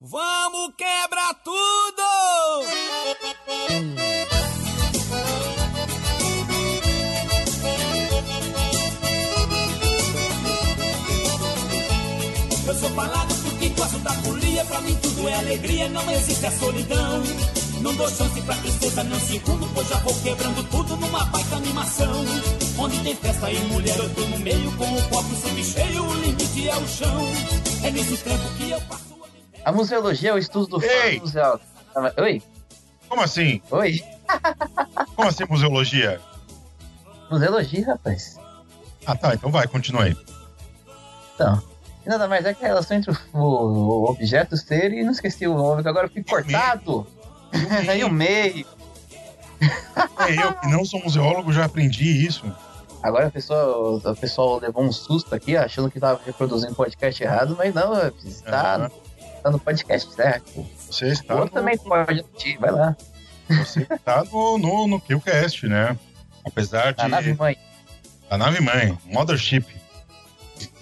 Vamos 0.00 0.76
quebrar 0.76 1.34
tudo! 1.42 2.02
Eu 12.64 12.74
sou 12.74 12.90
falado 12.90 13.34
porque 13.42 13.68
gosto 13.70 13.98
da 13.98 14.12
folia, 14.12 14.64
pra 14.66 14.80
mim 14.82 14.96
tudo 15.02 15.28
é 15.28 15.34
alegria, 15.34 15.88
não 15.88 16.08
existe 16.12 16.46
a 16.46 16.52
solidão. 16.52 17.22
Não 17.80 17.92
dou 17.96 18.08
chance 18.08 18.40
pra 18.42 18.54
tristeza, 18.54 19.02
não 19.02 19.18
segundo, 19.18 19.68
pois 19.74 19.88
já 19.88 19.98
vou 19.98 20.14
quebrando 20.22 20.62
tudo 20.70 20.96
numa 20.96 21.24
baita 21.24 21.56
animação. 21.56 22.24
Onde 22.78 23.02
tem 23.02 23.16
festa 23.16 23.50
e 23.50 23.58
mulher, 23.64 23.98
eu 23.98 24.14
tô 24.14 24.20
no 24.20 24.38
meio, 24.38 24.70
com 24.76 24.96
o 24.96 25.08
copo 25.08 25.34
sempre 25.34 25.64
cheio, 25.64 26.04
o 26.04 26.14
limite 26.14 26.68
é 26.68 26.76
o 26.76 26.86
chão. 26.86 27.32
É 27.82 27.90
nesse 27.90 28.16
tempo 28.18 28.48
que 28.56 28.70
eu 28.70 28.80
passo 28.82 29.17
a 29.68 29.72
museologia 29.72 30.30
é 30.30 30.32
o 30.32 30.38
estudo 30.38 30.78
do 30.78 30.82
Ei! 30.82 31.20
museu. 31.20 31.60
Oi? 32.16 32.42
Como 33.06 33.20
assim? 33.20 33.60
Oi? 33.70 34.02
Como 35.14 35.28
assim 35.28 35.44
museologia? 35.44 36.18
Museologia, 37.30 37.86
rapaz. 37.86 38.38
Ah 39.04 39.14
tá, 39.14 39.34
então 39.34 39.50
vai, 39.50 39.66
continua 39.66 40.04
aí. 40.04 40.16
Então, 41.34 41.62
nada 42.06 42.26
mais 42.26 42.46
é 42.46 42.54
que 42.54 42.64
a 42.64 42.68
relação 42.68 42.96
entre 42.96 43.10
o, 43.34 43.38
o 43.38 44.10
objeto 44.10 44.56
ser 44.56 44.90
e 44.90 45.04
não 45.04 45.12
esqueci 45.12 45.46
o 45.46 45.54
nome, 45.54 45.82
que 45.82 45.88
agora 45.88 46.06
eu 46.06 46.10
fui 46.10 46.24
cortado. 46.24 47.06
Aí 47.90 48.02
o 48.02 48.08
meio. 48.10 48.66
É, 49.60 50.46
eu 50.46 50.54
que 50.54 50.68
não 50.68 50.82
sou 50.86 51.02
museólogo 51.02 51.52
já 51.52 51.66
aprendi 51.66 52.26
isso. 52.26 52.50
Agora 53.02 53.26
a 53.26 53.30
pessoa, 53.30 54.00
o 54.02 54.16
pessoal 54.16 54.60
levou 54.60 54.82
um 54.82 54.92
susto 54.92 55.34
aqui, 55.34 55.58
achando 55.58 55.90
que 55.90 56.00
tava 56.00 56.20
reproduzindo 56.24 56.74
podcast 56.74 57.22
errado, 57.22 57.54
mas 57.56 57.74
não, 57.74 57.92
está, 58.24 58.76
Aham. 58.76 58.90
Tá 59.42 59.50
no 59.50 59.58
podcast 59.58 60.12
certo. 60.14 60.66
Você 60.90 61.06
O 61.06 61.12
está 61.12 61.34
outro 61.34 61.54
no, 61.54 61.60
também 61.60 61.78
pode 61.78 62.20
assistir, 62.20 62.58
vai 62.58 62.70
lá. 62.70 62.96
você 63.48 63.86
está 63.90 64.24
no, 64.24 64.58
no, 64.58 64.86
no 64.86 65.00
QCast, 65.00 65.66
né? 65.66 65.96
Apesar 66.44 66.92
de. 66.92 67.02
A 67.02 67.08
nave 67.08 67.34
mãe. 67.34 67.56
A 68.30 68.36
nave 68.38 68.60
mãe, 68.60 68.96
Mothership. 69.06 69.66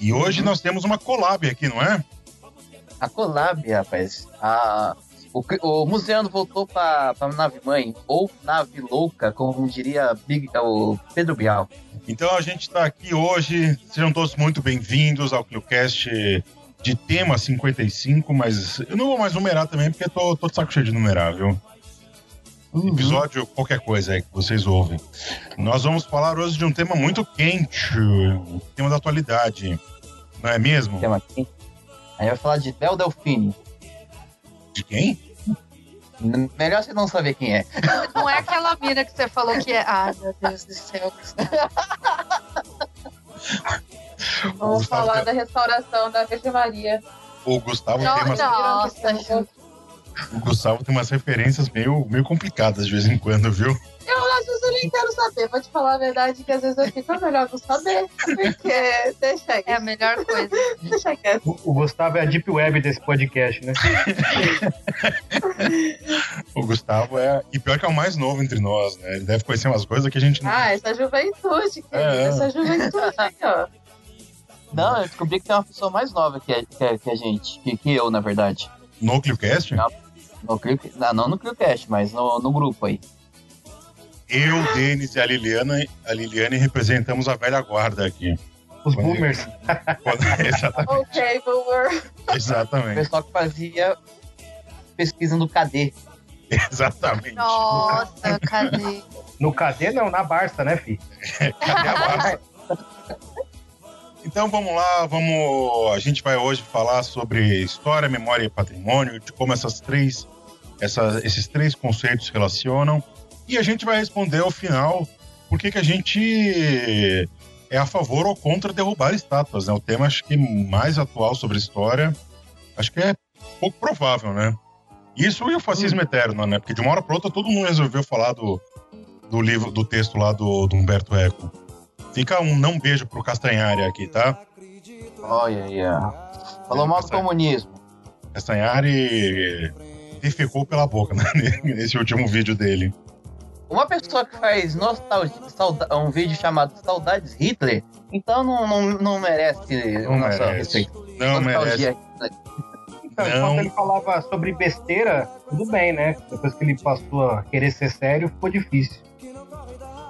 E 0.00 0.12
hoje 0.12 0.42
nós 0.42 0.60
temos 0.60 0.84
uma 0.84 0.98
collab 0.98 1.48
aqui, 1.48 1.68
não 1.68 1.80
é? 1.82 2.04
A 3.00 3.08
collab, 3.08 3.70
rapaz. 3.70 4.26
A, 4.40 4.96
o, 5.32 5.44
o 5.62 5.86
Museano 5.86 6.28
voltou 6.30 6.66
pra, 6.66 7.14
pra 7.14 7.28
nave 7.28 7.60
mãe, 7.64 7.94
ou 8.06 8.30
nave 8.42 8.80
louca, 8.80 9.30
como 9.32 9.68
diria 9.68 10.16
Big, 10.26 10.48
o 10.56 10.98
Pedro 11.14 11.36
Bial. 11.36 11.68
Então 12.08 12.34
a 12.34 12.41
gente 12.41 12.62
está 12.62 12.84
aqui 12.84 13.14
hoje. 13.14 13.78
Sejam 13.92 14.12
todos 14.12 14.34
muito 14.36 14.62
bem-vindos 14.62 15.32
ao 15.32 15.44
ClioCast 15.44 16.08
de 16.86 16.94
tema 16.94 17.36
55, 17.36 18.32
mas 18.32 18.78
eu 18.78 18.96
não 18.96 19.06
vou 19.06 19.18
mais 19.18 19.34
numerar 19.34 19.66
também, 19.66 19.90
porque 19.90 20.08
tô, 20.08 20.36
tô 20.36 20.46
de 20.46 20.54
saco 20.54 20.72
cheio 20.72 20.86
de 20.86 20.92
numerar, 20.92 21.34
viu? 21.34 21.60
Episódio, 22.72 23.44
qualquer 23.44 23.80
coisa 23.80 24.12
aí 24.12 24.22
que 24.22 24.28
vocês 24.32 24.68
ouvem. 24.68 25.00
Nós 25.58 25.82
vamos 25.82 26.04
falar 26.04 26.38
hoje 26.38 26.56
de 26.56 26.64
um 26.64 26.70
tema 26.70 26.94
muito 26.94 27.24
quente, 27.24 27.98
um 27.98 28.60
tema 28.76 28.88
da 28.88 28.96
atualidade. 28.96 29.80
Não 30.40 30.50
é 30.50 30.60
mesmo? 30.60 31.00
Tema 31.00 31.16
aqui. 31.16 31.48
Aí 32.20 32.28
vai 32.28 32.36
falar 32.36 32.58
de 32.58 32.70
Del 32.70 32.96
Delfine. 32.96 33.52
De 34.72 34.84
quem? 34.84 35.18
Melhor 36.56 36.84
você 36.84 36.92
não 36.92 37.08
saber 37.08 37.34
quem 37.34 37.56
é. 37.56 37.64
Não 38.14 38.30
é 38.30 38.38
aquela 38.38 38.76
mina 38.80 39.04
que 39.04 39.10
você 39.10 39.28
falou 39.28 39.58
que 39.58 39.72
é. 39.72 39.84
Ah, 39.86 40.14
meu 40.20 40.34
Deus 40.40 40.64
do 40.64 40.72
céu. 40.72 41.12
Vamos 44.56 44.78
Gustavo 44.78 45.06
falar 45.06 45.14
tem- 45.16 45.24
da 45.24 45.32
restauração 45.32 46.10
da 46.10 46.24
Virgem 46.24 46.52
Maria. 46.52 47.02
O 47.44 47.60
Gustavo, 47.60 47.98
tem 47.98 48.08
umas, 48.08 48.38
Nossa, 48.38 49.46
o 50.32 50.41
Gustavo 50.41 50.82
tem 50.84 50.94
umas 50.94 51.10
referências 51.10 51.69
meio, 51.69 52.05
meio 52.10 52.24
complicadas 52.24 52.86
de 52.86 52.92
vez 52.92 53.06
em 53.06 53.19
quando, 53.19 53.52
viu? 53.52 53.77
Eu, 54.06 54.38
às 54.38 54.47
vezes, 54.47 54.62
eu 54.62 54.72
nem 54.72 54.88
quero 54.91 55.12
saber. 55.12 55.48
Vou 55.48 55.60
te 55.60 55.69
falar 55.69 55.94
a 55.94 55.98
verdade 55.98 56.42
que 56.44 56.52
às 56.52 56.62
vezes 56.62 56.78
eu 56.78 56.87
fico, 56.92 57.12
é 57.12 57.20
melhor 57.20 57.48
não 57.50 57.59
saber. 57.59 58.06
Porque 58.25 59.14
deixa 59.20 59.62
É 59.66 59.75
a 59.75 59.81
melhor 59.81 60.25
coisa. 60.25 60.48
Deixa 60.81 61.16
quieto. 61.16 61.43
O, 61.64 61.70
o 61.70 61.75
Gustavo 61.75 62.16
é 62.19 62.22
a 62.22 62.25
deep 62.25 62.48
web 62.50 62.81
desse 62.81 63.00
podcast, 63.00 63.64
né? 63.64 63.72
O 66.54 66.64
Gustavo 66.66 67.19
é. 67.19 67.43
E 67.53 67.58
pior 67.58 67.78
que 67.78 67.84
é 67.84 67.88
o 67.88 67.93
mais 67.93 68.16
novo 68.16 68.43
entre 68.43 68.60
nós, 68.60 68.97
né? 68.98 69.16
Ele 69.16 69.25
deve 69.25 69.44
conhecer 69.44 69.69
umas 69.69 69.84
coisas 69.84 70.10
que 70.10 70.19
a 70.19 70.20
gente 70.20 70.43
não. 70.43 70.50
Ah, 70.50 70.72
essa 70.72 70.94
juventude, 70.94 71.82
querido. 71.82 71.88
É, 71.93 72.16
é. 72.16 72.22
Essa 72.28 72.50
juventude 72.50 73.14
ó. 73.43 73.66
Não, 74.76 74.98
eu 74.98 75.09
descobri 75.09 75.41
que 75.41 75.47
tem 75.47 75.56
uma 75.56 75.64
pessoa 75.64 75.91
mais 75.91 76.12
nova 76.12 76.38
que 76.38 76.53
a, 76.53 76.62
que 76.64 76.84
a, 76.84 76.98
que 76.98 77.10
a 77.10 77.14
gente, 77.14 77.59
que, 77.60 77.76
que 77.78 77.92
eu, 77.92 78.10
na 78.10 78.20
verdade. 78.20 78.70
No 79.00 79.22
ClioCast? 79.22 79.75
Não. 79.75 79.88
No 80.42 80.59
Clio, 80.60 80.78
não, 80.97 81.14
não 81.14 81.28
no 81.28 81.38
ClioCast, 81.38 81.91
mas 81.91 82.12
no, 82.12 82.38
no 82.38 82.53
grupo 82.53 82.84
aí. 82.84 83.00
Eu, 84.28 84.56
o 84.56 84.75
Denis 84.75 85.14
e 85.14 85.20
a 85.20 85.25
Liliana, 85.25 85.82
a 86.04 86.12
Liliane 86.12 86.59
representamos 86.59 87.26
a 87.26 87.37
velha 87.37 87.60
guarda 87.62 88.06
aqui. 88.06 88.38
Os 88.84 88.94
boomers. 88.94 89.48
Exatamente. 90.44 90.88
Ok, 90.88 91.43
boomer. 91.44 92.03
O 92.28 92.32
Exatamente. 92.34 92.94
pessoal 92.97 93.22
que 93.22 93.32
fazia 93.32 93.97
pesquisa 94.94 95.37
no 95.37 95.48
KD. 95.48 95.94
Exatamente. 96.50 97.34
Nossa, 97.34 98.38
cadê? 98.41 99.03
No 99.41 99.53
KD 99.53 99.93
não, 99.93 100.10
na 100.10 100.22
Barça, 100.22 100.62
né, 100.62 100.76
fi? 100.76 101.00
Cadê 101.60 101.88
a 101.88 101.94
Barça? 101.94 102.41
Então 104.26 104.48
vamos 104.48 104.75
lá, 104.75 105.06
vamos. 105.06 105.92
A 105.94 105.98
gente 106.00 106.22
vai 106.22 106.37
hoje 106.37 106.60
falar 106.60 107.03
sobre 107.04 107.62
história, 107.62 108.09
memória 108.09 108.44
e 108.44 108.50
patrimônio, 108.50 109.20
de 109.20 109.32
como 109.32 109.53
essas 109.53 109.81
três, 109.81 110.26
essa- 110.81 111.20
esses 111.25 111.47
três 111.47 111.75
conceitos 111.76 112.26
se 112.26 112.32
relacionam. 112.32 113.03
E 113.48 113.56
a 113.56 113.62
gente 113.62 113.84
vai 113.84 113.97
responder 113.98 114.41
ao 114.41 114.50
final 114.50 115.06
por 115.48 115.59
que, 115.60 115.70
que 115.70 115.78
a 115.78 115.82
gente 115.82 117.28
é 117.70 117.78
a 117.78 117.87
favor 117.87 118.26
ou 118.26 118.34
contra 118.34 118.72
derrubar 118.72 119.14
estátuas. 119.14 119.69
Né? 119.69 119.72
O 119.72 119.81
tema 119.81 120.06
acho 120.06 120.25
que 120.25 120.37
mais 120.37 120.98
atual 120.98 121.34
sobre 121.37 121.56
história, 121.56 122.12
acho 122.76 122.93
que 122.93 123.00
é 123.00 123.14
pouco 123.60 123.78
provável, 123.78 124.32
né? 124.32 124.54
Isso 125.16 125.48
e 125.50 125.54
o 125.54 125.60
fascismo 125.60 126.00
eterno, 126.03 126.44
né? 126.47 126.58
Porque 126.58 126.75
de 126.75 126.81
uma 126.81 126.91
hora 126.91 127.00
para 127.03 127.14
outra 127.14 127.31
todo 127.31 127.48
mundo 127.48 127.69
resolveu 127.69 128.03
falar 128.03 128.32
do, 128.34 128.60
do 129.31 129.41
livro, 129.41 129.70
do 129.70 129.84
texto 129.84 130.19
lá 130.19 130.32
do, 130.32 130.66
do 130.66 130.76
Humberto 130.76 131.14
Eco. 131.16 131.50
Fica 132.16 132.41
um 132.41 132.56
não 132.59 132.78
beijo 132.78 133.06
pro 133.06 133.22
Castanhari 133.22 133.84
aqui, 133.84 134.06
tá? 134.06 134.38
Olha 135.22 135.65
aí, 135.65 135.84
ó. 135.84 136.10
Falou 136.66 136.87
mal 136.87 137.03
do 137.03 137.10
comunismo. 137.10 137.71
Castanhari 138.32 139.71
defecou 140.22 140.65
pela 140.65 140.87
boca 140.87 141.15
né? 141.15 141.25
nesse 141.62 141.99
último 141.99 142.26
vídeo 142.26 142.55
dele. 142.55 142.91
Uma 143.69 143.87
pessoa 143.87 144.25
que 144.25 144.34
faz 144.38 144.75
nostalgia, 144.75 145.37
um 145.93 146.10
vídeo 146.10 146.34
chamado 146.34 146.72
Saudades 146.82 147.34
Hitler, 147.34 147.84
então 148.10 148.43
não, 148.43 148.66
não, 148.66 148.82
não 148.99 149.21
merece 149.21 149.99
Não 149.99 150.12
o 150.12 150.19
nosso 150.19 150.38
merece. 150.38 150.56
respeito. 150.56 151.06
Não 151.19 151.41
merece. 151.43 151.91
Nostalgia. 151.91 151.97
Então, 153.05 153.28
Não. 153.28 153.37
enquanto 153.37 153.59
ele 153.59 153.71
falava 153.71 154.22
sobre 154.22 154.55
besteira, 154.55 155.28
tudo 155.50 155.66
bem, 155.66 155.93
né? 155.93 156.16
Depois 156.31 156.55
que 156.55 156.65
ele 156.65 156.78
passou 156.78 157.31
a 157.31 157.43
querer 157.43 157.71
ser 157.72 157.91
sério, 157.91 158.28
ficou 158.31 158.49
difícil. 158.49 159.03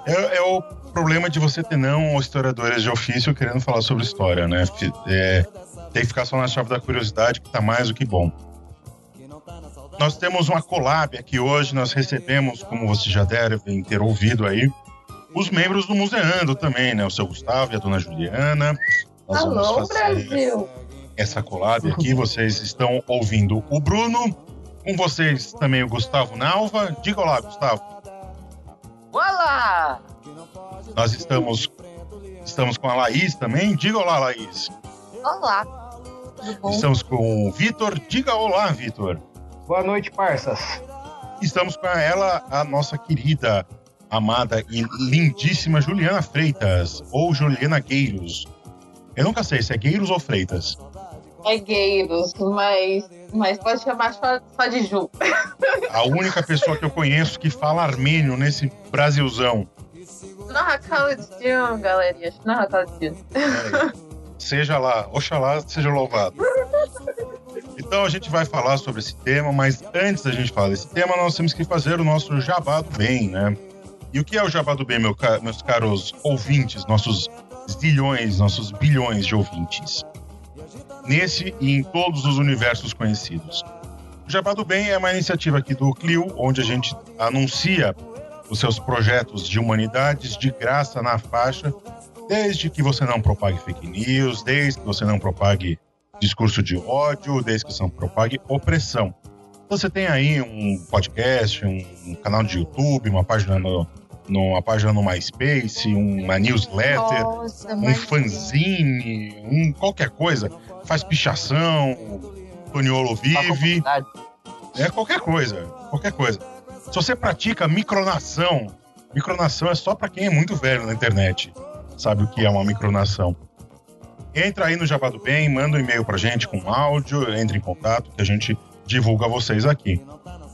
É 0.05 0.39
o 0.39 0.61
problema 0.97 1.29
de 1.29 1.39
você 1.39 1.61
ter 1.61 1.77
não 1.77 2.19
historiadores 2.19 2.81
de 2.81 2.89
ofício 2.89 3.31
querendo 3.35 3.61
falar 3.61 3.83
sobre 3.83 4.03
história, 4.03 4.47
né? 4.47 4.63
É, 5.05 5.45
tem 5.93 6.01
que 6.01 6.07
ficar 6.07 6.25
só 6.25 6.35
na 6.37 6.47
chave 6.47 6.69
da 6.69 6.79
curiosidade, 6.79 7.39
que 7.39 7.51
tá 7.51 7.61
mais 7.61 7.89
do 7.89 7.93
que 7.93 8.03
bom. 8.03 8.31
Nós 9.99 10.17
temos 10.17 10.49
uma 10.49 10.59
collab 10.59 11.15
aqui 11.15 11.39
hoje, 11.39 11.75
nós 11.75 11.93
recebemos, 11.93 12.63
como 12.63 12.87
vocês 12.87 13.13
já 13.13 13.23
devem 13.23 13.83
ter 13.83 14.01
ouvido 14.01 14.47
aí, 14.47 14.71
os 15.35 15.51
membros 15.51 15.85
do 15.85 15.93
Museando 15.93 16.55
também, 16.55 16.95
né? 16.95 17.05
O 17.05 17.11
seu 17.11 17.27
Gustavo 17.27 17.73
e 17.73 17.75
a 17.75 17.79
dona 17.79 17.99
Juliana. 17.99 18.75
Nós 19.29 19.43
vamos 19.43 19.67
Alô, 19.67 19.87
fazer 19.87 20.25
Brasil. 20.25 20.67
essa 21.15 21.43
collab 21.43 21.91
aqui. 21.91 22.15
Vocês 22.15 22.59
estão 22.59 23.03
ouvindo 23.07 23.63
o 23.69 23.79
Bruno, 23.79 24.35
com 24.83 24.95
vocês 24.97 25.53
também 25.53 25.83
o 25.83 25.87
Gustavo 25.87 26.35
Nalva. 26.35 26.97
Diga 27.03 27.21
olá, 27.21 27.39
Gustavo. 27.39 27.83
Olá! 29.11 30.01
Nós 30.95 31.13
estamos 31.13 31.69
estamos 32.45 32.77
com 32.77 32.89
a 32.89 32.95
Laís 32.95 33.35
também. 33.35 33.75
Diga 33.75 33.97
olá, 33.97 34.19
Laís. 34.19 34.69
Olá. 35.23 35.65
Estamos 36.71 37.03
com 37.03 37.47
o 37.47 37.51
Vitor. 37.51 37.99
Diga 38.07 38.33
olá, 38.35 38.67
Vitor. 38.67 39.19
Boa 39.67 39.83
noite, 39.83 40.11
parças. 40.11 40.59
Estamos 41.41 41.75
com 41.75 41.87
ela, 41.87 42.43
a 42.49 42.63
nossa 42.63 42.97
querida, 42.97 43.65
amada 44.09 44.63
e 44.69 44.83
lindíssima 45.09 45.81
Juliana 45.81 46.21
Freitas, 46.21 47.03
ou 47.11 47.33
Juliana 47.33 47.79
Gueiros. 47.79 48.47
Eu 49.15 49.25
nunca 49.25 49.43
sei 49.43 49.61
se 49.61 49.73
é 49.73 49.77
Gueiros 49.77 50.09
ou 50.09 50.19
Freitas. 50.19 50.77
É 51.45 51.57
gueiros, 51.59 52.33
mas, 52.39 53.09
mas 53.33 53.57
pode 53.57 53.81
chamar 53.81 54.13
só, 54.13 54.39
só 54.55 54.67
de 54.67 54.85
Ju. 54.85 55.09
A 55.91 56.03
única 56.03 56.43
pessoa 56.43 56.75
que 56.75 56.83
eu 56.83 56.89
conheço 56.89 57.39
que 57.39 57.49
fala 57.49 57.83
armênio 57.83 58.35
nesse 58.35 58.71
Brasilzão. 58.91 59.67
Não, 60.47 60.77
Khalidinho, 60.77 61.77
galerinha. 61.79 62.33
Não, 62.45 62.65
Khalidinho. 62.65 63.17
É, 63.33 63.91
seja 64.37 64.77
lá, 64.77 65.07
oxalá 65.11 65.61
seja 65.61 65.89
louvado. 65.89 66.35
Então 67.77 68.03
a 68.03 68.09
gente 68.09 68.29
vai 68.29 68.45
falar 68.45 68.77
sobre 68.77 68.99
esse 68.99 69.15
tema, 69.15 69.51
mas 69.51 69.83
antes 69.93 70.23
da 70.23 70.31
gente 70.31 70.51
falar 70.51 70.69
desse 70.69 70.87
tema, 70.89 71.15
nós 71.17 71.35
temos 71.35 71.53
que 71.53 71.63
fazer 71.63 71.99
o 71.99 72.03
nosso 72.03 72.39
jabá 72.41 72.81
do 72.81 72.97
bem, 72.97 73.29
né? 73.29 73.55
E 74.13 74.19
o 74.19 74.25
que 74.25 74.37
é 74.37 74.43
o 74.43 74.49
jabá 74.49 74.73
do 74.73 74.85
bem, 74.85 74.99
meu 74.99 75.15
meus 75.41 75.61
caros 75.61 76.13
ouvintes, 76.23 76.85
nossos 76.87 77.29
zilhões, 77.69 78.39
nossos 78.39 78.71
bilhões 78.71 79.25
de 79.25 79.35
ouvintes? 79.35 80.03
Nesse 81.05 81.53
e 81.59 81.75
em 81.75 81.83
todos 81.83 82.25
os 82.25 82.37
universos 82.37 82.93
conhecidos. 82.93 83.63
O 84.27 84.29
Jabá 84.29 84.53
do 84.53 84.65
Bem 84.65 84.89
é 84.89 84.97
uma 84.97 85.13
iniciativa 85.13 85.59
aqui 85.59 85.73
do 85.73 85.93
Clio, 85.93 86.33
onde 86.35 86.59
a 86.59 86.63
gente 86.63 86.93
anuncia 87.17 87.95
os 88.49 88.59
seus 88.59 88.79
projetos 88.79 89.47
de 89.47 89.59
humanidades 89.59 90.37
de 90.37 90.51
graça 90.51 91.01
na 91.01 91.17
faixa, 91.17 91.73
desde 92.27 92.69
que 92.69 92.81
você 92.81 93.05
não 93.05 93.21
propague 93.21 93.57
fake 93.59 93.87
news, 93.87 94.43
desde 94.43 94.79
que 94.79 94.85
você 94.85 95.05
não 95.05 95.19
propague 95.19 95.79
discurso 96.19 96.63
de 96.63 96.77
ódio, 96.77 97.41
desde 97.41 97.65
que 97.65 97.73
você 97.73 97.83
não 97.83 97.89
propague 97.89 98.39
opressão. 98.47 99.13
Você 99.69 99.89
tem 99.89 100.07
aí 100.07 100.41
um 100.41 100.79
podcast, 100.89 101.65
um, 101.65 102.15
canal 102.15 102.43
de 102.43 102.59
YouTube, 102.59 103.09
uma 103.09 103.23
página 103.23 103.59
no, 103.59 103.85
uma 104.29 104.61
página 104.61 104.93
no 104.93 105.03
MySpace, 105.03 105.93
uma 105.93 106.39
newsletter, 106.39 107.23
Nossa, 107.23 107.75
um 107.75 107.93
fanzine, 107.93 109.35
um 109.43 109.73
qualquer 109.73 110.09
coisa. 110.09 110.49
Faz 110.85 111.03
pichação, 111.03 112.21
Toniolo 112.71 113.15
vive. 113.15 113.83
É 114.75 114.89
qualquer 114.89 115.19
coisa, 115.19 115.63
qualquer 115.89 116.13
coisa. 116.13 116.39
Se 116.89 116.95
você 116.95 117.15
pratica 117.15 117.67
micronação, 117.67 118.67
micronação 119.13 119.69
é 119.69 119.75
só 119.75 119.93
pra 119.93 120.07
quem 120.07 120.27
é 120.27 120.29
muito 120.29 120.55
velho 120.55 120.85
na 120.85 120.93
internet, 120.93 121.53
sabe 121.97 122.23
o 122.23 122.27
que 122.27 122.45
é 122.45 122.49
uma 122.49 122.63
micronação. 122.63 123.35
Entra 124.33 124.67
aí 124.67 124.75
no 124.75 124.85
Jabá 124.85 125.09
do 125.09 125.19
Bem, 125.19 125.49
manda 125.49 125.77
um 125.77 125.79
e-mail 125.79 126.05
pra 126.05 126.17
gente 126.17 126.47
com 126.47 126.71
áudio, 126.71 127.33
entre 127.35 127.57
em 127.57 127.61
contato 127.61 128.11
que 128.11 128.21
a 128.21 128.25
gente 128.25 128.57
divulga 128.85 129.27
vocês 129.27 129.65
aqui. 129.65 130.01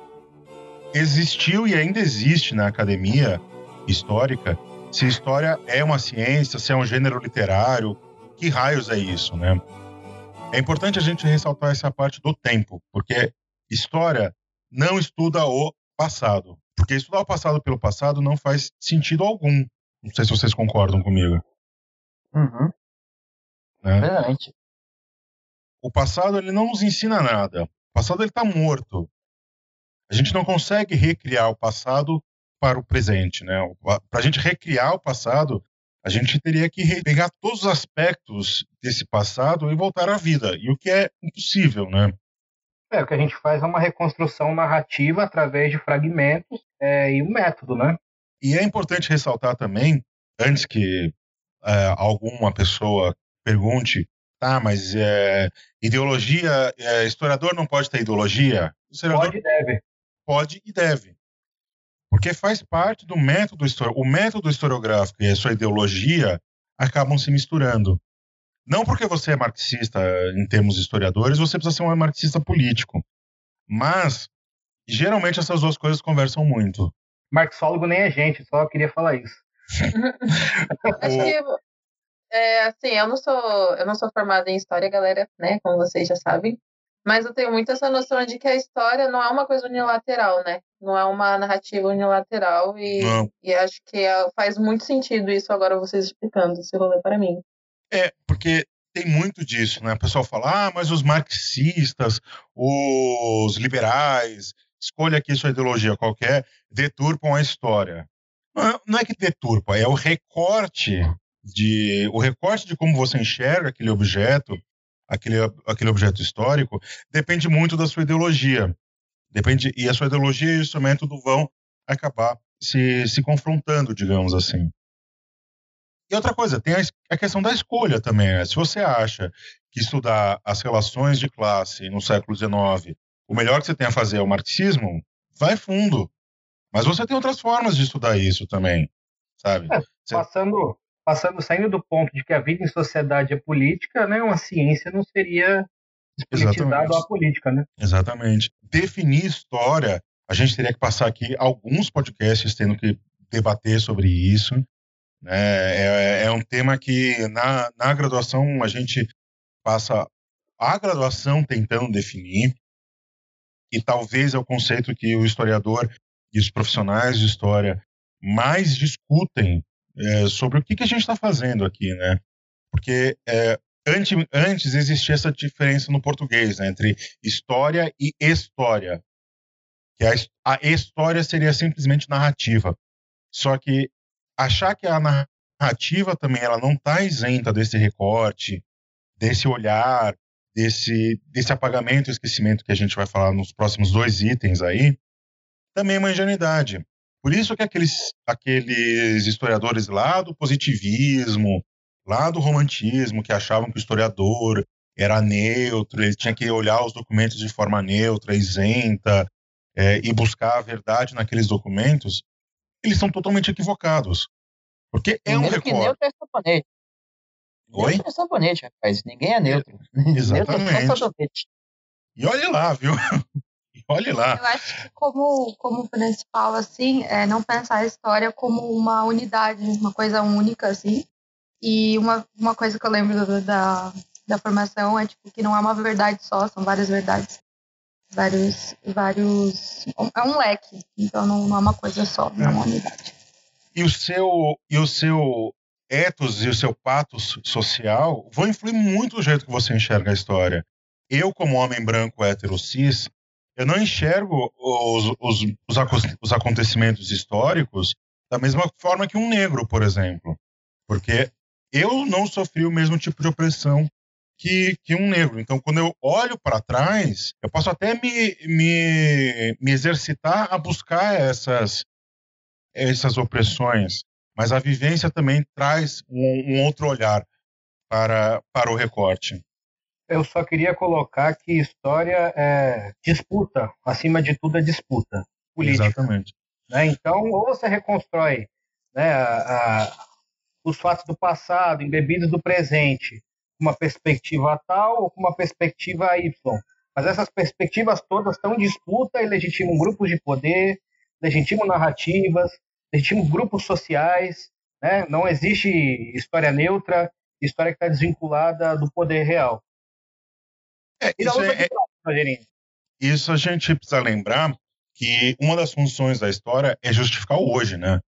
existiu 0.93 1.67
e 1.67 1.75
ainda 1.75 1.99
existe 1.99 2.55
na 2.55 2.67
academia 2.67 3.41
histórica. 3.87 4.59
Se 4.93 5.07
história 5.07 5.59
é 5.67 5.83
uma 5.83 5.99
ciência, 5.99 6.59
se 6.59 6.73
é 6.73 6.77
um 6.77 6.85
gênero 6.85 7.19
literário, 7.19 7.97
que 8.37 8.49
raios 8.51 8.89
é 8.91 8.99
isso, 8.99 9.37
né? 9.37 9.59
É 10.53 10.59
importante 10.59 10.99
a 10.99 11.03
gente 11.03 11.27
ressaltar 11.27 11.71
essa 11.71 11.91
parte 11.91 12.21
do 12.21 12.35
tempo, 12.35 12.83
porque 12.93 13.33
história 13.71 14.35
não 14.71 14.99
estuda 14.99 15.45
o 15.45 15.75
passado. 15.97 16.59
Porque 16.77 16.95
estudar 16.95 17.21
o 17.21 17.27
passado 17.27 17.61
pelo 17.63 17.79
passado 17.79 18.21
não 18.21 18.37
faz 18.37 18.71
sentido 18.81 19.25
algum. 19.25 19.65
Não 20.03 20.15
sei 20.15 20.25
se 20.25 20.31
vocês 20.31 20.55
concordam 20.55 21.03
comigo. 21.03 21.43
Uhum, 22.35 22.71
Né? 23.83 24.01
verdade. 24.01 24.55
O 25.83 25.91
passado 25.91 26.39
ele 26.39 26.53
não 26.53 26.67
nos 26.67 26.83
ensina 26.83 27.21
nada. 27.23 27.65
O 27.65 27.69
passado 27.95 28.23
ele 28.23 28.29
está 28.29 28.45
morto. 28.45 29.09
A 30.11 30.15
gente 30.15 30.33
não 30.35 30.45
consegue 30.45 30.95
recriar 30.95 31.49
o 31.51 31.57
passado 31.57 32.23
para 32.61 32.79
o 32.79 32.85
presente, 32.85 33.45
né? 33.45 33.59
Para 34.11 34.21
a 34.21 34.23
gente 34.23 34.39
recriar 34.39 34.95
o 34.95 35.01
passado, 35.01 35.65
a 36.07 36.09
gente 36.09 36.41
teria 36.41 36.71
que 36.71 37.03
pegar 37.03 37.29
todos 37.41 37.63
os 37.63 37.67
aspectos 37.67 38.65
desse 38.81 39.05
passado 39.05 39.73
e 39.73 39.75
voltar 39.75 40.09
à 40.09 40.17
vida, 40.17 40.57
e 40.57 40.71
o 40.71 40.77
que 40.77 40.89
é 40.89 41.11
impossível, 41.21 41.91
né? 41.91 42.13
É, 42.93 43.03
o 43.03 43.07
que 43.07 43.15
a 43.15 43.19
gente 43.19 43.35
faz 43.35 43.61
é 43.61 43.67
uma 43.67 43.81
reconstrução 43.81 44.55
narrativa 44.55 45.25
através 45.25 45.73
de 45.73 45.79
fragmentos 45.79 46.61
é, 46.81 47.13
e 47.13 47.23
um 47.23 47.29
método, 47.29 47.75
né? 47.75 47.97
E 48.41 48.57
é 48.57 48.63
importante 48.63 49.11
ressaltar 49.11 49.57
também, 49.57 50.01
antes 50.39 50.65
que 50.65 51.13
é, 51.65 51.95
alguma 51.97 52.55
pessoa 52.55 53.13
pergunte, 53.45 54.09
tá, 54.39 54.61
mas 54.61 54.95
é, 54.95 55.49
ideologia, 55.83 56.73
é, 56.79 57.05
historiador 57.05 57.53
não 57.53 57.67
pode 57.67 57.91
ter 57.91 58.03
ideologia? 58.03 58.73
Historiador 58.89 59.25
pode 59.25 59.39
e 59.39 59.43
deve. 59.43 59.83
Pode 60.25 60.63
e 60.65 60.73
deve. 60.73 61.16
Porque 62.17 62.33
faz 62.33 62.63
parte 62.63 63.05
do 63.07 63.15
método 63.15 63.67
historiográfico. 63.67 64.09
O 64.09 64.11
método 64.11 64.49
historiográfico 64.49 65.23
e 65.23 65.31
a 65.31 65.37
sua 65.37 65.53
ideologia 65.53 66.41
acabam 66.79 67.19
se 67.19 67.31
misturando. 67.31 68.01
Não 68.67 68.87
porque 68.87 69.07
você 69.07 69.33
é 69.33 69.37
marxista 69.37 70.01
em 70.35 70.49
termos 70.49 70.79
historiadores, 70.79 71.39
você 71.39 71.59
precisa 71.59 71.77
ser 71.77 71.83
um 71.83 71.95
marxista 71.95 72.41
político. 72.41 73.05
Mas, 73.69 74.31
geralmente, 74.89 75.41
essas 75.41 75.61
duas 75.61 75.77
coisas 75.77 76.01
conversam 76.01 76.43
muito. 76.43 76.91
Marxólogo 77.31 77.87
nem 77.87 77.99
é 77.99 78.11
gente, 78.11 78.43
só 78.47 78.67
queria 78.67 78.89
falar 78.89 79.17
isso. 79.17 79.37
Acho 81.03 81.19
que, 81.19 81.43
é, 82.33 82.63
assim, 82.65 82.97
eu 82.97 83.09
não 83.09 83.17
sou, 83.19 83.77
eu 83.77 83.85
não 83.85 83.95
sou 83.95 84.11
formada 84.11 84.51
em 84.51 84.57
história, 84.57 84.89
galera, 84.89 85.29
né, 85.39 85.59
como 85.63 85.77
vocês 85.77 86.09
já 86.09 86.17
sabem. 86.17 86.59
Mas 87.07 87.25
eu 87.25 87.33
tenho 87.33 87.53
muito 87.53 87.71
essa 87.71 87.89
noção 87.89 88.27
de 88.27 88.37
que 88.37 88.49
a 88.49 88.57
história 88.57 89.09
não 89.09 89.23
é 89.23 89.29
uma 89.29 89.47
coisa 89.47 89.69
unilateral, 89.69 90.43
né? 90.45 90.61
Não 90.81 90.99
é 90.99 91.05
uma 91.05 91.39
narrativa 91.39 91.87
unilateral 91.87 92.77
e, 92.77 93.01
e 93.45 93.55
acho 93.55 93.81
que 93.87 93.99
é, 93.99 94.29
faz 94.35 94.59
muito 94.59 94.85
sentido 94.85 95.31
isso 95.31 95.53
agora 95.53 95.79
vocês 95.79 96.07
explicando 96.07 96.59
esse 96.59 96.77
rolê 96.77 97.01
para 97.01 97.17
mim. 97.17 97.41
É, 97.93 98.13
porque 98.27 98.67
tem 98.93 99.07
muito 99.07 99.45
disso, 99.45 99.85
né? 99.85 99.93
O 99.93 99.99
pessoal 99.99 100.25
fala, 100.25 100.67
ah, 100.67 100.73
mas 100.75 100.91
os 100.91 101.05
marxistas, 101.05 102.21
os 102.57 103.57
liberais, 103.57 104.53
escolha 104.81 105.19
aqui 105.19 105.37
sua 105.37 105.51
ideologia 105.51 105.97
qualquer, 105.97 106.45
deturpam 106.69 107.37
a 107.37 107.41
história. 107.41 108.05
Não 108.87 108.99
é, 108.99 109.05
que 109.05 109.15
deturpa, 109.15 109.77
é 109.77 109.87
o 109.87 109.93
recorte 109.93 111.03
de 111.45 112.09
o 112.13 112.19
recorte 112.19 112.67
de 112.67 112.75
como 112.75 112.97
você 112.97 113.19
enxerga 113.19 113.69
aquele 113.69 113.91
objeto, 113.91 114.59
aquele, 115.09 115.37
aquele 115.67 115.91
objeto 115.91 116.21
histórico, 116.21 116.81
depende 117.11 117.49
muito 117.49 117.77
da 117.77 117.87
sua 117.87 118.03
ideologia. 118.03 118.77
Depende 119.31 119.73
e 119.77 119.89
a 119.89 119.95
sua 119.95 120.07
ideologia 120.07 120.57
e 120.57 120.61
o 120.61 120.67
seu 120.67 120.81
método 120.81 121.21
vão 121.21 121.51
acabar 121.87 122.39
se, 122.61 123.07
se 123.09 123.23
confrontando, 123.23 123.95
digamos 123.95 124.35
assim. 124.35 124.71
E 126.11 126.15
outra 126.15 126.35
coisa, 126.35 126.61
tem 126.61 126.75
a, 127.11 127.17
questão 127.17 127.43
da 127.43 127.53
escolha 127.53 128.01
também. 128.01 128.29
Né? 128.29 128.45
Se 128.45 128.55
você 128.55 128.81
acha 128.81 129.33
que 129.71 129.81
estudar 129.81 130.41
as 130.45 130.63
relações 130.63 131.19
de 131.19 131.29
classe 131.29 131.91
no 131.91 132.01
século 132.01 132.37
XIX, 132.37 132.97
o 133.29 133.35
melhor 133.35 133.61
que 133.61 133.67
você 133.67 133.75
tem 133.75 133.87
a 133.87 133.93
fazer 133.93 134.19
é 134.19 134.23
o 134.23 134.27
marxismo, 134.27 135.03
vai 135.37 135.57
fundo. 135.57 136.11
Mas 136.73 136.85
você 136.85 137.05
tem 137.07 137.17
outras 137.17 137.41
formas 137.41 137.77
de 137.77 137.83
estudar 137.83 138.17
isso 138.17 138.47
também, 138.47 138.89
sabe? 139.37 139.69
É. 139.73 139.81
Passando, 140.11 140.79
passando, 141.07 141.41
saindo 141.41 141.71
do 141.71 141.81
ponto 141.81 142.13
de 142.13 142.25
que 142.25 142.33
a 142.33 142.41
vida 142.41 142.65
em 142.65 142.67
sociedade 142.67 143.33
é 143.33 143.37
política, 143.37 144.09
né? 144.09 144.21
Uma 144.21 144.37
ciência 144.37 144.91
não 144.91 145.05
seria 145.05 145.65
despolitizada 146.19 146.99
a 146.99 147.07
política, 147.07 147.53
né? 147.53 147.65
Exatamente. 147.81 148.51
Definir 148.61 149.25
história, 149.25 150.03
a 150.29 150.35
gente 150.35 150.57
teria 150.57 150.73
que 150.73 150.81
passar 150.81 151.07
aqui 151.07 151.37
alguns 151.39 151.89
podcasts 151.89 152.57
tendo 152.57 152.77
que 152.77 152.99
debater 153.31 153.81
sobre 153.81 154.09
isso. 154.09 154.57
Né? 155.23 155.37
É, 155.37 156.23
é 156.25 156.31
um 156.33 156.43
tema 156.43 156.77
que 156.77 157.29
na, 157.29 157.71
na 157.79 157.95
graduação 157.95 158.65
a 158.65 158.67
gente 158.67 159.07
passa 159.63 160.09
a 160.59 160.79
graduação 160.79 161.45
tentando 161.45 161.93
definir, 161.93 162.53
e 163.73 163.81
talvez 163.81 164.35
é 164.35 164.39
o 164.39 164.45
conceito 164.45 164.95
que 164.95 165.15
o 165.15 165.25
historiador 165.25 165.89
e 166.33 166.41
os 166.41 166.51
profissionais 166.51 167.19
de 167.19 167.27
história 167.27 167.81
mais 168.21 168.77
discutem 168.77 169.63
é, 169.97 170.29
sobre 170.29 170.59
o 170.59 170.63
que, 170.63 170.77
que 170.77 170.83
a 170.83 170.87
gente 170.87 171.01
está 171.01 171.17
fazendo 171.17 171.65
aqui, 171.65 171.95
né? 171.95 172.21
Porque 172.71 173.17
é, 173.29 173.59
antes, 173.87 174.17
antes 174.33 174.75
existia 174.75 175.15
essa 175.15 175.33
diferença 175.33 175.91
no 175.91 176.03
português 176.03 176.59
né, 176.59 176.69
entre 176.69 176.97
história 177.23 177.93
e 177.99 178.13
história. 178.21 179.03
Que 179.99 180.05
a, 180.05 180.13
a 180.45 180.59
história 180.63 181.25
seria 181.25 181.53
simplesmente 181.53 182.09
narrativa. 182.09 182.77
Só 183.33 183.57
que 183.57 183.91
achar 184.37 184.75
que 184.75 184.87
a 184.87 185.01
narrativa 185.01 186.15
também 186.17 186.43
ela 186.43 186.59
não 186.59 186.73
está 186.73 187.03
isenta 187.03 187.53
desse 187.53 187.79
recorte, 187.79 188.63
desse 189.17 189.49
olhar, 189.49 190.15
desse, 190.55 191.21
desse 191.27 191.53
apagamento 191.53 192.11
e 192.11 192.13
esquecimento 192.13 192.65
que 192.65 192.73
a 192.73 192.77
gente 192.77 192.97
vai 192.97 193.07
falar 193.07 193.33
nos 193.33 193.53
próximos 193.53 193.93
dois 193.93 194.21
itens 194.21 194.61
aí, 194.61 194.99
também 195.75 195.97
é 195.97 195.99
uma 195.99 196.11
ingenuidade. 196.11 196.85
Por 197.27 197.35
isso 197.35 197.57
que 197.57 197.63
aqueles, 197.65 198.13
aqueles 198.25 199.27
historiadores 199.27 199.89
lá 199.89 200.23
do 200.23 200.33
positivismo, 200.33 201.61
lá 202.07 202.31
do 202.31 202.39
romantismo, 202.39 203.21
que 203.21 203.33
achavam 203.33 203.69
que 203.69 203.77
o 203.77 203.81
historiador 203.81 204.65
era 204.97 205.21
neutro, 205.21 206.05
ele 206.05 206.15
tinha 206.15 206.33
que 206.33 206.49
olhar 206.49 206.87
os 206.87 206.93
documentos 206.93 207.37
de 207.37 207.49
forma 207.49 207.83
neutra, 207.83 208.37
isenta, 208.37 209.27
é, 209.75 209.97
e 210.05 210.13
buscar 210.13 210.59
a 210.59 210.61
verdade 210.61 211.17
naqueles 211.17 211.49
documentos, 211.49 212.23
eles 212.85 212.97
são 212.97 213.11
totalmente 213.11 213.51
equivocados. 213.51 214.29
Porque 214.93 215.21
é 215.25 215.33
Primeiro 215.33 215.49
um 215.49 215.51
recorte. 215.51 215.81
neutro 215.81 216.07
é 216.07 216.11
sabonete. 216.17 216.67
Oi? 217.73 217.91
Neutro 217.91 218.09
é 218.09 218.13
sabonete, 218.13 218.63
rapaz. 218.67 219.03
Ninguém 219.05 219.35
é 219.35 219.41
neutro. 219.41 219.77
Exatamente. 220.17 220.87
neutro 220.87 221.13
é 221.19 221.27
e 222.19 222.25
olha 222.25 222.49
lá, 222.51 222.73
viu? 222.73 222.93
Olhe 223.89 224.13
lá. 224.13 224.37
Eu 224.37 224.47
acho 224.47 224.83
que 224.83 224.91
como, 224.95 225.55
como 225.57 225.89
principal, 225.89 226.55
assim, 226.55 227.05
é 227.05 227.27
não 227.27 227.43
pensar 227.43 227.77
a 227.77 227.87
história 227.87 228.33
como 228.33 228.73
uma 228.73 229.05
unidade, 229.05 229.63
uma 229.63 229.93
coisa 229.93 230.23
única, 230.23 230.69
assim. 230.69 231.05
E 231.63 231.97
uma, 231.99 232.27
uma 232.39 232.55
coisa 232.55 232.79
que 232.79 232.87
eu 232.87 232.91
lembro 232.91 233.41
da, 233.43 233.93
da 234.27 234.39
formação 234.39 234.99
é 234.99 235.07
tipo, 235.07 235.31
que 235.31 235.43
não 235.43 235.57
é 235.57 235.61
uma 235.61 235.75
verdade 235.75 236.19
só, 236.23 236.47
são 236.49 236.63
várias 236.63 236.89
verdades. 236.89 237.41
Vários. 238.13 238.75
vários 238.85 239.87
é 239.87 240.23
um 240.23 240.39
leque, 240.39 240.81
então 240.97 241.27
não, 241.27 241.49
não 241.49 241.57
é 241.57 241.61
uma 241.61 241.75
coisa 241.75 242.05
só, 242.05 242.31
não 242.31 242.47
é 242.47 242.49
uma 242.49 242.63
unidade 242.63 243.17
e 243.77 243.83
o 243.83 243.91
seu 243.91 244.59
e 244.71 244.79
o 244.79 244.87
seu 244.87 245.55
ethos 245.91 246.43
e 246.43 246.49
o 246.49 246.55
seu 246.55 246.75
patos 246.75 247.39
social 247.45 248.29
vão 248.33 248.49
influir 248.49 248.73
muito 248.73 249.17
no 249.17 249.23
jeito 249.23 249.45
que 249.45 249.53
você 249.53 249.77
enxerga 249.77 250.11
a 250.11 250.15
história. 250.15 250.65
Eu, 251.09 251.33
como 251.33 251.57
homem 251.57 251.85
branco 251.85 252.25
hétero 252.25 252.59
cis, 252.59 253.09
eu 253.57 253.65
não 253.65 253.79
enxergo 253.79 254.53
os, 254.59 255.17
os, 255.19 255.43
os, 255.69 256.17
os 256.23 256.33
acontecimentos 256.33 257.11
históricos 257.11 257.95
da 258.31 258.39
mesma 258.39 258.71
forma 258.79 259.07
que 259.07 259.17
um 259.17 259.29
negro, 259.29 259.67
por 259.67 259.83
exemplo. 259.83 260.39
Porque 260.87 261.31
eu 261.73 262.05
não 262.07 262.27
sofri 262.27 262.65
o 262.65 262.71
mesmo 262.71 262.99
tipo 262.99 263.23
de 263.23 263.29
opressão 263.29 263.89
que, 264.39 264.77
que 264.85 264.95
um 264.95 265.09
negro. 265.09 265.41
Então, 265.41 265.59
quando 265.59 265.79
eu 265.79 265.97
olho 266.03 266.39
para 266.39 266.61
trás, 266.61 267.33
eu 267.43 267.51
posso 267.51 267.71
até 267.71 267.95
me, 267.95 268.37
me, 268.47 269.57
me 269.61 269.73
exercitar 269.73 270.53
a 270.53 270.59
buscar 270.59 271.15
essas, 271.15 271.85
essas 272.75 273.17
opressões, 273.17 274.05
mas 274.37 274.53
a 274.53 274.59
vivência 274.59 275.11
também 275.11 275.45
traz 275.55 276.03
um, 276.09 276.55
um 276.55 276.65
outro 276.65 276.87
olhar 276.87 277.27
para, 277.89 278.43
para 278.53 278.71
o 278.71 278.77
recorte. 278.77 279.43
Eu 280.09 280.23
só 280.23 280.45
queria 280.45 280.75
colocar 280.75 281.35
que 281.35 281.59
história 281.59 282.33
é 282.37 282.93
disputa, 283.05 283.73
acima 283.85 284.23
de 284.23 284.39
tudo 284.39 284.59
é 284.59 284.61
disputa 284.61 285.25
política. 285.55 285.87
Exatamente. 285.87 286.35
Né? 286.71 286.87
Então, 286.87 287.23
ou 287.31 287.47
você 287.47 287.67
reconstrói 287.67 288.47
né, 288.95 289.13
a, 289.13 289.83
a, 289.83 290.07
os 290.65 290.79
fatos 290.79 291.05
do 291.05 291.17
passado 291.17 291.83
embebidos 291.83 292.31
do 292.31 292.41
presente, 292.41 293.23
uma 293.61 293.75
perspectiva 293.75 294.61
tal 294.67 295.03
ou 295.03 295.11
com 295.11 295.21
uma 295.21 295.35
perspectiva 295.35 296.17
Y. 296.19 296.33
Mas 296.95 297.07
essas 297.07 297.29
perspectivas 297.29 298.01
todas 298.01 298.37
estão 298.37 298.55
em 298.55 298.59
disputa 298.59 299.23
e 299.23 299.27
legitimam 299.27 299.77
grupos 299.77 300.09
de 300.09 300.21
poder, 300.21 300.79
legitimam 301.21 301.67
narrativas, 301.67 302.51
legitimam 302.93 303.29
grupos 303.29 303.65
sociais. 303.65 304.51
Né? 304.83 305.05
Não 305.09 305.27
existe 305.27 305.69
história 306.17 306.53
neutra, 306.53 307.11
história 307.41 307.73
que 307.73 307.77
está 307.77 307.89
desvinculada 307.89 308.77
do 308.77 308.91
poder 308.91 309.25
real. 309.25 309.63
É, 311.09 311.15
isso, 311.19 311.41
é, 311.43 311.63
é, 311.65 311.69
isso 313.01 313.33
a 313.33 313.37
gente 313.37 313.75
precisa 313.75 314.01
lembrar 314.01 314.57
que 314.95 315.37
uma 315.41 315.55
das 315.55 315.73
funções 315.73 316.19
da 316.19 316.29
história 316.29 316.79
é 316.83 316.93
justificar 316.93 317.39
o 317.39 317.55
hoje, 317.55 317.77
né? 317.77 318.01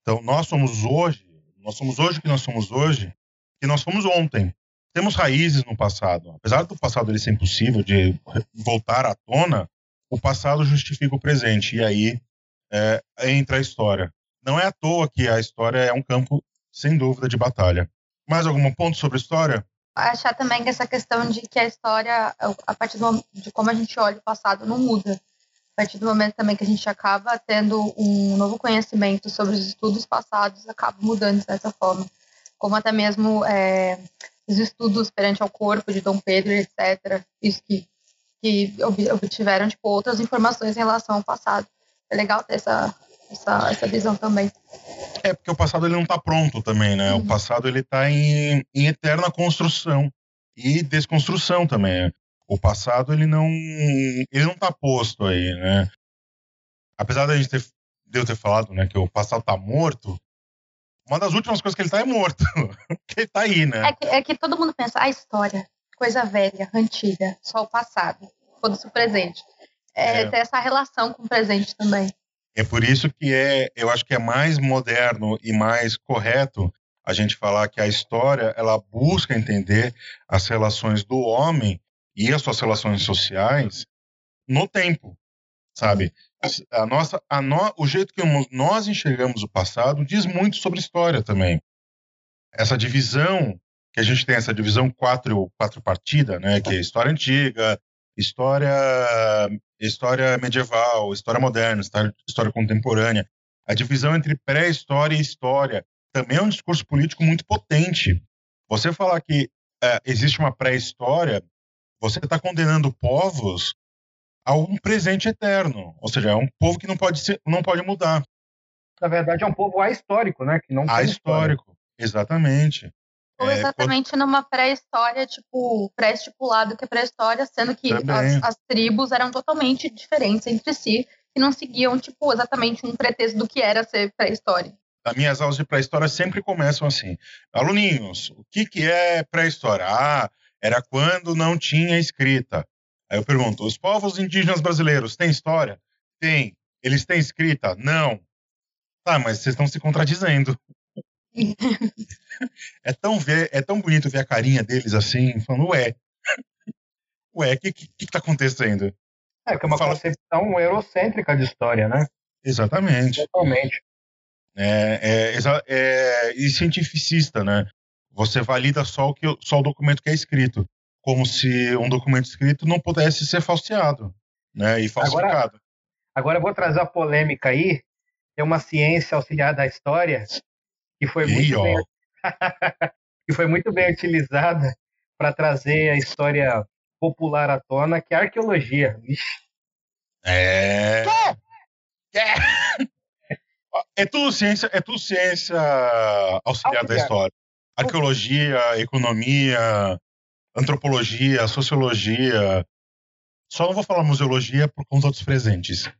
Então, 0.00 0.22
nós 0.22 0.48
somos 0.48 0.84
hoje, 0.84 1.24
nós 1.58 1.76
somos 1.76 1.98
hoje 1.98 2.20
que 2.20 2.28
nós 2.28 2.40
somos 2.40 2.70
hoje, 2.70 3.14
que 3.60 3.66
nós 3.66 3.82
fomos 3.82 4.04
ontem. 4.04 4.52
Temos 4.94 5.14
raízes 5.14 5.64
no 5.64 5.76
passado. 5.76 6.30
Apesar 6.32 6.62
do 6.64 6.76
passado 6.76 7.10
ele 7.10 7.18
ser 7.18 7.32
impossível 7.32 7.82
de 7.82 8.18
voltar 8.54 9.06
à 9.06 9.14
tona, 9.14 9.68
o 10.10 10.18
passado 10.20 10.64
justifica 10.64 11.14
o 11.14 11.20
presente. 11.20 11.76
E 11.76 11.84
aí 11.84 12.20
é, 12.72 13.02
entra 13.24 13.56
a 13.58 13.60
história. 13.60 14.12
Não 14.44 14.58
é 14.58 14.66
à 14.66 14.72
toa 14.72 15.08
que 15.08 15.28
a 15.28 15.38
história 15.38 15.78
é 15.78 15.92
um 15.92 16.02
campo, 16.02 16.44
sem 16.72 16.98
dúvida, 16.98 17.28
de 17.28 17.36
batalha. 17.36 17.88
Mais 18.28 18.46
algum 18.46 18.72
ponto 18.72 18.96
sobre 18.96 19.18
história? 19.18 19.64
Achar 19.94 20.34
também 20.34 20.62
que 20.62 20.70
essa 20.70 20.86
questão 20.86 21.28
de 21.28 21.42
que 21.42 21.58
a 21.58 21.66
história, 21.66 22.34
a 22.66 22.74
partir 22.74 22.98
do, 22.98 23.22
de 23.32 23.52
como 23.52 23.68
a 23.70 23.74
gente 23.74 23.98
olha 24.00 24.16
o 24.16 24.22
passado, 24.22 24.66
não 24.66 24.78
muda. 24.78 25.20
A 25.72 25.82
partir 25.82 25.98
do 25.98 26.06
momento 26.06 26.34
também 26.34 26.56
que 26.56 26.64
a 26.64 26.66
gente 26.66 26.88
acaba 26.88 27.38
tendo 27.38 27.92
um 27.96 28.36
novo 28.36 28.58
conhecimento 28.58 29.28
sobre 29.28 29.54
os 29.54 29.66
estudos 29.66 30.06
passados, 30.06 30.68
acaba 30.68 30.96
mudando 31.00 31.44
dessa 31.44 31.70
forma. 31.70 32.06
Como 32.58 32.74
até 32.74 32.92
mesmo 32.92 33.44
é, 33.44 33.98
os 34.46 34.58
estudos 34.58 35.10
perante 35.10 35.42
ao 35.42 35.50
corpo 35.50 35.92
de 35.92 36.00
Dom 36.00 36.18
Pedro, 36.18 36.52
etc. 36.52 37.22
Isso 37.40 37.62
que, 37.62 37.86
que 38.42 38.74
obtiveram 39.12 39.68
tipo, 39.68 39.88
outras 39.88 40.20
informações 40.20 40.76
em 40.76 40.80
relação 40.80 41.16
ao 41.16 41.24
passado. 41.24 41.66
É 42.10 42.16
legal 42.16 42.42
ter 42.42 42.54
essa, 42.54 42.94
essa, 43.32 43.70
essa 43.70 43.86
visão 43.86 44.14
também. 44.16 44.50
É, 45.22 45.32
porque 45.34 45.50
o 45.50 45.56
passado 45.56 45.86
ele 45.86 45.94
não 45.94 46.02
está 46.02 46.18
pronto 46.18 46.62
também, 46.62 46.96
né? 46.96 47.12
Uhum. 47.12 47.20
O 47.20 47.26
passado 47.26 47.68
ele 47.68 47.80
está 47.80 48.10
em, 48.10 48.64
em 48.74 48.86
eterna 48.86 49.30
construção 49.30 50.12
e 50.56 50.82
desconstrução 50.82 51.66
também. 51.66 52.12
O 52.46 52.58
passado 52.58 53.12
ele 53.12 53.26
não 53.26 53.46
ele 53.48 54.44
não 54.44 54.52
está 54.52 54.70
posto 54.70 55.24
aí, 55.24 55.54
né? 55.54 55.88
Apesar 56.98 57.26
da 57.26 57.36
gente 57.36 57.48
ter, 57.48 57.64
de 58.06 58.18
eu 58.18 58.26
ter 58.26 58.36
falado, 58.36 58.72
né, 58.72 58.86
que 58.86 58.98
o 58.98 59.08
passado 59.08 59.40
está 59.40 59.56
morto, 59.56 60.16
uma 61.08 61.18
das 61.18 61.34
últimas 61.34 61.60
coisas 61.60 61.74
que 61.74 61.82
ele 61.82 61.88
está 61.88 62.00
é 62.00 62.04
morto. 62.04 62.44
que 63.08 63.20
ele 63.20 63.26
está 63.26 63.40
aí, 63.40 63.66
né? 63.66 63.88
É 63.88 63.92
que, 63.92 64.06
é 64.06 64.22
que, 64.22 64.36
todo 64.36 64.56
mundo 64.56 64.74
pensa, 64.74 65.00
a 65.00 65.08
história, 65.08 65.66
coisa 65.96 66.24
velha, 66.24 66.70
antiga, 66.72 67.36
só 67.42 67.62
o 67.62 67.66
passado, 67.66 68.28
foda-se 68.60 68.86
o 68.86 68.90
presente. 68.90 69.42
É, 69.94 70.22
é. 70.22 70.30
ter 70.30 70.38
essa 70.38 70.58
relação 70.58 71.12
com 71.12 71.22
o 71.24 71.28
presente 71.28 71.76
também. 71.76 72.12
É 72.54 72.62
por 72.62 72.84
isso 72.84 73.10
que 73.10 73.32
é, 73.32 73.70
eu 73.74 73.88
acho 73.90 74.04
que 74.04 74.14
é 74.14 74.18
mais 74.18 74.58
moderno 74.58 75.38
e 75.42 75.52
mais 75.52 75.96
correto 75.96 76.72
a 77.04 77.12
gente 77.12 77.36
falar 77.36 77.68
que 77.68 77.80
a 77.80 77.86
história 77.86 78.54
ela 78.56 78.80
busca 78.90 79.36
entender 79.36 79.94
as 80.28 80.46
relações 80.46 81.02
do 81.02 81.18
homem 81.18 81.80
e 82.14 82.32
as 82.32 82.42
suas 82.42 82.60
relações 82.60 83.02
sociais 83.02 83.86
no 84.46 84.68
tempo, 84.68 85.16
sabe? 85.74 86.12
A 86.70 86.86
nossa, 86.86 87.22
a 87.28 87.40
no, 87.40 87.72
o 87.78 87.86
jeito 87.86 88.12
que 88.12 88.22
nós 88.50 88.86
enxergamos 88.86 89.42
o 89.42 89.48
passado 89.48 90.04
diz 90.04 90.26
muito 90.26 90.56
sobre 90.56 90.78
história 90.78 91.22
também. 91.22 91.60
Essa 92.52 92.76
divisão 92.76 93.58
que 93.92 94.00
a 94.00 94.02
gente 94.02 94.24
tem 94.24 94.36
essa 94.36 94.54
divisão 94.54 94.90
quatro 94.90 95.50
quatro 95.58 95.80
partida, 95.82 96.38
né? 96.38 96.60
Que 96.60 96.70
é 96.70 96.80
história 96.80 97.10
antiga, 97.10 97.80
história 98.16 98.70
história 99.80 100.38
medieval, 100.38 101.12
história 101.12 101.40
moderna, 101.40 101.80
história, 101.80 102.14
história 102.28 102.52
contemporânea. 102.52 103.28
A 103.66 103.74
divisão 103.74 104.14
entre 104.14 104.36
pré-história 104.44 105.16
e 105.16 105.20
história 105.20 105.84
também 106.12 106.38
é 106.38 106.42
um 106.42 106.48
discurso 106.48 106.86
político 106.86 107.24
muito 107.24 107.44
potente. 107.44 108.22
Você 108.68 108.92
falar 108.92 109.20
que 109.20 109.50
é, 109.82 109.98
existe 110.04 110.38
uma 110.38 110.54
pré-história, 110.54 111.42
você 112.00 112.18
está 112.18 112.38
condenando 112.38 112.92
povos 112.92 113.74
a 114.44 114.54
um 114.54 114.76
presente 114.76 115.28
eterno, 115.28 115.94
ou 116.00 116.08
seja, 116.08 116.30
é 116.30 116.34
um 116.34 116.48
povo 116.58 116.78
que 116.78 116.86
não 116.86 116.96
pode 116.96 117.20
ser, 117.20 117.40
não 117.46 117.62
pode 117.62 117.82
mudar. 117.82 118.22
Na 119.00 119.08
verdade, 119.08 119.42
é 119.42 119.46
um 119.46 119.54
povo 119.54 119.80
ahistórico, 119.80 120.44
né? 120.44 120.60
Que 120.60 120.72
não 120.72 120.88
ahistórico, 120.88 121.76
exatamente. 121.98 122.92
Ou 123.42 123.50
é, 123.50 123.58
exatamente 123.58 124.16
numa 124.16 124.42
pré-história, 124.42 125.26
tipo, 125.26 125.90
pré-estipulado 125.96 126.76
que 126.76 126.84
é 126.84 126.88
pré-história, 126.88 127.46
sendo 127.46 127.74
que 127.74 127.92
as, 127.92 128.42
as, 128.42 128.56
tribos 128.68 129.12
eram 129.12 129.30
totalmente 129.30 129.90
diferentes 129.90 130.46
entre 130.46 130.72
si 130.72 131.06
e 131.34 131.40
não 131.40 131.50
seguiam, 131.52 131.98
tipo, 131.98 132.32
exatamente 132.32 132.86
um 132.86 132.94
pretexto 132.94 133.38
do 133.38 133.48
que 133.48 133.60
era 133.60 133.84
ser 133.84 134.12
pré-história. 134.16 134.72
As 135.04 135.14
minhas 135.14 135.40
aulas 135.40 135.56
de 135.56 135.64
pré-história 135.64 136.08
sempre 136.08 136.42
começam 136.42 136.86
assim. 136.86 137.16
Aluninhos, 137.52 138.30
o 138.30 138.44
que, 138.50 138.64
que 138.64 138.88
é 138.88 139.24
pré-história? 139.24 139.86
Ah, 139.88 140.30
era 140.62 140.80
quando 140.80 141.34
não 141.34 141.58
tinha 141.58 141.98
escrita. 141.98 142.64
Aí 143.10 143.18
eu 143.18 143.24
pergunto, 143.24 143.66
os 143.66 143.76
povos 143.76 144.18
indígenas 144.18 144.60
brasileiros 144.60 145.16
têm 145.16 145.28
história? 145.28 145.80
Tem. 146.20 146.56
Eles 146.82 147.04
têm 147.04 147.18
escrita? 147.18 147.74
Não. 147.74 148.20
Tá, 149.04 149.18
mas 149.18 149.38
vocês 149.38 149.54
estão 149.54 149.66
se 149.66 149.80
contradizendo. 149.80 150.56
É, 152.84 152.92
tão 152.92 153.18
ver, 153.18 153.48
é 153.52 153.62
tão 153.62 153.80
bonito 153.80 154.10
ver 154.10 154.18
a 154.18 154.24
carinha 154.24 154.62
deles 154.62 154.94
assim, 154.94 155.40
falando, 155.40 155.68
ué, 155.70 155.94
ué, 157.34 157.54
o 157.54 157.60
que, 157.60 157.72
que, 157.72 157.88
que 157.98 158.06
tá 158.06 158.18
acontecendo? 158.18 158.94
É, 159.46 159.58
que 159.58 159.64
é 159.64 159.66
uma 159.66 159.78
Fala... 159.78 159.94
concepção 159.94 160.60
eurocêntrica 160.60 161.36
de 161.36 161.44
história, 161.44 161.88
né? 161.88 162.06
Exatamente. 162.44 163.20
Totalmente. 163.26 163.82
É, 164.56 165.34
é, 165.34 165.38
é, 165.66 166.32
e 166.34 166.50
cientificista, 166.50 167.42
né? 167.42 167.66
Você 168.10 168.42
valida 168.42 168.84
só 168.84 169.08
o, 169.08 169.14
que, 169.14 169.26
só 169.40 169.60
o 169.60 169.62
documento 169.62 170.02
que 170.02 170.10
é 170.10 170.14
escrito, 170.14 170.68
como 171.00 171.24
se 171.24 171.74
um 171.76 171.88
documento 171.88 172.26
escrito 172.26 172.66
não 172.66 172.78
pudesse 172.78 173.26
ser 173.26 173.40
falseado, 173.40 174.14
né? 174.54 174.80
E 174.80 174.88
falsificado. 174.88 175.32
Agora, 175.34 175.60
agora 176.14 176.38
eu 176.38 176.42
vou 176.42 176.54
trazer 176.54 176.80
a 176.80 176.86
polêmica 176.86 177.48
aí. 177.48 177.82
Tem 178.36 178.44
uma 178.44 178.58
ciência 178.58 179.16
auxiliar 179.16 179.54
da 179.54 179.66
história 179.66 180.24
que 181.02 181.08
foi 181.08 181.26
muito 181.26 181.62
bem, 181.64 181.76
que 183.26 183.34
foi 183.34 183.46
muito 183.48 183.72
bem 183.72 183.92
utilizada 183.92 184.72
para 185.18 185.32
trazer 185.32 185.90
a 185.90 185.96
história 185.96 186.64
popular 187.00 187.50
à 187.50 187.58
tona, 187.58 188.00
que 188.00 188.14
é 188.14 188.18
a 188.18 188.20
arqueologia. 188.20 189.00
É. 190.24 191.04
É. 192.14 192.34
É 193.96 194.04
tudo 194.04 194.30
ciência, 194.30 194.68
é 194.70 194.82
tudo 194.82 194.98
ciência 194.98 195.56
auxiliar, 195.56 196.42
auxiliar. 196.44 196.84
da 196.84 196.96
história. 196.96 197.32
Arqueologia, 197.74 198.78
economia, 198.78 199.98
antropologia, 200.54 201.48
sociologia. 201.48 202.66
Só 203.50 203.64
não 203.64 203.72
vou 203.72 203.82
falar 203.82 204.04
museologia 204.04 204.68
por 204.68 204.84
conta 204.84 205.08
dos 205.08 205.22
presentes. 205.22 205.90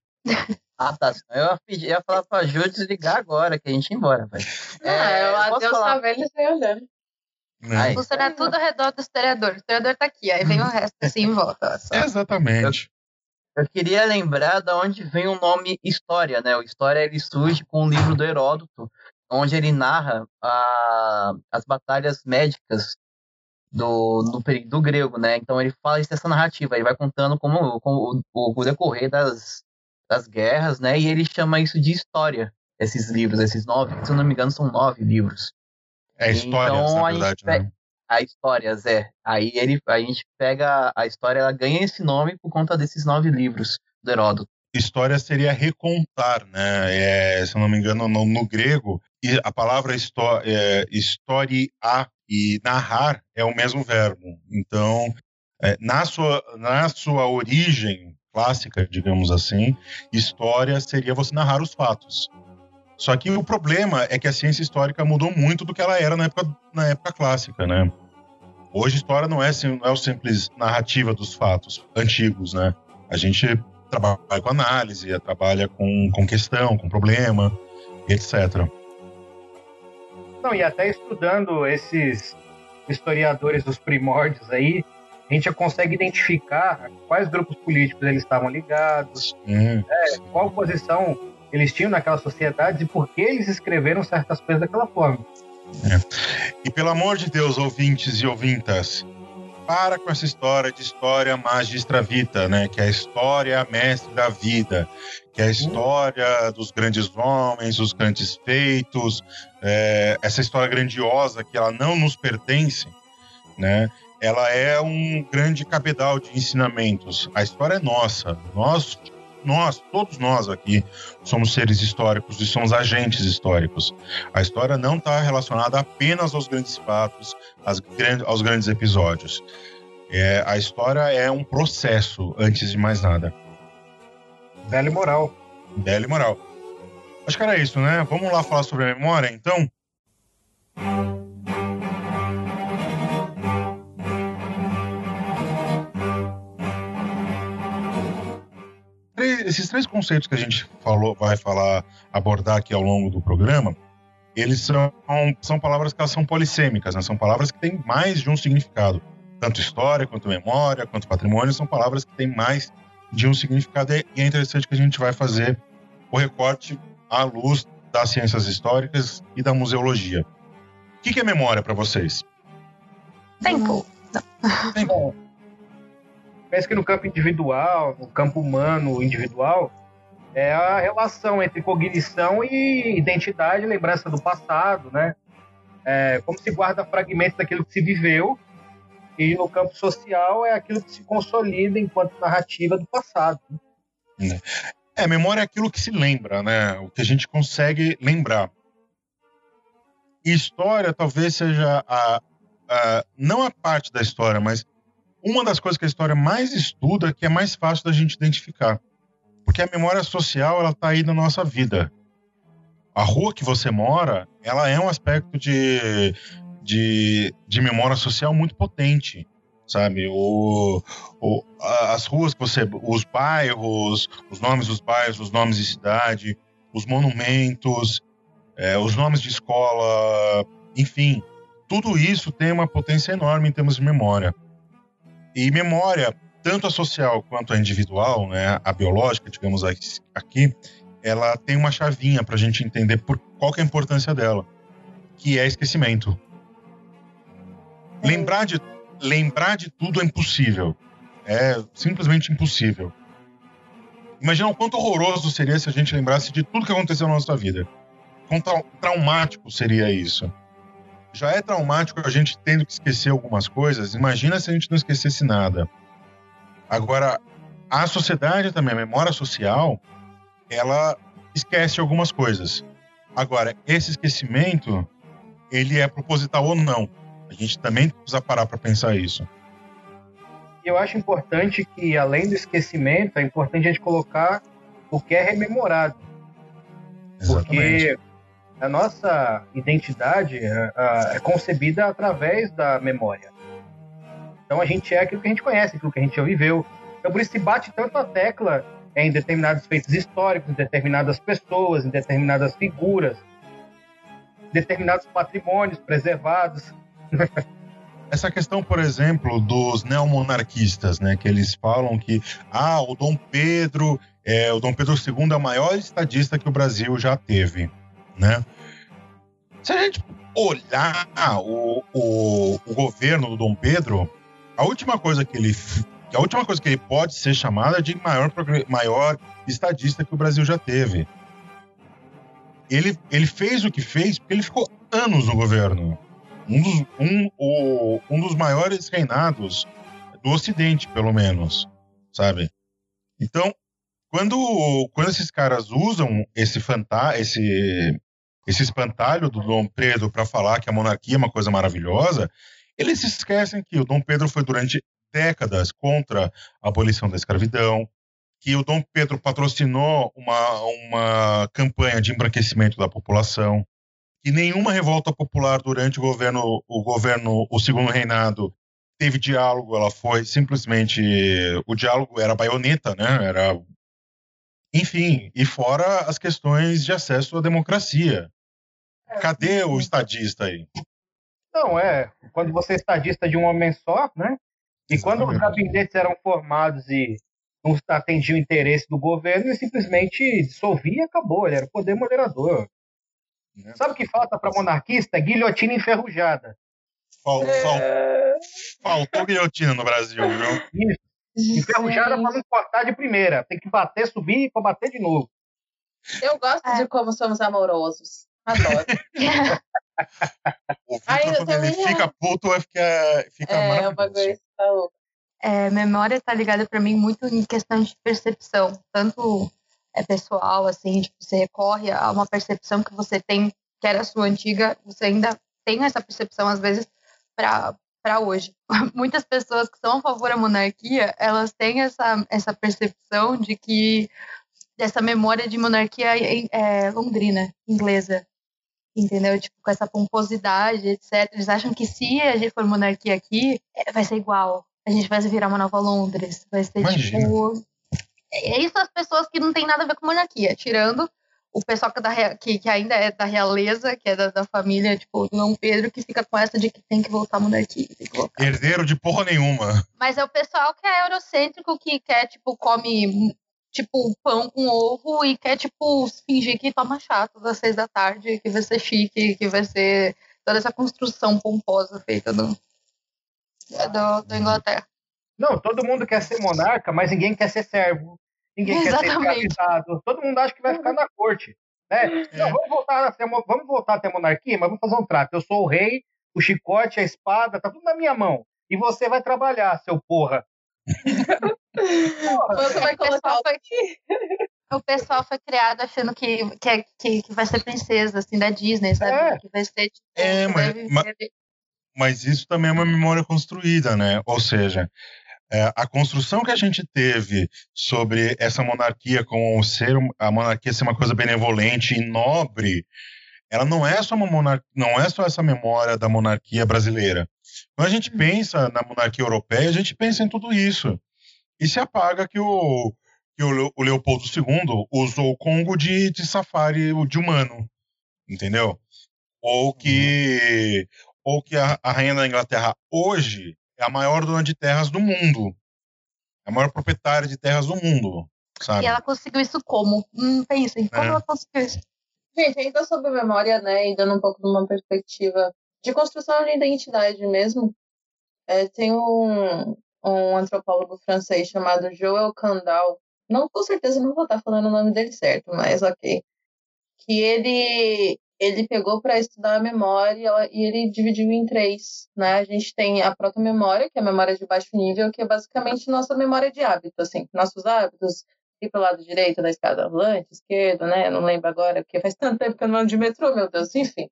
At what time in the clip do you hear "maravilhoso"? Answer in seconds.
413.68-413.94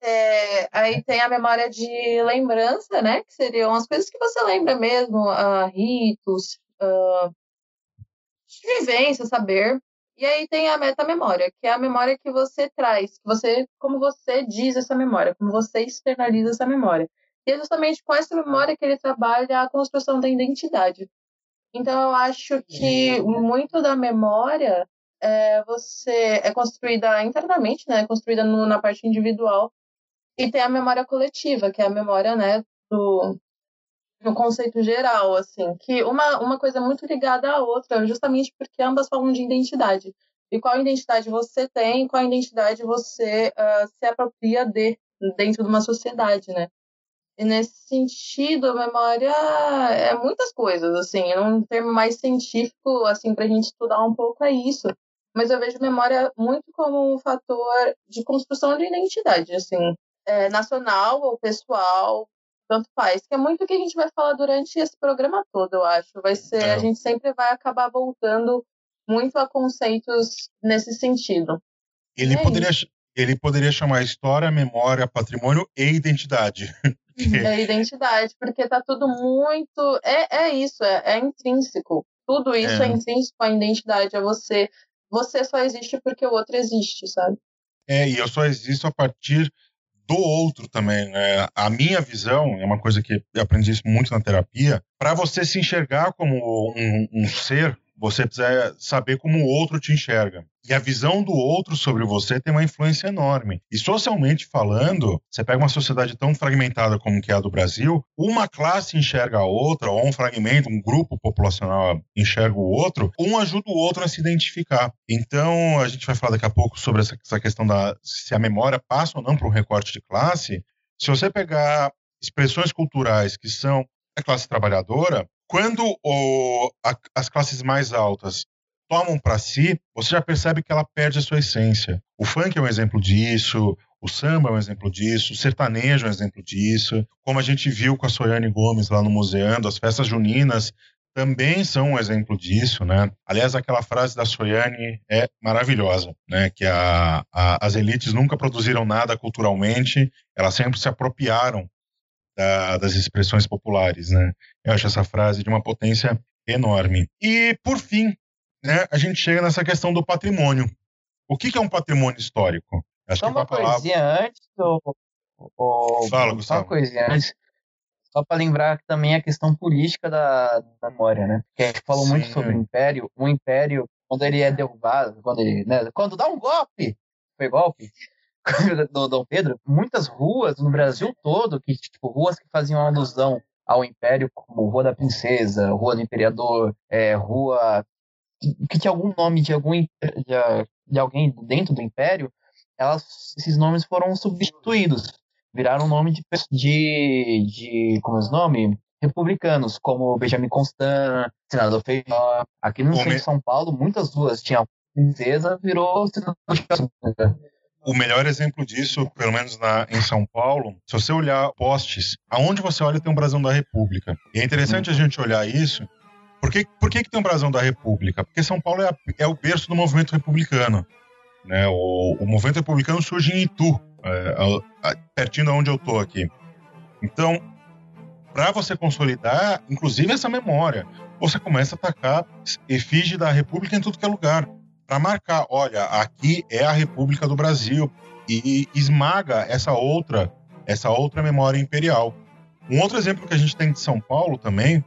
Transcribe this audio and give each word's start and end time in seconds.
É, 0.00 0.68
aí 0.70 1.02
tem 1.02 1.20
a 1.20 1.28
memória 1.28 1.68
de 1.68 2.22
lembrança, 2.22 3.02
né? 3.02 3.24
Que 3.24 3.34
seriam 3.34 3.74
as 3.74 3.88
coisas 3.88 4.08
que 4.08 4.18
você 4.18 4.40
lembra 4.44 4.76
mesmo, 4.76 5.28
ah, 5.30 5.66
ritos, 5.66 6.60
de 8.48 8.78
vivência, 8.78 9.26
saber. 9.26 9.80
E 10.16 10.24
aí 10.24 10.46
tem 10.48 10.68
a 10.68 10.78
metamemória, 10.78 11.50
que 11.60 11.66
é 11.66 11.72
a 11.72 11.78
memória 11.78 12.16
que 12.16 12.30
você 12.30 12.70
traz, 12.70 13.18
que 13.18 13.24
você, 13.24 13.66
como 13.78 13.98
você 13.98 14.44
diz 14.46 14.76
essa 14.76 14.94
memória, 14.94 15.34
como 15.34 15.50
você 15.50 15.80
externaliza 15.80 16.50
essa 16.50 16.66
memória. 16.66 17.10
E 17.46 17.52
é 17.52 17.56
justamente 17.58 18.02
com 18.04 18.14
essa 18.14 18.34
memória 18.36 18.76
que 18.76 18.84
ele 18.84 18.96
trabalha 18.96 19.62
a 19.62 19.68
construção 19.68 20.20
da 20.20 20.28
identidade. 20.28 21.10
Então 21.74 22.00
eu 22.00 22.14
acho 22.14 22.62
que 22.62 23.20
muito 23.22 23.82
da 23.82 23.96
memória 23.96 24.88
é 25.20 25.64
você 25.64 26.40
é 26.44 26.52
construída 26.52 27.22
internamente, 27.24 27.84
né? 27.88 28.00
É 28.02 28.06
construída 28.06 28.44
no- 28.44 28.66
na 28.66 28.80
parte 28.80 29.06
individual 29.06 29.72
e 30.38 30.50
tem 30.50 30.60
a 30.60 30.68
memória 30.68 31.04
coletiva, 31.04 31.70
que 31.72 31.82
é 31.82 31.86
a 31.86 31.90
memória, 31.90 32.36
né, 32.36 32.62
do 32.90 33.38
no 34.24 34.34
conceito 34.34 34.82
geral, 34.82 35.34
assim, 35.36 35.76
que 35.78 36.02
uma, 36.02 36.40
uma 36.40 36.58
coisa 36.58 36.80
muito 36.80 37.06
ligada 37.06 37.50
à 37.50 37.58
outra, 37.62 38.06
justamente 38.06 38.52
porque 38.58 38.82
ambas 38.82 39.08
falam 39.08 39.32
de 39.32 39.42
identidade. 39.42 40.14
E 40.50 40.60
qual 40.60 40.80
identidade 40.80 41.28
você 41.28 41.68
tem, 41.68 42.06
qual 42.08 42.24
identidade 42.24 42.82
você 42.82 43.52
ah, 43.56 43.86
se 43.86 44.06
apropria 44.06 44.64
de 44.64 44.98
dentro 45.36 45.62
de 45.62 45.68
uma 45.68 45.80
sociedade, 45.80 46.52
né? 46.52 46.68
E 47.36 47.44
nesse 47.44 47.74
sentido, 47.88 48.68
a 48.68 48.74
memória 48.74 49.30
é 49.30 50.14
muitas 50.14 50.52
coisas, 50.52 50.94
assim, 50.94 51.36
um 51.36 51.62
termo 51.62 51.92
mais 51.92 52.16
científico, 52.20 53.04
assim, 53.06 53.34
para 53.34 53.44
a 53.44 53.48
gente 53.48 53.64
estudar 53.64 54.04
um 54.04 54.14
pouco 54.14 54.44
é 54.44 54.52
isso. 54.52 54.86
Mas 55.34 55.50
eu 55.50 55.58
vejo 55.58 55.80
memória 55.80 56.32
muito 56.36 56.64
como 56.72 57.12
um 57.12 57.18
fator 57.18 57.94
de 58.08 58.22
construção 58.22 58.78
de 58.78 58.86
identidade, 58.86 59.52
assim, 59.52 59.94
é, 60.26 60.48
nacional 60.48 61.20
ou 61.22 61.36
pessoal, 61.38 62.28
tanto 62.68 62.88
faz. 62.94 63.22
Que 63.26 63.34
é 63.34 63.38
muito 63.38 63.64
o 63.64 63.66
que 63.66 63.74
a 63.74 63.78
gente 63.78 63.94
vai 63.94 64.08
falar 64.14 64.34
durante 64.34 64.78
esse 64.78 64.96
programa 64.98 65.44
todo, 65.52 65.74
eu 65.74 65.84
acho. 65.84 66.20
Vai 66.22 66.34
ser, 66.36 66.62
É. 66.62 66.74
a 66.74 66.78
gente 66.78 66.98
sempre 66.98 67.32
vai 67.32 67.52
acabar 67.52 67.88
voltando 67.90 68.64
muito 69.08 69.36
a 69.36 69.48
conceitos 69.48 70.48
nesse 70.62 70.94
sentido. 70.94 71.62
Ele 72.16 72.34
é 72.34 72.42
poderia 72.42 72.70
ele 73.16 73.38
poderia 73.38 73.70
chamar 73.70 74.02
história, 74.02 74.50
memória, 74.50 75.06
patrimônio 75.06 75.68
e 75.76 75.84
identidade. 75.84 76.74
É 77.16 77.60
identidade, 77.60 78.34
porque 78.40 78.66
tá 78.66 78.82
tudo 78.84 79.06
muito. 79.06 80.00
É, 80.02 80.46
é 80.46 80.48
isso, 80.52 80.82
é, 80.82 81.00
é 81.14 81.18
intrínseco. 81.18 82.04
Tudo 82.26 82.56
isso 82.56 82.82
é. 82.82 82.86
É. 82.86 82.88
intrínseco 82.88 83.36
à 83.38 83.50
identidade, 83.50 84.16
é 84.16 84.20
você. 84.20 84.68
Você 85.08 85.44
só 85.44 85.58
existe 85.58 86.00
porque 86.02 86.26
o 86.26 86.32
outro 86.32 86.56
existe, 86.56 87.06
sabe? 87.06 87.38
É, 87.88 88.08
e 88.08 88.18
eu 88.18 88.26
só 88.26 88.44
existo 88.44 88.88
a 88.88 88.92
partir 88.92 89.48
do 90.06 90.16
outro 90.16 90.68
também, 90.68 91.08
né? 91.10 91.46
A 91.54 91.70
minha 91.70 92.00
visão, 92.00 92.58
é 92.60 92.64
uma 92.64 92.78
coisa 92.78 93.02
que 93.02 93.22
eu 93.34 93.42
aprendi 93.42 93.70
isso 93.70 93.82
muito 93.84 94.12
na 94.12 94.20
terapia, 94.20 94.82
para 94.98 95.14
você 95.14 95.44
se 95.44 95.58
enxergar 95.58 96.12
como 96.12 96.74
um, 96.76 97.08
um 97.12 97.28
ser, 97.28 97.76
você 98.04 98.26
precisa 98.26 98.76
saber 98.78 99.16
como 99.16 99.38
o 99.38 99.46
outro 99.46 99.80
te 99.80 99.90
enxerga. 99.90 100.44
E 100.68 100.74
a 100.74 100.78
visão 100.78 101.22
do 101.22 101.32
outro 101.32 101.74
sobre 101.74 102.04
você 102.04 102.38
tem 102.38 102.52
uma 102.52 102.62
influência 102.62 103.08
enorme. 103.08 103.62
E 103.72 103.78
socialmente 103.78 104.46
falando, 104.46 105.18
você 105.30 105.42
pega 105.42 105.58
uma 105.58 105.70
sociedade 105.70 106.14
tão 106.14 106.34
fragmentada 106.34 106.98
como 106.98 107.20
que 107.22 107.32
é 107.32 107.34
a 107.34 107.40
do 107.40 107.50
Brasil, 107.50 108.04
uma 108.16 108.46
classe 108.46 108.98
enxerga 108.98 109.38
a 109.38 109.44
outra, 109.44 109.90
ou 109.90 110.06
um 110.06 110.12
fragmento, 110.12 110.68
um 110.68 110.82
grupo 110.82 111.18
populacional 111.18 111.98
enxerga 112.14 112.58
o 112.58 112.70
outro, 112.70 113.10
um 113.18 113.38
ajuda 113.38 113.70
o 113.70 113.78
outro 113.78 114.04
a 114.04 114.08
se 114.08 114.20
identificar. 114.20 114.92
Então, 115.08 115.80
a 115.80 115.88
gente 115.88 116.06
vai 116.06 116.14
falar 116.14 116.32
daqui 116.32 116.46
a 116.46 116.50
pouco 116.50 116.78
sobre 116.78 117.00
essa, 117.00 117.16
essa 117.24 117.40
questão 117.40 117.66
da 117.66 117.96
se 118.02 118.34
a 118.34 118.38
memória 118.38 118.78
passa 118.86 119.16
ou 119.16 119.24
não 119.24 119.36
para 119.36 119.48
um 119.48 119.50
recorte 119.50 119.94
de 119.94 120.02
classe. 120.02 120.62
Se 121.00 121.08
você 121.08 121.30
pegar 121.30 121.90
expressões 122.22 122.70
culturais 122.70 123.38
que 123.38 123.48
são 123.48 123.82
a 124.16 124.22
classe 124.22 124.46
trabalhadora, 124.46 125.26
quando 125.48 125.82
o, 126.02 126.70
a, 126.84 126.96
as 127.14 127.28
classes 127.28 127.62
mais 127.62 127.92
altas 127.92 128.46
tomam 128.88 129.18
para 129.18 129.38
si, 129.38 129.80
você 129.94 130.10
já 130.10 130.22
percebe 130.22 130.62
que 130.62 130.70
ela 130.70 130.86
perde 130.94 131.18
a 131.18 131.22
sua 131.22 131.38
essência. 131.38 132.02
O 132.18 132.24
funk 132.24 132.56
é 132.56 132.60
um 132.60 132.66
exemplo 132.66 133.00
disso, 133.00 133.76
o 134.00 134.08
samba 134.08 134.50
é 134.50 134.52
um 134.52 134.58
exemplo 134.58 134.90
disso, 134.90 135.32
o 135.32 135.36
sertanejo 135.36 136.04
é 136.04 136.08
um 136.08 136.12
exemplo 136.12 136.42
disso. 136.42 137.06
Como 137.22 137.38
a 137.38 137.42
gente 137.42 137.70
viu 137.70 137.96
com 137.96 138.06
a 138.06 138.10
Soiane 138.10 138.50
Gomes 138.50 138.90
lá 138.90 139.02
no 139.02 139.10
Museando, 139.10 139.66
as 139.66 139.78
festas 139.78 140.06
juninas 140.06 140.72
também 141.14 141.64
são 141.64 141.92
um 141.92 141.98
exemplo 141.98 142.36
disso, 142.36 142.84
né? 142.84 143.10
Aliás, 143.24 143.54
aquela 143.54 143.82
frase 143.82 144.16
da 144.16 144.24
Soiane 144.24 145.00
é 145.08 145.28
maravilhosa, 145.40 146.14
né? 146.28 146.50
Que 146.50 146.66
a, 146.66 147.24
a, 147.32 147.64
as 147.64 147.76
elites 147.76 148.12
nunca 148.12 148.36
produziram 148.36 148.84
nada 148.84 149.16
culturalmente, 149.16 150.12
elas 150.36 150.54
sempre 150.54 150.78
se 150.78 150.88
apropriaram 150.88 151.70
da, 152.36 152.76
das 152.78 152.94
expressões 152.94 153.46
populares, 153.46 154.10
né? 154.10 154.32
Eu 154.64 154.72
acho 154.72 154.86
essa 154.86 155.04
frase 155.04 155.42
de 155.42 155.48
uma 155.48 155.62
potência 155.62 156.18
enorme. 156.46 157.08
E, 157.20 157.58
por 157.62 157.78
fim, 157.78 158.14
né, 158.62 158.86
a 158.90 158.98
gente 158.98 159.16
chega 159.16 159.42
nessa 159.42 159.64
questão 159.64 159.92
do 159.92 160.04
patrimônio. 160.04 160.64
O 161.28 161.36
que, 161.36 161.50
que 161.50 161.58
é 161.58 161.60
um 161.60 161.68
patrimônio 161.68 162.18
histórico? 162.18 162.84
Acho 163.08 163.20
só 163.20 163.28
uma 163.28 163.46
palavra... 163.46 163.72
coisinha 163.72 164.02
antes, 164.20 164.40
o, 164.58 164.94
o, 165.56 166.08
Fala, 166.08 166.34
Gustavo. 166.34 166.42
Só 166.42 166.54
uma 166.58 166.64
coisinha 166.64 167.06
antes. 167.10 167.34
Só 168.10 168.24
para 168.24 168.36
lembrar 168.36 168.78
também 168.86 169.14
a 169.14 169.22
questão 169.22 169.54
política 169.54 170.08
da, 170.08 170.60
da 170.80 170.90
memória, 170.90 171.26
né? 171.26 171.42
Porque 171.48 171.62
a 171.64 171.66
gente 171.66 171.82
falou 171.84 172.04
Sim. 172.04 172.10
muito 172.10 172.28
sobre 172.28 172.54
o 172.54 172.58
Império. 172.58 173.10
O 173.16 173.28
Império, 173.28 173.88
quando 174.06 174.22
ele 174.22 174.40
é 174.40 174.52
derrubado, 174.52 175.20
quando 175.20 175.40
ele, 175.40 175.64
né, 175.64 175.90
quando 175.92 176.16
dá 176.16 176.28
um 176.28 176.38
golpe, 176.38 176.96
foi 177.36 177.48
golpe, 177.48 177.90
do 178.92 179.08
Dom 179.08 179.24
Pedro, 179.24 179.58
muitas 179.66 180.06
ruas 180.06 180.58
no 180.58 180.70
Brasil 180.70 181.14
todo, 181.22 181.60
que 181.60 181.74
tipo, 181.74 182.08
ruas 182.08 182.38
que 182.38 182.46
faziam 182.52 182.80
alusão 182.80 183.40
ao 183.66 183.84
Império, 183.84 184.30
como 184.34 184.68
Rua 184.68 184.84
da 184.84 184.94
Princesa, 184.94 185.70
Rua 185.72 185.96
do 185.96 186.02
Imperador, 186.02 186.74
é, 186.88 187.14
Rua 187.14 187.84
que 188.68 188.78
tinha 188.78 188.90
algum 188.90 189.14
nome 189.16 189.40
de 189.40 189.52
algum 189.52 189.72
de, 189.72 189.88
de 190.86 190.98
alguém 190.98 191.34
dentro 191.44 191.74
do 191.74 191.80
Império, 191.80 192.30
elas, 192.78 193.34
esses 193.38 193.56
nomes 193.56 193.84
foram 193.84 194.14
substituídos, 194.14 195.18
viraram 195.52 195.88
nome 195.88 196.12
de, 196.12 196.22
de, 196.50 197.46
de 197.46 198.00
como 198.02 198.18
é 198.18 198.20
o 198.20 198.30
nome? 198.30 198.78
Republicanos, 199.02 199.78
como 199.78 200.16
Benjamin 200.18 200.48
Constant, 200.48 201.30
senador 201.50 201.82
Feijó. 201.84 202.44
Aqui 202.60 202.82
no 202.82 202.96
centro 202.96 203.10
de 203.10 203.18
São 203.20 203.40
Paulo, 203.40 203.72
muitas 203.72 204.14
ruas 204.14 204.42
tinham 204.42 204.66
princesa, 204.94 205.58
virou 205.62 206.06
o 207.84 207.94
melhor 207.94 208.26
exemplo 208.26 208.64
disso, 208.64 209.08
pelo 209.10 209.32
menos 209.32 209.58
na, 209.58 209.86
em 209.90 210.00
São 210.00 210.24
Paulo, 210.26 210.74
se 210.86 210.92
você 210.92 211.12
olhar 211.12 211.52
postes, 211.52 212.16
aonde 212.30 212.62
você 212.62 212.82
olha 212.82 212.98
tem 212.98 213.12
um 213.12 213.14
brasão 213.14 213.40
da 213.40 213.52
República. 213.52 214.16
E 214.34 214.40
é 214.40 214.44
interessante 214.44 214.90
a 214.90 214.92
gente 214.94 215.20
olhar 215.20 215.46
isso. 215.46 215.86
Por 216.40 216.50
que, 216.50 216.66
por 216.80 216.90
que, 216.90 217.02
que 217.02 217.10
tem 217.10 217.20
um 217.20 217.22
brasão 217.22 217.50
da 217.50 217.60
República? 217.60 218.24
Porque 218.24 218.42
São 218.42 218.60
Paulo 218.60 218.82
é, 218.82 218.88
a, 218.88 218.96
é 219.18 219.26
o 219.26 219.34
berço 219.34 219.68
do 219.68 219.74
movimento 219.74 220.12
republicano. 220.12 220.86
Né? 221.44 221.66
O, 221.68 222.16
o 222.20 222.26
movimento 222.26 222.56
republicano 222.56 223.02
surge 223.02 223.32
em 223.32 223.42
Itu, 223.42 223.78
é, 224.02 224.34
a, 224.82 224.90
a, 224.90 224.96
pertinho 225.14 225.46
de 225.46 225.52
onde 225.52 225.70
eu 225.70 225.76
estou 225.76 226.00
aqui. 226.00 226.26
Então, 227.02 227.38
para 228.32 228.50
você 228.50 228.76
consolidar, 228.76 229.62
inclusive 229.68 230.12
essa 230.12 230.28
memória, 230.28 230.86
você 231.20 231.38
começa 231.38 231.74
a 231.74 231.78
atacar 231.78 232.26
efígie 232.68 233.16
da 233.16 233.30
República 233.30 233.76
em 233.76 233.80
tudo 233.80 233.98
que 233.98 234.04
é 234.04 234.08
lugar 234.08 234.48
para 234.86 234.98
marcar, 234.98 235.46
olha, 235.48 235.84
aqui 235.84 236.44
é 236.50 236.64
a 236.64 236.72
República 236.72 237.26
do 237.26 237.36
Brasil 237.36 237.90
e 238.28 238.68
esmaga 238.74 239.46
essa 239.48 239.72
outra, 239.72 240.32
essa 240.66 240.90
outra 240.90 241.22
memória 241.22 241.58
imperial. 241.58 242.14
Um 242.70 242.80
outro 242.80 242.96
exemplo 242.96 243.26
que 243.26 243.34
a 243.34 243.38
gente 243.38 243.56
tem 243.56 243.72
de 243.72 243.80
São 243.80 244.00
Paulo 244.00 244.38
também 244.38 244.84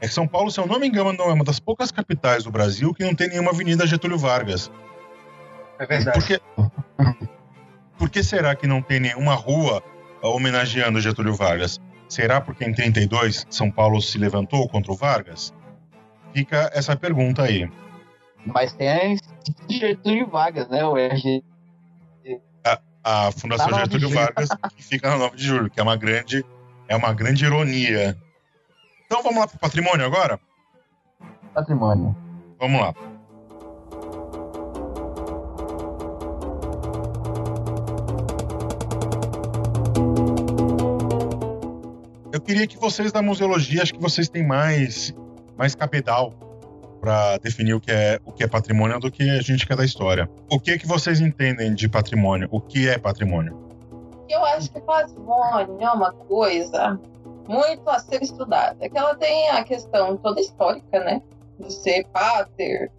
é 0.00 0.08
que 0.08 0.14
São 0.14 0.26
Paulo, 0.26 0.50
se 0.50 0.58
eu 0.58 0.66
não 0.66 0.80
me 0.80 0.88
engano, 0.88 1.12
não 1.12 1.30
é 1.30 1.32
uma 1.32 1.44
das 1.44 1.60
poucas 1.60 1.92
capitais 1.92 2.44
do 2.44 2.50
Brasil 2.50 2.92
que 2.92 3.04
não 3.04 3.14
tem 3.14 3.28
nenhuma 3.28 3.52
Avenida 3.52 3.86
Getúlio 3.86 4.18
Vargas. 4.18 4.70
É 5.78 5.86
verdade. 5.86 6.18
Por 6.18 6.26
que, 6.26 6.40
por 7.96 8.10
que 8.10 8.22
será 8.22 8.56
que 8.56 8.66
não 8.66 8.82
tem 8.82 8.98
nenhuma 8.98 9.34
rua 9.34 9.82
homenageando 10.20 11.00
Getúlio 11.00 11.34
Vargas? 11.34 11.80
Será 12.08 12.40
porque 12.40 12.64
em 12.64 12.72
32 12.72 13.46
São 13.48 13.70
Paulo 13.70 14.00
se 14.00 14.18
levantou 14.18 14.68
contra 14.68 14.92
o 14.92 14.96
Vargas? 14.96 15.54
Fica 16.34 16.70
essa 16.74 16.96
pergunta 16.96 17.42
aí. 17.42 17.70
Mas 18.46 18.72
tem 18.72 18.88
a 18.88 19.16
Getúlio 19.68 20.28
Vargas, 20.28 20.68
né? 20.68 20.84
O 20.84 20.96
RG. 20.96 21.42
A, 22.64 22.80
a 23.04 23.32
Fundação 23.32 23.68
tá 23.68 23.84
Getúlio 23.84 24.10
Vargas, 24.10 24.48
que 24.76 24.82
fica 24.82 25.10
na 25.10 25.18
9 25.18 25.36
de 25.36 25.44
julho, 25.44 25.70
que 25.70 25.78
é 25.78 25.82
uma 25.82 25.96
grande, 25.96 26.44
é 26.88 26.96
uma 26.96 27.12
grande 27.12 27.44
ironia. 27.44 28.16
Então 29.06 29.22
vamos 29.22 29.40
lá 29.40 29.46
para 29.46 29.56
o 29.56 29.60
patrimônio 29.60 30.04
agora? 30.04 30.40
Patrimônio. 31.54 32.16
Vamos 32.58 32.80
lá. 32.80 32.94
Eu 42.32 42.40
queria 42.40 42.66
que 42.66 42.78
vocês 42.78 43.12
da 43.12 43.20
museologia, 43.20 43.82
acho 43.82 43.92
que 43.92 44.00
vocês 44.00 44.28
têm 44.28 44.44
mais, 44.44 45.14
mais 45.56 45.74
cabedal 45.74 46.34
para 47.02 47.36
definir 47.38 47.74
o 47.74 47.80
que 47.80 47.90
é 47.90 48.20
o 48.24 48.30
que 48.30 48.44
é 48.44 48.46
patrimônio 48.46 49.00
do 49.00 49.10
que 49.10 49.28
a 49.28 49.42
gente 49.42 49.66
quer 49.66 49.76
da 49.76 49.84
história. 49.84 50.30
O 50.48 50.60
que 50.60 50.78
que 50.78 50.86
vocês 50.86 51.20
entendem 51.20 51.74
de 51.74 51.88
patrimônio? 51.88 52.48
O 52.52 52.60
que 52.60 52.88
é 52.88 52.96
patrimônio? 52.96 53.58
Eu 54.28 54.44
acho 54.44 54.70
que 54.70 54.80
patrimônio 54.80 55.78
é 55.80 55.90
uma 55.90 56.12
coisa 56.12 57.00
muito 57.48 57.90
a 57.90 57.98
ser 57.98 58.22
estudada. 58.22 58.88
Que 58.88 58.96
ela 58.96 59.16
tem 59.16 59.50
a 59.50 59.64
questão 59.64 60.16
toda 60.16 60.40
histórica, 60.40 61.00
né? 61.00 61.20
De 61.58 61.72
ser 61.72 62.06
pater, 62.12 62.92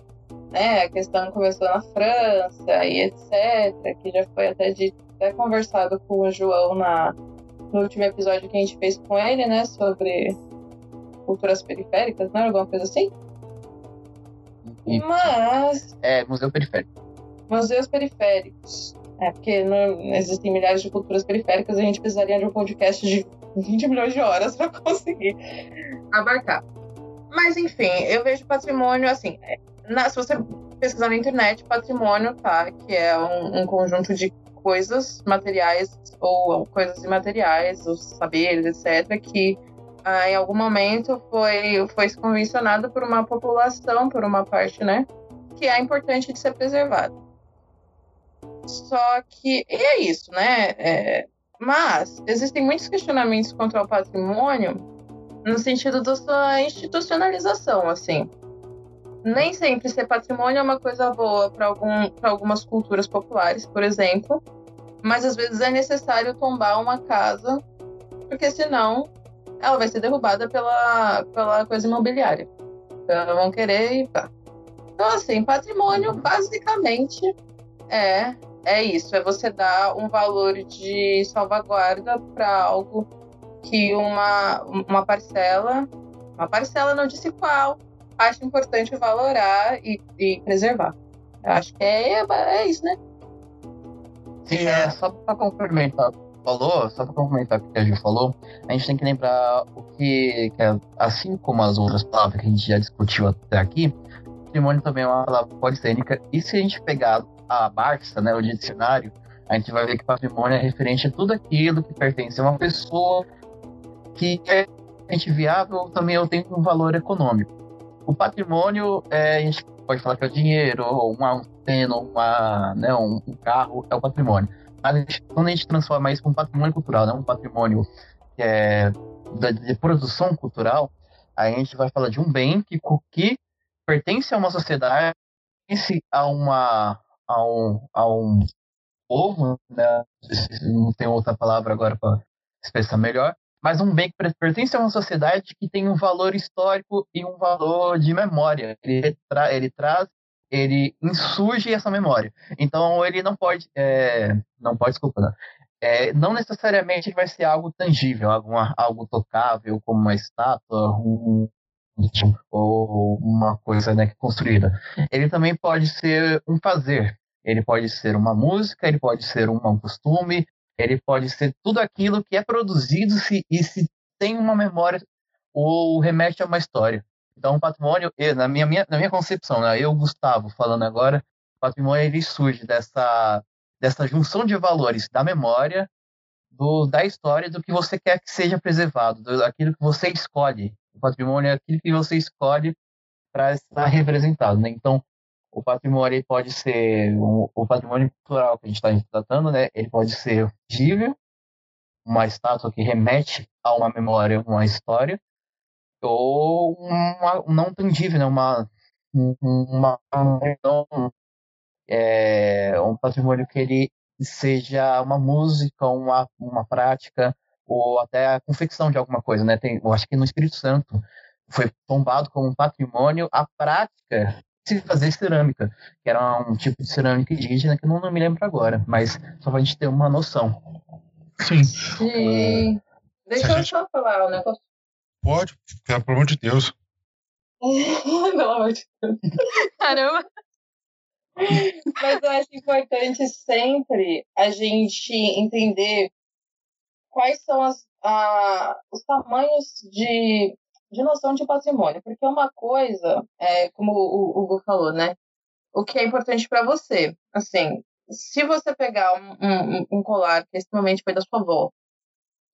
né? 0.52 0.82
A 0.84 0.90
questão 0.90 1.32
começou 1.32 1.66
na 1.70 1.82
França 1.82 2.86
e 2.86 3.04
etc. 3.04 3.98
Que 4.02 4.12
já 4.12 4.26
foi 4.36 4.48
até, 4.50 4.74
de, 4.74 4.94
até 5.16 5.32
conversado 5.32 5.98
com 6.02 6.20
o 6.20 6.30
João 6.30 6.76
na, 6.76 7.16
no 7.72 7.82
último 7.82 8.04
episódio 8.04 8.50
que 8.50 8.58
a 8.58 8.60
gente 8.60 8.78
fez 8.80 8.98
com 9.08 9.18
ele, 9.18 9.46
né? 9.46 9.64
Sobre 9.64 10.36
culturas 11.26 11.64
periféricas, 11.64 12.30
né? 12.34 12.48
Alguma 12.48 12.66
coisa 12.66 12.84
assim. 12.84 13.10
Mas. 14.86 15.96
É, 16.02 16.24
museu 16.26 16.52
periférico. 16.52 16.92
Museus 17.50 17.88
periféricos. 17.88 18.96
É, 19.20 19.32
porque 19.32 19.64
não 19.64 20.14
existem 20.16 20.52
milhares 20.52 20.82
de 20.82 20.90
culturas 20.90 21.24
periféricas, 21.24 21.78
a 21.78 21.82
gente 21.82 22.02
precisaria 22.02 22.40
de 22.40 22.46
um 22.46 22.50
podcast 22.50 23.06
de 23.06 23.26
20 23.56 23.88
milhões 23.88 24.14
de 24.14 24.20
horas 24.20 24.56
para 24.58 24.70
conseguir 24.70 25.36
abarcar. 26.12 26.64
Mas, 27.30 27.58
enfim, 27.58 27.92
eu 28.08 28.24
vejo 28.24 28.46
patrimônio 28.46 29.10
assim. 29.10 29.38
É, 29.44 29.58
na, 29.88 30.10
se 30.10 30.16
você 30.16 30.38
pesquisar 30.80 31.10
na 31.10 31.16
internet, 31.16 31.64
patrimônio, 31.64 32.36
tá? 32.36 32.72
Que 32.72 32.96
é 32.96 33.18
um, 33.18 33.62
um 33.62 33.66
conjunto 33.66 34.14
de 34.14 34.32
coisas 34.56 35.22
materiais 35.26 35.98
ou 36.20 36.66
coisas 36.68 37.04
imateriais, 37.04 37.86
os 37.86 38.02
saberes, 38.02 38.66
etc., 38.66 39.20
que 39.22 39.58
ah, 40.04 40.30
em 40.30 40.36
algum 40.36 40.56
momento 40.56 41.22
foi, 41.30 41.88
foi 41.90 42.10
convencionado 42.14 42.90
por 42.90 43.04
uma 43.04 43.24
população, 43.24 44.10
por 44.10 44.24
uma 44.24 44.46
parte, 44.46 44.84
né? 44.84 45.08
Que 45.56 45.68
é 45.68 45.80
importante 45.80 46.34
de 46.34 46.40
ser 46.40 46.54
preservado. 46.54 47.22
Só 48.68 49.22
que, 49.30 49.66
e 49.70 49.76
é 49.76 50.00
isso, 50.02 50.32
né? 50.32 50.72
É, 50.78 51.28
mas 51.60 52.22
existem 52.28 52.64
muitos 52.64 52.88
questionamentos 52.88 53.54
contra 53.54 53.82
o 53.82 53.88
patrimônio 53.88 54.76
no 55.46 55.58
sentido 55.58 56.02
da 56.02 56.16
sua 56.16 56.62
institucionalização, 56.62 57.90
assim. 57.90 58.30
Nem 59.24 59.54
sempre 59.54 59.88
ser 59.90 60.06
patrimônio 60.06 60.60
é 60.60 60.62
uma 60.62 60.80
coisa 60.80 61.12
boa 61.12 61.50
para 61.50 61.68
algum, 61.68 62.12
algumas 62.22 62.66
culturas 62.66 63.08
populares, 63.08 63.66
por 63.66 63.84
exemplo, 63.84 64.44
mas 65.02 65.24
às 65.24 65.36
vezes 65.36 65.62
é 65.62 65.70
necessário 65.70 66.34
tombar 66.34 66.82
uma 66.82 66.98
casa, 66.98 67.62
porque 68.30 68.52
senão 68.52 69.10
ela 69.64 69.78
vai 69.78 69.88
ser 69.88 70.02
derrubada 70.02 70.50
pela, 70.50 71.24
pela 71.34 71.66
coisa 71.66 71.88
imobiliária. 71.88 72.48
Então, 73.04 73.36
vão 73.36 73.50
querer 73.50 73.94
e 73.94 74.08
pá. 74.08 74.30
Então, 74.94 75.08
assim, 75.08 75.44
patrimônio 75.44 76.14
basicamente 76.14 77.22
é, 77.90 78.36
é 78.66 78.84
isso: 78.84 79.16
é 79.16 79.24
você 79.24 79.50
dar 79.50 79.96
um 79.96 80.10
valor 80.10 80.54
de 80.64 81.24
salvaguarda 81.26 82.20
para 82.36 82.64
algo 82.64 83.08
que 83.64 83.96
uma, 83.96 84.62
uma 84.64 85.06
parcela, 85.06 85.88
uma 86.38 86.48
parcela 86.48 86.94
não 86.94 87.08
disse 87.08 87.32
qual, 87.32 87.78
acha 88.18 88.44
importante 88.44 88.96
valorar 88.98 89.80
e, 89.84 90.00
e 90.20 90.42
preservar. 90.42 90.94
Eu 91.44 91.52
acho 91.54 91.74
que 91.74 91.84
é, 91.84 92.22
é 92.22 92.68
isso, 92.68 92.84
né? 92.84 92.98
Sim, 94.46 94.68
é, 94.68 94.90
só 94.90 95.10
para 95.10 95.36
complementar 95.36 96.12
falou, 96.44 96.90
só 96.90 97.06
para 97.06 97.14
complementar 97.14 97.60
o 97.60 97.72
que 97.72 97.80
a 97.80 97.86
Ju 97.86 97.96
falou, 97.98 98.36
a 98.68 98.72
gente 98.74 98.88
tem 98.88 98.98
que 98.98 99.06
lembrar 99.06 99.64
o 99.76 99.84
que, 99.98 100.52
que 100.56 100.62
é, 100.62 100.80
assim 100.98 101.38
como 101.38 101.62
as 101.62 101.78
outras 101.78 102.04
palavras 102.04 102.42
que 102.42 102.48
a 102.48 102.50
gente 102.50 102.68
já 102.68 102.78
discutiu 102.78 103.28
até 103.28 103.58
aqui, 103.58 103.94
patrimônio 104.54 104.82
também 104.82 105.04
é 105.04 105.08
uma 105.08 105.26
palavra 105.26 105.56
polissêmica. 105.56 106.22
E 106.32 106.42
se 106.42 106.56
a 106.56 106.60
gente 106.60 106.80
pegar 106.82 107.24
a 107.50 107.70
Barça, 107.70 108.22
né, 108.22 108.34
o 108.36 108.42
dicionário, 108.42 109.12
a 109.50 109.56
gente 109.56 109.72
vai 109.72 109.86
ver 109.86 109.98
que 109.98 110.04
patrimônio 110.04 110.56
é 110.56 110.62
referente 110.62 111.08
a 111.08 111.12
tudo 111.12 111.34
aquilo 111.34 111.84
que 111.84 111.94
pertence 111.94 112.40
a 112.40 112.44
uma 112.44 112.58
pessoa 112.58 113.26
que 114.16 114.40
é 114.48 114.68
viável, 115.28 115.90
também 115.90 116.16
eu 116.16 116.28
tenho 116.28 116.46
um 116.52 116.62
valor 116.62 116.96
econômico. 116.96 117.52
O 118.06 118.14
patrimônio, 118.16 119.04
é, 119.10 119.38
a 119.38 119.42
gente 119.42 119.64
pode 119.86 120.02
falar 120.02 120.18
que 120.18 120.24
é 120.24 120.28
o 120.28 120.32
dinheiro, 120.32 120.86
uma 120.86 121.34
antena, 121.34 121.96
uma, 121.96 122.74
né, 122.76 122.94
um 122.94 123.20
carro, 123.44 123.86
é 123.90 123.96
o 123.96 124.02
patrimônio. 124.02 124.50
Quando 125.34 125.48
a 125.48 125.50
gente 125.50 125.68
transforma 125.68 126.12
isso 126.12 126.22
em 126.26 126.30
um 126.30 126.34
patrimônio 126.34 126.74
cultural, 126.74 127.06
né, 127.06 127.14
um 127.14 127.24
patrimônio 127.24 127.88
é 128.38 128.92
de, 129.40 129.76
produção 129.76 130.36
cultural, 130.36 130.92
a 131.36 131.50
gente 131.50 131.76
vai 131.76 131.90
falar 131.90 132.10
de 132.10 132.20
um 132.20 132.32
bem 132.32 132.62
que, 132.62 132.80
que 133.12 133.38
pertence 133.86 134.34
a 134.34 134.38
uma 134.38 134.52
sociedade, 134.52 135.16
pertence 135.68 136.04
a, 136.12 136.28
uma, 136.28 137.00
a, 137.28 137.46
um, 137.46 137.88
a 137.94 138.08
um 138.08 138.46
povo, 139.08 139.60
né? 139.70 140.04
não 140.62 140.94
tem 140.94 141.08
outra 141.08 141.36
palavra 141.36 141.74
agora 141.74 141.98
para 141.98 142.22
expressar 142.64 142.98
melhor, 142.98 143.36
mas 143.62 143.82
um 143.82 143.94
bem 143.94 144.10
que 144.10 144.34
pertence 144.40 144.76
a 144.76 144.80
uma 144.80 144.90
sociedade 144.90 145.56
que 145.60 145.70
tem 145.70 145.88
um 145.88 145.96
valor 145.96 146.36
histórico 146.36 147.08
e 147.14 147.26
um 147.26 147.38
valor 147.38 147.98
de 147.98 148.14
memória. 148.14 148.78
Ele, 148.84 149.18
tra 149.30 149.54
ele 149.54 149.72
traz, 149.72 150.08
ele 150.54 150.96
insurge 151.02 151.74
essa 151.74 151.90
memória. 151.90 152.32
Então 152.60 153.04
ele 153.04 153.24
não 153.24 153.36
pode, 153.36 153.68
é, 153.76 154.36
não 154.62 154.78
pode, 154.78 154.92
desculpa, 154.92 155.20
não. 155.20 155.34
É, 155.82 156.14
não 156.14 156.32
necessariamente 156.32 157.12
vai 157.12 157.28
ser 157.28 157.44
algo 157.44 157.74
tangível, 157.76 158.30
alguma, 158.30 158.72
algo 158.78 159.08
tocável, 159.08 159.82
como 159.82 160.00
uma 160.00 160.14
estátua, 160.14 160.92
um, 161.00 161.50
ou 162.52 163.18
uma 163.18 163.58
coisa 163.58 163.96
né, 163.96 164.14
construída. 164.18 164.80
Ele 165.12 165.28
também 165.28 165.56
pode 165.56 165.88
ser 165.88 166.42
um 166.48 166.58
fazer. 166.62 167.18
Ele 167.44 167.62
pode 167.64 167.90
ser 167.90 168.16
uma 168.16 168.34
música, 168.36 168.88
ele 168.88 169.00
pode 169.00 169.26
ser 169.26 169.50
um 169.50 169.78
costume, 169.80 170.46
ele 170.78 171.02
pode 171.02 171.30
ser 171.30 171.54
tudo 171.64 171.80
aquilo 171.80 172.24
que 172.24 172.38
é 172.38 172.44
produzido 172.44 173.14
se, 173.16 173.44
e 173.50 173.64
se 173.64 173.90
tem 174.20 174.38
uma 174.38 174.56
memória 174.56 175.02
ou 175.54 176.00
remete 176.00 176.42
a 176.44 176.46
uma 176.46 176.58
história. 176.58 177.04
Então, 177.38 177.56
o 177.56 177.60
patrimônio, 177.60 178.12
na 178.36 178.48
minha, 178.48 178.66
minha, 178.66 178.86
na 178.90 178.98
minha 178.98 179.10
concepção, 179.10 179.62
né, 179.62 179.80
eu, 179.80 179.94
Gustavo, 179.94 180.50
falando 180.50 180.84
agora, 180.84 181.24
o 181.58 181.60
patrimônio 181.60 182.06
ele 182.06 182.22
surge 182.22 182.66
dessa, 182.66 183.44
dessa 183.80 184.08
junção 184.08 184.46
de 184.46 184.56
valores 184.56 185.10
da 185.12 185.24
memória, 185.24 185.90
do, 186.52 186.86
da 186.86 187.04
história, 187.04 187.50
do 187.50 187.62
que 187.62 187.72
você 187.72 188.00
quer 188.00 188.20
que 188.20 188.30
seja 188.30 188.60
preservado, 188.60 189.22
do, 189.22 189.44
aquilo 189.44 189.74
que 189.74 189.84
você 189.84 190.10
escolhe. 190.10 190.74
O 190.94 191.00
patrimônio 191.00 191.50
é 191.50 191.54
aquilo 191.54 191.80
que 191.82 191.92
você 191.92 192.16
escolhe 192.16 192.76
para 193.32 193.54
estar 193.54 193.86
representado. 193.88 194.60
Né? 194.60 194.70
Então, 194.70 195.04
o 195.52 195.64
patrimônio 195.64 196.24
pode 196.26 196.52
ser 196.52 197.14
um, 197.16 197.50
o 197.54 197.68
patrimônio 197.68 198.12
cultural 198.12 198.58
que 198.58 198.66
a 198.66 198.68
gente 198.68 198.78
está 198.78 198.90
tratando, 199.12 199.52
né? 199.52 199.70
Ele 199.74 199.90
pode 199.90 200.12
ser 200.12 200.52
visível, 200.70 201.16
uma 202.06 202.26
estátua 202.26 202.72
que 202.72 202.82
remete 202.82 203.48
a 203.64 203.76
uma 203.76 203.90
memória, 203.90 204.42
uma 204.42 204.66
história, 204.66 205.20
ou 206.08 206.76
uma, 206.80 207.44
um 207.48 207.54
não 207.54 207.74
tangível, 207.74 208.20
né? 208.20 208.26
Uma 208.26 208.70
uma, 209.14 210.00
uma 210.12 210.40
é, 211.88 212.80
um 212.82 212.98
patrimônio 212.98 213.48
que 213.48 213.60
ele 213.60 213.92
seja 214.20 215.02
uma 215.02 215.20
música, 215.20 215.86
uma, 215.88 216.28
uma 216.40 216.66
prática, 216.66 217.36
ou 217.66 218.00
até 218.00 218.36
a 218.36 218.42
confecção 218.42 218.92
de 218.92 218.98
alguma 218.98 219.22
coisa, 219.22 219.44
né? 219.44 219.58
Tem, 219.58 219.80
eu 219.84 219.94
acho 219.94 220.08
que 220.08 220.16
no 220.16 220.24
Espírito 220.24 220.56
Santo 220.56 221.02
foi 221.50 221.72
tombado 221.88 222.30
como 222.30 222.48
um 222.50 222.56
patrimônio 222.56 223.28
a 223.32 223.46
prática 223.58 224.44
se 224.66 224.80
fazer 224.82 225.12
cerâmica, 225.12 225.70
que 226.02 226.10
era 226.10 226.40
um 226.40 226.56
tipo 226.56 226.82
de 226.82 226.88
cerâmica 226.90 227.34
indígena 227.34 227.78
que 227.78 227.86
eu 227.86 227.90
não, 227.90 228.00
não 228.00 228.12
me 228.12 228.20
lembro 228.20 228.44
agora, 228.46 228.84
mas 228.88 229.20
só 229.42 229.52
pra 229.52 229.60
gente 229.60 229.78
ter 229.78 229.88
uma 229.88 230.10
noção. 230.10 230.62
Sim. 231.42 231.64
Sim. 231.64 232.82
Deixa 233.28 233.58
eu 233.58 233.64
só 233.64 233.88
falar 233.92 234.26
um 234.26 234.30
negócio. 234.30 234.62
Pode, 235.24 235.58
pelo 235.86 236.04
amor 236.08 236.26
de 236.26 236.38
Deus. 236.38 236.74
pelo 237.62 238.52
amor 238.52 238.74
de 238.74 238.86
Deus. 239.02 239.18
Caramba. 239.80 240.30
Mas 241.36 242.22
eu 242.22 242.30
acho 242.30 242.50
importante 242.52 243.28
sempre 243.30 244.28
a 244.38 244.52
gente 244.52 245.14
entender 245.14 246.12
quais 247.10 247.42
são 247.44 247.62
as, 247.62 247.88
a, 248.04 248.78
os 248.92 249.04
tamanhos 249.04 249.66
de 249.92 250.56
de 250.94 251.04
noção 251.04 251.34
de 251.34 251.46
patrimônio, 251.46 252.02
porque 252.04 252.26
uma 252.26 252.52
coisa, 252.52 253.26
é, 253.40 253.70
como 253.72 253.92
o 253.92 254.40
Hugo 254.40 254.62
falou, 254.64 254.94
né? 254.94 255.16
O 255.74 255.84
que 255.84 255.98
é 255.98 256.06
importante 256.06 256.48
para 256.48 256.64
você, 256.64 257.18
assim, 257.34 257.84
se 258.10 258.46
você 258.46 258.76
pegar 258.76 259.14
um, 259.16 259.32
um, 259.42 259.88
um, 259.92 260.04
colar 260.04 260.46
que 260.46 260.58
extremamente 260.58 261.02
foi 261.04 261.14
da 261.14 261.22
sua 261.22 261.42
avó, 261.42 261.72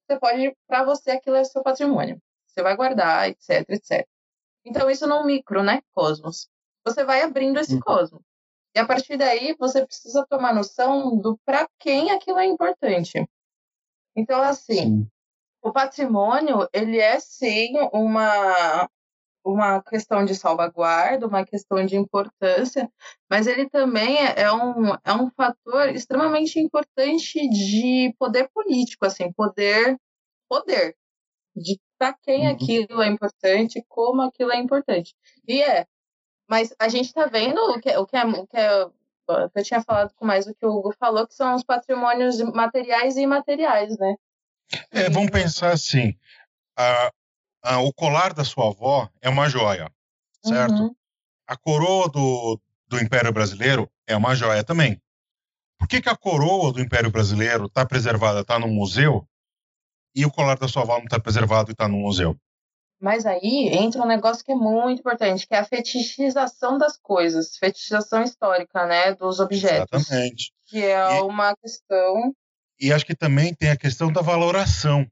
você 0.07 0.17
pode, 0.17 0.55
para 0.67 0.85
você, 0.85 1.11
aquilo 1.11 1.35
é 1.35 1.43
seu 1.43 1.61
patrimônio. 1.61 2.19
Você 2.49 2.61
vai 2.61 2.75
guardar, 2.75 3.29
etc, 3.29 3.65
etc. 3.69 4.07
Então, 4.65 4.89
isso 4.89 5.07
no 5.07 5.23
micro, 5.25 5.63
né? 5.63 5.81
Cosmos. 5.93 6.49
Você 6.85 7.03
vai 7.03 7.21
abrindo 7.21 7.59
esse 7.59 7.75
uhum. 7.75 7.81
cosmos. 7.81 8.21
E 8.75 8.79
a 8.79 8.85
partir 8.85 9.17
daí, 9.17 9.55
você 9.57 9.85
precisa 9.85 10.25
tomar 10.29 10.53
noção 10.53 11.17
do 11.17 11.37
para 11.45 11.67
quem 11.79 12.11
aquilo 12.11 12.39
é 12.39 12.45
importante. 12.45 13.27
Então, 14.15 14.41
assim, 14.41 14.73
Sim. 14.73 15.09
O 15.61 15.73
patrimônio, 15.73 16.67
ele 16.71 16.99
é 16.99 17.19
sim 17.19 17.73
uma, 17.91 18.89
uma 19.43 19.83
questão 19.83 20.23
de 20.23 20.33
salvaguarda, 20.33 21.27
uma 21.27 21.45
questão 21.45 21.85
de 21.85 21.97
importância, 21.97 22.89
mas 23.29 23.45
ele 23.45 23.69
também 23.69 24.17
é, 24.17 24.43
é 24.43 24.53
um, 24.53 24.93
é 25.03 25.13
um 25.13 25.29
fator 25.31 25.89
extremamente 25.89 26.59
importante 26.59 27.47
de 27.49 28.15
poder 28.17 28.49
político, 28.53 29.05
assim, 29.05 29.33
poder, 29.33 29.97
poder, 30.47 30.95
de 31.59 31.79
para 31.97 32.13
quem 32.13 32.47
uhum. 32.47 32.53
aquilo 32.53 33.01
é 33.01 33.07
importante, 33.07 33.83
como 33.87 34.21
aquilo 34.21 34.51
é 34.51 34.57
importante. 34.57 35.13
E 35.47 35.61
é, 35.61 35.85
mas 36.49 36.73
a 36.79 36.87
gente 36.87 37.07
está 37.07 37.25
vendo 37.25 37.59
o 37.59 37.79
que, 37.79 37.95
o 37.97 38.05
que 38.05 38.15
é, 38.15 38.25
o 38.25 38.47
que 38.47 38.57
é 38.57 38.89
eu 39.55 39.63
tinha 39.63 39.81
falado 39.81 40.11
com 40.15 40.25
mais 40.25 40.45
do 40.45 40.55
que 40.55 40.65
o 40.65 40.71
Hugo 40.71 40.91
falou, 40.99 41.27
que 41.27 41.35
são 41.35 41.53
os 41.55 41.63
patrimônios 41.63 42.39
materiais 42.39 43.15
e 43.15 43.21
imateriais, 43.21 43.95
né? 43.99 44.15
É, 44.91 45.09
vamos 45.09 45.29
pensar 45.29 45.71
assim: 45.71 46.17
a, 46.75 47.11
a, 47.63 47.79
o 47.81 47.93
colar 47.93 48.33
da 48.33 48.43
sua 48.43 48.69
avó 48.69 49.09
é 49.21 49.29
uma 49.29 49.47
joia, 49.47 49.91
certo? 50.43 50.81
Uhum. 50.81 50.95
A 51.47 51.55
coroa 51.55 52.09
do, 52.09 52.59
do 52.87 52.99
Império 52.99 53.31
Brasileiro 53.31 53.89
é 54.07 54.15
uma 54.15 54.35
joia 54.35 54.63
também. 54.63 54.99
Por 55.77 55.87
que, 55.87 56.01
que 56.01 56.09
a 56.09 56.17
coroa 56.17 56.73
do 56.73 56.81
Império 56.81 57.11
Brasileiro 57.11 57.65
está 57.65 57.85
preservada, 57.85 58.41
está 58.41 58.57
no 58.59 58.67
museu, 58.67 59.27
e 60.15 60.25
o 60.25 60.31
colar 60.31 60.57
da 60.57 60.67
sua 60.67 60.83
avó 60.83 60.97
não 60.97 61.05
está 61.05 61.19
preservado 61.19 61.71
e 61.71 61.73
está 61.73 61.87
no 61.87 61.97
museu? 61.97 62.35
Mas 63.01 63.25
aí 63.25 63.69
entra 63.71 64.01
um 64.01 64.07
negócio 64.07 64.43
que 64.43 64.51
é 64.51 64.55
muito 64.55 64.99
importante, 64.99 65.47
que 65.47 65.53
é 65.53 65.59
a 65.59 65.65
fetichização 65.65 66.77
das 66.77 66.97
coisas, 66.97 67.55
fetichização 67.55 68.21
histórica, 68.23 68.85
né, 68.85 69.15
dos 69.15 69.39
objetos. 69.39 70.01
Exatamente. 70.01 70.51
Que 70.67 70.83
é 70.83 71.17
e... 71.17 71.21
uma 71.21 71.55
questão 71.55 72.33
e 72.79 72.93
acho 72.93 73.05
que 73.05 73.15
também 73.15 73.53
tem 73.53 73.69
a 73.69 73.77
questão 73.77 74.11
da 74.11 74.21
valoração. 74.21 75.05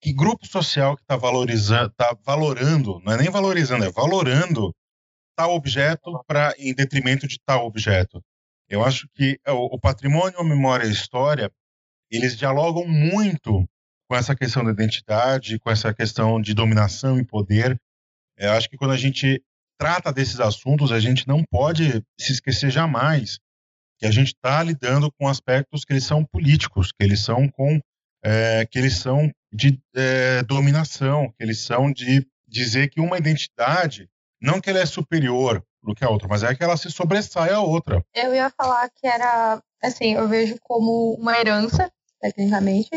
Que 0.00 0.12
grupo 0.12 0.46
social 0.46 0.94
que 0.96 1.02
está 1.02 1.16
valorizando, 1.16 1.86
está 1.86 2.14
valorando, 2.22 3.00
não 3.00 3.14
é 3.14 3.16
nem 3.16 3.30
valorizando, 3.30 3.84
é 3.84 3.90
valorando 3.90 4.74
tal 5.34 5.54
objeto 5.54 6.22
para 6.26 6.54
em 6.58 6.74
detrimento 6.74 7.26
de 7.26 7.38
tal 7.44 7.64
objeto. 7.64 8.22
Eu 8.68 8.84
acho 8.84 9.08
que 9.14 9.38
o, 9.48 9.76
o 9.76 9.80
patrimônio, 9.80 10.38
a 10.38 10.44
memória 10.44 10.84
e 10.84 10.88
a 10.88 10.92
história, 10.92 11.50
eles 12.10 12.36
dialogam 12.36 12.86
muito 12.86 13.66
com 14.08 14.16
essa 14.16 14.34
questão 14.34 14.64
da 14.64 14.70
identidade, 14.70 15.58
com 15.58 15.70
essa 15.70 15.92
questão 15.92 16.40
de 16.40 16.54
dominação 16.54 17.18
e 17.18 17.24
poder. 17.24 17.80
Eu 18.36 18.52
acho 18.52 18.68
que 18.68 18.76
quando 18.76 18.92
a 18.92 18.96
gente 18.96 19.42
trata 19.78 20.12
desses 20.12 20.40
assuntos, 20.40 20.92
a 20.92 21.00
gente 21.00 21.26
não 21.26 21.42
pode 21.44 22.02
se 22.18 22.32
esquecer 22.32 22.70
jamais 22.70 23.38
que 23.98 24.06
a 24.06 24.10
gente 24.10 24.28
está 24.28 24.62
lidando 24.62 25.10
com 25.12 25.28
aspectos 25.28 25.84
que 25.84 25.92
eles 25.92 26.04
são 26.04 26.24
políticos, 26.24 26.90
que 26.92 27.04
eles 27.04 27.20
são 27.20 27.48
com 27.48 27.80
é, 28.24 28.66
que 28.66 28.78
eles 28.78 28.96
são 28.96 29.30
de 29.52 29.78
é, 29.94 30.42
dominação, 30.42 31.30
que 31.36 31.44
eles 31.44 31.60
são 31.60 31.92
de 31.92 32.26
dizer 32.48 32.88
que 32.88 33.00
uma 33.00 33.18
identidade 33.18 34.08
não 34.40 34.60
que 34.60 34.68
ela 34.68 34.80
é 34.80 34.86
superior 34.86 35.64
do 35.82 35.94
que 35.94 36.04
a 36.04 36.10
outra, 36.10 36.28
mas 36.28 36.42
é 36.42 36.54
que 36.54 36.62
ela 36.62 36.76
se 36.76 36.90
sobressai 36.90 37.50
à 37.50 37.60
outra. 37.60 38.04
Eu 38.14 38.34
ia 38.34 38.50
falar 38.50 38.88
que 38.90 39.06
era 39.06 39.62
assim, 39.82 40.14
eu 40.14 40.28
vejo 40.28 40.56
como 40.62 41.14
uma 41.14 41.38
herança, 41.38 41.90
tecnicamente, 42.20 42.90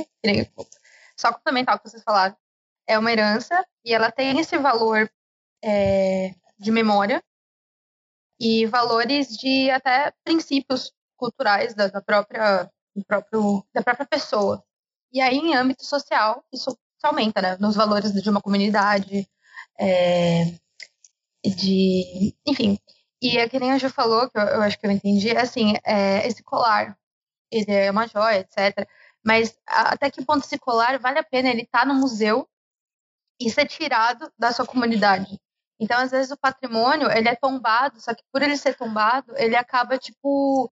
só 1.20 1.34
complementar 1.34 1.76
o 1.76 1.80
que 1.80 1.89
vocês 1.89 2.03
falaram, 2.03 2.36
é 2.88 2.97
uma 2.97 3.11
herança 3.11 3.65
e 3.84 3.93
ela 3.93 4.11
tem 4.11 4.39
esse 4.39 4.57
valor 4.57 5.09
é, 5.63 6.34
de 6.57 6.72
memória 6.72 7.24
e 8.39 8.65
valores 8.68 9.30
de 9.38 9.70
até 9.72 10.13
princípios 10.24 10.93
culturais 11.18 11.74
da, 11.74 11.88
da 11.88 12.01
própria 12.01 12.70
do 12.95 13.03
próprio 13.05 13.65
da 13.74 13.84
própria 13.84 14.05
pessoa. 14.05 14.63
E 15.11 15.22
aí 15.22 15.38
em 15.38 15.55
âmbito 15.55 15.86
social 15.86 16.43
isso 16.53 16.78
aumenta, 17.03 17.41
né, 17.41 17.57
nos 17.59 17.76
valores 17.76 18.11
de 18.13 18.30
uma 18.30 18.41
comunidade, 18.41 19.28
é, 19.80 20.45
de, 21.45 22.36
enfim. 22.45 22.80
E 23.22 23.38
é 23.38 23.49
que 23.49 23.59
nem 23.59 23.72
a 23.72 23.78
Ju 23.78 23.89
falou, 23.89 24.30
que 24.30 24.38
eu, 24.38 24.43
eu 24.43 24.61
acho 24.61 24.80
que 24.80 24.86
eu 24.86 24.91
entendi, 24.91 25.30
é 25.30 25.41
assim, 25.41 25.74
é, 25.86 26.28
esse 26.28 26.43
colar, 26.43 26.97
ele 27.51 27.72
é 27.72 27.91
uma 27.91 28.07
joia, 28.07 28.39
etc. 28.39 28.88
Mas 29.28 29.59
até 29.67 30.09
que 30.09 30.23
ponto 30.23 30.47
colar 30.61 30.97
vale 30.99 31.19
a 31.19 31.23
pena 31.23 31.49
ele 31.49 31.63
estar 31.63 31.82
tá 31.82 31.86
no 31.86 31.95
museu 31.95 32.47
e 33.38 33.49
ser 33.51 33.67
tirado 33.67 34.32
da 34.39 34.53
sua 34.53 34.65
comunidade. 34.65 35.38
Então, 35.78 35.99
às 35.99 36.11
vezes, 36.11 36.32
o 36.32 36.38
patrimônio, 36.38 37.11
ele 37.11 37.28
é 37.28 37.36
tombado, 37.36 37.99
só 37.99 38.15
que 38.15 38.23
por 38.32 38.41
ele 38.41 38.55
ser 38.55 38.78
tombado, 38.78 39.34
ele 39.36 39.57
acaba, 39.57 39.97
tipo, 39.97 40.71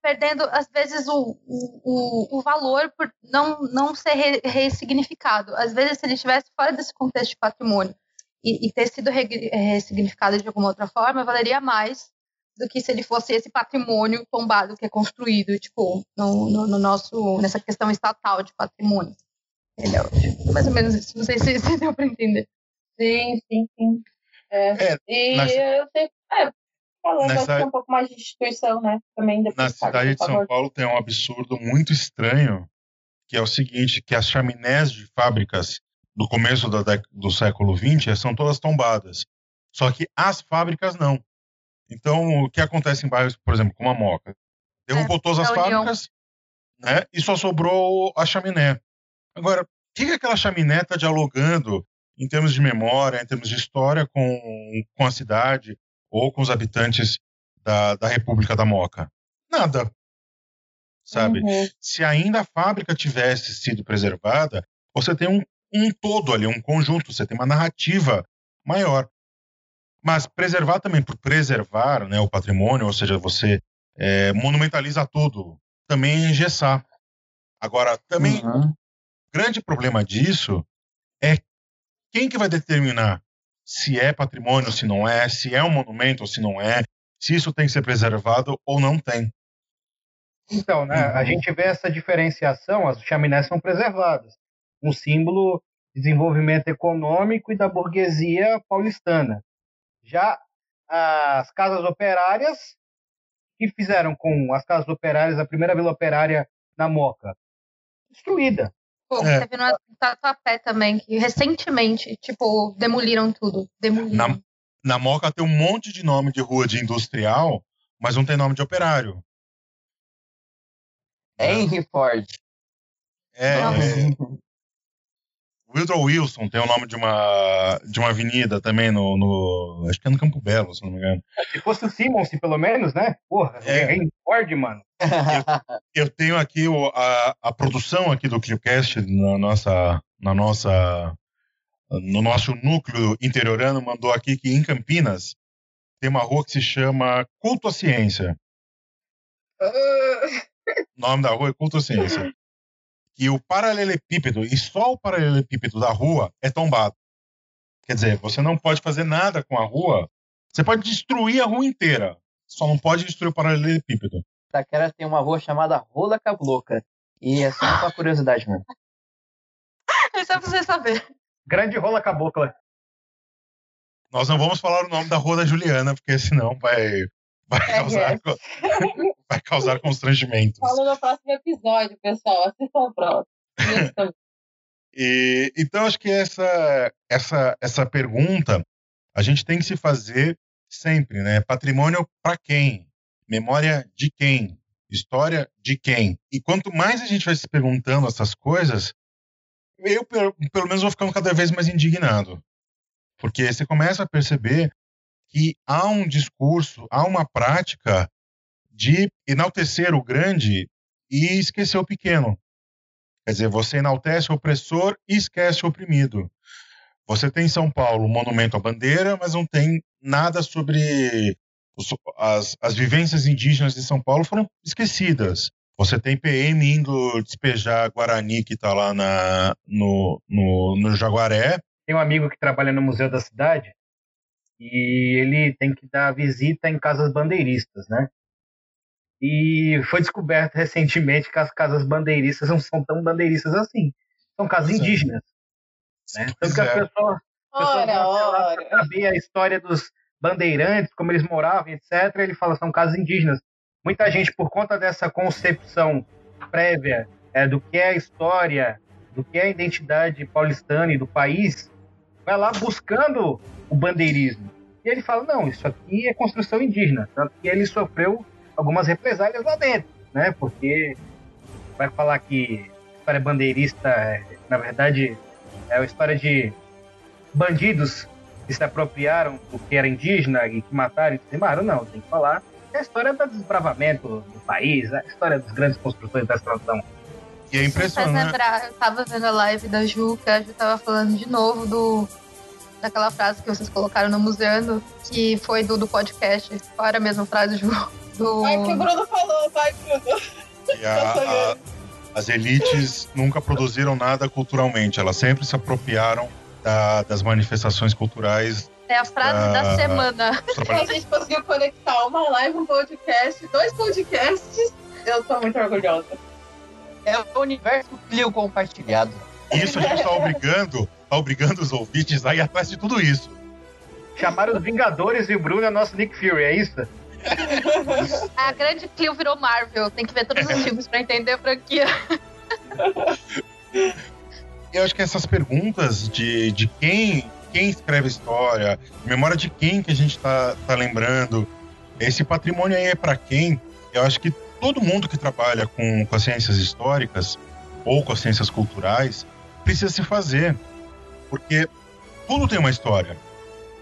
perdendo, 0.00 0.44
às 0.44 0.68
vezes, 0.68 1.08
o, 1.08 1.36
o, 1.44 2.38
o 2.38 2.42
valor 2.42 2.92
por 2.96 3.12
não, 3.24 3.60
não 3.62 3.94
ser 3.96 4.14
re, 4.14 4.40
ressignificado. 4.44 5.52
Às 5.56 5.74
vezes, 5.74 5.98
se 5.98 6.06
ele 6.06 6.14
estivesse 6.14 6.52
fora 6.56 6.72
desse 6.72 6.94
contexto 6.94 7.30
de 7.30 7.36
patrimônio 7.36 7.96
e, 8.44 8.68
e 8.68 8.72
ter 8.72 8.86
sido 8.86 9.10
re, 9.10 9.24
ressignificado 9.52 10.40
de 10.40 10.46
alguma 10.46 10.68
outra 10.68 10.86
forma, 10.86 11.24
valeria 11.24 11.60
mais 11.60 12.12
do 12.56 12.68
que 12.68 12.80
se 12.80 12.92
ele 12.92 13.02
fosse 13.02 13.32
esse 13.32 13.50
patrimônio 13.50 14.26
tombado 14.30 14.76
que 14.76 14.84
é 14.84 14.88
construído, 14.88 15.58
tipo, 15.58 16.04
no, 16.16 16.50
no, 16.50 16.66
no 16.66 16.78
nosso, 16.78 17.38
nessa 17.40 17.58
questão 17.58 17.90
estatal 17.90 18.42
de 18.42 18.52
patrimônio. 18.54 19.16
Entendeu? 19.78 20.04
Tipo, 20.10 20.52
mais 20.52 20.66
ou 20.66 20.72
menos 20.72 20.94
isso. 20.94 21.16
Não 21.16 21.24
sei 21.24 21.38
se, 21.38 21.58
se 21.60 21.76
deu 21.78 21.94
para 21.94 22.06
entender. 22.06 22.46
Sim, 23.00 23.40
sim, 23.50 23.68
sim. 23.78 24.02
É. 24.50 24.92
é 24.92 24.96
e 25.08 25.36
na, 25.36 25.46
eu 25.48 25.86
sei. 25.96 26.10
É, 26.32 26.52
falando 27.02 27.28
nessa, 27.28 27.64
um 27.64 27.70
pouco 27.70 27.90
mais 27.90 28.08
de 28.08 28.14
instituição, 28.14 28.80
né? 28.80 29.00
Também 29.16 29.42
na 29.42 29.68
cidade 29.68 30.14
de 30.14 30.24
São 30.24 30.46
Paulo 30.46 30.70
tem 30.70 30.86
um 30.86 30.96
absurdo 30.96 31.58
muito 31.58 31.92
estranho, 31.92 32.68
que 33.28 33.36
é 33.36 33.40
o 33.40 33.46
seguinte, 33.46 34.02
que 34.02 34.14
as 34.14 34.28
chaminés 34.28 34.92
de 34.92 35.06
fábricas 35.14 35.80
do 36.14 36.28
começo 36.28 36.68
do, 36.68 36.84
do 37.10 37.30
século 37.30 37.76
XX 37.76 38.18
são 38.18 38.34
todas 38.34 38.60
tombadas. 38.60 39.24
Só 39.74 39.90
que 39.90 40.06
as 40.14 40.42
fábricas 40.42 40.96
não. 40.96 41.22
Então, 41.92 42.44
o 42.44 42.50
que 42.50 42.60
acontece 42.60 43.06
em 43.06 43.08
bairros, 43.08 43.36
por 43.36 43.52
exemplo, 43.54 43.74
como 43.74 43.90
a 43.90 43.94
Moca? 43.94 44.34
Derrubou 44.88 45.16
é, 45.16 45.20
todas 45.20 45.38
as 45.38 45.50
fábricas, 45.50 46.10
né? 46.78 47.04
E 47.12 47.20
só 47.20 47.36
sobrou 47.36 48.12
a 48.16 48.26
chaminé. 48.26 48.80
Agora, 49.34 49.62
o 49.62 49.66
que, 49.94 50.06
que 50.06 50.12
aquela 50.12 50.36
chaminé 50.36 50.80
está 50.80 50.96
dialogando 50.96 51.86
em 52.18 52.26
termos 52.28 52.52
de 52.52 52.60
memória, 52.60 53.22
em 53.22 53.26
termos 53.26 53.48
de 53.48 53.54
história 53.54 54.06
com, 54.06 54.82
com 54.94 55.06
a 55.06 55.10
cidade 55.10 55.78
ou 56.10 56.32
com 56.32 56.42
os 56.42 56.50
habitantes 56.50 57.18
da, 57.62 57.94
da 57.96 58.08
República 58.08 58.56
da 58.56 58.64
Moca? 58.64 59.10
Nada. 59.50 59.90
Sabe? 61.04 61.40
Uhum. 61.40 61.68
Se 61.80 62.04
ainda 62.04 62.40
a 62.40 62.44
fábrica 62.44 62.94
tivesse 62.94 63.54
sido 63.54 63.84
preservada, 63.84 64.66
você 64.94 65.14
tem 65.14 65.28
um, 65.28 65.42
um 65.72 65.90
todo 65.90 66.32
ali, 66.32 66.46
um 66.46 66.60
conjunto, 66.60 67.12
você 67.12 67.26
tem 67.26 67.36
uma 67.36 67.46
narrativa 67.46 68.26
maior. 68.64 69.08
Mas 70.02 70.26
preservar 70.26 70.80
também 70.80 71.02
por 71.02 71.16
preservar 71.16 72.08
né, 72.08 72.18
o 72.18 72.28
patrimônio, 72.28 72.86
ou 72.86 72.92
seja, 72.92 73.16
você 73.16 73.62
é, 73.96 74.32
monumentaliza 74.32 75.06
tudo, 75.06 75.58
também 75.86 76.26
é 76.26 76.30
engessar. 76.30 76.84
Agora, 77.60 77.96
também, 78.08 78.44
uhum. 78.44 78.74
grande 79.32 79.62
problema 79.62 80.04
disso 80.04 80.66
é 81.22 81.38
quem 82.10 82.28
que 82.28 82.36
vai 82.36 82.48
determinar 82.48 83.22
se 83.64 83.98
é 83.98 84.12
patrimônio, 84.12 84.72
se 84.72 84.84
não 84.84 85.06
é, 85.06 85.28
se 85.28 85.54
é 85.54 85.62
um 85.62 85.70
monumento 85.70 86.24
ou 86.24 86.26
se 86.26 86.40
não 86.40 86.60
é, 86.60 86.82
se 87.20 87.34
isso 87.34 87.52
tem 87.52 87.66
que 87.66 87.72
ser 87.72 87.82
preservado 87.82 88.58
ou 88.66 88.80
não 88.80 88.98
tem. 88.98 89.32
Então, 90.50 90.84
né, 90.84 91.12
a 91.14 91.20
uhum. 91.20 91.26
gente 91.26 91.52
vê 91.52 91.62
essa 91.62 91.90
diferenciação, 91.90 92.88
as 92.88 93.00
chaminés 93.02 93.46
são 93.46 93.60
preservadas, 93.60 94.34
um 94.82 94.92
símbolo 94.92 95.62
de 95.94 96.02
desenvolvimento 96.02 96.66
econômico 96.68 97.52
e 97.52 97.56
da 97.56 97.68
burguesia 97.68 98.60
paulistana. 98.68 99.42
Já 100.02 100.38
as 100.88 101.50
casas 101.52 101.84
operárias, 101.84 102.76
que 103.58 103.68
fizeram 103.68 104.14
com 104.14 104.52
as 104.52 104.64
casas 104.64 104.88
operárias, 104.88 105.38
a 105.38 105.46
primeira 105.46 105.74
vila 105.74 105.90
operária 105.90 106.48
na 106.76 106.88
Moca? 106.88 107.36
Destruída. 108.10 108.74
Pô, 109.08 109.24
é. 109.26 109.46
teve 109.46 109.56
no 109.56 109.78
Tatuapé 109.98 110.58
também, 110.58 110.98
que 110.98 111.18
recentemente, 111.18 112.16
tipo, 112.16 112.74
demoliram 112.78 113.32
tudo. 113.32 113.68
Demoliram. 113.78 114.28
Na, 114.28 114.40
na 114.84 114.98
Moca 114.98 115.30
tem 115.30 115.44
um 115.44 115.48
monte 115.48 115.92
de 115.92 116.02
nome 116.02 116.32
de 116.32 116.40
rua 116.40 116.66
de 116.66 116.82
industrial, 116.82 117.64
mas 118.00 118.16
não 118.16 118.24
tem 118.24 118.36
nome 118.36 118.54
de 118.54 118.62
operário. 118.62 119.22
Henry 121.38 121.86
Ford. 121.90 122.26
É, 123.34 123.60
é, 123.60 123.62
Woodrow 125.74 126.02
Wilson 126.02 126.48
tem 126.48 126.60
o 126.60 126.66
nome 126.66 126.86
de 126.86 126.96
uma, 126.96 127.80
de 127.84 127.98
uma 127.98 128.10
avenida 128.10 128.60
também 128.60 128.90
no, 128.90 129.16
no, 129.16 129.86
Acho 129.88 130.00
que 130.00 130.08
é 130.08 130.10
no 130.10 130.18
Campo 130.18 130.40
Belo, 130.40 130.74
se 130.74 130.82
não 130.82 130.90
me 130.90 130.98
engano. 130.98 131.22
Se 131.50 131.60
fosse 131.60 131.84
o 131.84 131.90
Simmons, 131.90 132.28
pelo 132.40 132.58
menos, 132.58 132.94
né? 132.94 133.16
Porra, 133.28 133.58
é. 133.64 133.94
Henry 133.94 134.08
Ford, 134.24 134.50
mano. 134.52 134.82
Eu, 135.00 135.04
eu, 136.04 136.10
tenho 136.10 136.36
aqui 136.36 136.68
o, 136.68 136.88
a, 136.94 137.36
a 137.42 137.52
produção 137.52 138.12
aqui 138.12 138.28
do 138.28 138.40
ClioCast 138.40 139.00
na 139.00 139.38
nossa, 139.38 140.02
na 140.20 140.34
nossa, 140.34 141.16
no 141.90 142.22
nosso 142.22 142.54
núcleo 142.56 143.16
interiorano 143.20 143.80
mandou 143.80 144.12
aqui 144.12 144.36
que 144.36 144.52
em 144.52 144.62
Campinas 144.62 145.34
tem 146.00 146.10
uma 146.10 146.20
rua 146.20 146.44
que 146.44 146.52
se 146.52 146.60
chama 146.60 147.26
Culto 147.38 147.68
à 147.68 147.72
Ciência. 147.72 148.36
O 149.60 151.00
nome 151.00 151.22
da 151.22 151.30
rua 151.30 151.50
é 151.50 151.52
Culto 151.52 151.78
à 151.78 151.80
Ciência. 151.80 152.32
Que 153.14 153.28
o 153.28 153.40
paralelepípedo, 153.40 154.44
e 154.44 154.56
só 154.56 154.92
o 154.92 154.98
paralelepípedo 154.98 155.78
da 155.78 155.92
rua, 155.92 156.32
é 156.40 156.50
tombado. 156.50 156.94
Quer 157.84 157.94
dizer, 157.94 158.16
você 158.18 158.40
não 158.40 158.56
pode 158.56 158.80
fazer 158.80 159.04
nada 159.04 159.42
com 159.42 159.58
a 159.58 159.64
rua. 159.64 160.08
Você 160.52 160.64
pode 160.64 160.82
destruir 160.82 161.42
a 161.42 161.46
rua 161.46 161.64
inteira, 161.64 162.16
só 162.46 162.66
não 162.66 162.78
pode 162.78 163.04
destruir 163.04 163.30
o 163.30 163.34
paralelepípedo. 163.34 164.24
Itaquera 164.48 164.92
tem 164.92 165.06
uma 165.06 165.20
rua 165.20 165.40
chamada 165.40 165.78
Rola 165.90 166.20
Cabloca. 166.20 166.84
E 167.20 167.42
é 167.42 167.52
só 167.52 167.64
uma 167.64 167.92
curiosidade 167.92 168.48
mesmo. 168.48 168.64
É 170.14 170.24
só 170.26 170.38
pra 170.38 170.50
você 170.50 170.62
saber. 170.62 171.06
Grande 171.46 171.78
Rola 171.78 172.02
Cabocla. 172.02 172.54
Nós 174.12 174.28
não 174.28 174.36
vamos 174.36 174.60
falar 174.60 174.84
o 174.84 174.88
nome 174.88 175.08
da 175.08 175.16
rua 175.16 175.36
da 175.36 175.46
Juliana, 175.46 175.94
porque 175.94 176.18
senão 176.18 176.58
vai, 176.58 177.06
vai, 177.58 177.70
é, 177.70 177.78
causar, 177.78 178.20
vai 179.28 179.40
causar 179.40 179.80
constrangimentos. 179.80 180.58
Fala 180.58 180.90
no 180.90 180.98
próximo 180.98 181.32
episódio, 181.32 181.98
pessoal. 182.02 182.48
Assistam 182.48 182.80
o 182.80 182.94
próximo. 182.94 183.26
E, 184.94 185.50
então, 185.56 185.86
acho 185.86 185.98
que 185.98 186.10
essa, 186.10 186.92
essa, 187.10 187.56
essa 187.62 187.86
pergunta 187.86 188.62
a 189.14 189.22
gente 189.22 189.42
tem 189.42 189.56
que 189.56 189.64
se 189.64 189.74
fazer 189.74 190.38
sempre, 190.68 191.22
né? 191.22 191.40
Patrimônio 191.40 192.06
para 192.22 192.36
quem? 192.36 192.86
Memória 193.26 193.88
de 193.96 194.10
quem? 194.10 194.58
História 194.90 195.50
de 195.58 195.78
quem? 195.78 196.18
E 196.30 196.42
quanto 196.42 196.70
mais 196.70 197.00
a 197.00 197.06
gente 197.06 197.24
vai 197.24 197.34
se 197.34 197.48
perguntando 197.48 198.06
essas 198.06 198.34
coisas, 198.34 198.92
eu, 199.78 200.04
pelo, 200.04 200.34
pelo 200.52 200.66
menos, 200.66 200.82
vou 200.82 200.90
ficando 200.90 201.12
cada 201.12 201.32
vez 201.32 201.50
mais 201.50 201.68
indignado. 201.68 202.42
Porque 203.16 203.50
você 203.50 203.64
começa 203.64 204.02
a 204.02 204.08
perceber 204.08 204.70
que 205.32 205.56
há 205.66 205.88
um 205.88 206.06
discurso, 206.06 206.86
há 206.90 207.04
uma 207.06 207.24
prática 207.24 208.08
de 208.70 209.10
enaltecer 209.26 209.94
o 209.94 210.02
grande 210.02 210.68
e 211.10 211.38
esquecer 211.38 211.78
o 211.78 211.86
pequeno. 211.86 212.38
Quer 213.24 213.32
dizer, 213.32 213.48
você 213.48 213.78
enaltece 213.78 214.30
o 214.30 214.34
opressor 214.34 214.94
e 215.08 215.16
esquece 215.16 215.64
o 215.64 215.68
oprimido. 215.68 216.30
Você 217.06 217.30
tem 217.30 217.46
em 217.46 217.48
São 217.48 217.70
Paulo 217.70 218.04
o 218.04 218.08
monumento 218.08 218.56
à 218.56 218.60
bandeira, 218.60 219.16
mas 219.16 219.34
não 219.34 219.46
tem 219.46 219.82
nada 220.00 220.42
sobre 220.42 221.36
as, 222.18 222.56
as 222.60 222.74
vivências 222.74 223.26
indígenas 223.26 223.74
de 223.74 223.82
São 223.82 224.00
Paulo 224.02 224.24
foram 224.24 224.46
esquecidas. 224.64 225.50
Você 225.78 225.98
tem 225.98 226.16
PM 226.16 226.64
indo 226.64 227.22
despejar 227.22 227.90
Guarani, 227.90 228.44
que 228.44 228.54
está 228.54 228.74
lá 228.74 228.92
na, 228.92 229.54
no, 229.66 230.20
no, 230.28 230.76
no 230.78 230.96
Jaguaré. 230.96 231.58
Tem 231.86 231.96
um 231.96 231.98
amigo 231.98 232.28
que 232.28 232.38
trabalha 232.38 232.72
no 232.72 232.82
Museu 232.82 233.10
da 233.10 233.20
Cidade 233.20 233.72
e 234.62 235.18
ele 235.20 235.56
tem 235.58 235.74
que 235.74 235.88
dar 235.90 236.12
visita 236.12 236.68
em 236.68 236.78
casas 236.78 237.12
bandeiristas, 237.12 237.88
né? 237.88 238.08
E 239.20 239.80
foi 239.90 240.00
descoberto 240.00 240.54
recentemente 240.54 241.30
que 241.30 241.38
as 241.38 241.52
casas 241.52 241.84
bandeiristas 241.84 242.48
não 242.48 242.60
são 242.60 242.84
tão 242.84 243.02
bandeiristas 243.02 243.54
assim. 243.54 243.92
São 244.36 244.46
casas 244.46 244.70
Sim. 244.70 244.78
indígenas. 244.78 245.22
Né? 246.14 246.26
Tanto 246.40 246.54
que 246.54 246.60
as 246.60 246.74
pessoas, 246.74 247.20
ora, 247.52 248.08
ora. 248.08 248.68
saber 248.68 249.06
a 249.06 249.16
história 249.16 249.60
dos 249.60 249.90
bandeirantes, 250.20 250.94
como 250.94 251.10
eles 251.10 251.22
moravam, 251.24 251.72
etc., 251.72 252.14
ele 252.18 252.34
fala 252.34 252.56
são 252.56 252.70
casas 252.70 252.96
indígenas. 252.96 253.40
Muita 253.84 254.08
gente, 254.10 254.32
por 254.32 254.48
conta 254.48 254.78
dessa 254.78 255.10
concepção 255.10 256.06
prévia 256.50 257.08
é, 257.32 257.48
do 257.48 257.60
que 257.60 257.78
é 257.78 257.88
a 257.88 257.96
história, 257.96 258.80
do 259.12 259.24
que 259.24 259.38
é 259.38 259.42
a 259.42 259.50
identidade 259.50 260.24
paulistana 260.26 260.92
e 260.92 260.98
do 260.98 261.06
país, 261.06 261.71
vai 262.24 262.36
lá 262.36 262.52
buscando 262.52 263.40
o 263.68 263.74
bandeirismo. 263.74 264.50
E 264.84 264.88
ele 264.88 265.02
fala, 265.02 265.24
não, 265.24 265.48
isso 265.48 265.66
aqui 265.66 266.08
é 266.08 266.14
construção 266.14 266.60
indígena. 266.60 267.08
Tanto 267.14 267.32
que 267.40 267.48
ele 267.48 267.66
sofreu 267.66 268.24
algumas 268.56 268.86
represálias 268.86 269.44
lá 269.44 269.56
dentro, 269.56 269.88
né? 270.12 270.34
Porque 270.38 270.96
vai 271.78 271.88
falar 271.88 272.18
que 272.18 272.70
a 272.94 272.98
história 272.98 273.20
bandeirista, 273.20 273.88
é, 273.88 274.22
na 274.48 274.58
verdade, 274.58 275.16
é 275.68 275.78
uma 275.78 275.84
história 275.84 276.16
de 276.16 276.52
bandidos 277.32 278.08
que 278.46 278.54
se 278.54 278.62
apropriaram 278.62 279.38
do 279.50 279.58
que 279.58 279.76
era 279.76 279.86
indígena 279.86 280.46
e 280.46 280.62
que 280.62 280.74
mataram 280.74 281.16
e 281.16 281.18
dizimaram. 281.18 281.62
Não, 281.62 281.84
tem 281.84 282.00
que 282.00 282.08
falar 282.08 282.42
é 282.72 282.78
a 282.78 282.80
história 282.80 283.12
do 283.12 283.26
desbravamento 283.26 284.08
do 284.08 284.40
país, 284.40 284.92
a 284.92 285.00
história 285.00 285.38
dos 285.38 285.52
grandes 285.52 285.76
construtores 285.78 286.26
da 286.26 286.34
extração. 286.34 286.82
E 287.52 287.58
é 287.58 287.60
Faz 287.60 287.68
impressionante. 287.68 288.26
lembrar, 288.26 288.66
eu 288.66 288.72
tava 288.74 289.04
vendo 289.04 289.24
a 289.26 289.30
live 289.30 289.68
da 289.68 289.84
Ju, 289.84 290.18
que 290.22 290.30
a 290.30 290.40
Ju 290.40 290.52
tava 290.54 290.78
falando 290.78 291.16
de 291.16 291.28
novo 291.28 291.66
do 291.66 292.08
daquela 292.80 293.10
frase 293.12 293.40
que 293.42 293.48
vocês 293.48 293.68
colocaram 293.68 294.08
no 294.08 294.18
museu, 294.18 294.82
que 295.10 295.36
foi 295.36 295.62
do, 295.62 295.76
do 295.76 295.86
podcast. 295.86 296.50
Qual 296.74 296.88
era 296.88 296.96
a 296.98 297.00
mesma 297.00 297.24
frase, 297.26 297.56
Ju? 297.58 297.68
Do... 298.18 298.40
Vai 298.42 298.56
que 298.56 298.72
o 298.72 298.76
Bruno 298.76 299.06
falou, 299.06 299.50
vai, 299.50 299.72
Bruno. 299.74 300.20
E 300.80 300.84
a- 300.86 301.12
a- 301.52 301.56
as 302.14 302.28
elites 302.28 303.08
nunca 303.14 303.40
produziram 303.40 303.94
nada 303.96 304.28
culturalmente, 304.28 304.98
elas 305.00 305.16
sempre 305.16 305.44
se 305.46 305.54
apropriaram 305.54 306.28
da- 306.62 307.02
das 307.04 307.22
manifestações 307.22 307.94
culturais 307.94 308.70
É 308.88 308.96
a 308.98 309.04
frase 309.04 309.52
da 309.52 309.76
semana. 309.76 310.42
A 310.68 310.84
gente 310.92 311.06
conseguiu 311.06 311.42
conectar 311.44 312.04
uma 312.06 312.28
live, 312.30 312.58
um 312.58 312.66
podcast, 312.66 313.46
dois 313.52 313.72
podcasts. 313.74 314.72
Eu 315.06 315.22
tô 315.24 315.40
muito 315.40 315.58
orgulhosa. 315.58 316.06
É 317.04 317.18
o 317.18 317.40
universo 317.40 317.90
Clio 318.08 318.30
compartilhado. 318.30 319.12
Isso 319.52 319.78
a 319.78 319.82
gente 319.82 319.96
está 319.96 320.10
obrigando, 320.10 320.88
tá 321.08 321.16
obrigando 321.16 321.60
os 321.60 321.72
ouvintes 321.72 322.24
a 322.24 322.34
ir 322.34 322.40
atrás 322.40 322.68
de 322.68 322.76
tudo 322.76 323.00
isso. 323.00 323.30
Chamaram 324.16 324.56
os 324.56 324.62
Vingadores 324.62 325.28
e 325.28 325.34
o 325.34 325.38
Bruno 325.40 325.64
é 325.64 325.70
nosso 325.70 325.96
Nick 325.96 326.16
Fury, 326.16 326.42
é 326.42 326.56
isso? 326.56 326.86
A 328.36 328.52
grande 328.52 328.88
Clio 328.88 329.14
virou 329.14 329.36
Marvel. 329.36 329.90
Tem 329.90 330.04
que 330.04 330.12
ver 330.14 330.26
todos 330.26 330.44
os 330.44 330.58
filmes 330.62 330.88
pra 330.88 331.00
entender 331.00 331.32
a 331.32 331.38
franquia. 331.38 331.86
Eu 334.72 334.84
acho 334.84 334.94
que 334.94 335.02
essas 335.02 335.26
perguntas 335.26 336.08
de, 336.08 336.50
de 336.52 336.66
quem, 336.66 337.30
quem 337.52 337.68
escreve 337.68 338.06
a 338.06 338.10
história, 338.10 338.78
memória 339.04 339.36
de 339.36 339.50
quem 339.50 339.82
que 339.82 339.90
a 339.90 339.94
gente 339.94 340.18
tá, 340.18 340.56
tá 340.66 340.74
lembrando, 340.74 341.46
esse 342.00 342.24
patrimônio 342.24 342.76
aí 342.76 342.86
é 342.86 342.94
para 342.94 343.16
quem? 343.16 343.60
Eu 343.92 344.02
acho 344.02 344.18
que 344.18 344.32
todo 344.62 344.80
mundo 344.80 345.08
que 345.08 345.18
trabalha 345.18 345.66
com, 345.66 346.06
com 346.06 346.14
as 346.14 346.22
ciências 346.22 346.56
históricas 346.56 347.36
ou 347.84 348.04
com 348.04 348.12
as 348.12 348.20
ciências 348.20 348.48
culturais 348.48 349.26
precisa 349.64 349.90
se 349.92 350.04
fazer, 350.04 350.56
porque 351.28 351.68
tudo 352.28 352.46
tem 352.46 352.60
uma 352.60 352.70
história. 352.70 353.16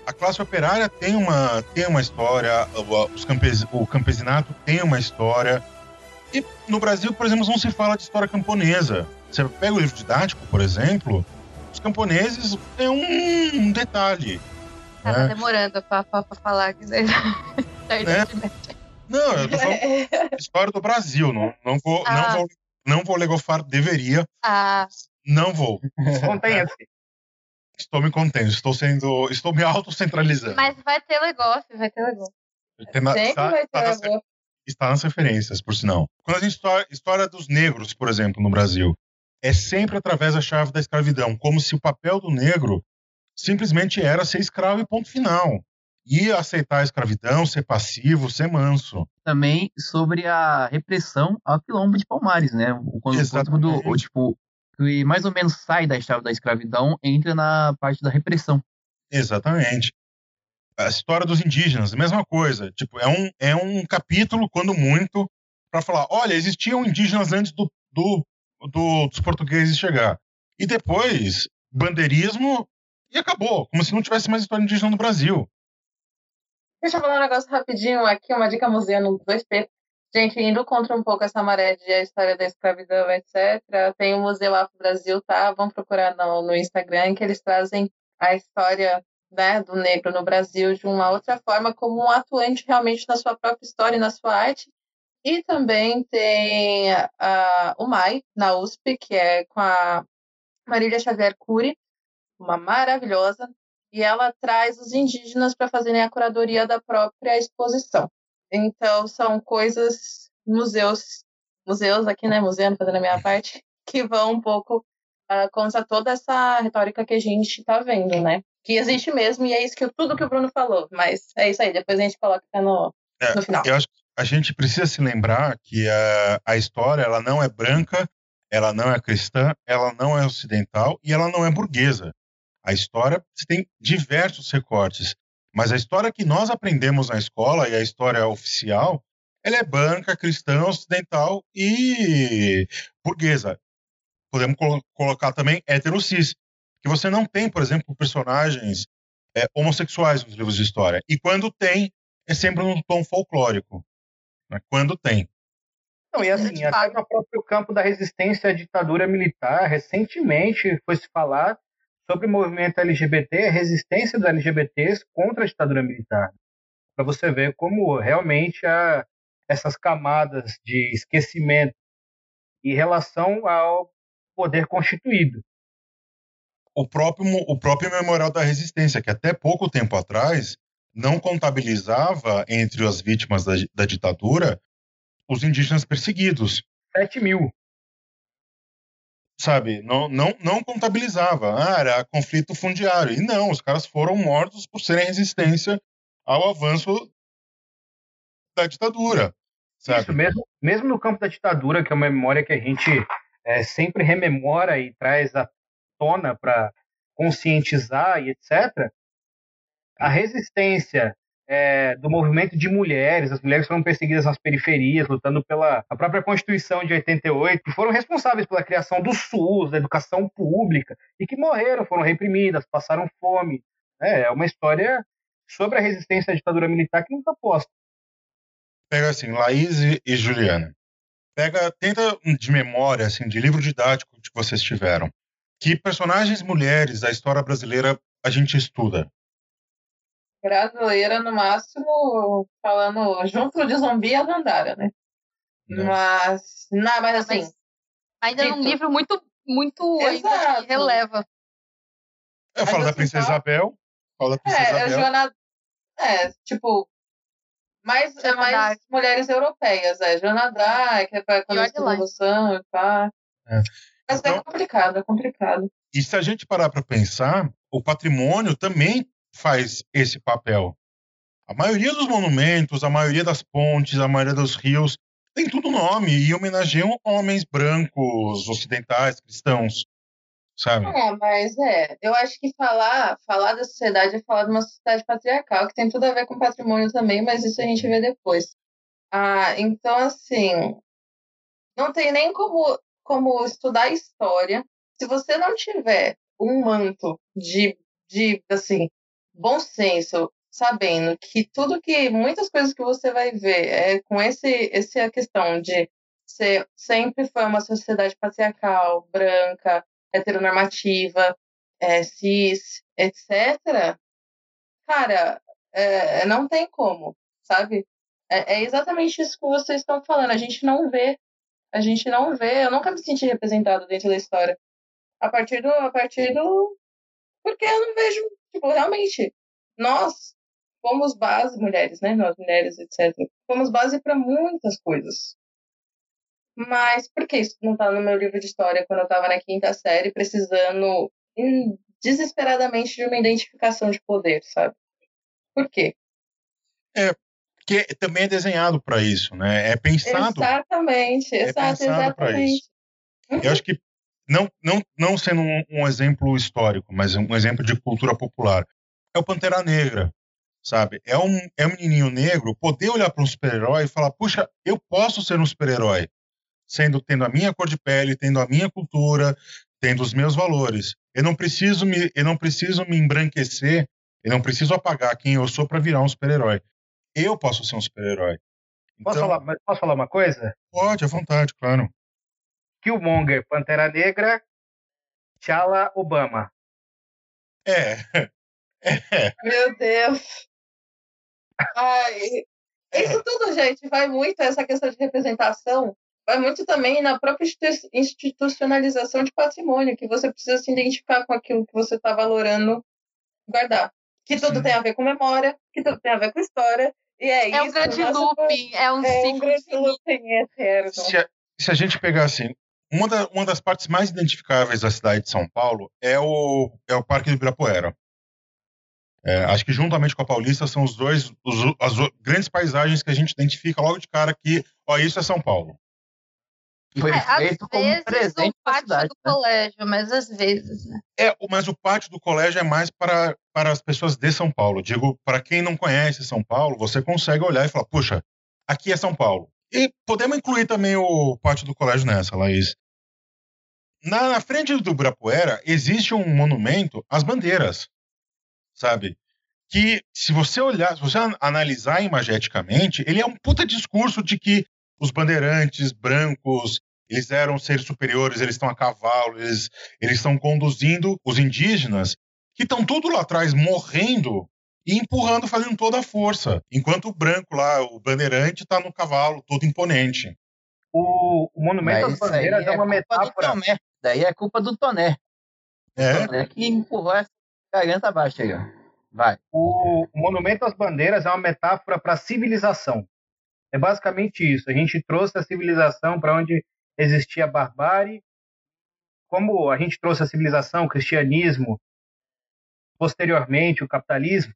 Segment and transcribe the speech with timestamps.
[0.06, 4.98] A classe operária tem uma, tem uma história, o- os campes, o campesinato tem uma
[4.98, 5.62] história.
[6.32, 9.06] E no Brasil, por exemplo, não se fala de história camponesa.
[9.30, 11.24] Você pega o livro didático, por exemplo,
[11.70, 14.40] os camponeses é um detalhe.
[15.02, 15.28] Tava né?
[15.28, 16.04] demorando pra
[16.42, 16.84] falar que
[17.90, 18.79] É.
[19.10, 19.78] Não, eu tô falando
[20.38, 22.12] história do Brasil, não, não vou, Ah.
[22.14, 22.48] não vou,
[22.86, 24.86] não vou legofar, deveria, Ah,
[25.26, 25.80] não vou.
[26.24, 26.88] Contenha-se.
[27.78, 30.54] Estou me contendo, estou sendo, estou me autocentralizando.
[30.56, 32.04] mas vai ter negócio, vai ter.
[32.92, 34.22] Tem na- Sempre está- vai está ter nas- alguma
[34.66, 36.06] está nas referências, por sinal.
[36.22, 38.94] Quando a gente história, história dos negros, por exemplo, no Brasil,
[39.42, 42.82] é sempre através da chave da escravidão, como se o papel do negro
[43.34, 45.60] simplesmente era ser escravo e ponto final.
[46.12, 49.06] E aceitar a escravidão, ser passivo, ser manso.
[49.24, 52.72] Também sobre a repressão ao quilombo de Palmares, né?
[52.72, 54.36] O- Quando, do, o, tipo,
[54.76, 58.60] que mais ou menos sai da chave da escravidão, entra na parte da repressão.
[59.10, 59.92] Exatamente.
[60.76, 62.72] A história dos indígenas, mesma coisa.
[62.72, 65.30] Tipo, é um, é um capítulo, quando muito,
[65.70, 68.26] para falar: olha, existiam indígenas antes do, do,
[68.68, 70.18] do- dos portugueses chegar.
[70.58, 72.66] E depois, bandeirismo,
[73.12, 73.66] e acabou.
[73.68, 75.48] Como se não tivesse mais história indígena no Brasil.
[76.82, 79.68] Deixa eu falar um negócio rapidinho aqui, uma dica museu no 2P.
[80.14, 83.62] Gente, indo contra um pouco essa maré de a história da escravidão, etc.
[83.98, 85.52] Tem o Museu Afro Brasil, tá?
[85.52, 90.74] Vão procurar no, no Instagram, que eles trazem a história né, do negro no Brasil
[90.74, 94.34] de uma outra forma, como um atuante realmente na sua própria história e na sua
[94.34, 94.72] arte.
[95.22, 100.04] E também tem a, o MAI, na USP, que é com a
[100.66, 101.76] Marília Xavier Cury,
[102.38, 103.48] uma maravilhosa,
[103.92, 108.10] e ela traz os indígenas para fazerem a curadoria da própria exposição.
[108.52, 111.24] Então, são coisas, museus,
[111.66, 114.84] museus aqui, né, museu, fazendo a minha parte, que vão um pouco
[115.28, 118.42] ah, contra toda essa retórica que a gente está vendo, né?
[118.64, 120.88] Que existe mesmo, e é isso que tudo que o Bruno falou.
[120.90, 123.62] Mas é isso aí, depois a gente coloca no, É, no final.
[123.64, 127.48] Eu acho que a gente precisa se lembrar que a, a história ela não é
[127.48, 128.08] branca,
[128.50, 132.12] ela não é cristã, ela não é ocidental e ela não é burguesa.
[132.64, 135.14] A história tem diversos recortes,
[135.54, 139.02] mas a história que nós aprendemos na escola e a história oficial,
[139.44, 142.66] ela é branca, cristã, ocidental e
[143.04, 143.58] burguesa.
[144.30, 146.34] Podemos colo- colocar também heterocis,
[146.82, 148.86] que você não tem, por exemplo, personagens
[149.36, 151.00] é, homossexuais nos livros de história.
[151.08, 151.90] E quando tem,
[152.28, 153.84] é sempre num tom folclórico.
[154.50, 154.60] né?
[154.68, 155.28] Quando tem.
[156.14, 161.08] Não, e assim, até no próprio campo da resistência à ditadura militar, recentemente foi se
[161.12, 161.58] falar
[162.10, 166.32] sobre o movimento LGBT, a resistência dos LGBTs contra a ditadura militar.
[166.96, 169.06] Para você ver como realmente há
[169.48, 171.74] essas camadas de esquecimento
[172.64, 173.92] em relação ao
[174.34, 175.40] poder constituído.
[176.74, 180.56] O próprio, o próprio Memorial da Resistência, que até pouco tempo atrás
[180.92, 184.60] não contabilizava entre as vítimas da, da ditadura
[185.28, 186.64] os indígenas perseguidos.
[186.96, 187.52] 7 mil.
[189.40, 189.80] Sabe?
[189.80, 191.54] Não, não, não contabilizava.
[191.56, 193.14] Ah, era conflito fundiário.
[193.14, 195.80] E não, os caras foram mortos por serem resistência
[196.26, 197.10] ao avanço
[198.54, 199.34] da ditadura.
[199.78, 200.02] Sabe?
[200.02, 202.90] Isso, mesmo, mesmo no campo da ditadura, que é uma memória que a gente
[203.42, 205.48] é, sempre rememora e traz à
[205.98, 206.70] tona para
[207.14, 208.92] conscientizar e etc.,
[209.98, 211.16] a resistência
[211.52, 216.22] é, do movimento de mulheres, as mulheres foram perseguidas nas periferias, lutando pela a própria
[216.22, 221.36] Constituição de 88, que foram responsáveis pela criação do SUS, da educação pública, e que
[221.36, 223.64] morreram, foram reprimidas, passaram fome.
[224.00, 225.04] É, é uma história
[225.50, 227.68] sobre a resistência à ditadura militar que não está posta.
[228.88, 230.72] Pega assim, Laís e, Juliana.
[231.34, 235.10] pega, tenta de memória, assim, de livro didático que vocês tiveram.
[235.60, 239.10] Que personagens mulheres da história brasileira a gente estuda?
[240.42, 244.90] Brasileira, no máximo, falando junto de zumbi a Dandara, né?
[245.68, 245.84] Né?
[245.84, 247.52] Mas, não, mas assim, Mas
[248.22, 248.68] ainda num Dito.
[248.68, 250.62] livro muito, muito Exato.
[250.62, 251.24] que releva.
[252.56, 253.78] Eu Mas falo da assim, Princesa Isabel.
[254.18, 254.98] Falo da Princesa é, é Isabel.
[254.98, 255.34] Joana,
[255.98, 256.88] é, tipo,
[257.84, 261.64] mais, é mais mulheres europeias, é, Joana Dark, é pra quando E a.
[261.66, 263.10] Revolução e pá.
[263.46, 263.62] É.
[264.10, 265.70] Mas Então- é complicado, é complicado.
[265.94, 270.76] E se a gente parar para pensar, o patrimônio também faz esse papel.
[271.46, 274.96] A maioria dos monumentos, a maioria das pontes, a maioria dos rios,
[275.34, 279.84] tem tudo nome e homenageiam homens brancos, ocidentais, cristãos,
[280.56, 280.86] sabe?
[280.86, 285.04] É, mas é, eu acho que falar, falar da sociedade é falar de uma sociedade
[285.04, 288.54] patriarcal, que tem tudo a ver com patrimônio também, mas isso a gente vê depois.
[289.10, 290.76] Ah, então, assim,
[291.76, 294.64] não tem nem como, como estudar história
[295.00, 297.78] se você não tiver um manto de,
[298.08, 298.88] de, assim,
[299.40, 304.70] bom senso, sabendo que tudo que, muitas coisas que você vai ver é com esse,
[304.72, 305.90] essa questão de
[306.26, 311.36] ser, sempre foi uma sociedade patriarcal, branca, heteronormativa,
[311.80, 313.96] é, cis, etc.,
[314.86, 315.40] cara,
[315.72, 317.86] é, não tem como, sabe?
[318.30, 320.30] É, é exatamente isso que vocês estão falando.
[320.30, 321.18] A gente não vê.
[321.72, 322.64] A gente não vê.
[322.64, 324.58] Eu nunca me senti representado dentro da história.
[325.20, 325.68] A partir do.
[325.68, 326.76] A partir do.
[327.42, 328.20] Porque eu não vejo.
[328.52, 329.34] Tipo, realmente,
[329.78, 330.34] nós
[330.82, 332.14] fomos base, mulheres, né?
[332.14, 333.14] Nós mulheres, etc.
[333.46, 335.36] Fomos base para muitas coisas.
[336.56, 339.40] Mas por que isso não tá no meu livro de história quando eu tava na
[339.40, 344.74] quinta série, precisando hum, desesperadamente de uma identificação de poder, sabe?
[345.54, 345.94] Por quê?
[347.66, 349.70] Que também é desenhado para isso, né?
[349.70, 350.42] É pensado.
[350.42, 352.52] Exatamente, É exato, pensado exatamente.
[352.56, 352.70] isso.
[353.30, 353.80] Eu acho que
[354.30, 358.64] não, não, não sendo um, um exemplo histórico, mas um exemplo de cultura popular,
[359.14, 360.14] é o Pantera Negra,
[360.62, 361.00] sabe?
[361.04, 364.78] É um, é um menininho negro poder olhar para um super-herói e falar, puxa, eu
[364.88, 366.08] posso ser um super-herói,
[366.66, 369.36] sendo tendo a minha cor de pele, tendo a minha cultura,
[369.80, 370.94] tendo os meus valores.
[371.12, 373.88] Eu não preciso me, eu não preciso me embranquecer,
[374.22, 376.60] eu não preciso apagar quem eu sou para virar um super-herói.
[377.16, 378.38] Eu posso ser um super-herói.
[379.02, 380.54] Posso, Então, falar, mas posso falar uma coisa?
[380.70, 381.90] pode, à vontade, claro.
[382.82, 384.42] Killmonger, Pantera Negra,
[385.40, 386.50] T'Challa, Obama.
[387.66, 387.92] É.
[388.14, 388.30] É.
[389.44, 390.48] Meu Deus.
[391.76, 392.44] Ai,
[392.94, 395.94] isso tudo, gente, vai muito essa questão de representação,
[396.26, 401.34] vai muito também na própria institu- institucionalização de patrimônio, que você precisa se identificar com
[401.34, 402.84] aquilo que você está valorando
[403.46, 403.92] guardar.
[404.24, 404.62] Que tudo Sim.
[404.62, 407.58] tem a ver com memória, que tudo tem a ver com história, e é, É
[407.58, 407.64] isso.
[407.68, 409.82] um grande looping, é um É um ciclo grande infinito.
[409.82, 410.92] looping eterno.
[410.94, 411.28] Se a,
[411.60, 412.54] se a gente pegar assim,
[412.92, 416.94] uma, da- uma das partes mais identificáveis da cidade de São Paulo é o, é
[416.94, 417.96] o Parque do Ibirapuera.
[419.24, 423.10] É, acho que juntamente com a Paulista são os dois, os- as grandes paisagens que
[423.10, 425.78] a gente identifica logo de cara que, ó, isso é São Paulo.
[426.98, 429.08] Foi É, feito às como vezes presente o pátio cidade.
[429.08, 429.32] do né?
[429.32, 430.98] colégio, mas às vezes, né?
[431.18, 434.82] É, mas o pátio do colégio é mais para, para as pessoas de São Paulo.
[434.82, 438.24] Digo, para quem não conhece São Paulo, você consegue olhar e falar, puxa,
[438.66, 439.48] aqui é São Paulo.
[439.72, 442.74] E podemos incluir também o pátio do colégio nessa, Laís.
[444.02, 447.88] Na, na frente do Ibirapuera existe um monumento às bandeiras,
[448.74, 449.16] sabe?
[449.68, 454.38] Que se você olhar, se você an- analisar imageticamente, ele é um puta discurso de
[454.38, 454.64] que
[454.98, 461.38] os bandeirantes brancos, eles eram seres superiores, eles estão a cavalo, eles estão conduzindo os
[461.38, 462.16] indígenas
[462.54, 464.48] que estão tudo lá atrás morrendo
[464.86, 469.42] e empurrando, fazendo toda a força, enquanto o branco lá, o bandeirante, está no cavalo,
[469.46, 470.36] todo imponente.
[470.92, 473.78] O, o Monumento Mas às Bandeiras é uma culpa do metáfora.
[474.02, 475.16] Daí é culpa do Toné.
[475.96, 477.28] É, Toné que empurrou essa
[477.72, 478.80] garganta abaixo aí, ó.
[479.12, 479.38] Vai.
[479.52, 483.06] O, o Monumento às Bandeiras é uma metáfora para a civilização.
[483.72, 484.68] É basicamente isso.
[484.68, 486.64] A gente trouxe a civilização para onde
[486.98, 488.22] existia a barbárie.
[489.28, 491.80] Como a gente trouxe a civilização, o cristianismo,
[492.98, 494.52] posteriormente o capitalismo.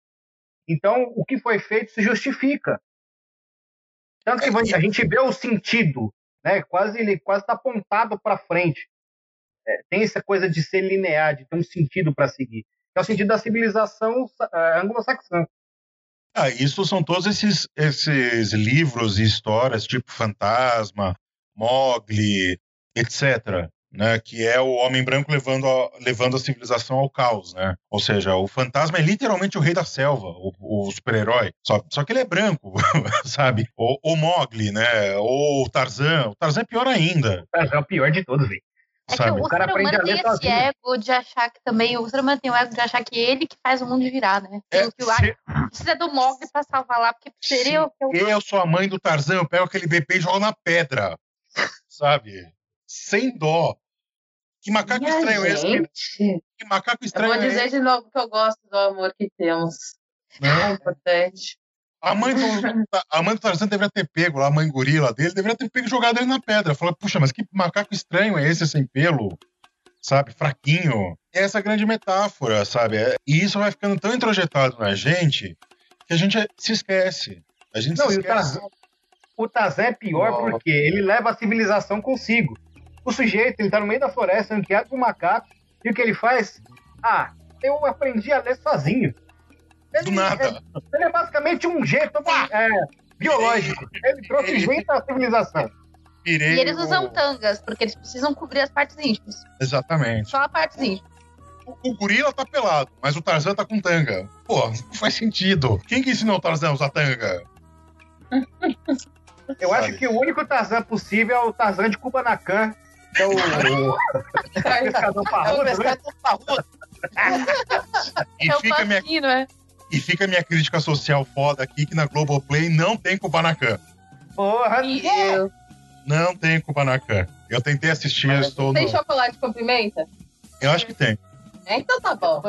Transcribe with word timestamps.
Então, 0.69 1.13
o 1.15 1.25
que 1.25 1.39
foi 1.39 1.59
feito 1.59 1.93
se 1.93 2.03
justifica. 2.03 2.81
Tanto 4.25 4.43
que 4.43 4.75
a 4.75 4.81
gente 4.81 5.07
vê 5.07 5.19
o 5.19 5.33
sentido, 5.33 6.13
né? 6.43 6.63
Quase 6.63 6.99
ele 6.99 7.19
quase 7.19 7.43
está 7.43 7.53
apontado 7.53 8.19
para 8.19 8.39
frente. 8.39 8.89
É, 9.67 9.83
tem 9.91 10.03
essa 10.03 10.23
coisa 10.23 10.49
de 10.49 10.63
ser 10.63 10.81
linear, 10.81 11.37
de 11.37 11.45
ter 11.47 11.57
um 11.57 11.63
sentido 11.63 12.15
para 12.15 12.29
seguir. 12.29 12.65
É 12.97 13.01
o 13.01 13.05
sentido 13.05 13.29
da 13.29 13.39
civilização 13.39 14.25
uh, 14.25 14.81
anglo-saxã. 14.81 15.47
Ah, 16.35 16.49
isso 16.49 16.85
são 16.85 17.03
todos 17.03 17.27
esses, 17.27 17.69
esses 17.77 18.53
livros 18.53 19.19
e 19.19 19.25
histórias, 19.25 19.87
tipo 19.87 20.11
Fantasma, 20.11 21.15
Mogli, 21.55 22.59
etc. 22.97 23.71
né, 23.95 24.19
que 24.19 24.47
é 24.47 24.61
o 24.61 24.73
homem 24.73 25.05
branco 25.05 25.31
levando 25.31 25.67
a, 25.67 25.91
levando 26.01 26.37
a 26.37 26.41
civilização 26.41 26.99
ao 26.99 27.09
caos, 27.09 27.55
né? 27.55 27.77
Ou 27.91 28.01
seja, 28.01 28.35
o 28.35 28.47
fantasma 28.49 28.99
é 28.99 29.03
literalmente 29.03 29.57
o 29.57 29.61
rei 29.61 29.73
da 29.73 29.85
selva, 29.85 30.27
o, 30.27 30.53
o 30.61 30.91
super-herói. 30.91 31.53
Só, 31.65 31.81
só 31.91 32.05
que 32.05 32.13
ele 32.13 32.21
é 32.21 32.25
branco, 32.25 32.75
sabe? 33.25 33.69
O, 33.77 34.13
o 34.13 34.17
Mogli, 34.17 34.73
né? 34.73 35.17
Ou 35.17 35.65
o 35.65 35.71
Tarzan. 35.71 36.29
O 36.29 36.35
Tarzan 36.35 36.63
é 36.63 36.65
pior 36.65 36.87
ainda. 36.87 37.43
O 37.43 37.47
Tarzan 37.47 37.77
é 37.77 37.79
o 37.79 37.85
pior 37.85 38.11
de 38.11 38.25
todos, 38.25 38.49
velho. 38.49 38.61
É 39.11 39.17
que 39.17 39.31
o, 39.31 39.35
o, 39.37 39.49
cara 39.49 39.67
ser 39.67 39.79
humano 39.79 40.03
tem 40.03 40.15
esse 40.15 40.23
sozinho. 40.23 40.53
ego 40.53 40.97
de 40.97 41.13
achar 41.13 41.51
que 41.51 41.61
também. 41.63 41.99
O 41.99 42.09
ser 42.09 42.21
humano 42.21 42.41
tem 42.41 42.51
o 42.51 42.55
ego 42.55 42.75
de 42.75 42.81
achar 42.81 43.05
que 43.05 43.19
ele 43.19 43.47
que 43.47 43.57
faz 43.63 43.83
o 43.83 43.87
mundo 43.87 44.01
virar, 44.03 44.41
né? 44.43 44.61
É, 44.71 44.91
que 44.91 45.05
o, 45.05 45.13
se... 45.13 45.37
precisa 45.69 45.95
do 45.95 46.13
Mogli 46.13 46.49
pra 46.51 46.63
salvar 46.63 46.99
lá, 46.99 47.13
porque 47.13 47.31
seria 47.41 47.81
eu. 47.81 47.93
Eu... 48.01 48.29
eu 48.29 48.41
sou 48.41 48.59
a 48.59 48.67
mãe 48.67 48.89
do 48.89 48.99
Tarzan, 48.99 49.35
eu 49.37 49.49
pego 49.49 49.65
aquele 49.65 49.87
bebê 49.87 50.17
e 50.17 50.21
jogo 50.21 50.39
na 50.39 50.55
pedra. 50.65 51.19
sabe? 51.89 52.51
Sem 52.87 53.37
dó. 53.37 53.77
Que 54.65 54.71
macaco 54.71 55.05
Minha 55.05 55.19
estranho 55.19 55.45
gente. 55.45 55.67
é 55.67 55.83
esse? 55.83 56.43
Que 56.59 56.65
macaco 56.65 57.05
estranho 57.05 57.35
Eu 57.35 57.39
vou 57.39 57.49
dizer 57.49 57.67
é 57.67 57.69
de 57.69 57.81
novo 57.81 58.11
que 58.11 58.19
eu 58.19 58.29
gosto 58.31 58.59
do 58.67 58.79
amor 58.79 59.15
que 59.15 59.29
temos. 59.37 59.77
Né? 60.41 60.49
É 60.49 60.73
importante. 60.73 61.59
A 62.01 62.15
mãe, 62.15 62.35
do, 62.35 62.41
a 63.11 63.23
mãe 63.23 63.35
do 63.35 63.41
Tarzan 63.41 63.67
deveria 63.67 63.91
ter 63.91 64.09
pego 64.09 64.39
lá, 64.39 64.47
a 64.47 64.51
mãe 64.51 64.67
gorila 64.69 65.13
dele, 65.13 65.35
deveria 65.35 65.57
ter 65.57 65.71
pego 65.71 65.87
e 65.87 65.91
jogado 65.91 66.19
ele 66.19 66.27
na 66.27 66.41
pedra. 66.41 66.75
Falou, 66.75 66.97
puxa, 66.97 67.21
mas 67.21 67.31
que 67.31 67.47
macaco 67.53 67.93
estranho 67.93 68.39
é 68.39 68.49
esse 68.49 68.67
sem 68.67 68.87
pelo? 68.87 69.39
Sabe, 70.01 70.33
fraquinho. 70.33 71.19
E 71.35 71.39
essa 71.39 71.59
é 71.59 71.61
a 71.61 71.63
grande 71.63 71.85
metáfora, 71.85 72.65
sabe? 72.65 72.97
E 73.27 73.45
isso 73.45 73.59
vai 73.59 73.71
ficando 73.71 74.01
tão 74.01 74.15
introjetado 74.15 74.79
na 74.79 74.95
gente 74.95 75.59
que 76.07 76.15
a 76.15 76.17
gente 76.17 76.39
se 76.57 76.73
esquece. 76.73 77.43
A 77.75 77.81
gente 77.81 77.99
Não, 77.99 78.09
se 78.09 78.19
esquece. 78.19 78.29
O 78.29 78.35
Tarzan, 78.35 78.61
o 79.37 79.49
Tarzan 79.49 79.83
é 79.83 79.93
pior 79.93 80.33
oh. 80.33 80.51
porque 80.51 80.71
ele 80.71 81.03
leva 81.03 81.31
a 81.31 81.37
civilização 81.37 82.01
consigo. 82.01 82.57
O 83.05 83.13
sujeito, 83.13 83.61
ele 83.61 83.71
tá 83.71 83.81
no 83.81 83.87
meio 83.87 84.01
da 84.01 84.09
floresta, 84.09 84.57
enfiado 84.57 84.89
com 84.89 84.97
um 84.97 85.01
macaco, 85.01 85.47
e 85.85 85.91
o 85.91 85.95
que 85.95 86.01
ele 86.01 86.15
faz? 86.15 86.63
Ah, 87.03 87.33
eu 87.63 87.85
aprendi 87.85 88.33
a 88.33 88.41
ler 88.41 88.57
sozinho. 88.57 89.15
Ele, 89.93 90.05
Do 90.05 90.11
nada. 90.13 90.47
Ele, 90.47 90.61
ele 90.95 91.05
é 91.05 91.13
basicamente 91.13 91.67
um 91.67 91.85
jeito 91.85 92.19
é, 92.51 92.69
biológico. 93.19 93.89
Ele 94.03 94.27
trouxe 94.27 94.59
gente 94.59 94.91
à 94.91 95.05
civilização. 95.05 95.71
Pirei 96.23 96.55
e 96.55 96.61
eles 96.61 96.77
usam 96.79 97.09
tangas, 97.11 97.61
porque 97.61 97.85
eles 97.85 97.95
precisam 97.95 98.35
cobrir 98.35 98.61
as 98.61 98.71
partes 98.71 98.97
íntimas. 98.99 99.45
Exatamente. 99.61 100.31
Só 100.31 100.39
a 100.39 100.49
parte 100.49 100.83
íntima. 100.83 101.09
O, 101.67 101.91
o 101.91 101.97
gorila 101.97 102.33
tá 102.33 102.45
pelado, 102.45 102.91
mas 103.03 103.15
o 103.17 103.23
Tarzan 103.23 103.55
tá 103.55 103.65
com 103.65 103.81
tanga. 103.81 104.29
Pô, 104.45 104.69
não 104.69 104.95
faz 104.95 105.15
sentido. 105.15 105.79
Quem 105.87 106.03
que 106.03 106.11
ensinou 106.11 106.37
o 106.37 106.41
Tarzan 106.41 106.71
a 106.71 106.73
usar 106.73 106.91
tanga? 106.91 107.43
Eu 109.61 109.69
Sabe. 109.69 109.85
acho 109.85 109.99
que 109.99 110.09
o 110.09 110.19
único 110.19 110.45
Tarzan 110.47 110.83
possível 110.83 111.37
é 111.37 111.41
o 111.41 111.53
Tarzan 111.53 111.91
de 111.91 111.99
Kubanacan, 111.99 112.73
que 112.73 112.79
é 113.19 113.27
o, 113.27 113.91
o... 113.91 113.97
pescador 114.55 115.25
parrudo. 115.31 115.69
É 115.69 115.73
o 115.73 115.77
pescador 115.77 116.15
parrudo. 116.23 116.65
e 118.41 118.51
é 118.51 118.61
fica 118.61 118.85
minha... 118.85 119.01
é? 119.33 119.47
E 119.91 120.01
fica 120.01 120.27
minha 120.27 120.43
crítica 120.43 120.81
social 120.81 121.25
foda 121.25 121.63
aqui, 121.63 121.87
que 121.87 121.95
na 121.95 122.07
Globoplay 122.07 122.69
não 122.69 122.97
tem 122.97 123.17
Kubanacan. 123.17 123.79
Porra, 124.35 124.83
Deus. 124.83 125.53
Não 126.07 126.35
tem 126.37 126.61
Kubanacan. 126.61 127.27
Eu 127.49 127.61
tentei 127.61 127.91
assistir, 127.91 128.27
Mas, 128.27 128.49
estou 128.49 128.73
Tem 128.73 128.85
no... 128.85 128.91
chocolate 128.91 129.39
com 129.39 129.53
pimenta? 129.53 130.07
Eu 130.61 130.71
acho 130.71 130.87
que 130.87 130.95
tem. 130.95 131.19
É, 131.67 131.79
então 131.79 132.01
tá 132.01 132.15
bom. 132.15 132.43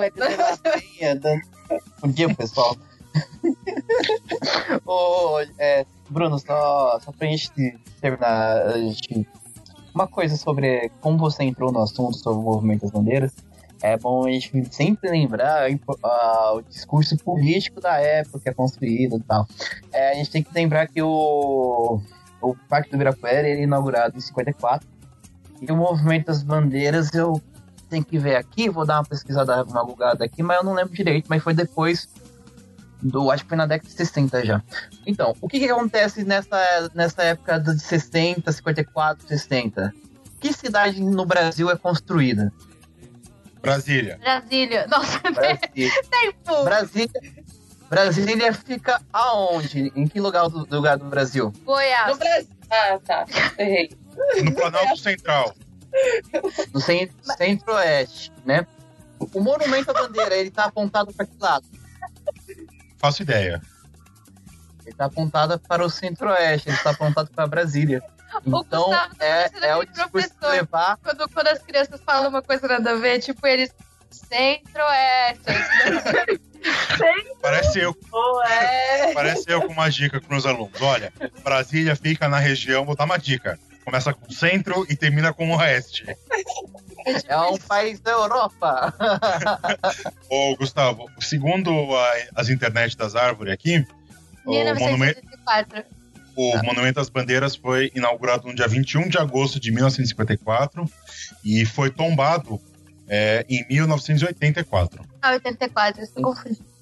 Bom 2.02 2.08
dia, 2.10 2.34
pessoal. 2.36 2.76
oh, 4.86 5.40
é, 5.58 5.86
Bruno, 6.10 6.40
só, 6.40 7.00
só 7.00 7.12
pra 7.12 7.28
gente 7.28 7.52
terminar, 8.02 8.68
a 8.68 8.78
gente, 8.78 9.28
uma 9.96 10.08
coisa 10.08 10.36
sobre 10.36 10.92
como 11.00 11.18
você 11.18 11.44
entrou 11.44 11.72
no 11.72 11.82
assunto 11.82 12.18
sobre 12.18 12.40
o 12.40 12.44
movimento 12.44 12.82
das 12.82 12.92
bandeiras. 12.92 13.34
É 13.82 13.98
bom 13.98 14.26
a 14.26 14.32
gente 14.32 14.74
sempre 14.74 15.10
lembrar 15.10 15.70
uh, 15.70 16.58
o 16.58 16.62
discurso 16.62 17.18
político 17.18 17.80
da 17.80 17.98
época 17.98 18.40
que 18.40 18.50
é 18.50 18.54
construído 18.54 19.18
e 19.18 19.22
tal. 19.22 19.48
É, 19.92 20.12
a 20.12 20.14
gente 20.16 20.30
tem 20.30 20.44
que 20.44 20.54
lembrar 20.54 20.88
que 20.88 21.02
o, 21.02 22.02
o 22.42 22.56
Parque 22.70 22.90
do 22.90 22.96
Ibirapuera 22.96 23.48
ele 23.48 23.62
é 23.62 23.64
inaugurado 23.64 24.18
em 24.18 24.22
54. 24.22 24.88
E 25.62 25.72
o 25.72 25.76
movimento 25.76 26.28
das 26.28 26.44
bandeiras 26.44 27.14
eu 27.14 27.42
tenho 27.90 28.04
que 28.04 28.18
ver 28.18 28.36
aqui, 28.36 28.70
vou 28.70 28.86
dar 28.86 28.98
uma 28.98 29.06
pesquisada, 29.06 29.64
uma 29.64 29.86
bugada 29.86 30.26
aqui, 30.26 30.44
mas 30.44 30.58
eu 30.58 30.64
não 30.64 30.74
lembro 30.74 30.94
direito, 30.94 31.28
mas 31.30 31.42
foi 31.42 31.54
depois 31.54 32.10
do 33.02 33.32
acho 33.32 33.44
que 33.44 33.50
foi 33.50 33.58
na 33.58 33.66
década 33.66 33.90
de 33.90 33.96
60 33.96 34.46
já. 34.46 34.64
Então, 35.06 35.36
o 35.42 35.48
que, 35.48 35.60
que 35.60 35.70
acontece 35.70 36.24
nessa, 36.24 36.92
nessa 36.94 37.24
época 37.24 37.60
de 37.60 37.80
60, 37.80 38.52
54, 38.52 39.28
60? 39.28 39.94
Que 40.40 40.54
cidade 40.54 41.02
no 41.02 41.26
Brasil 41.26 41.70
é 41.70 41.78
construída? 41.78 42.52
Brasília. 43.62 44.20
Brasília. 44.20 44.88
Nossa, 44.88 45.20
Brasília. 45.32 45.92
tempo. 46.10 46.64
Brasília. 46.64 47.22
Brasília 47.90 48.54
fica 48.54 49.02
aonde? 49.12 49.92
Em 49.96 50.08
que 50.08 50.20
lugar 50.20 50.50
do, 50.50 50.68
lugar 50.70 50.98
do 50.98 51.06
Brasil? 51.06 51.52
Goiás. 51.64 52.12
No 52.12 52.18
Brasil. 52.18 52.50
Ah, 52.70 53.00
tá. 53.04 53.26
Errei. 53.58 53.90
No 54.44 54.54
Planalto 54.54 54.98
Central. 54.98 55.54
No 56.74 56.82
centro-oeste, 56.82 58.32
né? 58.46 58.66
O 59.34 59.40
monumento 59.40 59.92
à 59.92 59.94
bandeira, 59.94 60.36
ele 60.36 60.52
tá 60.52 60.66
apontado 60.66 61.14
para 61.14 61.26
que 61.26 61.34
lado? 61.40 61.66
Faço 63.06 63.22
ideia. 63.22 63.62
Ele 64.82 64.90
está 64.90 65.06
apontado 65.06 65.60
para 65.60 65.86
o 65.86 65.90
centro-oeste, 65.92 66.70
ele 66.70 66.76
está 66.76 66.90
apontado 66.90 67.30
para 67.30 67.46
Brasília. 67.46 68.02
Então, 68.44 68.92
é, 69.20 69.52
é 69.62 69.76
o 69.76 69.86
discurso 69.86 70.34
de 70.42 70.48
levar... 70.48 70.98
Quando, 70.98 71.30
quando 71.30 71.48
as 71.50 71.60
crianças 71.60 72.02
falam 72.02 72.30
uma 72.30 72.42
coisa 72.42 72.68
nada 72.68 72.94
a 72.94 72.96
ver, 72.96 73.20
tipo, 73.20 73.46
eles... 73.46 73.70
Centro-oeste. 74.10 75.44
Parece 77.44 77.80
eu. 77.80 77.96
Parece 79.14 79.52
eu 79.52 79.62
com 79.62 79.74
uma 79.74 79.88
dica 79.88 80.20
para 80.20 80.36
os 80.36 80.48
alunos. 80.48 80.82
Olha, 80.82 81.14
Brasília 81.44 81.96
fica 81.96 82.28
na 82.28 82.40
região, 82.40 82.86
vou 82.86 82.96
dar 82.96 83.06
uma 83.06 83.20
dica. 83.20 83.60
Começa 83.84 84.16
com 84.16 84.32
centro 84.32 84.84
e 84.90 84.96
termina 84.96 85.32
com 85.32 85.56
oeste. 85.56 86.08
É 87.06 87.38
um 87.38 87.58
país 87.58 88.00
da 88.00 88.12
Europa. 88.12 88.94
Ô, 90.30 90.56
Gustavo, 90.56 91.10
segundo 91.20 91.72
a, 91.96 92.14
as 92.36 92.50
internet 92.50 92.98
das 92.98 93.16
árvores 93.16 93.54
aqui, 93.54 93.86
1954. 94.46 95.84
o, 96.36 96.42
monumento, 96.42 96.64
o 96.64 96.66
Monumento 96.66 96.96
das 96.96 97.10
Bandeiras 97.10 97.56
foi 97.56 97.92
inaugurado 97.96 98.48
no 98.48 98.56
dia 98.56 98.68
21 98.68 99.08
de 99.08 99.18
agosto 99.18 99.60
de 99.60 99.72
1954 99.72 100.90
e 101.44 101.66
foi 101.66 101.92
tombado 101.92 102.60
é, 103.08 103.46
em 103.48 103.66
1984. 103.70 105.06
Ah, 105.22 105.34
84, 105.34 106.02
eu 106.02 106.06
estou 106.06 106.24
confundindo. 106.24 106.75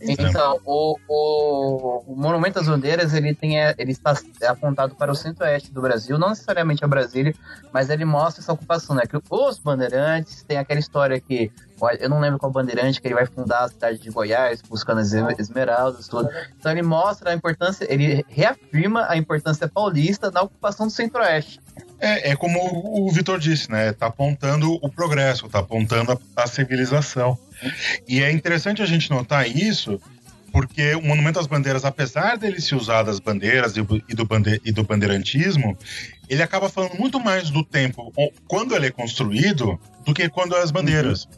Então, 0.00 0.60
o, 0.64 0.96
o, 1.08 2.04
o, 2.06 2.16
Monumento 2.16 2.60
às 2.60 2.66
Bandeiras 2.66 3.12
ele 3.12 3.34
tem, 3.34 3.56
ele 3.56 3.92
está 3.92 4.16
apontado 4.46 4.94
para 4.94 5.10
o 5.10 5.14
centro-oeste 5.14 5.72
do 5.72 5.80
Brasil, 5.80 6.18
não 6.18 6.28
necessariamente 6.28 6.84
a 6.84 6.88
Brasília, 6.88 7.34
mas 7.72 7.90
ele 7.90 8.04
mostra 8.04 8.42
essa 8.42 8.52
ocupação, 8.52 8.94
né? 8.94 9.02
Que 9.06 9.18
os 9.28 9.58
bandeirantes 9.58 10.42
tem 10.44 10.58
aquela 10.58 10.78
história 10.80 11.20
que 11.20 11.50
eu 11.98 12.08
não 12.08 12.20
lembro 12.20 12.38
qual 12.38 12.52
bandeirante 12.52 13.00
que 13.00 13.08
ele 13.08 13.14
vai 13.14 13.26
fundar 13.26 13.64
a 13.64 13.68
cidade 13.68 13.98
de 13.98 14.10
Goiás, 14.10 14.62
buscando 14.62 15.00
as 15.00 15.12
esmeraldas, 15.38 16.06
tudo. 16.06 16.28
Então 16.58 16.70
ele 16.70 16.82
mostra 16.82 17.30
a 17.30 17.34
importância, 17.34 17.86
ele 17.92 18.24
reafirma 18.28 19.06
a 19.08 19.16
importância 19.16 19.68
paulista 19.68 20.30
na 20.30 20.42
ocupação 20.42 20.86
do 20.86 20.92
centro-oeste. 20.92 21.60
É, 21.98 22.30
é, 22.30 22.36
como 22.36 22.60
o 23.06 23.10
Vitor 23.10 23.38
disse, 23.38 23.70
né? 23.70 23.92
Tá 23.92 24.06
apontando 24.06 24.78
o 24.80 24.88
progresso, 24.88 25.48
tá 25.48 25.58
apontando 25.58 26.12
a, 26.12 26.42
a 26.42 26.46
civilização. 26.46 27.36
E 28.06 28.22
é 28.22 28.30
interessante 28.30 28.82
a 28.82 28.86
gente 28.86 29.10
notar 29.10 29.48
isso, 29.48 30.00
porque 30.52 30.94
o 30.94 31.02
Monumento 31.02 31.38
às 31.38 31.46
Bandeiras, 31.46 31.84
apesar 31.84 32.36
dele 32.36 32.60
se 32.60 32.74
usar 32.74 33.02
das 33.02 33.18
bandeiras 33.18 33.76
e 33.76 33.82
do, 33.82 34.02
e 34.64 34.72
do 34.72 34.84
bandeirantismo, 34.84 35.76
ele 36.28 36.42
acaba 36.42 36.68
falando 36.68 36.94
muito 36.94 37.18
mais 37.18 37.50
do 37.50 37.64
tempo 37.64 38.12
quando 38.46 38.74
ele 38.74 38.86
é 38.86 38.90
construído 38.90 39.78
do 40.04 40.14
que 40.14 40.28
quando 40.28 40.54
é 40.54 40.62
as 40.62 40.70
bandeiras. 40.70 41.24
Uhum. 41.24 41.30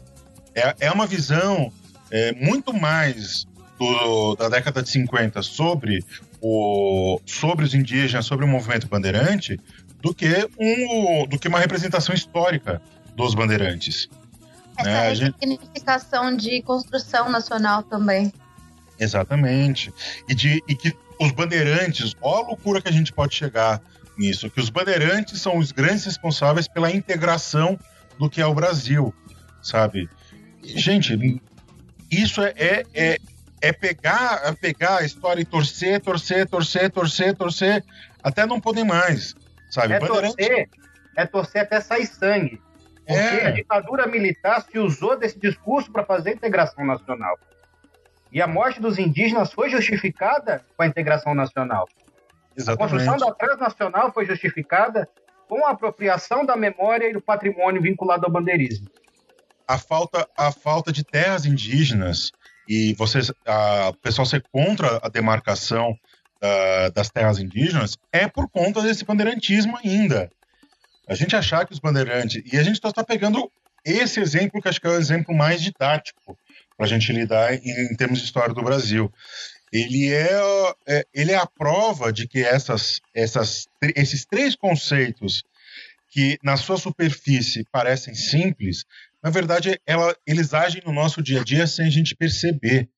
É, 0.55 0.75
é 0.81 0.91
uma 0.91 1.05
visão 1.05 1.71
é, 2.11 2.31
muito 2.33 2.73
mais 2.73 3.47
do, 3.77 4.35
da 4.35 4.49
década 4.49 4.81
de 4.81 4.89
50 4.89 5.41
sobre, 5.41 6.03
o, 6.41 7.19
sobre 7.25 7.65
os 7.65 7.73
indígenas, 7.73 8.25
sobre 8.25 8.45
o 8.45 8.47
movimento 8.47 8.87
bandeirante, 8.87 9.59
do 10.01 10.13
que, 10.13 10.47
um, 10.59 11.27
do 11.27 11.39
que 11.39 11.47
uma 11.47 11.59
representação 11.59 12.13
histórica 12.13 12.81
dos 13.15 13.33
bandeirantes. 13.33 14.09
Essa 14.77 15.25
né? 15.25 15.33
significação 15.39 16.31
gente... 16.31 16.49
de 16.49 16.61
construção 16.61 17.29
nacional 17.29 17.83
também. 17.83 18.31
Exatamente. 18.99 19.93
E, 20.27 20.35
de, 20.35 20.63
e 20.67 20.75
que 20.75 20.95
os 21.19 21.31
bandeirantes, 21.31 22.13
ó 22.21 22.43
a 22.43 22.47
loucura 22.47 22.81
que 22.81 22.87
a 22.87 22.91
gente 22.91 23.11
pode 23.11 23.35
chegar 23.35 23.81
nisso, 24.17 24.49
que 24.49 24.59
os 24.59 24.69
bandeirantes 24.69 25.41
são 25.41 25.57
os 25.57 25.71
grandes 25.71 26.05
responsáveis 26.05 26.67
pela 26.67 26.91
integração 26.91 27.77
do 28.17 28.29
que 28.29 28.41
é 28.41 28.45
o 28.45 28.53
Brasil, 28.53 29.13
sabe? 29.61 30.09
Gente, 30.63 31.41
isso 32.09 32.41
é, 32.41 32.53
é, 32.55 32.85
é, 32.93 33.17
é 33.61 33.71
pegar, 33.71 34.41
é 34.43 34.51
pegar 34.53 34.97
a 34.97 35.03
história 35.03 35.41
e 35.41 35.45
torcer, 35.45 36.01
torcer, 36.01 36.47
torcer, 36.47 36.89
torcer, 36.89 37.35
torcer, 37.35 37.83
até 38.23 38.45
não 38.45 38.59
poder 38.59 38.83
mais, 38.83 39.35
sabe? 39.69 39.93
É 39.93 39.99
torcer, 39.99 40.69
é 41.15 41.25
torcer 41.25 41.61
até 41.61 41.79
sair 41.79 42.07
sangue. 42.07 42.61
Porque 43.07 43.19
É. 43.19 43.47
a 43.47 43.51
ditadura 43.51 44.05
militar 44.05 44.61
se 44.61 44.77
usou 44.77 45.17
desse 45.17 45.39
discurso 45.39 45.91
para 45.91 46.03
fazer 46.03 46.31
a 46.31 46.33
integração 46.33 46.85
nacional. 46.85 47.37
E 48.31 48.41
a 48.41 48.47
morte 48.47 48.81
dos 48.81 48.99
indígenas 48.99 49.53
foi 49.53 49.69
justificada 49.69 50.65
com 50.75 50.83
a 50.83 50.87
integração 50.87 51.33
nacional. 51.33 51.87
A 52.67 52.75
construção 52.75 53.15
Exatamente. 53.15 53.19
da 53.25 53.33
transnacional 53.33 54.11
foi 54.11 54.25
justificada 54.25 55.07
com 55.47 55.65
a 55.65 55.71
apropriação 55.71 56.45
da 56.45 56.57
memória 56.57 57.09
e 57.09 57.13
do 57.13 57.21
patrimônio 57.21 57.81
vinculado 57.81 58.25
ao 58.25 58.31
bandeirismo. 58.31 58.87
a 59.69 59.77
falta, 59.77 60.25
a 60.37 60.49
falta 60.51 60.91
de 60.93 61.03
terras 61.03 61.45
indígenas 61.45 62.31
e 62.69 62.93
vocês, 62.93 63.29
a, 63.45 63.89
o 63.89 63.93
pessoal 63.93 64.25
ser 64.25 64.41
contra 64.51 64.97
a 65.03 65.09
demarcação 65.09 65.93
da- 66.41 66.89
das 66.89 67.09
terras 67.09 67.37
indígenas 67.39 67.97
é 68.11 68.27
por 68.29 68.49
conta 68.49 68.81
desse 68.81 69.03
bandeirantismo 69.03 69.77
ainda. 69.83 70.29
A 71.07 71.15
gente 71.15 71.35
achar 71.35 71.65
que 71.65 71.73
os 71.73 71.79
bandeirantes. 71.79 72.41
E 72.51 72.57
a 72.57 72.63
gente 72.63 72.75
está 72.75 73.03
pegando 73.03 73.49
esse 73.85 74.19
exemplo, 74.19 74.61
que 74.61 74.67
acho 74.67 74.81
que 74.81 74.87
é 74.87 74.89
o 74.91 74.97
exemplo 74.99 75.33
mais 75.35 75.61
didático 75.61 76.37
para 76.75 76.85
a 76.85 76.89
gente 76.89 77.11
lidar 77.13 77.53
em, 77.53 77.91
em 77.91 77.95
termos 77.95 78.19
de 78.19 78.25
história 78.25 78.53
do 78.53 78.61
Brasil. 78.61 79.11
Ele 79.71 80.13
é, 80.13 80.39
é- 80.87 81.05
ele 81.13 81.31
é 81.31 81.37
a 81.37 81.45
prova 81.47 82.11
de 82.11 82.27
que 82.27 82.39
essas, 82.43 82.99
essas, 83.13 83.67
esses 83.95 84.25
três 84.25 84.55
conceitos 84.55 85.43
que 86.09 86.37
na 86.43 86.55
sua 86.57 86.77
superfície 86.77 87.65
parecem 87.71 88.13
simples, 88.15 88.85
na 89.21 89.29
verdade, 89.29 89.79
ela- 89.85 90.15
eles 90.25 90.53
agem 90.53 90.81
no 90.85 90.93
nosso 90.93 91.21
dia 91.21 91.41
a 91.41 91.43
dia 91.43 91.67
sem 91.67 91.85
a 91.87 91.89
gente 91.89 92.15
perceber. 92.15 92.89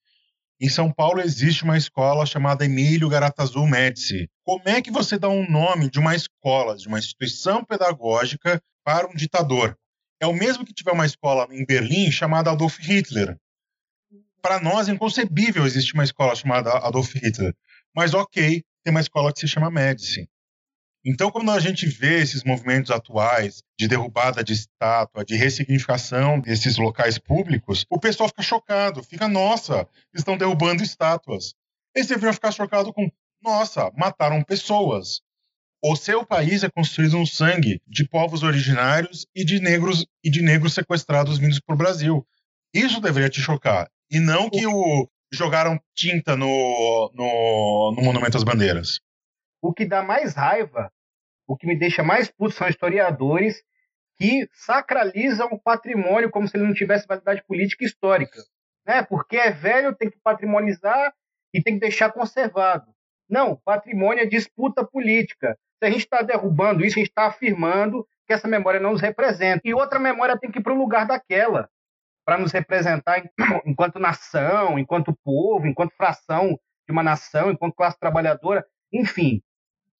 Em 0.62 0.68
São 0.68 0.91
Paulo 0.91 1.22
existe 1.22 1.64
uma 1.64 1.78
escola 1.78 2.26
chamada 2.26 2.66
Emílio 2.66 3.07
Garatazu 3.07 3.66
Médici. 3.66 4.30
Como 4.43 4.62
é 4.66 4.82
que 4.82 4.91
você 4.91 5.18
dá 5.18 5.30
um 5.30 5.49
nome 5.49 5.89
de 5.89 5.99
uma 5.99 6.14
escola, 6.14 6.76
de 6.76 6.86
uma 6.86 6.99
instituição 6.99 7.64
pedagógica 7.64 8.62
para 8.84 9.07
um 9.07 9.16
ditador? 9.16 9.78
É 10.20 10.28
o 10.28 10.34
mesmo 10.34 10.66
que 10.66 10.74
tiver 10.74 10.91
uma 10.91 11.05
escola 11.05 11.47
em 11.49 11.66
Berlim 11.66 12.12
chamada 12.12 12.51
Adolf 12.51 12.78
Hitler. 12.78 13.38
Para 14.41 14.60
nós 14.60 14.89
é 14.89 14.91
inconcebível 14.91 15.66
existir 15.66 15.93
uma 15.93 16.03
escola 16.03 16.36
chamada 16.36 16.72
Adolf 16.80 17.16
Hitler. 17.16 17.55
Mas 17.95 18.14
ok, 18.14 18.62
tem 18.84 18.91
uma 18.91 18.99
escola 18.99 19.32
que 19.32 19.39
se 19.39 19.47
chama 19.47 19.72
Médici. 19.72 20.28
Então, 21.06 21.32
quando 21.32 21.50
a 21.52 21.60
gente 21.60 21.86
vê 21.86 22.22
esses 22.22 22.43
movimentos 22.43 22.91
atuais 22.91 23.64
de 23.80 23.88
derrubada 23.88 24.43
de 24.43 24.54
estátua, 24.54 25.24
de 25.24 25.36
ressignificação 25.36 26.39
desses 26.39 26.78
locais 26.78 27.18
públicos, 27.18 27.86
o 27.89 28.00
pessoal 28.00 28.28
fica 28.28 28.41
chocado, 28.41 29.02
fica, 29.02 29.28
nossa, 29.28 29.88
estão 30.14 30.38
derrubando 30.38 30.84
estátuas. 30.84 31.54
Eles 31.95 32.10
deveriam 32.10 32.34
ficar 32.34 32.52
chocados 32.52 32.91
com, 32.91 33.10
nossa, 33.41 33.91
mataram 33.97 34.43
pessoas. 34.43 35.22
O 35.82 35.95
seu 35.95 36.26
país 36.26 36.64
é 36.64 36.70
construído 36.70 37.18
no 37.18 37.26
sangue 37.26 37.82
de 37.88 38.06
povos 38.06 38.43
originários 38.43 39.26
e 39.34 39.45
de 39.45 39.62
negros 39.62 40.06
e 40.22 40.30
de 40.30 40.41
negros 40.41 40.74
sequestrados 40.74 41.38
vindos 41.38 41.62
para 41.62 41.76
o 41.76 41.78
Brasil. 41.78 42.28
Isso 42.74 43.00
deveria 43.00 43.30
te 43.30 43.39
chocar. 43.39 43.89
E 44.12 44.20
não 44.20 44.50
que 44.50 44.68
o 44.68 45.10
jogaram 45.32 45.80
tinta 45.95 46.36
no, 46.36 47.12
no, 47.16 47.93
no 47.95 48.04
Monumento 48.04 48.36
às 48.36 48.43
Bandeiras. 48.43 49.00
O 49.62 49.74
que 49.74 49.86
dá 49.86 50.01
mais 50.01 50.34
raiva, 50.34 50.91
o 51.47 51.55
que 51.55 51.68
me 51.68 51.78
deixa 51.78 52.03
mais 52.03 52.30
puto 52.30 52.53
são 52.53 52.68
historiadores 52.68 53.62
que 54.18 54.47
sacralizam 54.53 55.47
o 55.51 55.60
patrimônio 55.60 56.30
como 56.30 56.47
se 56.47 56.57
ele 56.57 56.66
não 56.66 56.74
tivesse 56.74 57.07
validade 57.07 57.43
política 57.47 57.84
e 57.84 57.88
histórica. 57.88 58.39
Né? 58.86 59.03
Porque 59.03 59.38
é 59.38 59.49
velho, 59.51 59.95
tem 59.95 60.10
que 60.10 60.20
patrimonizar 60.22 61.14
e 61.53 61.62
tem 61.62 61.76
que 61.76 61.80
deixar 61.80 62.12
conservado. 62.12 62.93
Não, 63.30 63.55
patrimônio 63.55 64.24
é 64.24 64.26
disputa 64.26 64.86
política. 64.86 65.57
Se 65.80 65.86
a 65.86 65.89
gente 65.89 66.01
está 66.01 66.22
derrubando 66.22 66.84
isso, 66.84 66.97
a 66.97 66.99
gente 66.99 67.10
está 67.10 67.28
afirmando 67.28 68.05
que 68.28 68.34
essa 68.34 68.47
memória 68.47 68.80
não 68.80 68.91
nos 68.91 69.01
representa. 69.01 69.62
E 69.64 69.74
outra 69.74 69.99
memória 69.99 70.38
tem 70.38 70.51
que 70.51 70.60
ir 70.60 70.64
para 70.64 70.74
o 70.74 70.78
lugar 70.78 71.07
daquela, 71.07 71.70
para 72.26 72.38
nos 72.38 72.51
representar 72.51 73.24
enquanto 73.66 73.99
nação, 73.99 74.78
enquanto 74.78 75.18
povo, 75.24 75.66
enquanto 75.66 75.95
fração 75.95 76.60
de 76.86 76.91
uma 76.91 77.03
nação, 77.03 77.51
enquanto 77.51 77.76
classe 77.76 77.97
trabalhadora, 77.99 78.66
enfim. 78.91 79.41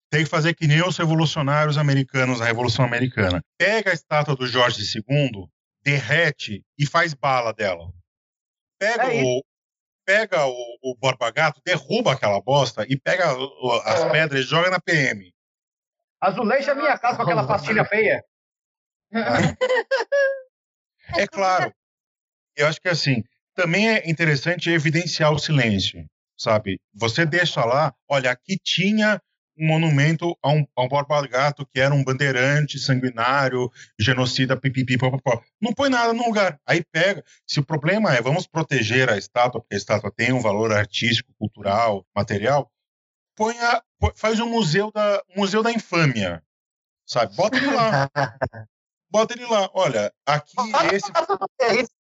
Tem 0.10 0.24
que 0.24 0.30
fazer 0.30 0.55
que 0.55 0.66
nem 0.68 0.82
os 0.82 0.97
revolucionários 0.97 1.78
americanos 1.78 2.39
na 2.39 2.45
Revolução 2.45 2.84
Americana. 2.84 3.43
Pega 3.57 3.91
a 3.91 3.93
estátua 3.93 4.36
do 4.36 4.47
Jorge 4.47 4.82
II, 4.82 5.47
derrete 5.84 6.64
e 6.78 6.86
faz 6.86 7.14
bala 7.14 7.53
dela. 7.53 7.91
Pega 8.80 9.14
É 9.14 9.24
o 9.24 9.43
pega 10.05 10.43
o, 10.47 10.55
o 10.82 10.95
Borba 10.95 11.30
Gato, 11.30 11.62
derruba 11.64 12.14
aquela 12.14 12.41
bosta 12.41 12.84
e 12.89 12.97
pega 12.97 13.32
o- 13.38 13.82
as 13.86 14.12
pedras 14.12 14.43
e 14.43 14.47
joga 14.47 14.72
na 14.72 14.80
PM. 14.80 15.32
Azuleja 16.20 16.72
a 16.72 16.76
minha 16.76 16.97
casa 16.97 17.18
com 17.18 17.24
aquela 17.24 17.45
pastilha 17.45 17.86
feia. 17.86 18.24
É 21.16 21.28
claro. 21.28 21.72
Eu 22.55 22.68
acho 22.68 22.82
que 22.82 22.89
assim, 22.89 23.24
também 23.53 23.88
é 23.89 24.10
interessante 24.10 24.70
evidenciar 24.72 25.32
o 25.32 25.39
silêncio, 25.39 26.03
sabe? 26.38 26.80
Você 26.93 27.26
deixa 27.26 27.64
lá, 27.64 27.93
olha, 28.07 28.32
aqui 28.32 28.57
tinha 28.62 29.22
um 29.60 29.68
monumento 29.68 30.38
a 30.41 30.49
um, 30.49 30.66
a 30.76 30.84
um 30.84 30.88
Borba 30.88 31.28
Gato 31.28 31.66
que 31.66 31.80
era 31.80 31.93
um 31.93 32.03
bandeirante 32.03 32.80
sanguinário, 32.80 33.70
genocida, 33.99 34.55
pipipi. 34.55 34.97
Não 35.62 35.74
põe 35.74 35.89
nada 35.89 36.14
no 36.14 36.26
lugar. 36.26 36.60
Aí 36.66 36.84
pega. 36.91 37.24
Se 37.45 37.60
o 37.60 37.66
problema 37.66 38.14
é 38.14 38.22
vamos 38.22 38.47
proteger 38.47 39.10
a 39.10 39.18
estátua, 39.18 39.62
porque 39.62 39.76
a 39.76 39.78
estátua 39.78 40.12
tem 40.12 40.32
um 40.32 40.41
valor 40.41 40.72
artístico, 40.72 41.34
cultural, 41.38 42.05
material, 42.16 42.72
põe 43.36 43.57
a, 43.60 43.84
faz 44.16 44.39
um 44.39 44.49
museu 44.49 44.91
da, 44.91 45.22
um 45.36 45.41
museu 45.41 45.62
da 45.62 45.72
infâmia, 45.72 46.41
sabe? 47.05 47.36
Bota 47.36 47.57
ele 47.57 47.72
lá. 47.72 48.10
Bota 49.12 49.34
ele 49.34 49.45
lá. 49.45 49.70
Olha, 49.74 50.14
aqui 50.26 50.55
esse 50.93 51.91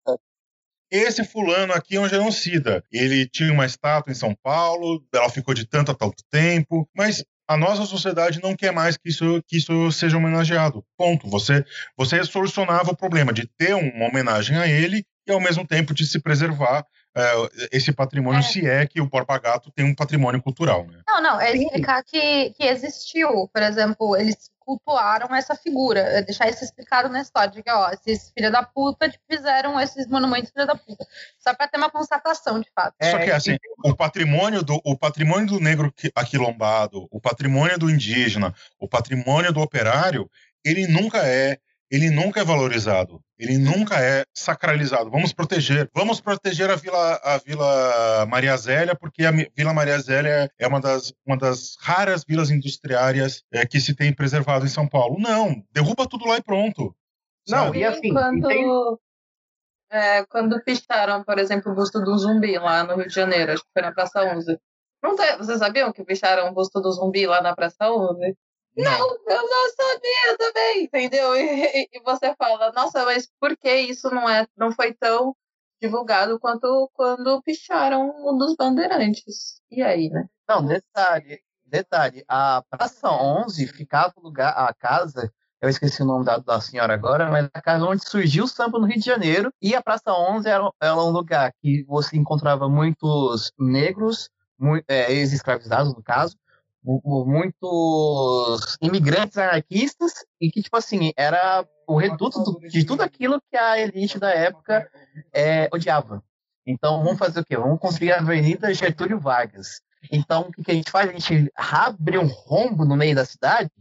esse 0.91 1.23
fulano 1.23 1.73
aqui 1.73 1.97
é 1.97 1.99
um 1.99 2.09
genocida. 2.09 2.83
Ele 2.91 3.27
tinha 3.27 3.53
uma 3.53 3.65
estátua 3.65 4.11
em 4.11 4.15
São 4.15 4.35
Paulo, 4.35 5.05
ela 5.13 5.29
ficou 5.29 5.53
de 5.53 5.65
tanto 5.65 5.91
a 5.91 5.95
tanto 5.95 6.23
tempo, 6.31 6.89
mas 6.95 7.23
a 7.49 7.57
nossa 7.57 7.83
sociedade 7.83 8.39
não 8.43 8.55
quer 8.55 8.71
mais 8.71 8.95
que 8.95 9.09
isso, 9.09 9.43
que 9.47 9.57
isso 9.57 9.91
seja 9.91 10.17
homenageado. 10.17 10.85
Ponto. 10.95 11.27
Você, 11.27 11.65
você 11.97 12.23
solucionava 12.23 12.91
o 12.91 12.95
problema 12.95 13.33
de 13.33 13.47
ter 13.57 13.73
uma 13.73 14.07
homenagem 14.07 14.55
a 14.55 14.67
ele 14.67 15.03
e, 15.27 15.31
ao 15.31 15.39
mesmo 15.39 15.65
tempo, 15.65 15.91
de 15.91 16.05
se 16.05 16.21
preservar 16.21 16.85
eh, 17.17 17.49
esse 17.71 17.91
patrimônio, 17.91 18.37
É. 18.37 18.43
se 18.43 18.67
é 18.67 18.85
que 18.85 19.01
o 19.01 19.09
Borba 19.09 19.39
Gato 19.39 19.71
tem 19.71 19.83
um 19.83 19.95
patrimônio 19.95 20.39
cultural. 20.43 20.85
Né? 20.85 20.99
Não, 21.07 21.23
não, 21.23 21.41
é 21.41 21.55
explicar 21.55 22.03
que, 22.03 22.51
que 22.51 22.65
existiu. 22.65 23.49
Por 23.51 23.63
exemplo, 23.63 24.15
eles 24.15 24.51
cultuaram 24.69 25.33
essa 25.33 25.55
figura. 25.55 26.21
Deixar 26.21 26.47
isso 26.47 26.63
explicado 26.63 27.09
na 27.09 27.21
história. 27.21 27.49
De 27.49 27.63
que, 27.63 27.71
ó, 27.71 27.89
esses 27.89 28.31
filha 28.31 28.51
da 28.51 28.61
puta 28.61 29.11
fizeram 29.27 29.79
esses 29.79 30.05
monumentos 30.05 30.51
filha 30.51 30.67
da 30.67 30.75
puta. 30.75 31.07
Só 31.39 31.55
pra 31.55 31.67
ter 31.67 31.77
uma 31.77 31.89
constatação, 31.89 32.59
de 32.59 32.69
fato. 32.71 32.93
É, 32.99 33.09
Só 33.09 33.17
que 33.17 33.31
assim, 33.31 33.57
o 33.83 33.95
patrimônio 33.95 34.61
do 34.61 34.79
o 34.85 34.95
patrimônio 34.95 35.47
do 35.47 35.59
negro 35.59 35.91
qui- 35.91 36.11
aquilombado, 36.15 37.07
o 37.09 37.19
patrimônio 37.19 37.79
do 37.79 37.89
indígena, 37.89 38.53
o 38.79 38.87
patrimônio 38.87 39.51
do 39.51 39.59
operário, 39.59 40.29
ele 40.63 40.85
nunca 40.85 41.25
é 41.25 41.57
ele 41.91 42.09
nunca 42.09 42.41
é 42.41 42.43
valorizado, 42.43 43.19
ele 43.37 43.57
nunca 43.57 43.95
é 43.99 44.23
sacralizado. 44.33 45.09
Vamos 45.09 45.33
proteger, 45.33 45.89
vamos 45.93 46.21
proteger 46.21 46.69
a 46.69 46.75
Vila 46.75 47.15
a 47.23 47.37
Vila 47.37 48.25
Maria 48.27 48.55
Zélia, 48.57 48.95
porque 48.95 49.25
a 49.25 49.31
Vila 49.31 49.73
Maria 49.73 49.97
Zélia 49.99 50.51
é 50.59 50.67
uma 50.67 50.79
das 50.79 51.11
uma 51.25 51.37
das 51.37 51.75
raras 51.79 52.23
vilas 52.27 52.51
industriárias 52.51 53.43
eh, 53.51 53.65
que 53.65 53.79
se 53.81 53.95
tem 53.95 54.13
preservado 54.13 54.65
em 54.65 54.69
São 54.69 54.87
Paulo. 54.87 55.19
Não, 55.19 55.63
derruba 55.71 56.07
tudo 56.07 56.25
lá 56.27 56.37
e 56.37 56.43
pronto. 56.43 56.95
Não, 57.47 57.65
sabe? 57.65 57.79
e 57.79 57.83
assim, 57.85 58.13
quando, 58.13 58.47
tem- 58.47 58.67
é, 59.91 60.23
quando 60.25 60.63
picharam, 60.63 61.23
por 61.23 61.39
exemplo, 61.39 61.71
o 61.71 61.75
busto 61.75 61.99
do 62.01 62.15
zumbi 62.17 62.57
lá 62.59 62.83
no 62.83 62.95
Rio 62.97 63.07
de 63.07 63.13
Janeiro, 63.13 63.53
acho 63.53 63.63
que 63.63 63.69
foi 63.73 63.81
na 63.81 63.91
Praça 63.91 64.21
11. 64.23 64.59
Não 65.01 65.15
tem- 65.15 65.37
vocês 65.37 65.57
sabiam 65.57 65.91
que 65.91 66.03
picharam 66.03 66.49
o 66.49 66.53
busto 66.53 66.79
do 66.81 66.91
zumbi 66.91 67.25
lá 67.25 67.41
na 67.41 67.55
Praça 67.55 67.89
11? 67.91 68.35
Não, 68.77 69.09
eu 69.27 69.49
não 69.49 69.69
sabia 69.75 70.37
também, 70.37 70.83
entendeu? 70.85 71.35
E, 71.35 71.89
e 71.91 71.99
você 72.03 72.33
fala, 72.35 72.71
nossa, 72.71 73.03
mas 73.03 73.29
por 73.39 73.57
que 73.57 73.73
isso 73.75 74.09
não, 74.09 74.29
é, 74.29 74.47
não 74.57 74.71
foi 74.71 74.93
tão 74.93 75.35
divulgado 75.81 76.39
quanto 76.39 76.89
quando 76.93 77.41
picharam 77.41 78.09
o 78.25 78.33
dos 78.37 78.55
bandeirantes? 78.55 79.61
E 79.71 79.81
aí, 79.81 80.09
né? 80.09 80.27
Não, 80.47 80.65
detalhe, 80.65 81.41
detalhe, 81.65 82.23
a 82.27 82.63
Praça 82.69 83.09
11 83.11 83.67
ficava 83.67 84.13
o 84.17 84.21
lugar, 84.21 84.51
a 84.57 84.73
casa, 84.73 85.31
eu 85.61 85.69
esqueci 85.69 86.01
o 86.01 86.05
nome 86.05 86.25
da, 86.25 86.37
da 86.37 86.61
senhora 86.61 86.93
agora, 86.93 87.29
mas 87.29 87.49
a 87.53 87.61
casa 87.61 87.85
onde 87.85 88.07
surgiu 88.07 88.45
o 88.45 88.47
samba 88.47 88.79
no 88.79 88.85
Rio 88.87 88.99
de 88.99 89.05
Janeiro, 89.05 89.53
e 89.61 89.75
a 89.75 89.81
Praça 89.81 90.11
11 90.13 90.47
era, 90.49 90.69
era 90.81 90.95
um 90.95 91.09
lugar 91.09 91.53
que 91.61 91.83
você 91.83 92.17
encontrava 92.17 92.67
muitos 92.69 93.51
negros, 93.59 94.29
mui- 94.57 94.83
é, 94.87 95.11
ex-escravizados 95.13 95.93
no 95.93 96.01
caso, 96.01 96.37
muitos 96.83 98.77
imigrantes 98.81 99.37
anarquistas, 99.37 100.25
e 100.39 100.49
que, 100.51 100.61
tipo 100.61 100.77
assim, 100.77 101.11
era 101.15 101.65
o 101.87 101.97
reduto 101.97 102.59
de 102.67 102.85
tudo 102.85 103.01
aquilo 103.01 103.41
que 103.49 103.57
a 103.57 103.79
elite 103.79 104.17
da 104.19 104.31
época 104.31 104.89
é, 105.33 105.69
odiava. 105.73 106.23
Então, 106.65 107.03
vamos 107.03 107.17
fazer 107.17 107.39
o 107.39 107.45
quê? 107.45 107.57
Vamos 107.57 107.79
construir 107.79 108.11
a 108.11 108.19
Avenida 108.19 108.73
Getúlio 108.73 109.19
Vargas. 109.19 109.81
Então, 110.11 110.49
o 110.57 110.63
que 110.63 110.71
a 110.71 110.73
gente 110.73 110.91
faz? 110.91 111.09
A 111.09 111.13
gente 111.13 111.51
abre 111.55 112.17
um 112.17 112.27
rombo 112.27 112.85
no 112.85 112.95
meio 112.95 113.15
da 113.15 113.25
cidade 113.25 113.71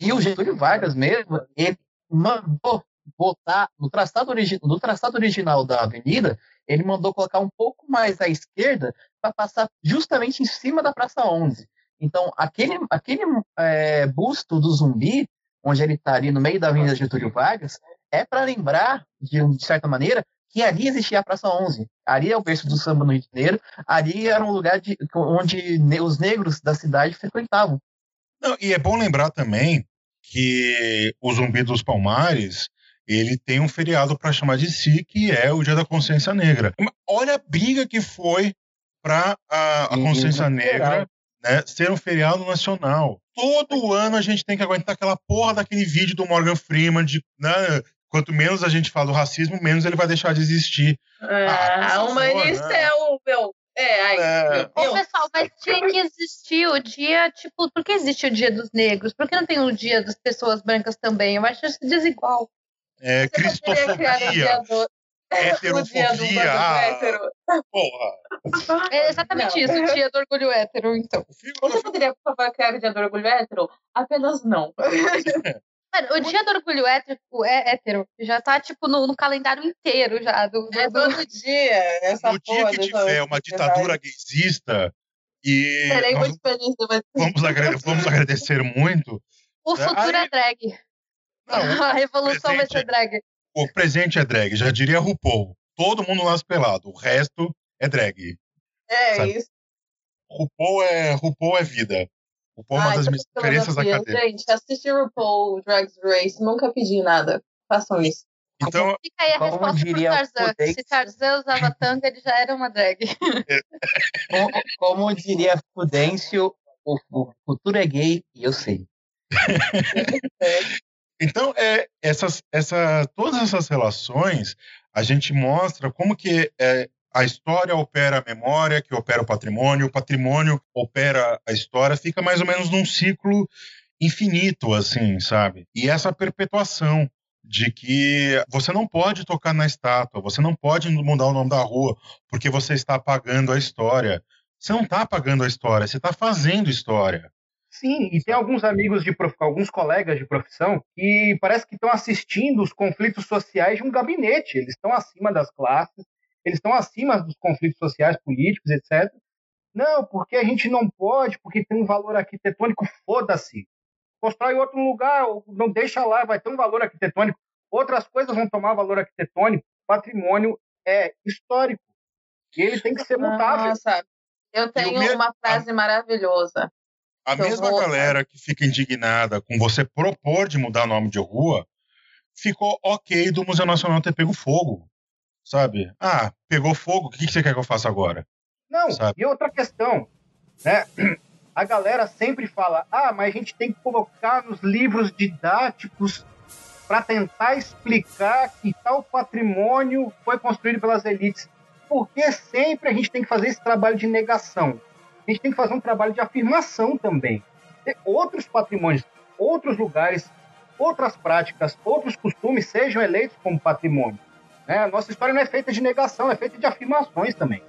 e 0.00 0.12
o 0.12 0.20
Getúlio 0.20 0.56
Vargas 0.56 0.94
mesmo, 0.94 1.40
ele 1.56 1.78
mandou 2.10 2.82
botar 3.16 3.68
no 3.78 3.88
traçado, 3.88 4.30
origi 4.30 4.58
no 4.62 4.78
traçado 4.78 5.16
original 5.16 5.64
da 5.64 5.82
avenida, 5.82 6.38
ele 6.66 6.82
mandou 6.82 7.14
colocar 7.14 7.38
um 7.38 7.48
pouco 7.48 7.84
mais 7.88 8.20
à 8.20 8.28
esquerda 8.28 8.94
para 9.20 9.32
passar 9.32 9.70
justamente 9.82 10.42
em 10.42 10.46
cima 10.46 10.82
da 10.82 10.92
Praça 10.92 11.24
11. 11.24 11.68
Então, 12.02 12.32
aquele, 12.36 12.76
aquele 12.90 13.22
é, 13.56 14.08
busto 14.08 14.58
do 14.58 14.72
zumbi, 14.72 15.28
onde 15.64 15.80
ele 15.84 15.94
está 15.94 16.14
ali 16.14 16.32
no 16.32 16.40
meio 16.40 16.58
da 16.58 16.68
Avenida 16.68 16.96
Getúlio 16.96 17.30
Vargas, 17.30 17.78
é 18.10 18.24
para 18.24 18.44
lembrar, 18.44 19.06
de, 19.20 19.40
de, 19.56 19.64
certa 19.64 19.86
maneira, 19.86 20.24
que 20.50 20.62
ali 20.62 20.88
existia 20.88 21.20
a 21.20 21.22
Praça 21.22 21.48
11. 21.48 21.86
Ali 22.04 22.32
é 22.32 22.36
o 22.36 22.42
berço 22.42 22.66
do 22.66 22.76
samba 22.76 23.04
no 23.04 23.12
Rio 23.12 23.20
de 23.20 23.28
Janeiro. 23.32 23.60
Ali 23.86 24.26
era 24.26 24.44
um 24.44 24.50
lugar 24.50 24.80
de, 24.80 24.98
onde 25.14 25.80
os 26.00 26.18
negros 26.18 26.60
da 26.60 26.74
cidade 26.74 27.14
frequentavam. 27.14 27.78
Não, 28.42 28.56
e 28.60 28.72
é 28.74 28.78
bom 28.78 28.96
lembrar 28.96 29.30
também 29.30 29.86
que 30.22 31.14
o 31.20 31.32
Zumbi 31.32 31.62
dos 31.62 31.84
Palmares 31.84 32.68
ele 33.06 33.38
tem 33.38 33.60
um 33.60 33.68
feriado 33.68 34.18
para 34.18 34.32
chamar 34.32 34.56
de 34.56 34.70
si, 34.70 35.04
que 35.04 35.30
é 35.30 35.52
o 35.52 35.62
Dia 35.62 35.76
da 35.76 35.84
Consciência 35.84 36.34
Negra. 36.34 36.72
Olha 37.08 37.36
a 37.36 37.42
briga 37.48 37.86
que 37.86 38.00
foi 38.00 38.52
para 39.02 39.36
a, 39.48 39.84
a, 39.84 39.96
Consciência 39.96 40.50
Negra 40.50 41.08
né, 41.42 41.62
ser 41.66 41.90
um 41.90 41.96
feriado 41.96 42.44
nacional. 42.44 43.20
Todo 43.34 43.92
ano 43.92 44.16
a 44.16 44.22
gente 44.22 44.44
tem 44.44 44.56
que 44.56 44.62
aguentar 44.62 44.94
aquela 44.94 45.16
porra 45.16 45.54
daquele 45.54 45.84
vídeo 45.84 46.14
do 46.14 46.26
Morgan 46.26 46.56
Freeman 46.56 47.04
de 47.04 47.22
né, 47.38 47.50
quanto 48.08 48.32
menos 48.32 48.62
a 48.62 48.68
gente 48.68 48.90
fala 48.90 49.06
do 49.06 49.12
racismo, 49.12 49.62
menos 49.62 49.84
ele 49.84 49.96
vai 49.96 50.06
deixar 50.06 50.34
de 50.34 50.40
existir. 50.40 50.98
É, 51.22 51.46
ah, 51.46 52.04
humanista 52.04 52.68
né? 52.68 52.82
é 52.82 52.92
o 52.92 53.18
meu. 53.26 53.54
É, 53.74 54.00
aí, 54.02 54.18
é. 54.18 54.70
Ô, 54.76 54.92
pessoal, 54.92 55.30
mas 55.32 55.50
tinha 55.62 55.80
que 55.80 55.96
existir 55.96 56.68
o 56.68 56.78
dia, 56.78 57.30
tipo, 57.30 57.70
por 57.70 57.82
que 57.82 57.92
existe 57.92 58.26
o 58.26 58.30
dia 58.30 58.50
dos 58.50 58.68
negros? 58.72 59.14
Por 59.14 59.26
que 59.26 59.34
não 59.34 59.46
tem 59.46 59.60
o 59.60 59.72
dia 59.72 60.04
das 60.04 60.14
pessoas 60.14 60.60
brancas 60.60 60.94
também? 60.96 61.36
Eu 61.36 61.46
acho 61.46 61.64
isso 61.64 61.78
desigual. 61.80 62.50
É, 63.00 63.28
cristofobia. 63.28 64.60
Heterofobia. 65.32 66.52
Ah, 66.52 67.60
porra. 67.70 68.88
É 68.90 69.08
exatamente 69.10 69.54
não. 69.54 69.64
isso, 69.64 69.94
dia 69.94 70.10
do 70.10 70.18
orgulho 70.18 70.50
hétero, 70.50 70.96
então. 70.96 71.24
Você 71.28 71.82
poderia, 71.82 72.14
por 72.14 72.34
favor, 72.36 72.52
criar 72.52 72.74
o 72.74 72.78
dia 72.78 72.92
do 72.92 73.00
orgulho 73.00 73.26
hétero? 73.26 73.70
Apenas 73.94 74.44
não. 74.44 74.72
Mano, 75.94 76.08
o 76.12 76.20
dia 76.20 76.42
do 76.44 76.50
orgulho 76.52 76.86
hétero, 76.86 77.18
é, 77.44 77.74
hétero 77.74 78.08
já 78.18 78.40
tá, 78.40 78.58
tipo, 78.58 78.88
no, 78.88 79.06
no 79.06 79.14
calendário 79.14 79.62
inteiro 79.62 80.22
já. 80.22 80.46
Do, 80.46 80.70
do, 80.70 80.78
é 80.78 80.90
todo 80.90 81.26
dia. 81.26 82.00
Essa 82.02 82.32
no 82.32 82.40
dia 82.40 82.70
que 82.70 82.78
tiver 82.78 83.22
uma 83.22 83.40
ditadura 83.40 83.98
gaysista 83.98 84.92
e 85.44 85.88
Serei 85.88 86.14
muito 86.14 86.38
feliz. 86.40 86.74
Vamos, 87.14 87.44
agrade 87.44 87.76
vamos 87.84 88.06
agradecer 88.06 88.62
muito. 88.62 89.20
O 89.64 89.76
futuro 89.76 90.16
Aí... 90.16 90.24
é 90.24 90.28
drag. 90.28 90.78
Não, 91.48 91.82
a 91.82 91.92
revolução 91.92 92.56
vai 92.56 92.66
ser 92.66 92.84
drag. 92.84 93.20
O 93.54 93.70
presente 93.72 94.18
é 94.18 94.24
drag, 94.24 94.56
já 94.56 94.70
diria 94.70 94.98
RuPaul. 94.98 95.56
Todo 95.76 96.06
mundo 96.06 96.24
nasce 96.24 96.44
pelado, 96.44 96.88
o 96.88 96.96
resto 96.96 97.54
é 97.80 97.88
drag. 97.88 98.38
É 98.88 99.16
sabe? 99.16 99.38
isso. 99.38 99.48
RuPaul 100.30 100.82
é, 100.82 101.12
RuPaul 101.12 101.58
é 101.58 101.62
vida. 101.62 102.08
RuPaul 102.56 102.80
é 102.80 102.84
uma 102.84 102.96
das 102.96 103.06
minhas 103.08 103.22
experiências 103.22 103.74
da 103.74 103.84
cadeia. 103.84 104.20
Gente, 104.20 104.44
assiste 104.50 104.90
RuPaul 104.90 105.62
Drag 105.62 105.88
Race, 106.02 106.42
nunca 106.42 106.72
pedi 106.72 107.02
nada. 107.02 107.42
Façam 107.68 108.00
isso. 108.00 108.24
Então, 108.60 108.96
Fica 109.02 109.24
aí 109.24 109.32
a 109.32 109.38
resposta 109.38 109.84
pro 109.84 110.02
Tarzan. 110.02 110.72
Se 110.72 110.84
Tarzan 110.84 111.38
usava 111.40 111.74
tanga, 111.80 112.08
ele 112.08 112.20
já 112.20 112.38
era 112.38 112.54
uma 112.54 112.68
drag. 112.68 112.98
como, 114.30 114.50
como 114.78 115.14
diria 115.14 115.60
Fudêncio, 115.74 116.54
o, 116.84 116.98
o 117.10 117.32
futuro 117.44 117.78
é 117.78 117.86
gay 117.86 118.22
e 118.34 118.44
eu 118.44 118.52
sei. 118.52 118.86
Então, 121.22 121.54
é, 121.56 121.86
essas, 122.02 122.42
essa, 122.50 123.08
todas 123.14 123.40
essas 123.40 123.68
relações, 123.68 124.56
a 124.92 125.04
gente 125.04 125.32
mostra 125.32 125.88
como 125.88 126.16
que 126.16 126.50
é, 126.60 126.88
a 127.14 127.22
história 127.22 127.76
opera 127.76 128.18
a 128.18 128.34
memória, 128.34 128.82
que 128.82 128.92
opera 128.92 129.22
o 129.22 129.24
patrimônio, 129.26 129.86
o 129.86 129.90
patrimônio 129.90 130.60
opera 130.74 131.40
a 131.46 131.52
história, 131.52 131.96
fica 131.96 132.20
mais 132.20 132.40
ou 132.40 132.46
menos 132.46 132.68
num 132.70 132.84
ciclo 132.84 133.48
infinito, 134.00 134.74
assim, 134.74 135.20
sabe? 135.20 135.64
E 135.72 135.88
essa 135.88 136.12
perpetuação 136.12 137.08
de 137.44 137.70
que 137.70 138.42
você 138.48 138.72
não 138.72 138.84
pode 138.84 139.24
tocar 139.24 139.54
na 139.54 139.64
estátua, 139.64 140.20
você 140.20 140.40
não 140.40 140.56
pode 140.56 140.88
mudar 140.88 141.26
o 141.26 141.32
nome 141.32 141.50
da 141.50 141.62
rua, 141.62 141.96
porque 142.28 142.50
você 142.50 142.74
está 142.74 142.96
apagando 142.96 143.52
a 143.52 143.58
história. 143.58 144.20
Você 144.58 144.72
não 144.72 144.82
está 144.82 145.02
apagando 145.02 145.44
a 145.44 145.46
história, 145.46 145.86
você 145.86 145.98
está 145.98 146.12
fazendo 146.12 146.68
história. 146.68 147.30
Sim, 147.72 148.10
e 148.12 148.22
tem 148.22 148.34
alguns 148.34 148.64
amigos 148.64 149.02
de 149.02 149.16
prof... 149.16 149.34
alguns 149.40 149.70
colegas 149.70 150.18
de 150.18 150.26
profissão 150.26 150.84
que 150.94 151.38
parece 151.40 151.66
que 151.66 151.74
estão 151.74 151.90
assistindo 151.90 152.62
os 152.62 152.70
conflitos 152.70 153.24
sociais 153.24 153.78
de 153.78 153.82
um 153.82 153.90
gabinete. 153.90 154.58
Eles 154.58 154.74
estão 154.74 154.92
acima 154.92 155.32
das 155.32 155.50
classes, 155.50 156.04
eles 156.44 156.58
estão 156.58 156.74
acima 156.74 157.18
dos 157.18 157.34
conflitos 157.40 157.78
sociais, 157.78 158.18
políticos, 158.22 158.70
etc. 158.70 159.10
Não, 159.74 160.04
porque 160.04 160.36
a 160.36 160.44
gente 160.44 160.68
não 160.68 160.86
pode, 160.90 161.38
porque 161.38 161.64
tem 161.64 161.82
um 161.82 161.86
valor 161.86 162.14
arquitetônico, 162.14 162.84
foda-se. 163.06 163.66
Constrói 164.20 164.52
outro 164.54 164.78
lugar, 164.78 165.24
não 165.46 165.72
deixa 165.72 166.04
lá, 166.04 166.26
vai 166.26 166.38
ter 166.38 166.50
um 166.50 166.56
valor 166.56 166.82
arquitetônico. 166.82 167.38
Outras 167.70 168.06
coisas 168.06 168.36
vão 168.36 168.46
tomar 168.50 168.74
valor 168.74 168.98
arquitetônico. 168.98 169.64
Patrimônio 169.86 170.60
é 170.86 171.14
histórico. 171.24 171.82
E 172.54 172.60
ele 172.60 172.78
tem 172.82 172.94
que 172.94 173.02
ser 173.02 173.16
mutável. 173.16 173.70
Nossa, 173.70 174.04
eu 174.52 174.70
tenho 174.70 175.14
uma 175.14 175.32
frase 175.40 175.72
maravilhosa. 175.72 176.70
A 177.24 177.36
mesma 177.36 177.70
vou... 177.70 177.80
galera 177.80 178.24
que 178.24 178.38
fica 178.38 178.64
indignada 178.64 179.40
com 179.40 179.58
você 179.58 179.84
propor 179.84 180.48
de 180.48 180.58
mudar 180.58 180.84
o 180.84 180.88
nome 180.88 181.08
de 181.08 181.18
rua, 181.18 181.66
ficou 182.34 182.78
ok 182.82 183.30
do 183.30 183.44
Museu 183.44 183.66
Nacional 183.66 184.00
ter 184.00 184.14
pego 184.14 184.32
fogo. 184.32 184.88
Sabe? 185.44 185.92
Ah, 186.00 186.32
pegou 186.48 186.74
fogo, 186.74 187.08
o 187.08 187.10
que, 187.10 187.26
que 187.26 187.32
você 187.32 187.42
quer 187.42 187.52
que 187.52 187.58
eu 187.58 187.64
faça 187.64 187.88
agora? 187.88 188.26
Não, 188.70 188.90
sabe? 188.90 189.20
e 189.20 189.26
outra 189.26 189.50
questão, 189.50 190.08
né? 190.64 190.86
A 191.54 191.64
galera 191.64 192.06
sempre 192.06 192.46
fala: 192.46 192.86
ah, 192.90 193.12
mas 193.12 193.28
a 193.28 193.38
gente 193.38 193.54
tem 193.54 193.70
que 193.70 193.80
colocar 193.80 194.42
nos 194.42 194.60
livros 194.62 195.12
didáticos 195.12 196.24
para 196.88 197.02
tentar 197.02 197.56
explicar 197.56 198.50
que 198.60 198.72
tal 198.82 199.02
patrimônio 199.02 200.10
foi 200.24 200.38
construído 200.38 200.80
pelas 200.80 201.04
elites. 201.04 201.46
Porque 201.90 202.32
sempre 202.32 202.88
a 202.88 202.92
gente 202.94 203.10
tem 203.10 203.20
que 203.20 203.28
fazer 203.28 203.48
esse 203.48 203.62
trabalho 203.62 203.98
de 203.98 204.06
negação? 204.06 204.80
A 205.26 205.30
gente 205.30 205.40
tem 205.40 205.50
que 205.50 205.56
fazer 205.56 205.74
um 205.74 205.80
trabalho 205.80 206.12
de 206.12 206.20
afirmação 206.20 206.96
também. 206.96 207.42
Ter 207.84 207.96
outros 208.04 208.46
patrimônios, 208.46 209.04
outros 209.38 209.78
lugares, 209.78 210.30
outras 210.78 211.16
práticas, 211.16 211.78
outros 211.84 212.16
costumes 212.16 212.66
sejam 212.66 213.02
eleitos 213.02 213.36
como 213.42 213.58
patrimônio. 213.58 214.18
Né? 214.66 214.78
A 214.78 214.88
nossa 214.88 215.10
história 215.10 215.34
não 215.34 215.40
é 215.40 215.46
feita 215.46 215.72
de 215.72 215.80
negação, 215.80 216.30
é 216.30 216.36
feita 216.36 216.58
de 216.58 216.66
afirmações 216.66 217.34
também. 217.34 217.62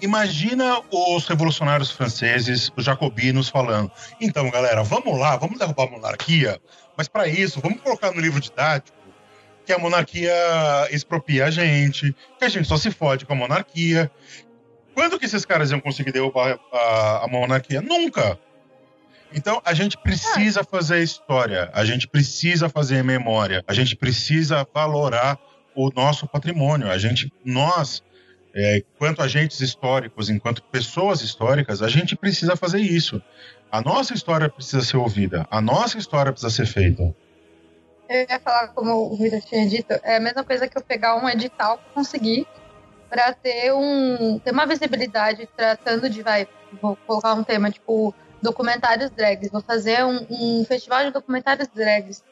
Imagina 0.00 0.80
os 0.92 1.26
revolucionários 1.26 1.90
franceses, 1.90 2.70
os 2.76 2.84
jacobinos, 2.84 3.48
falando: 3.48 3.90
então, 4.20 4.48
galera, 4.48 4.82
vamos 4.84 5.18
lá, 5.18 5.36
vamos 5.36 5.58
derrubar 5.58 5.88
a 5.88 5.90
monarquia, 5.90 6.60
mas 6.96 7.08
para 7.08 7.26
isso, 7.26 7.60
vamos 7.60 7.80
colocar 7.80 8.12
no 8.12 8.20
livro 8.20 8.40
didático 8.40 8.96
que 9.68 9.72
a 9.74 9.78
monarquia 9.78 10.32
expropria 10.90 11.44
a 11.44 11.50
gente, 11.50 12.16
que 12.38 12.44
a 12.44 12.48
gente 12.48 12.66
só 12.66 12.78
se 12.78 12.90
fode 12.90 13.26
com 13.26 13.34
a 13.34 13.36
monarquia, 13.36 14.10
quando 14.98 15.16
que 15.16 15.26
esses 15.26 15.44
caras 15.44 15.70
iam 15.70 15.78
conseguir 15.78 16.10
derrubar 16.10 16.58
a, 16.72 17.24
a 17.24 17.28
monarquia? 17.28 17.80
Nunca. 17.80 18.36
Então 19.32 19.62
a 19.64 19.72
gente 19.72 19.96
precisa 19.96 20.64
fazer 20.64 21.00
história, 21.00 21.70
a 21.72 21.84
gente 21.84 22.08
precisa 22.08 22.68
fazer 22.68 23.04
memória, 23.04 23.62
a 23.68 23.72
gente 23.72 23.94
precisa 23.94 24.66
valorar 24.74 25.38
o 25.72 25.88
nosso 25.94 26.26
patrimônio. 26.26 26.90
A 26.90 26.98
gente, 26.98 27.32
nós, 27.44 28.02
é, 28.52 28.78
enquanto 28.78 29.22
agentes 29.22 29.60
históricos, 29.60 30.28
enquanto 30.30 30.64
pessoas 30.64 31.22
históricas, 31.22 31.80
a 31.80 31.88
gente 31.88 32.16
precisa 32.16 32.56
fazer 32.56 32.80
isso. 32.80 33.22
A 33.70 33.80
nossa 33.80 34.14
história 34.14 34.48
precisa 34.48 34.82
ser 34.82 34.96
ouvida, 34.96 35.46
a 35.48 35.60
nossa 35.60 35.96
história 35.96 36.32
precisa 36.32 36.50
ser 36.52 36.66
feita. 36.66 37.14
Eu 38.08 38.26
ia 38.28 38.40
falar, 38.40 38.66
como 38.74 39.12
o 39.12 39.16
Vitor 39.16 39.42
tinha 39.42 39.64
dito, 39.68 39.92
é 40.02 40.16
a 40.16 40.20
mesma 40.20 40.42
coisa 40.42 40.66
que 40.66 40.76
eu 40.76 40.82
pegar 40.82 41.14
um 41.14 41.28
edital, 41.28 41.80
conseguir 41.94 42.48
para 43.08 43.32
ter 43.32 43.72
um 43.72 44.38
ter 44.38 44.52
uma 44.52 44.66
visibilidade 44.66 45.48
tratando 45.56 46.08
de 46.08 46.22
vai 46.22 46.46
vou 46.80 46.96
colocar 47.06 47.34
um 47.34 47.42
tema 47.42 47.70
tipo 47.70 48.14
documentários 48.42 49.10
drags. 49.10 49.50
Vou 49.50 49.60
fazer 49.60 50.04
um, 50.04 50.26
um 50.30 50.64
festival 50.64 51.04
de 51.04 51.10
documentários 51.10 51.68
drags 51.68 52.24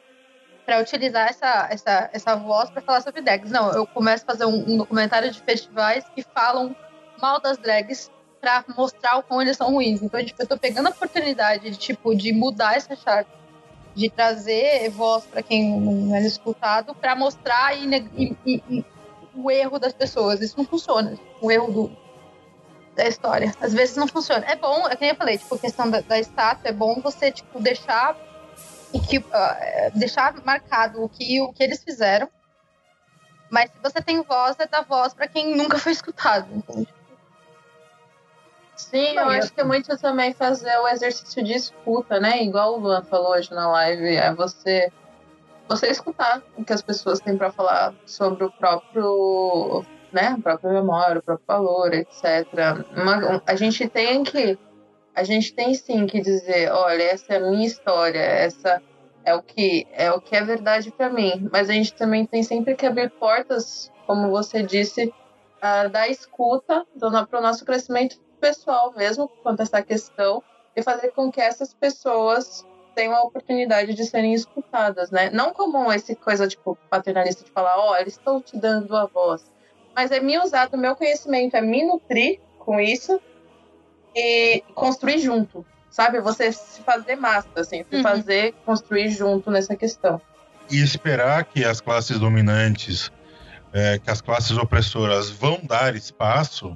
para 0.65 0.79
utilizar 0.81 1.29
essa 1.29 1.67
essa 1.69 2.09
essa 2.13 2.35
voz 2.35 2.69
para 2.69 2.81
falar 2.81 3.01
sobre 3.01 3.21
drags. 3.21 3.51
Não 3.51 3.71
eu 3.71 3.85
começo 3.87 4.23
a 4.23 4.33
fazer 4.33 4.45
um, 4.45 4.73
um, 4.73 4.77
documentário 4.77 5.31
de 5.31 5.41
festivais 5.41 6.05
que 6.15 6.21
falam 6.21 6.75
mal 7.21 7.39
das 7.41 7.57
drags 7.57 8.11
para 8.39 8.63
mostrar 8.77 9.17
o 9.17 9.23
quão 9.23 9.41
eles 9.41 9.57
são 9.57 9.71
ruins. 9.71 10.01
Então 10.01 10.23
tipo, 10.23 10.41
eu 10.41 10.47
tô 10.47 10.57
pegando 10.57 10.87
a 10.87 10.91
oportunidade 10.91 11.69
de 11.69 11.77
tipo 11.77 12.15
de 12.15 12.31
mudar 12.31 12.75
essa 12.75 12.95
chave 12.95 13.27
de 13.95 14.11
trazer 14.11 14.87
voz 14.91 15.25
para 15.25 15.41
quem 15.41 15.79
não 15.79 16.15
é 16.15 16.21
escutado 16.21 16.93
para 16.93 17.15
mostrar 17.15 17.75
e, 17.75 17.87
e, 18.45 18.61
e 18.67 18.85
o 19.37 19.51
erro 19.51 19.79
das 19.79 19.93
pessoas. 19.93 20.41
Isso 20.41 20.57
não 20.57 20.65
funciona. 20.65 21.17
O 21.41 21.51
erro 21.51 21.71
do, 21.71 21.97
da 22.95 23.07
história. 23.07 23.53
Às 23.61 23.73
vezes 23.73 23.95
não 23.95 24.07
funciona. 24.07 24.45
É 24.45 24.55
bom, 24.55 24.87
é 24.87 24.95
como 24.95 25.11
eu 25.11 25.15
falei, 25.15 25.37
tipo, 25.37 25.57
questão 25.57 25.89
da, 25.89 26.01
da 26.01 26.19
estátua, 26.19 26.69
é 26.69 26.73
bom 26.73 26.99
você, 27.01 27.31
tipo, 27.31 27.61
deixar 27.61 28.17
o 28.91 28.99
que 29.01 29.19
uh, 29.19 29.23
deixar 29.93 30.33
marcado 30.45 31.03
o 31.03 31.09
que, 31.09 31.41
o 31.41 31.51
que 31.51 31.61
eles 31.61 31.83
fizeram 31.83 32.29
Mas 33.49 33.69
se 33.69 33.77
você 33.83 34.01
tem 34.01 34.21
voz, 34.21 34.55
é 34.59 34.65
dar 34.65 34.83
voz 34.83 35.13
para 35.13 35.27
quem 35.27 35.55
nunca 35.55 35.77
foi 35.77 35.91
escutado. 35.91 36.47
Sim, 38.75 39.17
eu 39.17 39.29
acho 39.29 39.51
que 39.51 39.59
é 39.59 39.63
muito 39.63 39.97
também 39.97 40.33
fazer 40.33 40.77
o 40.77 40.87
exercício 40.87 41.43
de 41.43 41.53
escuta, 41.53 42.19
né? 42.19 42.43
Igual 42.43 42.75
o 42.75 42.79
Luan 42.79 43.03
falou 43.03 43.31
hoje 43.31 43.51
na 43.51 43.67
live, 43.69 44.15
é 44.15 44.33
você 44.33 44.91
você 45.67 45.87
escutar 45.87 46.41
o 46.57 46.63
que 46.63 46.73
as 46.73 46.81
pessoas 46.81 47.19
têm 47.19 47.37
para 47.37 47.51
falar 47.51 47.93
sobre 48.05 48.43
o 48.43 48.51
próprio, 48.51 49.83
né, 50.11 50.35
a 50.37 50.41
própria 50.41 50.71
memória, 50.71 51.19
o 51.19 51.23
próprio 51.23 51.45
valor, 51.47 51.93
etc. 51.93 52.45
Uma, 52.95 53.41
a 53.45 53.55
gente 53.55 53.87
tem 53.87 54.23
que 54.23 54.57
a 55.13 55.23
gente 55.23 55.53
tem 55.53 55.73
sim 55.73 56.05
que 56.05 56.21
dizer, 56.21 56.71
olha, 56.71 57.01
essa 57.01 57.33
é 57.33 57.37
a 57.37 57.49
minha 57.49 57.65
história, 57.65 58.19
essa 58.19 58.79
é 59.25 59.33
o 59.33 59.41
que 59.41 59.87
é 59.91 60.11
o 60.11 60.21
que 60.21 60.35
é 60.35 60.43
verdade 60.43 60.91
para 60.91 61.09
mim, 61.09 61.49
mas 61.51 61.69
a 61.69 61.73
gente 61.73 61.93
também 61.93 62.25
tem 62.25 62.43
sempre 62.43 62.75
que 62.75 62.85
abrir 62.85 63.09
portas, 63.09 63.91
como 64.05 64.29
você 64.29 64.61
disse, 64.61 65.11
uh, 65.57 65.89
da 65.89 66.07
escuta 66.07 66.85
para 67.27 67.39
o 67.39 67.41
nosso 67.41 67.65
crescimento 67.65 68.19
pessoal 68.39 68.93
mesmo 68.95 69.27
quanto 69.41 69.61
a 69.61 69.63
essa 69.63 69.81
questão 69.81 70.43
e 70.75 70.83
fazer 70.83 71.09
com 71.09 71.31
que 71.31 71.41
essas 71.41 71.73
pessoas 71.73 72.63
tenham 72.97 73.13
a 73.13 73.21
oportunidade 73.21 73.93
de 73.93 74.03
serem 74.05 74.33
escutadas, 74.33 75.11
né? 75.11 75.29
Não 75.29 75.53
como 75.53 75.93
esse 75.93 76.15
coisa 76.15 76.47
tipo 76.47 76.75
paternalista 76.89 77.43
de 77.45 77.51
falar, 77.51 77.77
olha, 77.77 78.03
oh, 78.03 78.07
estou 78.07 78.41
te 78.41 78.57
dando 78.57 78.97
a 78.97 79.05
voz, 79.05 79.45
mas 79.95 80.09
é 80.09 80.19
me 80.19 80.35
usar 80.39 80.67
do 80.67 80.79
meu 80.79 80.95
conhecimento, 80.95 81.55
é 81.55 81.61
me 81.61 81.85
nutrir 81.85 82.39
com 82.57 82.79
isso 82.79 83.21
e 84.15 84.63
construir 84.73 85.19
junto, 85.19 85.63
sabe? 85.91 86.19
Você 86.21 86.51
se 86.51 86.81
fazer 86.81 87.15
massa, 87.15 87.47
assim, 87.55 87.85
se 87.87 87.97
uhum. 87.97 88.01
fazer 88.01 88.55
construir 88.65 89.11
junto 89.11 89.51
nessa 89.51 89.75
questão. 89.75 90.19
E 90.67 90.81
esperar 90.81 91.45
que 91.45 91.63
as 91.63 91.79
classes 91.79 92.17
dominantes, 92.17 93.11
é, 93.71 93.99
que 93.99 94.09
as 94.09 94.21
classes 94.21 94.57
opressoras 94.57 95.29
vão 95.29 95.59
dar 95.63 95.95
espaço, 95.95 96.75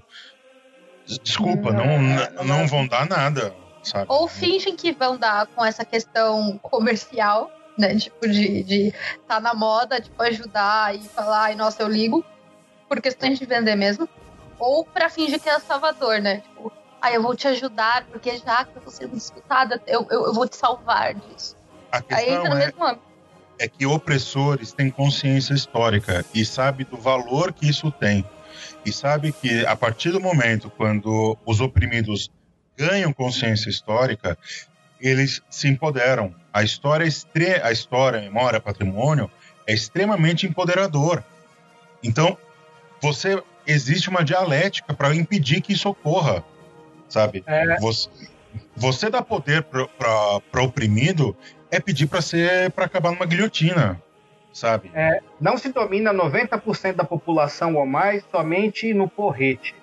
desculpa, 1.23 1.71
não, 1.71 1.99
não, 1.99 2.43
não 2.43 2.67
vão 2.67 2.85
dar 2.85 3.07
nada, 3.09 3.51
sabe? 3.83 4.05
Ou 4.09 4.27
fingem 4.27 4.75
que 4.75 4.91
vão 4.91 5.17
dar 5.17 5.47
com 5.47 5.63
essa 5.63 5.83
questão 5.83 6.57
comercial, 6.59 7.51
né? 7.77 7.95
Tipo, 7.97 8.27
de, 8.27 8.63
de 8.63 8.93
tá 9.27 9.39
na 9.39 9.53
moda, 9.53 9.99
tipo, 9.99 10.21
ajudar 10.23 10.95
e 10.95 10.99
falar, 10.99 11.43
ai, 11.45 11.55
nossa, 11.55 11.81
eu 11.81 11.87
ligo, 11.87 12.23
por 12.87 13.01
questões 13.01 13.39
de 13.39 13.45
vender 13.45 13.75
mesmo. 13.75 14.07
Ou 14.59 14.85
pra 14.85 15.09
fingir 15.09 15.39
que 15.39 15.49
é 15.49 15.59
salvador, 15.59 16.19
né? 16.19 16.41
Tipo, 16.41 16.71
ah, 17.01 17.11
eu 17.11 17.21
vou 17.21 17.35
te 17.35 17.47
ajudar, 17.47 18.05
porque 18.11 18.37
já 18.37 18.63
que 18.63 18.77
eu 18.77 18.81
vou 18.81 18.91
ser 18.91 19.09
escutada, 19.13 19.81
eu, 19.87 20.05
eu, 20.11 20.25
eu, 20.27 20.33
vou 20.33 20.47
te 20.47 20.55
salvar 20.55 21.15
disso. 21.15 21.55
Aí 21.91 22.29
entra 22.29 22.49
no 22.49 22.55
é, 22.55 22.65
mesmo 22.65 22.85
âmbito. 22.85 23.05
É 23.57 23.67
que 23.67 23.85
opressores 23.85 24.71
têm 24.71 24.91
consciência 24.91 25.53
histórica 25.53 26.23
e 26.33 26.45
sabe 26.45 26.83
do 26.83 26.97
valor 26.97 27.51
que 27.51 27.67
isso 27.67 27.91
tem. 27.91 28.23
E 28.85 28.91
sabe 28.91 29.31
que 29.31 29.65
a 29.65 29.75
partir 29.75 30.11
do 30.11 30.19
momento 30.19 30.69
quando 30.69 31.37
os 31.45 31.59
oprimidos 31.59 32.29
ganham 32.77 33.13
consciência 33.13 33.69
histórica, 33.69 34.37
eles 34.99 35.41
se 35.49 35.67
empoderam. 35.67 36.33
A 36.53 36.63
história, 36.63 37.05
é 37.05 37.61
a 37.65 37.71
história, 37.71 38.19
a 38.19 38.21
memória, 38.21 38.59
patrimônio 38.59 39.29
é 39.67 39.73
extremamente 39.73 40.45
empoderador. 40.45 41.23
Então, 42.03 42.37
você 43.01 43.41
existe 43.65 44.09
uma 44.09 44.23
dialética 44.23 44.93
para 44.93 45.15
impedir 45.15 45.61
que 45.61 45.73
isso 45.73 45.87
ocorra 45.87 46.43
sabe? 47.11 47.43
É. 47.45 47.77
Você, 47.79 48.09
você 48.75 49.09
dá 49.09 49.21
poder 49.21 49.63
para 49.63 50.63
oprimido 50.63 51.35
é 51.69 51.79
pedir 51.79 52.07
para 52.07 52.21
ser 52.21 52.71
para 52.71 52.85
acabar 52.85 53.11
numa 53.11 53.25
guilhotina, 53.25 54.01
sabe? 54.51 54.91
É, 54.93 55.21
não 55.39 55.57
se 55.57 55.71
domina 55.71 56.13
90% 56.13 56.93
da 56.93 57.03
população 57.03 57.75
ou 57.75 57.85
mais 57.85 58.23
somente 58.31 58.93
no 58.93 59.07
porrete. 59.07 59.75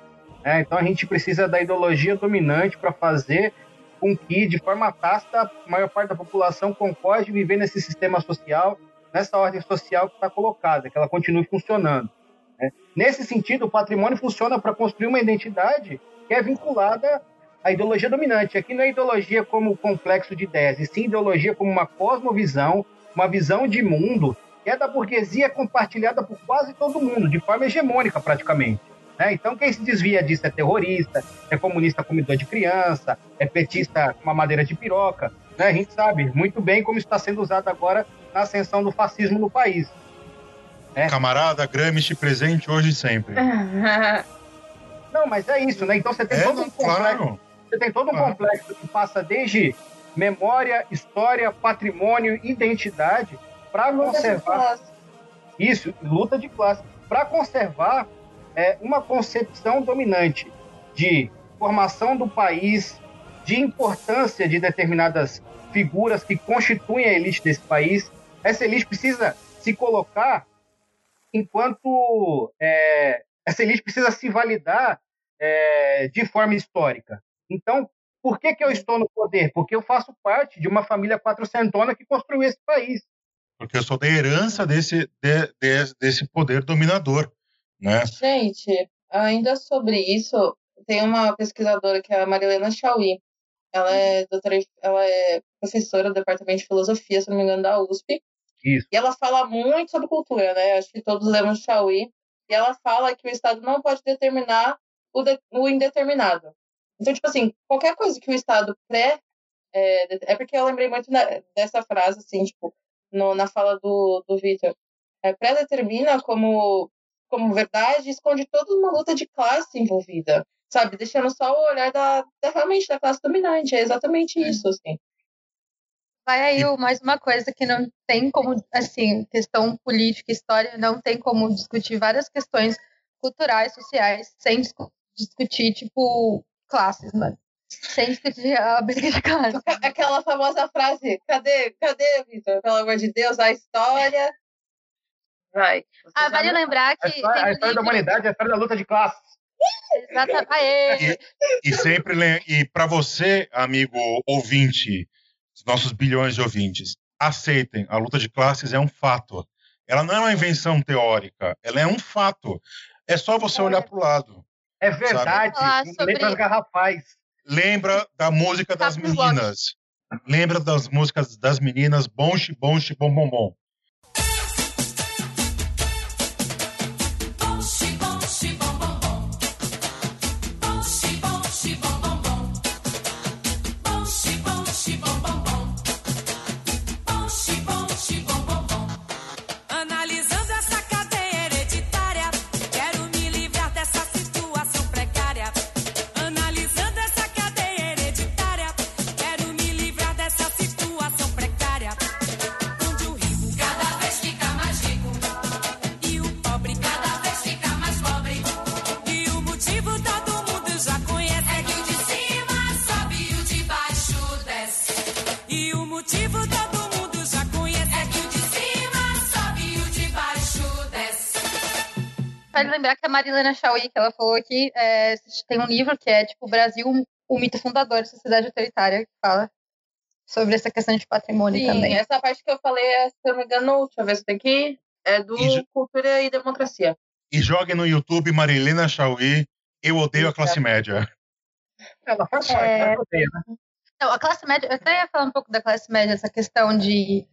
É, 0.49 0.61
então 0.61 0.79
a 0.79 0.83
gente 0.83 1.07
precisa 1.07 1.47
da 1.47 1.61
ideologia 1.61 2.17
dominante 2.17 2.79
para 2.79 2.91
fazer 2.91 3.53
com 4.01 4.17
que, 4.17 4.47
de 4.47 4.59
forma 4.59 4.91
tácita, 4.91 5.43
a 5.43 5.71
maior 5.71 5.91
parte 5.91 6.09
da 6.09 6.17
população 6.17 6.73
concorde 6.73 7.31
viver 7.31 7.59
nesse 7.59 7.83
sistema 7.83 8.19
social, 8.23 8.79
nessa 9.13 9.37
ordem 9.37 9.61
social 9.61 10.09
que 10.09 10.15
está 10.15 10.31
colocada, 10.31 10.89
que 10.89 10.97
ela 10.97 11.07
continue 11.07 11.45
funcionando. 11.45 12.09
Né? 12.59 12.73
Nesse 12.97 13.25
sentido, 13.25 13.67
o 13.67 13.71
patrimônio 13.71 14.17
funciona 14.17 14.59
para 14.59 14.75
construir 14.75 15.09
uma 15.09 15.21
identidade 15.21 16.01
que 16.27 16.33
é 16.33 16.41
vinculada 16.41 17.21
à 17.63 17.71
ideologia 17.71 18.09
dominante. 18.09 18.57
Aqui 18.57 18.73
não 18.73 18.85
é 18.85 18.89
ideologia 18.89 19.45
como 19.45 19.77
complexo 19.77 20.35
de 20.35 20.45
ideias, 20.45 20.81
e 20.81 20.87
sim 20.87 21.05
ideologia 21.05 21.55
como 21.55 21.71
uma 21.71 21.85
cosmovisão, 21.85 22.87
uma 23.15 23.29
visão 23.29 23.69
de 23.69 23.83
mundo 23.83 24.35
que 24.65 24.71
é 24.71 24.79
da 24.79 24.89
burguesia 24.89 25.51
compartilhada 25.51 26.23
por 26.23 26.39
quase 26.47 26.73
todo 26.73 27.03
mundo, 27.03 27.29
de 27.29 27.39
forma 27.39 27.67
hegemônica 27.67 28.19
praticamente. 28.19 28.81
Né? 29.19 29.33
Então, 29.33 29.57
quem 29.57 29.73
se 29.73 29.83
desvia 29.83 30.23
disso 30.23 30.47
é 30.47 30.51
terrorista, 30.51 31.25
é 31.51 31.57
comunista 31.57 32.05
comedor 32.05 32.37
de 32.37 32.45
criança, 32.47 33.19
é 33.39 33.47
petista 33.47 34.15
com 34.15 34.23
uma 34.23 34.35
madeira 34.35 34.65
de 34.65 34.75
piroca. 34.75 35.33
Né? 35.59 35.67
A 35.67 35.73
gente 35.73 35.93
sabe 35.93 36.31
muito 36.35 36.61
bem 36.61 36.83
como 36.83 36.99
está 36.99 37.19
sendo 37.19 37.43
usado 37.43 37.69
agora 37.69 38.07
na 38.33 38.41
ascensão 38.41 38.83
do 38.83 38.93
fascismo 38.93 39.39
no 39.39 39.51
país. 39.51 39.91
Né? 40.95 41.09
Camarada 41.09 41.67
Gramsci 41.67 42.15
presente 42.15 42.71
hoje 42.71 42.91
e 42.91 42.95
sempre. 42.95 43.35
Não, 45.13 45.27
mas 45.27 45.49
é 45.49 45.59
isso, 45.65 45.85
né? 45.87 45.97
Então 45.97 46.13
você 46.13 46.25
tem 46.25 46.39
é, 46.39 46.43
todo 46.43 46.61
um 46.61 46.71
complexo. 46.71 46.97
Claro. 47.01 47.41
Você 47.69 47.79
tem 47.79 47.91
todo 47.91 48.09
um 48.09 48.11
claro. 48.11 48.27
complexo 48.33 48.75
que 48.75 48.87
passa 48.87 49.23
desde 49.23 49.75
memória, 50.15 50.85
história, 50.91 51.51
patrimônio, 51.51 52.39
identidade, 52.43 53.39
para 53.73 53.93
conservar. 53.93 54.79
Isso, 55.59 55.95
luta 56.03 56.39
de 56.39 56.49
classe. 56.49 56.83
Para 57.09 57.25
conservar 57.25 58.07
é, 58.59 58.77
uma 58.81 59.01
concepção 59.01 59.81
dominante 59.81 60.53
de 60.93 61.31
formação 61.61 62.17
do 62.17 62.29
país, 62.29 63.01
de 63.45 63.55
importância 63.61 64.49
de 64.49 64.59
determinadas 64.59 65.41
figuras 65.73 66.25
que 66.25 66.37
constituem 66.37 67.05
a 67.05 67.13
elite 67.13 67.41
desse 67.41 67.61
país. 67.61 68.11
Essa 68.43 68.65
elite 68.65 68.85
precisa 68.85 69.37
se 69.61 69.73
colocar 69.75 70.45
enquanto 71.33 72.53
é, 72.61 73.23
essa 73.47 73.63
elite 73.63 73.81
precisa 73.81 74.11
se 74.11 74.29
validar 74.29 75.01
é, 75.39 76.09
de 76.09 76.27
forma 76.27 76.57
histórica. 76.57 77.23
Então, 77.49 77.89
por 78.21 78.41
que, 78.41 78.57
que 78.57 78.65
eu 78.65 78.73
estou 78.73 78.99
no 78.99 79.09
poder? 79.09 79.53
Porque 79.55 79.77
eu 79.77 79.83
faço 79.83 80.13
parte 80.21 80.61
de 80.61 80.67
uma 80.67 80.83
família 80.83 81.17
quatrocentona 81.17 81.95
que 81.95 82.05
construiu 82.05 82.43
esse 82.43 82.59
país. 82.67 83.03
Porque 83.57 83.77
eu 83.77 83.85
sou 83.85 83.97
da 83.97 84.09
herança 84.09 84.67
desse, 84.67 85.09
de, 85.23 85.47
de, 85.61 85.95
desse 86.01 86.27
poder 86.27 86.65
dominador. 86.65 87.33
Né? 87.81 88.05
Gente, 88.07 88.91
ainda 89.11 89.57
sobre 89.57 89.99
isso, 89.99 90.57
tem 90.87 91.03
uma 91.03 91.37
pesquisadora 91.37 92.03
que 92.03 92.13
é 92.13 92.23
a 92.23 92.27
Marilena 92.27 92.71
Chauí. 92.71 93.21
Ela 93.73 93.95
é 93.95 94.27
doutora, 94.27 94.59
ela 94.83 95.05
é 95.05 95.43
professora 95.61 96.09
do 96.09 96.15
departamento 96.15 96.61
de 96.61 96.67
filosofia, 96.67 97.21
se 97.21 97.29
não 97.29 97.37
me 97.37 97.43
engano, 97.43 97.63
da 97.63 97.81
USP. 97.81 98.23
Isso. 98.65 98.89
E 98.91 98.97
ela 98.97 99.13
fala 99.13 99.47
muito 99.47 99.91
sobre 99.91 100.09
cultura, 100.09 100.55
né? 100.55 100.79
Acho 100.79 100.91
que 100.91 101.03
todos 101.03 101.29
lemos 101.29 101.61
Chauí. 101.61 102.11
E 102.49 102.55
ela 102.55 102.75
fala 102.83 103.15
que 103.15 103.29
o 103.29 103.31
Estado 103.31 103.61
não 103.61 103.83
pode 103.83 104.03
determinar 104.03 104.79
o, 105.13 105.23
de, 105.23 105.39
o 105.53 105.69
indeterminado. 105.69 106.53
Então, 107.01 107.13
tipo 107.13 107.29
assim, 107.29 107.55
qualquer 107.69 107.95
coisa 107.95 108.19
que 108.21 108.31
o 108.31 108.35
Estado 108.35 108.77
pré. 108.89 109.21
É, 109.73 110.33
é 110.33 110.37
porque 110.37 110.57
eu 110.57 110.65
lembrei 110.65 110.89
muito 110.89 111.11
dessa 111.55 111.83
frase, 111.83 112.21
assim, 112.21 112.43
tipo, 112.45 112.75
no, 113.13 113.35
na 113.35 113.47
fala 113.47 113.79
do, 113.79 114.25
do 114.27 114.39
Victor. 114.39 114.75
É, 115.23 115.35
pré-determina 115.35 116.23
como, 116.23 116.91
como 117.29 117.55
verdade 117.55 118.11
esconde 118.11 118.47
toda 118.47 118.75
uma 118.75 118.91
luta 118.91 119.15
de 119.15 119.27
classe 119.27 119.79
envolvida, 119.79 120.47
sabe? 120.69 120.97
Deixando 120.97 121.31
só 121.31 121.53
o 121.53 121.71
olhar 121.71 121.93
da, 121.93 122.25
da 122.43 122.51
realmente 122.51 122.89
da 122.89 122.99
classe 122.99 123.21
dominante. 123.23 123.75
É 123.75 123.81
exatamente 123.81 124.41
isso, 124.41 124.69
assim. 124.69 124.99
Vai 126.27 126.43
aí 126.43 126.77
mais 126.77 127.01
uma 127.01 127.19
coisa 127.19 127.53
que 127.57 127.65
não 127.65 127.91
tem 128.07 128.31
como, 128.31 128.55
assim, 128.73 129.25
questão 129.31 129.79
política, 129.79 130.31
história, 130.31 130.77
não 130.77 131.01
tem 131.01 131.19
como 131.19 131.49
discutir 131.49 131.97
várias 131.99 132.29
questões 132.29 132.77
culturais, 133.19 133.73
sociais, 133.73 134.35
sem 134.39 134.61
discutir, 135.17 135.73
tipo, 135.73 136.45
classes, 136.69 137.13
mano. 137.15 137.39
Sem 137.69 138.11
discutir 138.11 138.59
a 138.59 138.81
briga 138.83 139.11
de 139.11 139.23
classe. 139.23 139.59
Aquela 139.83 140.23
famosa 140.23 140.69
frase, 140.69 141.19
cadê, 141.27 141.71
cadê, 141.81 142.25
Vitor? 142.25 142.61
Pelo 142.63 142.77
amor 142.77 142.97
de 142.97 143.13
Deus, 143.13 143.39
a 143.39 143.51
história. 143.51 144.31
Vai. 145.53 145.85
Ah, 146.15 146.29
vale 146.29 146.53
lembrar 146.53 146.97
que. 146.97 147.07
A 147.07 147.11
história, 147.11 147.45
a 147.45 147.53
história 147.53 147.75
da 147.75 147.81
humanidade 147.81 148.27
é 148.27 148.29
a 148.29 148.33
história 148.33 148.53
da 148.53 148.59
luta 148.59 148.77
de 148.77 148.85
classes. 148.85 149.19
Exatamente. 150.11 151.19
E, 151.65 151.71
e 151.71 151.73
sempre, 151.75 152.15
e 152.47 152.65
para 152.65 152.87
você, 152.87 153.49
amigo 153.53 153.99
ouvinte, 154.27 155.09
nossos 155.67 155.93
bilhões 155.93 156.35
de 156.35 156.41
ouvintes, 156.41 156.97
aceitem, 157.19 157.87
a 157.89 157.97
luta 157.97 158.19
de 158.19 158.29
classes 158.29 158.73
é 158.73 158.79
um 158.79 158.89
fato. 158.89 159.47
Ela 159.87 160.05
não 160.05 160.15
é 160.15 160.21
uma 160.21 160.33
invenção 160.33 160.81
teórica, 160.81 161.57
ela 161.63 161.81
é 161.81 161.87
um 161.87 161.99
fato. 161.99 162.61
É 163.09 163.17
só 163.17 163.39
você 163.39 163.61
olhar 163.61 163.83
para 163.83 163.97
o 163.97 164.01
lado. 164.01 164.45
É 164.81 164.91
verdade. 164.91 165.57
Sobre... 165.95 166.13
Letras 166.13 166.35
garrafais. 166.35 167.05
Lembra 167.45 168.07
da 168.17 168.31
música 168.31 168.77
das 168.77 168.97
meninas. 168.97 169.77
Lembra 170.27 170.61
das 170.61 170.89
músicas 170.89 171.37
das 171.37 171.59
meninas 171.59 172.07
Bom, 172.07 172.33
Bom, 172.59 172.79
Bom, 172.99 173.15
Bom, 173.15 173.31
Bom. 173.31 173.57
Marilena 223.19 223.53
Chauí, 223.53 223.83
que 223.83 223.99
ela 223.99 224.13
falou 224.13 224.35
aqui, 224.35 224.71
é, 224.77 225.17
tem 225.49 225.59
um 225.59 225.67
livro 225.67 225.99
que 225.99 226.09
é 226.09 226.25
tipo 226.25 226.49
Brasil, 226.49 226.87
o 227.29 227.39
mito 227.39 227.59
fundador 227.59 227.99
da 227.99 228.05
sociedade 228.05 228.47
autoritária, 228.47 229.05
que 229.05 229.13
fala 229.21 229.51
sobre 230.25 230.55
essa 230.55 230.71
questão 230.71 230.97
de 230.97 231.07
patrimônio 231.07 231.59
Sim, 231.61 231.67
também. 231.67 231.97
essa 231.97 232.21
parte 232.21 232.45
que 232.45 232.51
eu 232.51 232.59
falei, 232.63 232.85
é, 232.85 233.09
se 233.09 233.17
eu 233.25 233.33
não 233.33 233.39
me 233.39 233.45
engano, 233.45 233.87
deixa 233.87 234.01
eu 234.01 234.05
ver 234.05 234.17
se 234.17 234.25
tem 234.25 234.37
aqui, 234.37 234.79
é 235.05 235.23
do 235.23 235.35
Isso. 235.37 235.67
Cultura 235.73 236.23
e 236.23 236.31
Democracia. 236.31 236.97
E 237.33 237.41
joguem 237.43 237.75
no 237.75 237.87
YouTube 237.87 238.31
Marilena 238.31 238.87
Chauí, 238.87 239.47
Eu 239.83 239.97
Odeio 239.97 240.29
a 240.29 240.35
Classe 240.35 240.61
Média. 240.61 241.09
Ela 242.07 242.27
faz 242.27 242.51
É. 242.51 242.93
ela 242.93 243.01
odeia, 243.01 243.27
né? 243.35 243.57
Não, 244.01 244.13
a 244.13 244.19
classe 244.19 244.47
média, 244.47 244.69
eu 244.69 244.75
até 244.75 245.01
ia 245.01 245.09
falar 245.09 245.25
um 245.25 245.33
pouco 245.33 245.51
da 245.51 245.61
classe 245.61 245.91
média, 245.91 246.13
essa 246.13 246.31
questão 246.31 246.77
de, 246.79 247.27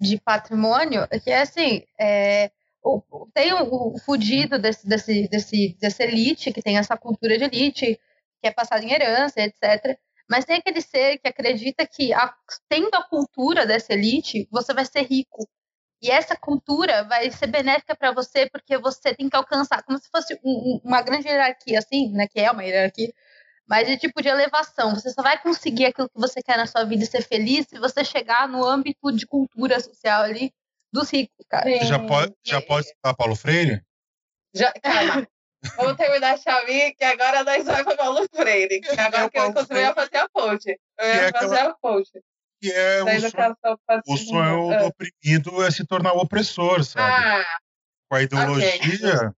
de 0.00 0.20
patrimônio, 0.20 1.06
que 1.22 1.30
é 1.30 1.40
assim, 1.40 1.84
é, 1.98 2.50
o, 2.82 3.28
tem 3.34 3.52
o, 3.54 3.94
o 3.94 3.98
fudido 4.00 4.58
desse, 4.58 4.86
desse, 4.88 5.28
desse, 5.28 5.76
dessa 5.80 6.02
elite, 6.04 6.52
que 6.52 6.62
tem 6.62 6.78
essa 6.78 6.96
cultura 6.96 7.38
de 7.38 7.44
elite, 7.44 8.00
que 8.40 8.48
é 8.48 8.50
passada 8.52 8.84
em 8.84 8.92
herança, 8.92 9.40
etc. 9.40 9.98
Mas 10.28 10.44
tem 10.44 10.56
aquele 10.56 10.80
ser 10.80 11.18
que 11.18 11.28
acredita 11.28 11.86
que, 11.86 12.12
a, 12.12 12.34
tendo 12.68 12.94
a 12.94 13.04
cultura 13.08 13.66
dessa 13.66 13.92
elite, 13.92 14.48
você 14.50 14.72
vai 14.74 14.84
ser 14.84 15.02
rico. 15.02 15.48
E 16.02 16.10
essa 16.10 16.36
cultura 16.36 17.04
vai 17.04 17.30
ser 17.30 17.46
benéfica 17.46 17.96
para 17.96 18.12
você, 18.12 18.48
porque 18.50 18.76
você 18.78 19.14
tem 19.14 19.28
que 19.28 19.36
alcançar, 19.36 19.82
como 19.84 19.98
se 19.98 20.08
fosse 20.10 20.34
um- 20.44 20.80
uma 20.84 21.00
grande 21.02 21.28
hierarquia, 21.28 21.78
assim, 21.78 22.12
né? 22.12 22.26
Que 22.28 22.40
é 22.40 22.50
uma 22.50 22.64
hierarquia 22.64 23.12
mas 23.66 23.86
de 23.86 23.96
tipo 23.96 24.20
de 24.22 24.28
elevação. 24.28 24.94
Você 24.94 25.10
só 25.10 25.22
vai 25.22 25.40
conseguir 25.42 25.86
aquilo 25.86 26.08
que 26.08 26.18
você 26.20 26.42
quer 26.42 26.56
na 26.56 26.66
sua 26.66 26.84
vida 26.84 27.04
e 27.04 27.06
ser 27.06 27.22
feliz 27.22 27.66
se 27.68 27.78
você 27.78 28.04
chegar 28.04 28.48
no 28.48 28.64
âmbito 28.64 29.12
de 29.12 29.26
cultura 29.26 29.80
social 29.80 30.22
ali 30.22 30.52
dos 30.92 31.10
ricos, 31.10 31.46
cara. 31.48 31.64
Você 31.64 31.86
já 31.86 31.98
pode, 31.98 32.34
já 32.44 32.60
pode 32.60 32.88
citar 32.88 33.14
Paulo 33.14 33.34
Freire? 33.34 33.82
Já, 34.54 34.72
calma. 34.72 35.26
Vamos 35.76 35.96
terminar 35.96 36.34
a 36.34 36.36
Xavi, 36.36 36.92
que 36.94 37.04
agora 37.04 37.44
nós 37.44 37.64
vamos 37.64 37.84
para 37.84 37.96
Paulo 37.96 38.26
Freire. 38.34 38.80
Que 38.80 39.00
agora 39.00 39.30
que 39.30 39.38
eu 39.38 39.52
consegui 39.52 39.78
ia 39.78 39.94
fazer 39.94 40.16
a 40.16 40.28
ponte. 40.28 40.80
Eu 40.98 41.06
ia 41.06 41.28
é 41.28 41.32
fazer 41.32 41.58
a 41.58 41.74
ponte. 41.74 42.10
Que 42.60 42.72
é 42.72 43.04
Da 43.04 43.06
o 43.08 43.30
sonho, 43.30 44.04
o 44.08 44.16
sonho 44.16 44.78
do 44.78 44.86
oprimido 44.86 45.62
é 45.64 45.70
se 45.70 45.86
tornar 45.86 46.14
o 46.14 46.18
opressor, 46.18 46.82
sabe? 46.82 47.12
Ah, 47.12 47.58
Com 48.08 48.16
a 48.16 48.22
ideologia. 48.22 49.32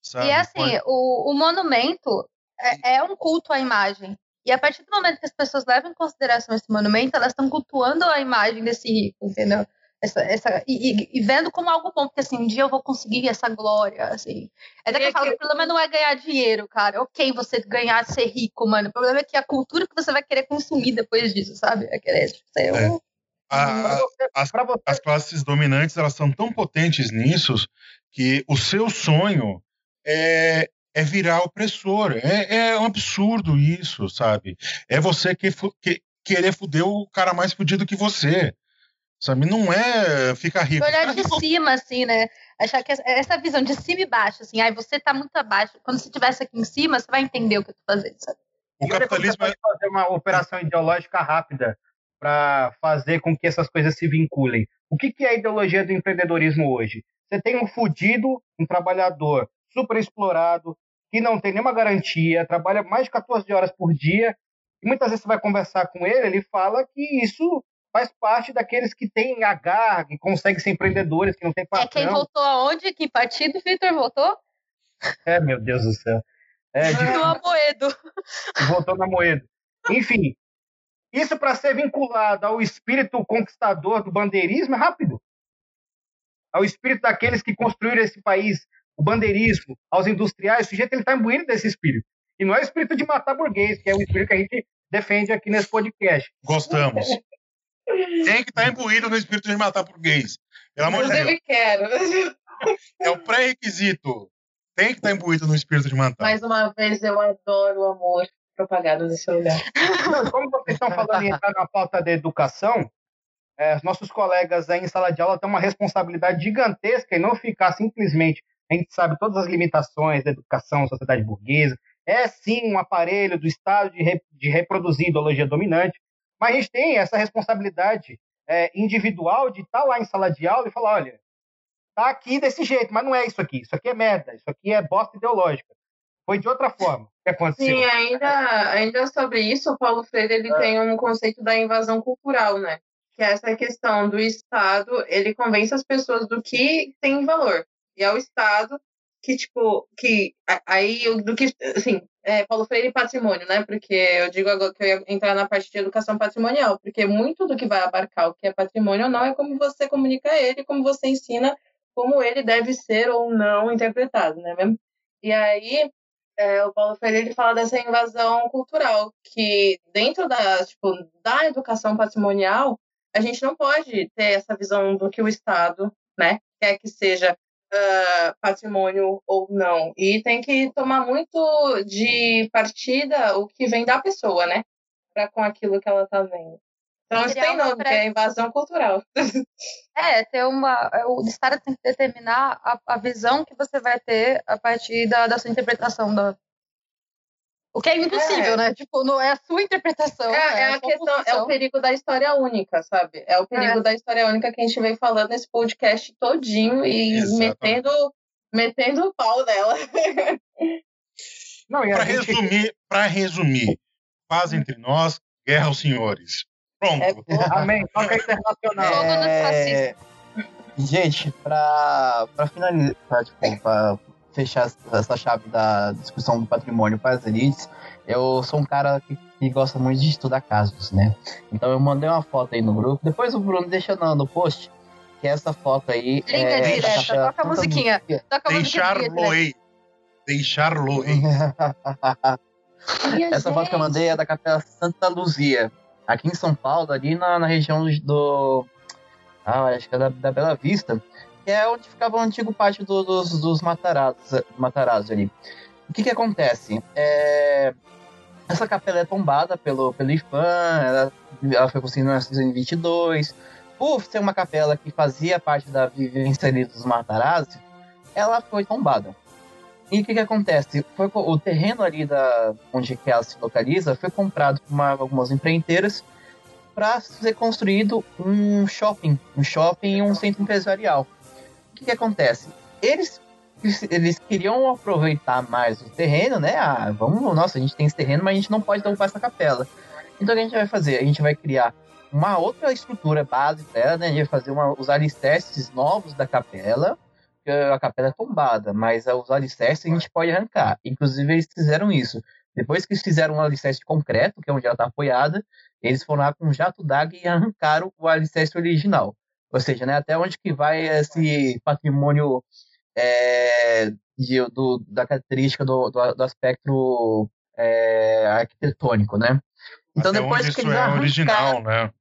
Sabe? 0.00 0.26
E 0.26 0.32
assim, 0.32 0.78
o, 0.86 1.32
o 1.32 1.34
monumento 1.34 2.30
é, 2.60 2.94
é 2.94 3.02
um 3.02 3.16
culto 3.16 3.52
à 3.52 3.58
imagem. 3.58 4.16
E 4.46 4.52
a 4.52 4.58
partir 4.58 4.84
do 4.84 4.90
momento 4.90 5.18
que 5.18 5.26
as 5.26 5.34
pessoas 5.34 5.64
levam 5.66 5.90
em 5.90 5.94
consideração 5.94 6.54
esse 6.54 6.70
monumento, 6.70 7.16
elas 7.16 7.32
estão 7.32 7.50
cultuando 7.50 8.04
a 8.04 8.20
imagem 8.20 8.62
desse 8.62 8.88
rico, 8.88 9.26
entendeu? 9.26 9.66
Essa, 10.00 10.20
essa, 10.20 10.62
e, 10.66 10.92
e- 10.92 11.08
e 11.12 11.20
vendo 11.20 11.50
como 11.50 11.68
algo 11.68 11.92
bom, 11.94 12.06
porque 12.06 12.20
assim, 12.20 12.36
um 12.38 12.46
dia 12.46 12.62
eu 12.62 12.68
vou 12.68 12.80
conseguir 12.80 13.28
essa 13.28 13.48
glória, 13.48 14.04
assim. 14.04 14.48
É 14.84 14.90
até 14.90 15.00
que 15.00 15.06
eu 15.06 15.12
falo, 15.12 15.26
aqui- 15.26 15.34
o 15.34 15.38
problema 15.38 15.66
não 15.66 15.78
é 15.78 15.88
ganhar 15.88 16.14
dinheiro, 16.14 16.68
cara. 16.68 17.02
Ok, 17.02 17.32
você 17.32 17.60
ganhar, 17.66 18.04
ser 18.06 18.26
rico, 18.26 18.64
mano. 18.66 18.90
O 18.90 18.92
problema 18.92 19.18
é 19.18 19.24
que 19.24 19.36
a 19.36 19.42
cultura 19.42 19.88
que 19.88 19.94
você 19.96 20.12
vai 20.12 20.22
querer 20.22 20.44
consumir 20.44 20.92
depois 20.92 21.34
disso, 21.34 21.56
sabe? 21.56 21.86
É 21.90 21.98
querer, 21.98 22.28
tipo, 22.30 22.44
ser 22.56 22.66
É. 22.74 22.90
um... 22.90 23.00
A- 23.50 23.96
a- 23.96 24.00
as, 24.34 24.50
as 24.86 25.00
classes 25.00 25.42
dominantes 25.42 25.96
elas 25.96 26.14
são 26.14 26.30
tão 26.30 26.52
potentes 26.52 27.10
nisso 27.10 27.54
que 28.12 28.44
o 28.46 28.56
seu 28.58 28.90
sonho 28.90 29.60
é, 30.06 30.68
é 30.94 31.02
virar 31.02 31.40
opressor. 31.42 32.12
É, 32.22 32.68
é 32.68 32.78
um 32.78 32.84
absurdo 32.84 33.56
isso, 33.58 34.08
sabe? 34.10 34.56
É 34.88 35.00
você 35.00 35.34
que, 35.34 35.48
que- 35.80 36.02
querer 36.22 36.52
fuder 36.52 36.86
o 36.86 37.08
cara 37.08 37.32
mais 37.32 37.52
fudido 37.54 37.86
que 37.86 37.96
você. 37.96 38.54
Sabe? 39.20 39.46
Não 39.46 39.72
é 39.72 40.34
ficar 40.36 40.62
rico. 40.62 40.84
olhar 40.84 41.12
de 41.14 41.24
cima, 41.40 41.72
assim, 41.72 42.06
né? 42.06 42.28
Achar 42.60 42.82
que 42.82 42.92
essa- 42.92 43.36
visão 43.38 43.62
de 43.62 43.74
cima 43.74 44.00
e 44.00 44.06
baixo, 44.06 44.42
assim, 44.42 44.60
ai, 44.60 44.72
você 44.72 45.00
tá 45.00 45.12
muito 45.12 45.36
abaixo. 45.36 45.78
Quando 45.82 45.98
você 45.98 46.06
estivesse 46.08 46.42
aqui 46.44 46.58
em 46.58 46.64
cima, 46.64 46.98
você 47.00 47.06
vai 47.10 47.22
entender 47.22 47.58
o 47.58 47.64
que 47.64 47.70
eu 47.70 47.74
tô 47.74 47.82
fazendo, 47.86 48.16
sabe? 48.18 48.38
O 48.80 48.86
E 48.86 48.88
capitalismo 48.88 49.36
você 49.44 49.50
é, 49.50 49.56
pode 49.56 49.56
fazer 49.60 49.88
uma 49.88 50.08
operação 50.12 50.60
ideológica 50.60 51.18
rápida 51.20 51.76
para 52.20 52.72
fazer 52.80 53.20
com 53.20 53.36
que 53.36 53.46
essas 53.46 53.68
coisas 53.68 53.96
se 53.96 54.06
vinculem. 54.08 54.66
O 54.90 54.96
que, 54.96 55.12
que 55.12 55.24
é 55.24 55.30
a 55.30 55.34
ideologia 55.34 55.84
do 55.84 55.92
empreendedorismo 55.92 56.72
hoje? 56.72 57.04
Você 57.30 57.40
tem 57.42 57.56
um 57.62 57.66
fudido, 57.66 58.42
um 58.58 58.66
trabalhador 58.66 59.48
super 59.72 59.96
explorado, 59.96 60.76
que 61.10 61.20
não 61.20 61.40
tem 61.40 61.52
nenhuma 61.52 61.72
garantia, 61.72 62.46
trabalha 62.46 62.82
mais 62.82 63.04
de 63.04 63.10
14 63.10 63.52
horas 63.52 63.70
por 63.72 63.92
dia, 63.92 64.36
e 64.82 64.86
muitas 64.86 65.08
vezes 65.10 65.22
você 65.22 65.28
vai 65.28 65.40
conversar 65.40 65.86
com 65.88 66.06
ele, 66.06 66.26
ele 66.26 66.42
fala 66.42 66.86
que 66.86 67.24
isso 67.24 67.64
faz 67.92 68.12
parte 68.20 68.52
daqueles 68.52 68.92
que 68.94 69.08
têm 69.08 69.42
agar, 69.44 70.06
que 70.06 70.18
conseguem 70.18 70.58
ser 70.60 70.70
empreendedores, 70.70 71.36
que 71.36 71.44
não 71.44 71.52
tem 71.52 71.64
É 71.72 71.86
quem 71.86 72.04
patrão. 72.04 72.12
votou 72.12 72.42
aonde? 72.42 72.92
Que 72.92 73.08
partido, 73.08 73.60
Vitor, 73.64 73.92
votou? 73.94 74.36
É, 75.24 75.40
meu 75.40 75.60
Deus 75.60 75.82
do 75.84 75.92
céu. 75.92 76.22
É, 76.74 76.92
de 76.92 77.04
No 77.04 77.24
Amoedo. 77.24 77.88
voltou 78.68 78.96
na 78.96 79.06
moeda. 79.06 79.44
Enfim, 79.90 80.34
isso 81.12 81.38
para 81.38 81.54
ser 81.54 81.74
vinculado 81.74 82.46
ao 82.46 82.60
espírito 82.60 83.24
conquistador 83.24 84.02
do 84.02 84.12
bandeirismo 84.12 84.74
é 84.74 84.78
rápido. 84.78 85.20
Ao 86.52 86.64
espírito 86.64 87.02
daqueles 87.02 87.42
que 87.42 87.54
construíram 87.54 88.02
esse 88.02 88.20
país, 88.22 88.66
o 88.96 89.02
bandeirismo, 89.02 89.78
aos 89.90 90.06
industriais, 90.06 90.66
o 90.66 90.70
sujeito 90.70 90.92
ele 90.92 91.02
está 91.02 91.14
imbuído 91.14 91.46
desse 91.46 91.66
espírito. 91.66 92.06
E 92.38 92.44
não 92.44 92.54
é 92.54 92.60
o 92.60 92.62
espírito 92.62 92.96
de 92.96 93.04
matar 93.06 93.34
burguês, 93.34 93.82
que 93.82 93.88
é 93.90 93.94
o 93.94 94.00
espírito 94.00 94.28
que 94.28 94.34
a 94.34 94.38
gente 94.38 94.66
defende 94.90 95.32
aqui 95.32 95.50
nesse 95.50 95.68
podcast. 95.68 96.30
gostamos. 96.44 97.06
Tem 98.24 98.44
que 98.44 98.50
estar 98.50 98.68
imbuído 98.68 99.08
no 99.10 99.16
espírito 99.16 99.48
de 99.48 99.56
matar 99.56 99.82
burguês. 99.82 100.38
Pelo 100.74 100.88
amor 100.88 101.04
de 101.04 101.10
Deus. 101.10 101.20
inclusive 101.20 101.40
quero. 101.46 101.88
É 103.00 103.10
o 103.10 103.18
pré-requisito. 103.18 104.30
Tem 104.76 104.88
que 104.88 104.94
estar 104.94 105.12
imbuído 105.12 105.46
no 105.46 105.54
espírito 105.54 105.88
de 105.88 105.94
matar. 105.94 106.22
Mais 106.24 106.42
uma 106.42 106.72
vez, 106.72 107.02
eu 107.02 107.20
adoro 107.20 107.80
o 107.80 107.84
amor 107.92 108.26
propagado 108.56 109.06
nesse 109.06 109.30
lugar. 109.30 109.60
Como 110.32 110.50
vocês 110.50 110.74
estão 110.74 110.90
falando 110.90 111.22
em 111.22 111.30
entrar 111.30 111.52
na 111.56 111.66
pauta 111.66 112.00
da 112.02 112.10
educação, 112.10 112.90
é, 113.58 113.76
os 113.76 113.82
nossos 113.82 114.10
colegas 114.10 114.68
aí 114.70 114.80
em 114.84 114.88
sala 114.88 115.10
de 115.10 115.20
aula 115.20 115.38
têm 115.38 115.48
uma 115.50 115.60
responsabilidade 115.60 116.42
gigantesca 116.44 117.16
em 117.16 117.20
não 117.20 117.34
ficar 117.34 117.72
simplesmente. 117.72 118.42
A 118.70 118.74
gente 118.74 118.92
sabe 118.92 119.16
todas 119.18 119.36
as 119.36 119.46
limitações 119.50 120.22
da 120.22 120.30
educação, 120.30 120.86
sociedade 120.86 121.24
burguesa. 121.24 121.76
É 122.06 122.26
sim 122.28 122.72
um 122.72 122.78
aparelho 122.78 123.38
do 123.38 123.46
Estado 123.46 123.90
de, 123.90 124.02
re- 124.02 124.22
de 124.32 124.48
reproduzir 124.48 125.08
ideologia 125.08 125.46
dominante, 125.46 125.98
mas 126.40 126.50
a 126.50 126.56
gente 126.56 126.70
tem 126.70 126.96
essa 126.96 127.16
responsabilidade 127.16 128.18
é, 128.48 128.70
individual 128.74 129.50
de 129.50 129.60
estar 129.62 129.84
lá 129.84 130.00
em 130.00 130.04
sala 130.04 130.30
de 130.30 130.46
aula 130.46 130.68
e 130.68 130.72
falar: 130.72 130.94
olha, 130.94 131.20
tá 131.94 132.08
aqui 132.08 132.40
desse 132.40 132.64
jeito, 132.64 132.92
mas 132.92 133.04
não 133.04 133.14
é 133.14 133.26
isso 133.26 133.40
aqui. 133.40 133.60
Isso 133.60 133.74
aqui 133.74 133.88
é 133.88 133.94
merda, 133.94 134.34
isso 134.34 134.48
aqui 134.48 134.72
é 134.72 134.80
bosta 134.80 135.16
ideológica. 135.16 135.74
Foi 136.24 136.38
de 136.38 136.48
outra 136.48 136.70
forma 136.70 137.08
que 137.24 137.30
aconteceu. 137.30 137.66
Sim, 137.66 137.84
ainda, 137.84 138.70
ainda 138.70 139.06
sobre 139.06 139.40
isso, 139.40 139.72
o 139.72 139.78
Paulo 139.78 140.04
Freire 140.04 140.34
ele 140.34 140.54
tem 140.56 140.80
um 140.80 140.96
conceito 140.96 141.42
da 141.42 141.56
invasão 141.56 142.02
cultural, 142.02 142.58
né? 142.58 142.80
Que 143.16 143.22
é 143.22 143.32
essa 143.32 143.56
questão 143.56 144.08
do 144.08 144.18
Estado, 144.18 145.04
ele 145.08 145.34
convence 145.34 145.72
as 145.74 145.82
pessoas 145.82 146.28
do 146.28 146.42
que 146.42 146.94
tem 147.00 147.24
valor. 147.24 147.66
E 147.96 148.04
é 148.04 148.12
o 148.12 148.16
Estado 148.16 148.78
que, 149.22 149.36
tipo, 149.36 149.88
que 149.98 150.34
aí 150.66 151.04
eu- 151.04 151.22
do 151.22 151.34
que, 151.36 151.54
assim, 151.76 152.00
é, 152.22 152.44
Paulo 152.46 152.64
Freire 152.66 152.88
e 152.88 152.92
patrimônio, 152.92 153.46
né? 153.48 153.64
Porque 153.64 153.94
eu 153.94 154.30
digo 154.30 154.48
agora 154.48 154.72
que 154.74 154.82
eu 154.84 154.88
ia 154.88 155.04
entrar 155.08 155.34
na 155.34 155.48
parte 155.48 155.70
de 155.70 155.78
educação 155.78 156.18
patrimonial, 156.18 156.78
porque 156.80 157.04
muito 157.06 157.46
do 157.46 157.56
que 157.56 157.66
vai 157.66 157.80
abarcar 157.80 158.28
o 158.28 158.34
que 158.34 158.46
é 158.46 158.52
patrimônio 158.52 159.06
ou 159.06 159.10
não 159.10 159.24
é 159.24 159.34
como 159.34 159.58
você 159.58 159.88
comunica 159.88 160.30
ele, 160.36 160.64
como 160.64 160.82
você 160.82 161.08
ensina 161.08 161.56
como 161.94 162.22
ele 162.22 162.42
deve 162.44 162.72
ser 162.74 163.10
ou 163.10 163.30
não 163.30 163.72
interpretado, 163.72 164.40
né? 164.40 164.54
E 165.22 165.32
aí, 165.32 165.90
é, 166.36 166.64
o 166.64 166.72
Paulo 166.72 166.96
Freire 166.96 167.18
ele 167.18 167.34
fala 167.34 167.54
dessa 167.54 167.78
invasão 167.78 168.48
cultural, 168.50 169.12
que 169.24 169.80
dentro 169.92 170.28
da, 170.28 170.64
tipo, 170.64 170.92
da 171.22 171.46
educação 171.46 171.96
patrimonial, 171.96 172.78
a 173.14 173.20
gente 173.20 173.42
não 173.42 173.56
pode 173.56 174.08
ter 174.14 174.32
essa 174.34 174.56
visão 174.56 174.96
do 174.96 175.10
que 175.10 175.20
o 175.20 175.28
Estado 175.28 175.92
né, 176.16 176.38
quer 176.60 176.78
que 176.78 176.88
seja 176.88 177.36
ah, 177.72 178.34
patrimônio 178.40 179.22
ou 179.26 179.46
não. 179.50 179.92
E 179.96 180.22
tem 180.22 180.40
que 180.40 180.72
tomar 180.74 181.06
muito 181.06 181.84
de 181.84 182.48
partida 182.52 183.36
o 183.38 183.46
que 183.46 183.66
vem 183.66 183.84
da 183.84 184.00
pessoa, 184.00 184.46
né? 184.46 184.64
Para 185.12 185.28
com 185.28 185.42
aquilo 185.42 185.80
que 185.80 185.88
ela 185.88 186.04
está 186.04 186.22
vendo. 186.22 186.60
Então, 187.10 187.24
isso 187.24 187.34
tem 187.34 187.56
nome, 187.56 187.82
que 187.82 187.88
é 187.88 188.06
invasão 188.06 188.50
cultural. 188.52 189.02
É, 189.96 190.24
ter 190.24 190.46
uma. 190.46 190.88
O 191.08 191.26
Estado 191.26 191.60
tem 191.60 191.74
que 191.74 191.80
determinar 191.82 192.60
a, 192.62 192.78
a 192.86 192.98
visão 192.98 193.44
que 193.44 193.56
você 193.56 193.80
vai 193.80 193.98
ter 193.98 194.40
a 194.46 194.56
partir 194.56 195.08
da, 195.08 195.26
da 195.26 195.38
sua 195.40 195.50
interpretação 195.50 196.14
da. 196.14 196.36
O 197.78 197.80
que 197.80 197.88
é 197.90 197.96
impossível, 197.96 198.54
É. 198.54 198.56
né? 198.56 198.74
Tipo, 198.74 199.04
não 199.04 199.20
é 199.20 199.30
a 199.32 199.36
sua 199.46 199.62
interpretação. 199.62 200.34
É, 200.34 200.60
é 200.60 200.64
a 200.66 200.70
sua 200.72 200.80
questão, 200.80 201.22
é 201.26 201.34
o 201.36 201.46
perigo 201.46 201.80
da 201.80 201.92
história 201.92 202.34
única, 202.34 202.82
sabe? 202.82 203.22
É 203.26 203.38
o 203.38 203.46
perigo 203.46 203.78
É. 203.78 203.82
da 203.82 203.94
história 203.94 204.26
única 204.26 204.52
que 204.52 204.60
a 204.60 204.66
gente 204.66 204.80
vem 204.80 204.96
falando 204.96 205.28
nesse 205.30 205.48
podcast 205.50 206.12
todinho 206.18 206.84
e 206.84 207.18
Exatamente. 207.18 207.56
metendo, 207.62 208.14
metendo 208.52 209.06
o 209.06 209.14
pau 209.14 209.44
nela. 209.44 209.74
A 211.70 211.80
Para 211.80 212.04
gente- 212.06 212.26
resumir, 212.32 212.74
para 212.88 213.06
resumir, 213.06 213.78
paz 214.28 214.52
entre 214.52 214.76
nós, 214.78 215.20
guerra 215.46 215.66
aos 215.66 215.78
senhores. 215.78 216.46
Pronto. 216.80 217.02
É, 217.02 217.14
Amém. 217.58 217.84
Toca 217.92 218.14
internacional. 218.16 218.92
Fogo 218.92 219.14
nos 219.14 219.26
É, 219.26 219.94
Gente, 220.78 221.30
pra, 221.42 222.26
pra 222.34 222.46
finalizar, 222.46 223.24
tipo, 223.24 223.60
pra 223.62 223.98
fechar 224.38 224.70
essa 224.92 225.16
chave 225.16 225.48
da 225.48 225.90
discussão 225.90 226.38
do 226.38 226.46
patrimônio 226.46 226.96
para 226.96 227.16
as 227.16 227.26
elites, 227.26 227.68
eu 228.06 228.40
sou 228.44 228.60
um 228.60 228.64
cara 228.64 229.00
que, 229.00 229.18
que, 229.40 229.50
gosta 229.50 229.80
muito 229.80 230.00
de 230.00 230.10
estudar 230.10 230.40
casos, 230.40 230.92
né? 230.92 231.16
Então 231.52 231.68
eu 231.72 231.80
mandei 231.80 232.08
uma 232.08 232.22
foto 232.22 232.54
aí 232.54 232.62
no 232.62 232.72
grupo. 232.72 233.00
Depois 233.02 233.34
o 233.34 233.40
Bruno 233.40 233.66
deixa 233.66 233.96
no, 233.96 234.14
no 234.14 234.28
post, 234.28 234.70
que 235.20 235.26
essa 235.26 235.52
foto 235.52 235.90
aí. 235.90 236.22
É, 236.28 236.60
direta, 236.60 237.26
toca 237.26 237.42
a 237.42 237.46
musiquinha. 237.46 238.00
Toca 238.30 238.48
a 238.48 238.52
Deixar-lo 238.52 239.28
aí. 239.28 239.52
Deixar-lo 240.24 241.02
aí. 241.02 241.20
essa 243.32 243.52
foto 243.52 243.68
que 243.68 243.74
eu 243.74 243.80
mandei 243.80 244.08
é 244.08 244.16
da 244.16 244.24
Capela 244.24 244.60
Santa 244.60 245.08
Luzia, 245.08 245.72
aqui 246.06 246.28
em 246.28 246.34
São 246.34 246.54
Paulo, 246.54 246.92
ali 246.92 247.16
na, 247.16 247.40
na 247.40 247.48
região 247.48 247.84
do. 248.04 248.64
Ah, 249.44 249.64
acho 249.64 249.88
que 249.88 249.96
é 249.96 249.98
da, 249.98 250.10
da 250.10 250.30
Bela 250.30 250.54
Vista 250.54 251.02
que 251.48 251.52
é 251.52 251.66
onde 251.66 251.88
ficava 251.88 252.18
o 252.18 252.20
antigo 252.20 252.52
pátio 252.52 252.84
do, 252.84 253.02
dos, 253.02 253.40
dos 253.40 253.62
Matarazos, 253.62 254.42
Matarazzo 254.58 255.14
ali. 255.14 255.32
O 255.88 255.94
que 255.94 256.02
que 256.02 256.10
acontece? 256.10 256.82
É, 256.94 257.72
essa 258.46 258.68
capela 258.68 258.98
é 258.98 259.06
tombada 259.06 259.56
pelo, 259.56 259.94
pelo 259.94 260.10
IFAM, 260.10 260.82
ela, 260.84 261.12
ela 261.50 261.68
foi 261.70 261.80
construída 261.80 262.10
em 262.10 262.12
1922. 262.12 263.34
Por 263.78 264.02
ser 264.02 264.18
uma 264.18 264.34
capela 264.34 264.76
que 264.76 264.90
fazia 264.90 265.40
parte 265.40 265.70
da 265.70 265.86
vivência 265.86 266.48
ali 266.48 266.66
dos 266.66 266.84
Matarazzi, 266.84 267.58
ela 268.14 268.42
foi 268.42 268.66
tombada. 268.66 269.16
E 269.90 270.02
o 270.02 270.04
que, 270.04 270.12
que 270.12 270.20
acontece? 270.20 270.84
Foi, 270.94 271.10
o 271.14 271.38
terreno 271.38 271.82
ali 271.82 272.04
da, 272.04 272.52
onde 272.74 272.98
ela 273.06 273.22
se 273.22 273.38
localiza 273.40 273.96
foi 273.96 274.10
comprado 274.10 274.60
por 274.60 274.74
uma, 274.74 274.90
algumas 274.90 275.30
empreiteiras 275.30 276.04
para 276.74 277.00
ser 277.00 277.34
construído 277.34 278.04
um 278.20 278.66
shopping, 278.66 279.18
um 279.34 279.42
shopping 279.42 279.96
e 279.96 280.02
um 280.02 280.14
centro 280.14 280.42
empresarial 280.42 281.06
que, 281.78 281.84
que 281.84 281.90
acontece? 281.90 282.48
Eles 282.82 283.20
eles 283.90 284.20
queriam 284.20 284.70
aproveitar 284.70 285.42
mais 285.50 285.80
o 285.80 285.90
terreno, 285.90 286.38
né? 286.38 286.56
Ah, 286.56 286.92
vamos, 286.96 287.20
nossa, 287.34 287.58
a 287.58 287.60
gente 287.60 287.74
tem 287.74 287.86
esse 287.86 287.96
terreno, 287.96 288.22
mas 288.22 288.32
a 288.32 288.36
gente 288.36 288.50
não 288.52 288.60
pode 288.60 288.84
derrubar 288.84 289.06
essa 289.06 289.18
capela. 289.18 289.66
Então 290.20 290.32
o 290.32 290.36
que 290.36 290.40
a 290.40 290.44
gente 290.44 290.54
vai 290.54 290.66
fazer? 290.66 290.98
A 290.98 291.04
gente 291.04 291.20
vai 291.20 291.34
criar 291.34 291.74
uma 292.12 292.38
outra 292.38 292.72
estrutura 292.72 293.24
base 293.24 293.64
dela, 293.72 293.96
né? 293.96 294.06
A 294.06 294.10
gente 294.10 294.28
vai 294.28 294.40
fazer 294.40 294.52
uma, 294.52 294.72
os 294.78 294.88
alicerces 294.88 295.72
novos 295.72 296.14
da 296.14 296.24
capela, 296.24 296.96
a 297.74 297.80
capela 297.80 298.08
é 298.08 298.12
tombada, 298.12 298.72
mas 298.72 299.06
os 299.06 299.30
alicerces 299.30 299.86
a 299.86 299.88
gente 299.88 300.08
pode 300.08 300.30
arrancar. 300.30 300.78
Inclusive 300.84 301.32
eles 301.32 301.48
fizeram 301.52 301.90
isso. 301.90 302.22
Depois 302.54 302.86
que 302.86 302.92
eles 302.92 303.02
fizeram 303.02 303.34
um 303.34 303.40
alicerce 303.40 303.80
de 303.80 303.86
concreto, 303.86 304.40
que 304.40 304.50
é 304.50 304.52
onde 304.52 304.66
ela 304.66 304.74
está 304.74 304.84
apoiada, 304.84 305.44
eles 305.82 306.04
foram 306.04 306.22
lá 306.22 306.32
com 306.32 306.46
um 306.46 306.52
jato 306.52 306.84
d'água 306.84 307.18
e 307.20 307.26
arrancaram 307.26 307.92
o 307.98 308.06
alicerce 308.06 308.56
original. 308.56 309.16
Ou 309.50 309.60
seja, 309.60 309.86
né, 309.86 309.94
até 309.94 310.16
onde 310.18 310.36
que 310.38 310.52
vai 310.52 310.86
esse 310.86 311.60
patrimônio 311.64 312.42
é, 312.96 313.90
de, 314.18 314.44
do, 314.52 314.84
da 314.86 315.06
característica 315.06 315.64
do, 315.64 315.90
do, 315.90 316.14
do 316.14 316.22
aspecto 316.22 317.30
é, 317.56 318.26
arquitetônico, 318.26 319.16
né? 319.16 319.40
Então 319.96 320.10
até 320.10 320.20
depois 320.20 320.54
que 320.54 320.60
eles 320.60 320.72
é 320.72 320.88
original, 320.88 321.62
né? 321.62 321.92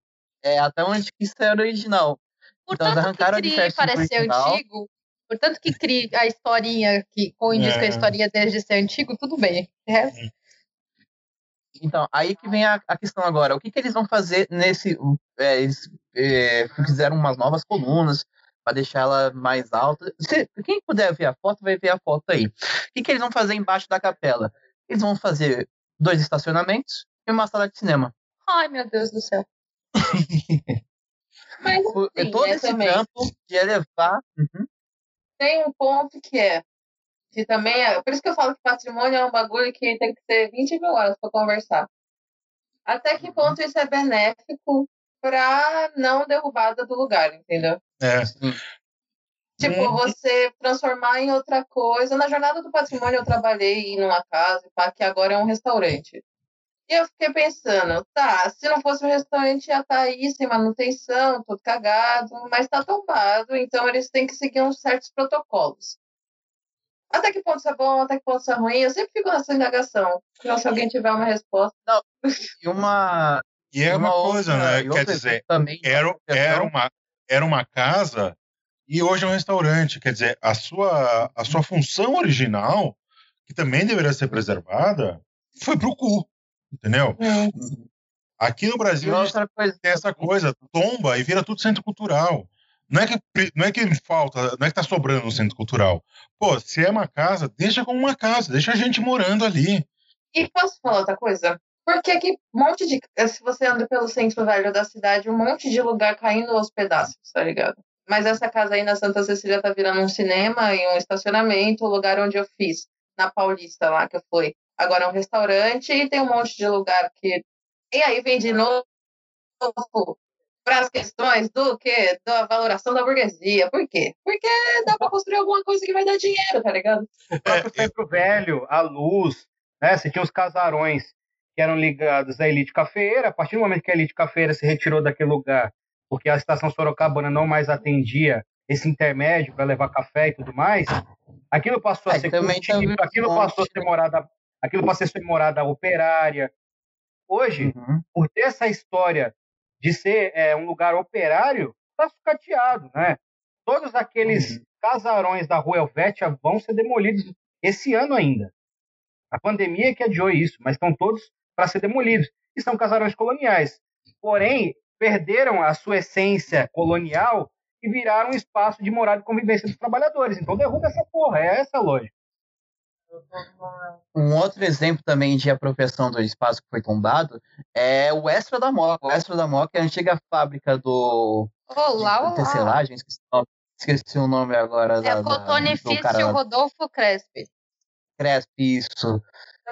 É, 0.44 0.60
até 0.60 0.84
onde 0.84 1.12
que 1.12 1.24
isso 1.24 1.36
é 1.40 1.52
original. 1.52 2.20
Portanto, 2.66 2.92
então, 2.92 3.04
arrancaram 3.04 3.42
que 3.42 3.56
CRI 3.56 3.74
parecer 3.74 4.30
antigo, 4.30 4.90
portanto 5.28 5.60
que 5.62 5.74
crie 5.74 6.10
a 6.14 6.26
historinha 6.26 7.06
que 7.12 7.34
condiz 7.38 7.74
é. 7.76 7.80
com 7.80 7.86
a 7.86 7.88
historinha 7.88 8.30
desde 8.32 8.62
ser 8.62 8.76
antigo, 8.76 9.16
tudo 9.18 9.38
bem. 9.38 9.70
É. 9.88 10.12
Então, 11.82 12.08
aí 12.12 12.36
que 12.36 12.50
vem 12.50 12.66
a, 12.66 12.82
a, 12.88 12.98
questão 12.98 13.24
agora. 13.24 13.56
O 13.56 13.60
que, 13.60 13.72
que 13.72 13.80
eles 13.80 13.94
vão 13.94 14.06
fazer 14.08 14.48
nesse. 14.50 14.98
É, 15.38 15.62
eles 15.62 15.90
é, 16.16 16.68
fizeram 16.70 17.16
umas 17.16 17.38
novas 17.38 17.64
colunas 17.64 18.26
para 18.64 18.74
deixar 18.74 19.02
ela 19.02 19.32
mais 19.34 19.72
alta. 19.72 20.14
Se, 20.20 20.50
quem 20.64 20.82
puder 20.82 21.14
ver 21.14 21.26
a 21.26 21.36
foto, 21.36 21.60
vai 21.62 21.78
ver 21.78 21.90
a 21.90 22.00
foto 22.00 22.26
aí. 22.30 22.48
O 22.48 22.52
que, 22.94 23.02
que 23.02 23.12
eles 23.12 23.22
vão 23.22 23.32
fazer 23.32 23.54
embaixo 23.54 23.88
da 23.90 24.00
capela? 24.00 24.52
Eles 24.90 25.02
vão 25.02 25.16
fazer 25.16 25.70
dois 26.00 26.20
estacionamentos 26.22 27.06
e 27.28 27.32
uma 27.32 27.48
sala 27.48 27.70
de 27.70 27.78
cinema. 27.78 28.14
Ai, 28.48 28.68
meu 28.68 28.90
Deus 28.90 29.12
do 29.12 29.22
céu. 29.22 29.46
Mas, 31.62 31.86
assim, 31.86 32.32
todo 32.32 32.46
esse 32.48 32.68
também. 32.68 32.88
campo 32.88 33.32
de 33.48 33.56
elevar. 33.56 34.20
Uhum. 34.38 34.68
Tem 35.38 35.66
um 35.66 35.72
ponto 35.72 36.20
que 36.22 36.38
é 36.38 36.64
que 37.38 37.46
também 37.46 37.84
é. 37.84 38.02
Por 38.02 38.12
isso 38.12 38.22
que 38.22 38.30
eu 38.30 38.34
falo 38.34 38.56
que 38.56 38.62
patrimônio 38.64 39.16
é 39.16 39.24
um 39.24 39.30
bagulho 39.30 39.72
que 39.72 39.96
tem 40.00 40.16
que 40.16 40.22
ter 40.26 40.50
20 40.50 40.80
mil 40.80 40.90
horas 40.90 41.16
para 41.22 41.30
conversar. 41.30 41.88
Até 42.84 43.16
que 43.20 43.32
ponto 43.32 43.62
isso 43.62 43.78
é 43.78 43.86
benéfico 43.86 44.90
para 45.22 45.92
não 45.96 46.26
derrubada 46.26 46.84
do 46.84 46.96
lugar, 46.96 47.32
entendeu? 47.36 47.80
É. 48.02 48.24
Tipo, 49.60 49.82
uhum. 49.82 49.98
você 49.98 50.52
transformar 50.60 51.20
em 51.20 51.32
outra 51.32 51.64
coisa. 51.64 52.18
Na 52.18 52.28
jornada 52.28 52.64
do 52.64 52.72
patrimônio 52.72 53.20
eu 53.20 53.26
trabalhei 53.26 53.96
numa 54.00 54.24
casa, 54.32 54.68
que 54.96 55.04
agora 55.04 55.36
é 55.36 55.38
um 55.38 55.46
restaurante. 55.46 56.24
E 56.90 56.94
eu 56.96 57.06
fiquei 57.06 57.32
pensando, 57.32 58.04
tá, 58.16 58.50
se 58.50 58.68
não 58.68 58.82
fosse 58.82 59.06
um 59.06 59.10
restaurante 59.10 59.68
ia 59.68 59.82
estar 59.82 59.96
tá 59.96 60.02
aí 60.02 60.32
sem 60.32 60.48
manutenção, 60.48 61.44
todo 61.44 61.60
cagado, 61.62 62.34
mas 62.50 62.62
está 62.62 62.84
tombado, 62.84 63.56
então 63.56 63.88
eles 63.88 64.10
têm 64.10 64.26
que 64.26 64.34
seguir 64.34 64.62
uns 64.62 64.80
certos 64.80 65.12
protocolos. 65.12 66.00
Até 67.12 67.32
que 67.32 67.42
ponto 67.42 67.58
isso 67.58 67.70
é 67.70 67.76
bom, 67.76 68.02
até 68.02 68.18
que 68.18 68.24
ponto 68.24 68.42
isso 68.42 68.52
é 68.52 68.56
ruim? 68.56 68.78
Eu 68.78 68.90
sempre 68.90 69.12
fico 69.14 69.30
nessa 69.30 69.54
indagação. 69.54 70.22
Então, 70.40 70.58
se 70.58 70.68
alguém 70.68 70.88
tiver 70.88 71.12
uma 71.12 71.26
resposta. 71.26 71.78
Não, 71.88 72.02
e 72.62 72.68
uma. 72.68 73.42
E 73.74 73.84
é 73.84 73.96
uma, 73.96 74.14
uma 74.14 74.32
coisa, 74.32 74.54
outra, 74.54 74.84
né? 74.84 74.90
Quer 74.90 75.06
dizer, 75.06 75.44
também 75.48 75.80
era, 75.84 76.16
era, 76.28 76.64
uma, 76.64 76.90
era 77.30 77.46
uma 77.46 77.66
casa 77.66 78.36
e 78.88 79.04
hoje 79.04 79.26
é 79.26 79.28
um 79.28 79.32
restaurante. 79.32 80.00
Quer 80.00 80.14
dizer, 80.14 80.38
a 80.42 80.54
sua, 80.54 81.32
a 81.36 81.44
sua 81.44 81.62
função 81.62 82.16
original, 82.16 82.98
que 83.46 83.54
também 83.54 83.86
deveria 83.86 84.14
ser 84.14 84.28
preservada, 84.28 85.22
foi 85.62 85.78
pro 85.78 85.96
cu. 85.96 86.28
Entendeu? 86.72 87.16
É. 87.20 87.50
Aqui 88.40 88.68
no 88.68 88.78
Brasil, 88.78 89.16
a 89.16 89.26
gente 89.26 89.48
coisa... 89.56 89.78
tem 89.82 89.92
essa 89.92 90.14
coisa, 90.14 90.54
tomba 90.72 91.18
e 91.18 91.24
vira 91.24 91.44
tudo 91.44 91.62
centro 91.62 91.84
cultural. 91.84 92.48
Não 92.90 93.02
é 93.02 93.08
que 93.08 93.20
não 93.56 93.66
é 93.66 93.72
que 93.72 93.96
falta, 94.06 94.56
não 94.58 94.66
é 94.66 94.70
que 94.70 94.76
tá 94.76 94.84
sobrando 94.84 95.26
no 95.26 95.32
centro 95.32 95.56
cultural. 95.56 96.04
Pô, 96.40 96.60
se 96.60 96.86
é 96.86 96.90
uma 96.90 97.08
casa, 97.08 97.52
deixa 97.58 97.84
como 97.84 98.00
uma 98.00 98.16
casa, 98.16 98.52
deixa 98.52 98.72
a 98.72 98.76
gente 98.76 99.02
morando 99.02 99.44
ali. 99.44 99.86
E 100.34 100.50
posso 100.50 100.80
falar 100.82 101.00
outra 101.00 101.18
coisa? 101.18 101.60
Porque 101.86 102.12
aqui, 102.12 102.32
um 102.54 102.60
monte 102.60 102.86
de. 102.86 103.00
Se 103.28 103.42
você 103.42 103.66
anda 103.66 103.88
pelo 103.88 104.08
centro 104.08 104.46
velho 104.46 104.72
da 104.72 104.84
cidade, 104.84 105.30
um 105.30 105.38
monte 105.38 105.70
de 105.70 105.82
lugar 105.82 106.16
caindo 106.16 106.52
aos 106.52 106.70
pedaços, 106.70 107.16
tá 107.34 107.44
ligado? 107.44 107.76
Mas 108.10 108.26
essa 108.26 108.50
casa 108.50 108.76
aí 108.76 108.84
na 108.84 108.96
Santa 108.96 109.24
Cecília 109.24 109.62
tá 109.62 109.74
virando 109.74 110.02
um 110.02 110.10
cinema 110.10 110.74
e 110.74 110.88
um 110.88 110.98
estacionamento, 110.98 111.84
o 111.84 111.90
lugar 111.90 112.20
onde 112.20 112.38
eu 112.38 112.46
fiz, 112.58 112.88
na 113.18 113.30
Paulista 113.30 113.90
lá 113.90 114.08
que 114.08 114.16
eu 114.16 114.24
fui. 114.30 114.56
Agora 114.78 115.06
é 115.06 115.08
um 115.08 115.12
restaurante 115.12 115.92
e 115.92 116.10
tem 116.10 116.22
um 116.22 116.28
monte 116.28 116.56
de 116.56 116.68
lugar 116.68 117.12
que. 117.16 117.44
E 117.94 118.04
aí 118.04 118.22
vem 118.22 118.40
de 118.40 118.54
novo 118.54 118.86
para 120.68 120.80
as 120.80 120.90
questões 120.90 121.50
do 121.50 121.78
que 121.78 122.20
da 122.26 122.46
valoração 122.46 122.94
da 122.94 123.02
burguesia. 123.02 123.70
Por 123.72 123.88
quê? 123.88 124.14
Porque 124.22 124.48
dá 124.86 124.98
para 124.98 125.10
construir 125.10 125.38
alguma 125.38 125.64
coisa 125.64 125.86
que 125.86 125.94
vai 125.94 126.04
dar 126.04 126.18
dinheiro, 126.18 126.62
tá 126.62 126.74
ligado? 126.74 127.08
O 127.32 127.40
próprio 127.40 127.72
é, 127.74 127.82
centro 127.82 128.06
velho, 128.06 128.68
a 128.70 128.82
luz, 128.82 129.48
né? 129.82 129.96
Você 129.96 130.12
tinha 130.12 130.22
os 130.22 130.30
casarões 130.30 131.14
que 131.56 131.62
eram 131.62 131.78
ligados 131.78 132.42
à 132.42 132.50
elite 132.50 132.74
cafeira. 132.74 133.30
A 133.30 133.32
partir 133.32 133.56
do 133.56 133.62
momento 133.62 133.82
que 133.82 133.92
a 133.92 133.94
elite 133.94 134.14
cafeira 134.14 134.54
se 134.54 134.66
retirou 134.66 135.02
daquele 135.02 135.30
lugar, 135.30 135.72
porque 136.10 136.30
a 136.30 136.36
estação 136.36 136.70
Sorocabana 136.70 137.30
não 137.30 137.48
mais 137.48 137.70
atendia 137.70 138.46
esse 138.68 138.90
intermédio 138.90 139.54
para 139.54 139.64
levar 139.64 139.88
café 139.88 140.28
e 140.28 140.34
tudo 140.34 140.54
mais, 140.54 140.86
aquilo 141.50 141.80
passou 141.80 142.12
a 142.12 142.20
ser 142.20 142.30
cultivo, 142.30 142.94
aquilo 143.00 143.30
passou 143.30 143.64
a 143.64 143.68
ser 143.68 143.86
morada, 143.86 144.28
aquilo 144.62 144.86
passou 144.86 145.06
a 145.06 145.08
ser 145.08 145.22
morada 145.22 145.64
operária. 145.64 146.52
Hoje, 147.26 147.72
uhum. 147.74 148.02
por 148.14 148.28
ter 148.28 148.42
essa 148.42 148.68
história 148.68 149.34
de 149.80 149.94
ser 149.94 150.32
é, 150.36 150.56
um 150.56 150.66
lugar 150.66 150.96
operário, 150.96 151.76
está 151.92 152.10
sucateado, 152.10 152.90
né? 152.94 153.18
Todos 153.66 153.94
aqueles 153.96 154.58
uhum. 154.58 154.64
casarões 154.82 155.48
da 155.48 155.58
Rua 155.58 155.78
Helvétia 155.78 156.38
vão 156.42 156.60
ser 156.60 156.74
demolidos 156.74 157.34
esse 157.62 157.94
ano 157.94 158.14
ainda. 158.14 158.54
A 159.32 159.40
pandemia 159.40 159.94
que 159.94 160.04
adiou 160.04 160.30
isso, 160.30 160.58
mas 160.62 160.76
estão 160.76 160.96
todos 160.96 161.22
para 161.56 161.68
ser 161.68 161.82
demolidos. 161.82 162.30
E 162.56 162.62
são 162.62 162.78
casarões 162.78 163.14
coloniais. 163.14 163.80
Porém, 164.22 164.74
perderam 164.98 165.62
a 165.62 165.74
sua 165.74 165.98
essência 165.98 166.68
colonial 166.72 167.52
e 167.84 167.90
viraram 167.90 168.32
um 168.32 168.36
espaço 168.36 168.84
de 168.84 168.90
morada 168.90 169.22
e 169.22 169.26
convivência 169.26 169.68
dos 169.68 169.78
trabalhadores. 169.78 170.38
Então 170.38 170.58
derruba 170.58 170.88
essa 170.88 171.06
porra, 171.12 171.40
é 171.40 171.60
essa 171.60 171.78
a 171.78 171.82
lógica. 171.82 172.16
Um 174.16 174.36
outro 174.36 174.64
exemplo 174.64 175.02
também 175.04 175.38
de 175.38 175.50
apropriação 175.50 176.12
do 176.12 176.22
espaço 176.22 176.62
que 176.62 176.70
foi 176.70 176.82
tombado 176.82 177.42
é 177.74 178.12
o 178.14 178.30
Extra 178.30 178.60
da 178.60 178.72
Moca. 178.72 179.08
O 179.08 179.12
Extra 179.12 179.36
da 179.36 179.48
Moca 179.48 179.78
é 179.78 179.82
a 179.82 179.84
antiga 179.84 180.20
fábrica 180.30 180.78
do. 180.78 181.50
Olá, 181.70 182.22
olá. 182.22 182.32
Tecelagem, 182.32 182.96
esqueci, 182.96 183.20
esqueci 183.80 184.18
o 184.18 184.28
nome 184.28 184.56
agora. 184.56 184.98
É 184.98 185.02
da, 185.02 185.24
Cotonifício 185.24 186.02
cara... 186.02 186.26
Rodolfo 186.26 186.90
Crespi. 186.90 187.48
Crespi, 188.18 188.78
isso. 188.78 189.22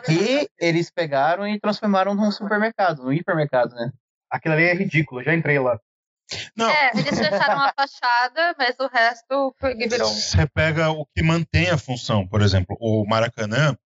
E 0.10 0.50
eles 0.60 0.92
pegaram 0.92 1.48
e 1.48 1.60
transformaram 1.60 2.14
num 2.14 2.32
supermercado, 2.32 3.04
num 3.04 3.14
hipermercado, 3.14 3.74
né? 3.76 3.92
Aquilo 4.30 4.54
ali 4.54 4.64
é 4.66 4.74
ridículo, 4.74 5.24
já 5.24 5.34
entrei 5.34 5.58
lá. 5.60 5.80
Não, 6.56 6.70
É, 6.70 6.92
eles 6.96 7.18
fecharam 7.18 7.62
a 7.62 7.74
fachada, 7.74 8.56
mas 8.58 8.76
o 8.80 8.88
resto 8.88 9.56
foi, 9.60 9.76
virou. 9.76 10.08
você 10.08 10.48
pega 10.48 10.90
o 10.90 11.06
que 11.06 11.22
mantém 11.22 11.70
a 11.70 11.78
função, 11.78 12.28
por 12.28 12.42
exemplo, 12.42 12.76
o 12.80 13.06
Maracanã, 13.08 13.78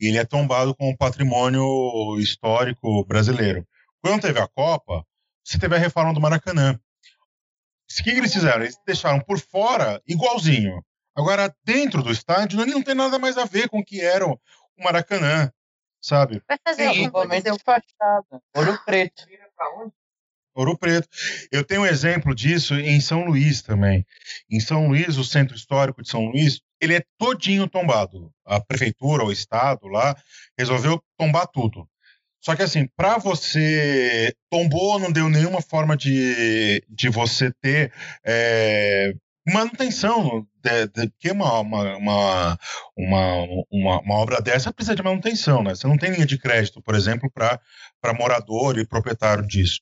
ele 0.00 0.18
é 0.18 0.24
tombado 0.24 0.74
como 0.74 0.96
patrimônio 0.96 2.18
histórico 2.18 3.04
brasileiro. 3.04 3.66
Quando 4.00 4.22
teve 4.22 4.40
a 4.40 4.48
Copa, 4.48 5.04
você 5.44 5.58
teve 5.58 5.76
a 5.76 5.78
reforma 5.78 6.12
do 6.12 6.20
Maracanã. 6.20 6.74
O 6.74 8.02
que, 8.02 8.10
que 8.10 8.18
eles 8.18 8.32
fizeram? 8.32 8.62
Eles 8.62 8.76
deixaram 8.86 9.20
por 9.20 9.38
fora 9.38 10.02
igualzinho. 10.06 10.82
Agora, 11.14 11.54
dentro 11.62 12.02
do 12.02 12.10
estádio, 12.10 12.60
ele 12.60 12.72
não 12.72 12.82
tem 12.82 12.94
nada 12.94 13.18
mais 13.18 13.36
a 13.36 13.44
ver 13.44 13.68
com 13.68 13.80
o 13.80 13.84
que 13.84 14.00
era 14.00 14.26
o 14.26 14.40
Maracanã, 14.78 15.52
sabe? 16.00 16.42
Vai 16.48 16.58
fazer 16.66 16.90
Sim, 16.90 17.04
algum 17.06 17.28
de 17.28 17.58
fachada. 17.62 18.42
Ouro 18.56 18.78
preto. 18.84 19.26
Ouro 20.54 20.76
Preto. 20.76 21.08
Eu 21.50 21.64
tenho 21.64 21.82
um 21.82 21.86
exemplo 21.86 22.34
disso 22.34 22.74
em 22.74 23.00
São 23.00 23.24
Luís 23.24 23.62
também. 23.62 24.06
Em 24.50 24.60
São 24.60 24.88
Luís, 24.88 25.16
o 25.16 25.24
centro 25.24 25.56
histórico 25.56 26.02
de 26.02 26.08
São 26.08 26.26
Luís, 26.26 26.60
ele 26.80 26.94
é 26.94 27.04
todinho 27.18 27.68
tombado. 27.68 28.30
A 28.44 28.60
prefeitura, 28.60 29.24
o 29.24 29.32
estado 29.32 29.86
lá, 29.86 30.16
resolveu 30.58 31.02
tombar 31.16 31.46
tudo. 31.46 31.88
Só 32.44 32.56
que 32.56 32.62
assim, 32.62 32.88
para 32.96 33.18
você 33.18 34.34
tombou, 34.50 34.98
não 34.98 35.12
deu 35.12 35.28
nenhuma 35.28 35.62
forma 35.62 35.96
de, 35.96 36.84
de 36.88 37.08
você 37.08 37.52
ter 37.62 37.92
é, 38.26 39.14
manutenção. 39.46 40.44
De, 40.60 40.88
de, 40.88 41.08
porque 41.10 41.30
uma, 41.30 41.60
uma, 41.60 41.96
uma, 41.96 42.58
uma, 42.96 44.00
uma, 44.00 44.14
obra 44.16 44.40
dessa 44.40 44.72
precisa 44.72 44.96
de 44.96 45.02
manutenção, 45.04 45.62
né? 45.62 45.74
Você 45.74 45.86
não 45.86 45.96
tem 45.96 46.10
linha 46.10 46.26
de 46.26 46.36
crédito, 46.36 46.82
por 46.82 46.96
exemplo, 46.96 47.30
para 47.30 47.60
morador 48.18 48.76
e 48.76 48.86
proprietário 48.86 49.46
disso. 49.46 49.80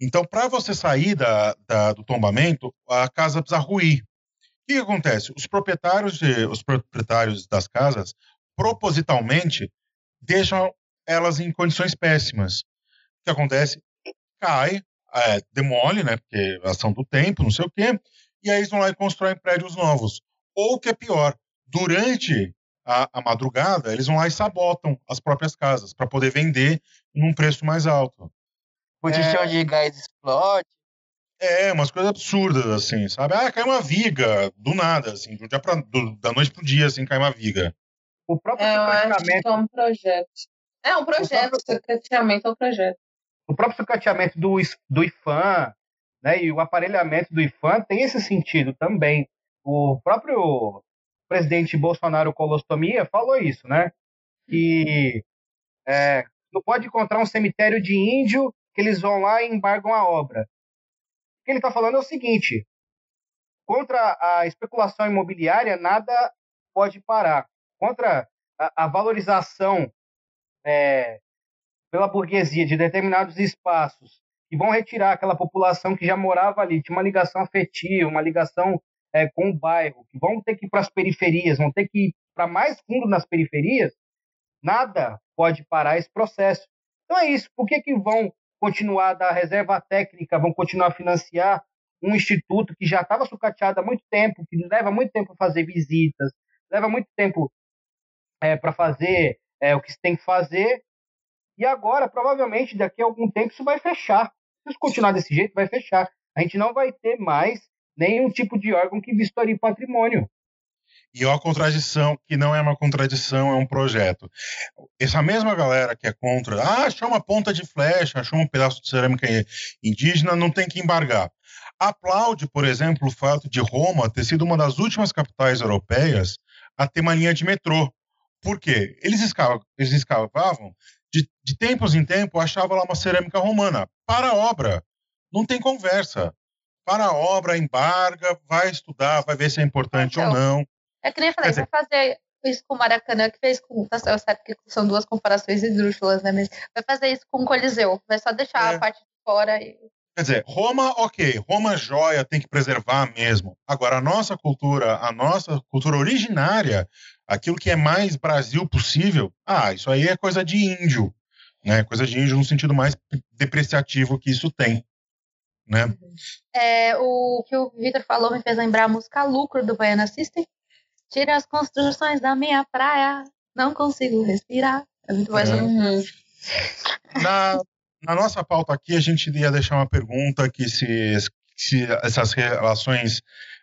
Então, 0.00 0.24
para 0.24 0.48
você 0.48 0.74
sair 0.74 1.14
da, 1.14 1.54
da, 1.66 1.92
do 1.92 2.04
tombamento, 2.04 2.74
a 2.88 3.08
casa 3.08 3.42
precisa 3.42 3.60
ruir. 3.60 4.02
O 4.02 4.66
que, 4.66 4.74
que 4.74 4.80
acontece? 4.80 5.32
Os 5.36 5.46
proprietários, 5.46 6.18
de, 6.18 6.46
os 6.46 6.62
proprietários 6.62 7.46
das 7.46 7.68
casas, 7.68 8.14
propositalmente, 8.56 9.70
deixam 10.20 10.72
elas 11.06 11.38
em 11.38 11.52
condições 11.52 11.94
péssimas. 11.94 12.60
O 12.60 13.24
que 13.24 13.30
acontece? 13.30 13.82
Cai, 14.40 14.82
é, 15.14 15.40
demole, 15.52 16.02
né? 16.02 16.16
Porque 16.16 16.60
ação 16.64 16.92
do 16.92 17.04
tempo, 17.04 17.42
não 17.42 17.50
sei 17.50 17.64
o 17.64 17.70
quê, 17.70 17.98
e 18.42 18.50
aí 18.50 18.58
eles 18.58 18.70
vão 18.70 18.80
lá 18.80 18.88
e 18.88 18.94
constroem 18.94 19.36
prédios 19.36 19.76
novos. 19.76 20.20
Ou 20.54 20.74
o 20.74 20.80
que 20.80 20.88
é 20.88 20.94
pior, 20.94 21.34
durante 21.66 22.54
a, 22.84 23.08
a 23.12 23.22
madrugada, 23.22 23.92
eles 23.92 24.06
vão 24.06 24.16
lá 24.16 24.26
e 24.26 24.30
sabotam 24.30 24.98
as 25.08 25.20
próprias 25.20 25.56
casas 25.56 25.92
para 25.92 26.06
poder 26.06 26.30
vender 26.30 26.82
num 27.14 27.32
preço 27.32 27.64
mais 27.64 27.86
alto. 27.86 28.30
Posição 29.04 29.46
de 29.46 29.64
gás 29.64 29.96
explode. 29.98 30.64
É, 31.38 31.70
umas 31.72 31.90
coisas 31.90 32.08
absurdas, 32.08 32.64
assim, 32.66 33.06
sabe? 33.06 33.34
Ah, 33.34 33.52
cai 33.52 33.62
uma 33.62 33.82
viga, 33.82 34.50
do 34.56 34.74
nada, 34.74 35.12
assim, 35.12 35.36
do 35.36 35.46
dia 35.46 35.60
pra, 35.60 35.74
do, 35.74 36.16
da 36.16 36.32
noite 36.32 36.50
pro 36.50 36.64
dia, 36.64 36.86
assim, 36.86 37.04
cai 37.04 37.18
uma 37.18 37.30
viga. 37.30 37.74
O 38.26 38.40
próprio 38.40 38.66
É, 38.66 38.72
sucateamento, 39.02 39.48
é 39.48 39.52
um 39.52 39.66
projeto. 39.66 40.30
É 40.82 40.96
um 40.96 41.04
projeto, 41.04 41.56
sucateamento 41.60 42.48
é 42.48 42.50
um 42.50 42.54
projeto. 42.54 42.98
o 43.46 43.54
próprio 43.54 43.76
sucateamento 43.76 44.40
do, 44.40 44.56
do 44.88 45.04
IFAM, 45.04 45.74
né, 46.22 46.42
e 46.42 46.50
o 46.50 46.60
aparelhamento 46.60 47.34
do 47.34 47.42
IFAM 47.42 47.82
tem 47.82 48.02
esse 48.02 48.22
sentido 48.22 48.72
também. 48.74 49.28
O 49.62 50.00
próprio 50.02 50.82
presidente 51.28 51.76
Bolsonaro 51.76 52.32
Colostomia 52.32 53.04
falou 53.04 53.36
isso, 53.36 53.66
né? 53.68 53.92
Que 54.48 55.22
é, 55.86 56.24
não 56.52 56.62
pode 56.62 56.86
encontrar 56.86 57.18
um 57.18 57.26
cemitério 57.26 57.82
de 57.82 57.94
índio 57.94 58.54
que 58.74 58.80
eles 58.80 59.00
vão 59.00 59.20
lá 59.20 59.42
e 59.42 59.48
embargam 59.48 59.94
a 59.94 60.08
obra. 60.08 60.42
O 60.42 61.44
que 61.44 61.52
ele 61.52 61.58
está 61.58 61.70
falando 61.70 61.96
é 61.96 62.00
o 62.00 62.02
seguinte: 62.02 62.66
contra 63.66 64.18
a 64.20 64.46
especulação 64.46 65.06
imobiliária, 65.06 65.76
nada 65.76 66.32
pode 66.74 67.00
parar. 67.00 67.46
Contra 67.78 68.28
a, 68.58 68.84
a 68.84 68.88
valorização 68.88 69.90
é, 70.64 71.20
pela 71.90 72.08
burguesia 72.08 72.66
de 72.66 72.76
determinados 72.76 73.38
espaços 73.38 74.22
que 74.48 74.56
vão 74.56 74.70
retirar 74.70 75.12
aquela 75.12 75.36
população 75.36 75.96
que 75.96 76.06
já 76.06 76.16
morava 76.16 76.60
ali, 76.60 76.82
tinha 76.82 76.96
uma 76.96 77.02
ligação 77.02 77.42
afetiva, 77.42 78.08
uma 78.08 78.20
ligação 78.20 78.80
é, 79.12 79.28
com 79.28 79.50
o 79.50 79.58
bairro, 79.58 80.04
que 80.10 80.18
vão 80.18 80.40
ter 80.42 80.56
que 80.56 80.66
ir 80.66 80.68
para 80.68 80.80
as 80.80 80.90
periferias, 80.90 81.58
vão 81.58 81.72
ter 81.72 81.88
que 81.88 82.08
ir 82.08 82.14
para 82.34 82.46
mais 82.46 82.80
fundo 82.80 83.08
nas 83.08 83.24
periferias, 83.24 83.92
nada 84.62 85.20
pode 85.36 85.64
parar 85.64 85.98
esse 85.98 86.10
processo. 86.12 86.66
Então 87.04 87.18
é 87.18 87.26
isso. 87.26 87.48
Por 87.54 87.66
que, 87.66 87.80
que 87.80 87.94
vão 87.94 88.32
continuar 88.64 89.10
a 89.10 89.14
dar 89.14 89.32
reserva 89.32 89.78
técnica, 89.78 90.38
vão 90.38 90.50
continuar 90.50 90.86
a 90.86 90.90
financiar 90.90 91.62
um 92.02 92.14
instituto 92.14 92.74
que 92.74 92.86
já 92.86 93.02
estava 93.02 93.26
sucateado 93.26 93.78
há 93.78 93.82
muito 93.82 94.02
tempo, 94.10 94.42
que 94.48 94.56
leva 94.56 94.90
muito 94.90 95.12
tempo 95.12 95.36
para 95.36 95.48
fazer 95.48 95.64
visitas, 95.64 96.32
leva 96.72 96.88
muito 96.88 97.06
tempo 97.14 97.52
é, 98.42 98.56
para 98.56 98.72
fazer 98.72 99.38
é, 99.60 99.76
o 99.76 99.82
que 99.82 99.92
se 99.92 100.00
tem 100.00 100.16
que 100.16 100.24
fazer, 100.24 100.82
e 101.58 101.66
agora, 101.66 102.08
provavelmente, 102.08 102.74
daqui 102.76 103.02
a 103.02 103.04
algum 103.04 103.30
tempo, 103.30 103.52
isso 103.52 103.62
vai 103.62 103.78
fechar. 103.78 104.32
Se 104.62 104.70
isso 104.70 104.78
continuar 104.78 105.12
desse 105.12 105.34
jeito, 105.34 105.52
vai 105.52 105.68
fechar. 105.68 106.10
A 106.34 106.40
gente 106.40 106.56
não 106.56 106.72
vai 106.72 106.90
ter 106.90 107.18
mais 107.18 107.60
nenhum 107.94 108.30
tipo 108.30 108.58
de 108.58 108.72
órgão 108.72 109.00
que 109.00 109.14
vistorie 109.14 109.58
patrimônio. 109.58 110.26
E 111.14 111.24
ó 111.24 111.34
a 111.34 111.40
contradição, 111.40 112.18
que 112.26 112.36
não 112.36 112.52
é 112.52 112.60
uma 112.60 112.76
contradição, 112.76 113.50
é 113.50 113.54
um 113.54 113.66
projeto. 113.66 114.28
Essa 114.98 115.22
mesma 115.22 115.54
galera 115.54 115.94
que 115.94 116.08
é 116.08 116.12
contra, 116.12 116.60
ah, 116.60 116.86
achou 116.86 117.06
uma 117.06 117.20
ponta 117.20 117.52
de 117.52 117.64
flecha, 117.64 118.18
achou 118.18 118.38
um 118.38 118.48
pedaço 118.48 118.82
de 118.82 118.88
cerâmica 118.88 119.26
indígena, 119.82 120.34
não 120.34 120.50
tem 120.50 120.66
que 120.66 120.80
embargar. 120.80 121.30
Aplaude, 121.78 122.48
por 122.48 122.64
exemplo, 122.64 123.06
o 123.06 123.12
fato 123.12 123.48
de 123.48 123.60
Roma 123.60 124.10
ter 124.10 124.24
sido 124.24 124.44
uma 124.44 124.56
das 124.56 124.78
últimas 124.78 125.12
capitais 125.12 125.60
europeias 125.60 126.36
a 126.76 126.88
ter 126.88 127.00
uma 127.00 127.14
linha 127.14 127.32
de 127.32 127.44
metrô. 127.44 127.92
Por 128.42 128.58
quê? 128.58 128.98
Eles 129.00 129.20
escavavam, 129.22 129.64
eles 129.78 129.92
escavavam 129.92 130.74
de, 131.12 131.28
de 131.44 131.56
tempos 131.56 131.94
em 131.94 132.04
tempos, 132.04 132.42
achava 132.42 132.74
lá 132.74 132.82
uma 132.82 132.96
cerâmica 132.96 133.38
romana. 133.38 133.88
Para 134.04 134.30
a 134.30 134.34
obra. 134.34 134.82
Não 135.32 135.46
tem 135.46 135.60
conversa. 135.60 136.34
Para 136.84 137.06
a 137.06 137.12
obra, 137.12 137.56
embarga, 137.56 138.38
vai 138.48 138.70
estudar, 138.70 139.22
vai 139.22 139.36
ver 139.36 139.50
se 139.50 139.60
é 139.60 139.64
importante 139.64 140.18
Então, 140.18 140.28
ou 140.28 140.34
não. 140.34 140.66
É 141.04 141.12
que 141.12 141.20
nem 141.20 141.28
eu 141.28 141.34
falei, 141.34 141.50
dizer- 141.50 141.68
vai 141.70 141.84
fazer 141.84 142.18
isso 142.46 142.64
com 142.66 142.74
o 142.74 142.78
Maracanã, 142.78 143.30
que 143.30 143.38
fez 143.38 143.60
com. 143.60 143.86
Tá 143.86 143.98
certo 143.98 144.42
que 144.44 144.54
são 144.66 144.86
duas 144.86 145.04
comparações 145.04 145.62
esdrúxulas, 145.62 146.22
né? 146.22 146.32
Mas 146.32 146.48
vai 146.74 146.82
fazer 146.86 147.08
isso 147.08 147.22
com 147.30 147.42
o 147.42 147.46
Coliseu. 147.46 148.00
Vai 148.08 148.18
só 148.18 148.32
deixar 148.32 148.72
É. 148.72 148.76
a 148.76 148.78
parte 148.78 148.98
de 148.98 149.06
fora 149.24 149.62
e. 149.62 149.76
Quer 150.16 150.22
dizer, 150.22 150.44
Roma, 150.46 150.90
ok, 150.98 151.42
Roma 151.48 151.76
joia, 151.76 152.24
tem 152.24 152.40
que 152.40 152.46
preservar 152.46 153.12
mesmo. 153.14 153.58
Agora, 153.66 153.96
a 153.98 154.00
nossa 154.00 154.36
cultura, 154.36 154.96
a 154.98 155.10
nossa 155.10 155.60
cultura 155.68 155.96
originária, 155.96 156.88
aquilo 157.26 157.56
que 157.56 157.68
é 157.68 157.74
mais 157.74 158.14
Brasil 158.14 158.66
possível, 158.68 159.32
ah, 159.44 159.72
isso 159.72 159.90
aí 159.90 160.06
é 160.06 160.16
coisa 160.16 160.44
de 160.44 160.56
índio, 160.56 161.12
né? 161.64 161.82
Coisa 161.82 162.06
de 162.06 162.16
índio 162.16 162.36
no 162.36 162.44
sentido 162.44 162.72
mais 162.72 162.96
depreciativo 163.32 164.16
que 164.16 164.30
isso 164.30 164.52
tem, 164.52 164.84
né? 165.66 165.92
É, 166.54 166.96
o 166.96 167.42
que 167.48 167.56
o 167.56 167.70
Vitor 167.70 168.04
falou 168.04 168.30
me 168.30 168.40
fez 168.40 168.56
lembrar 168.56 168.84
a 168.84 168.88
música 168.88 169.24
Lucro 169.24 169.66
do 169.66 169.74
Baiana 169.76 170.06
System. 170.06 170.46
Tira 171.14 171.36
as 171.36 171.46
construções 171.46 172.20
da 172.20 172.34
minha 172.34 172.66
praia, 172.72 173.22
não 173.54 173.72
consigo 173.72 174.24
respirar. 174.24 174.84
É 175.08 175.12
muito 175.12 175.38
essa 175.38 175.54
É. 175.54 175.62
Uhum. 175.62 176.02
Na, 177.22 177.60
na 178.02 178.14
nossa 178.16 178.42
pauta 178.42 178.74
aqui, 178.74 178.96
a 178.96 179.00
gente 179.00 179.30
ia 179.30 179.48
deixar 179.48 179.76
uma 179.76 179.88
pergunta 179.88 180.50
que 180.50 180.68
se, 180.68 181.16
se 181.56 181.86
essas 182.02 182.32
relações, 182.32 183.22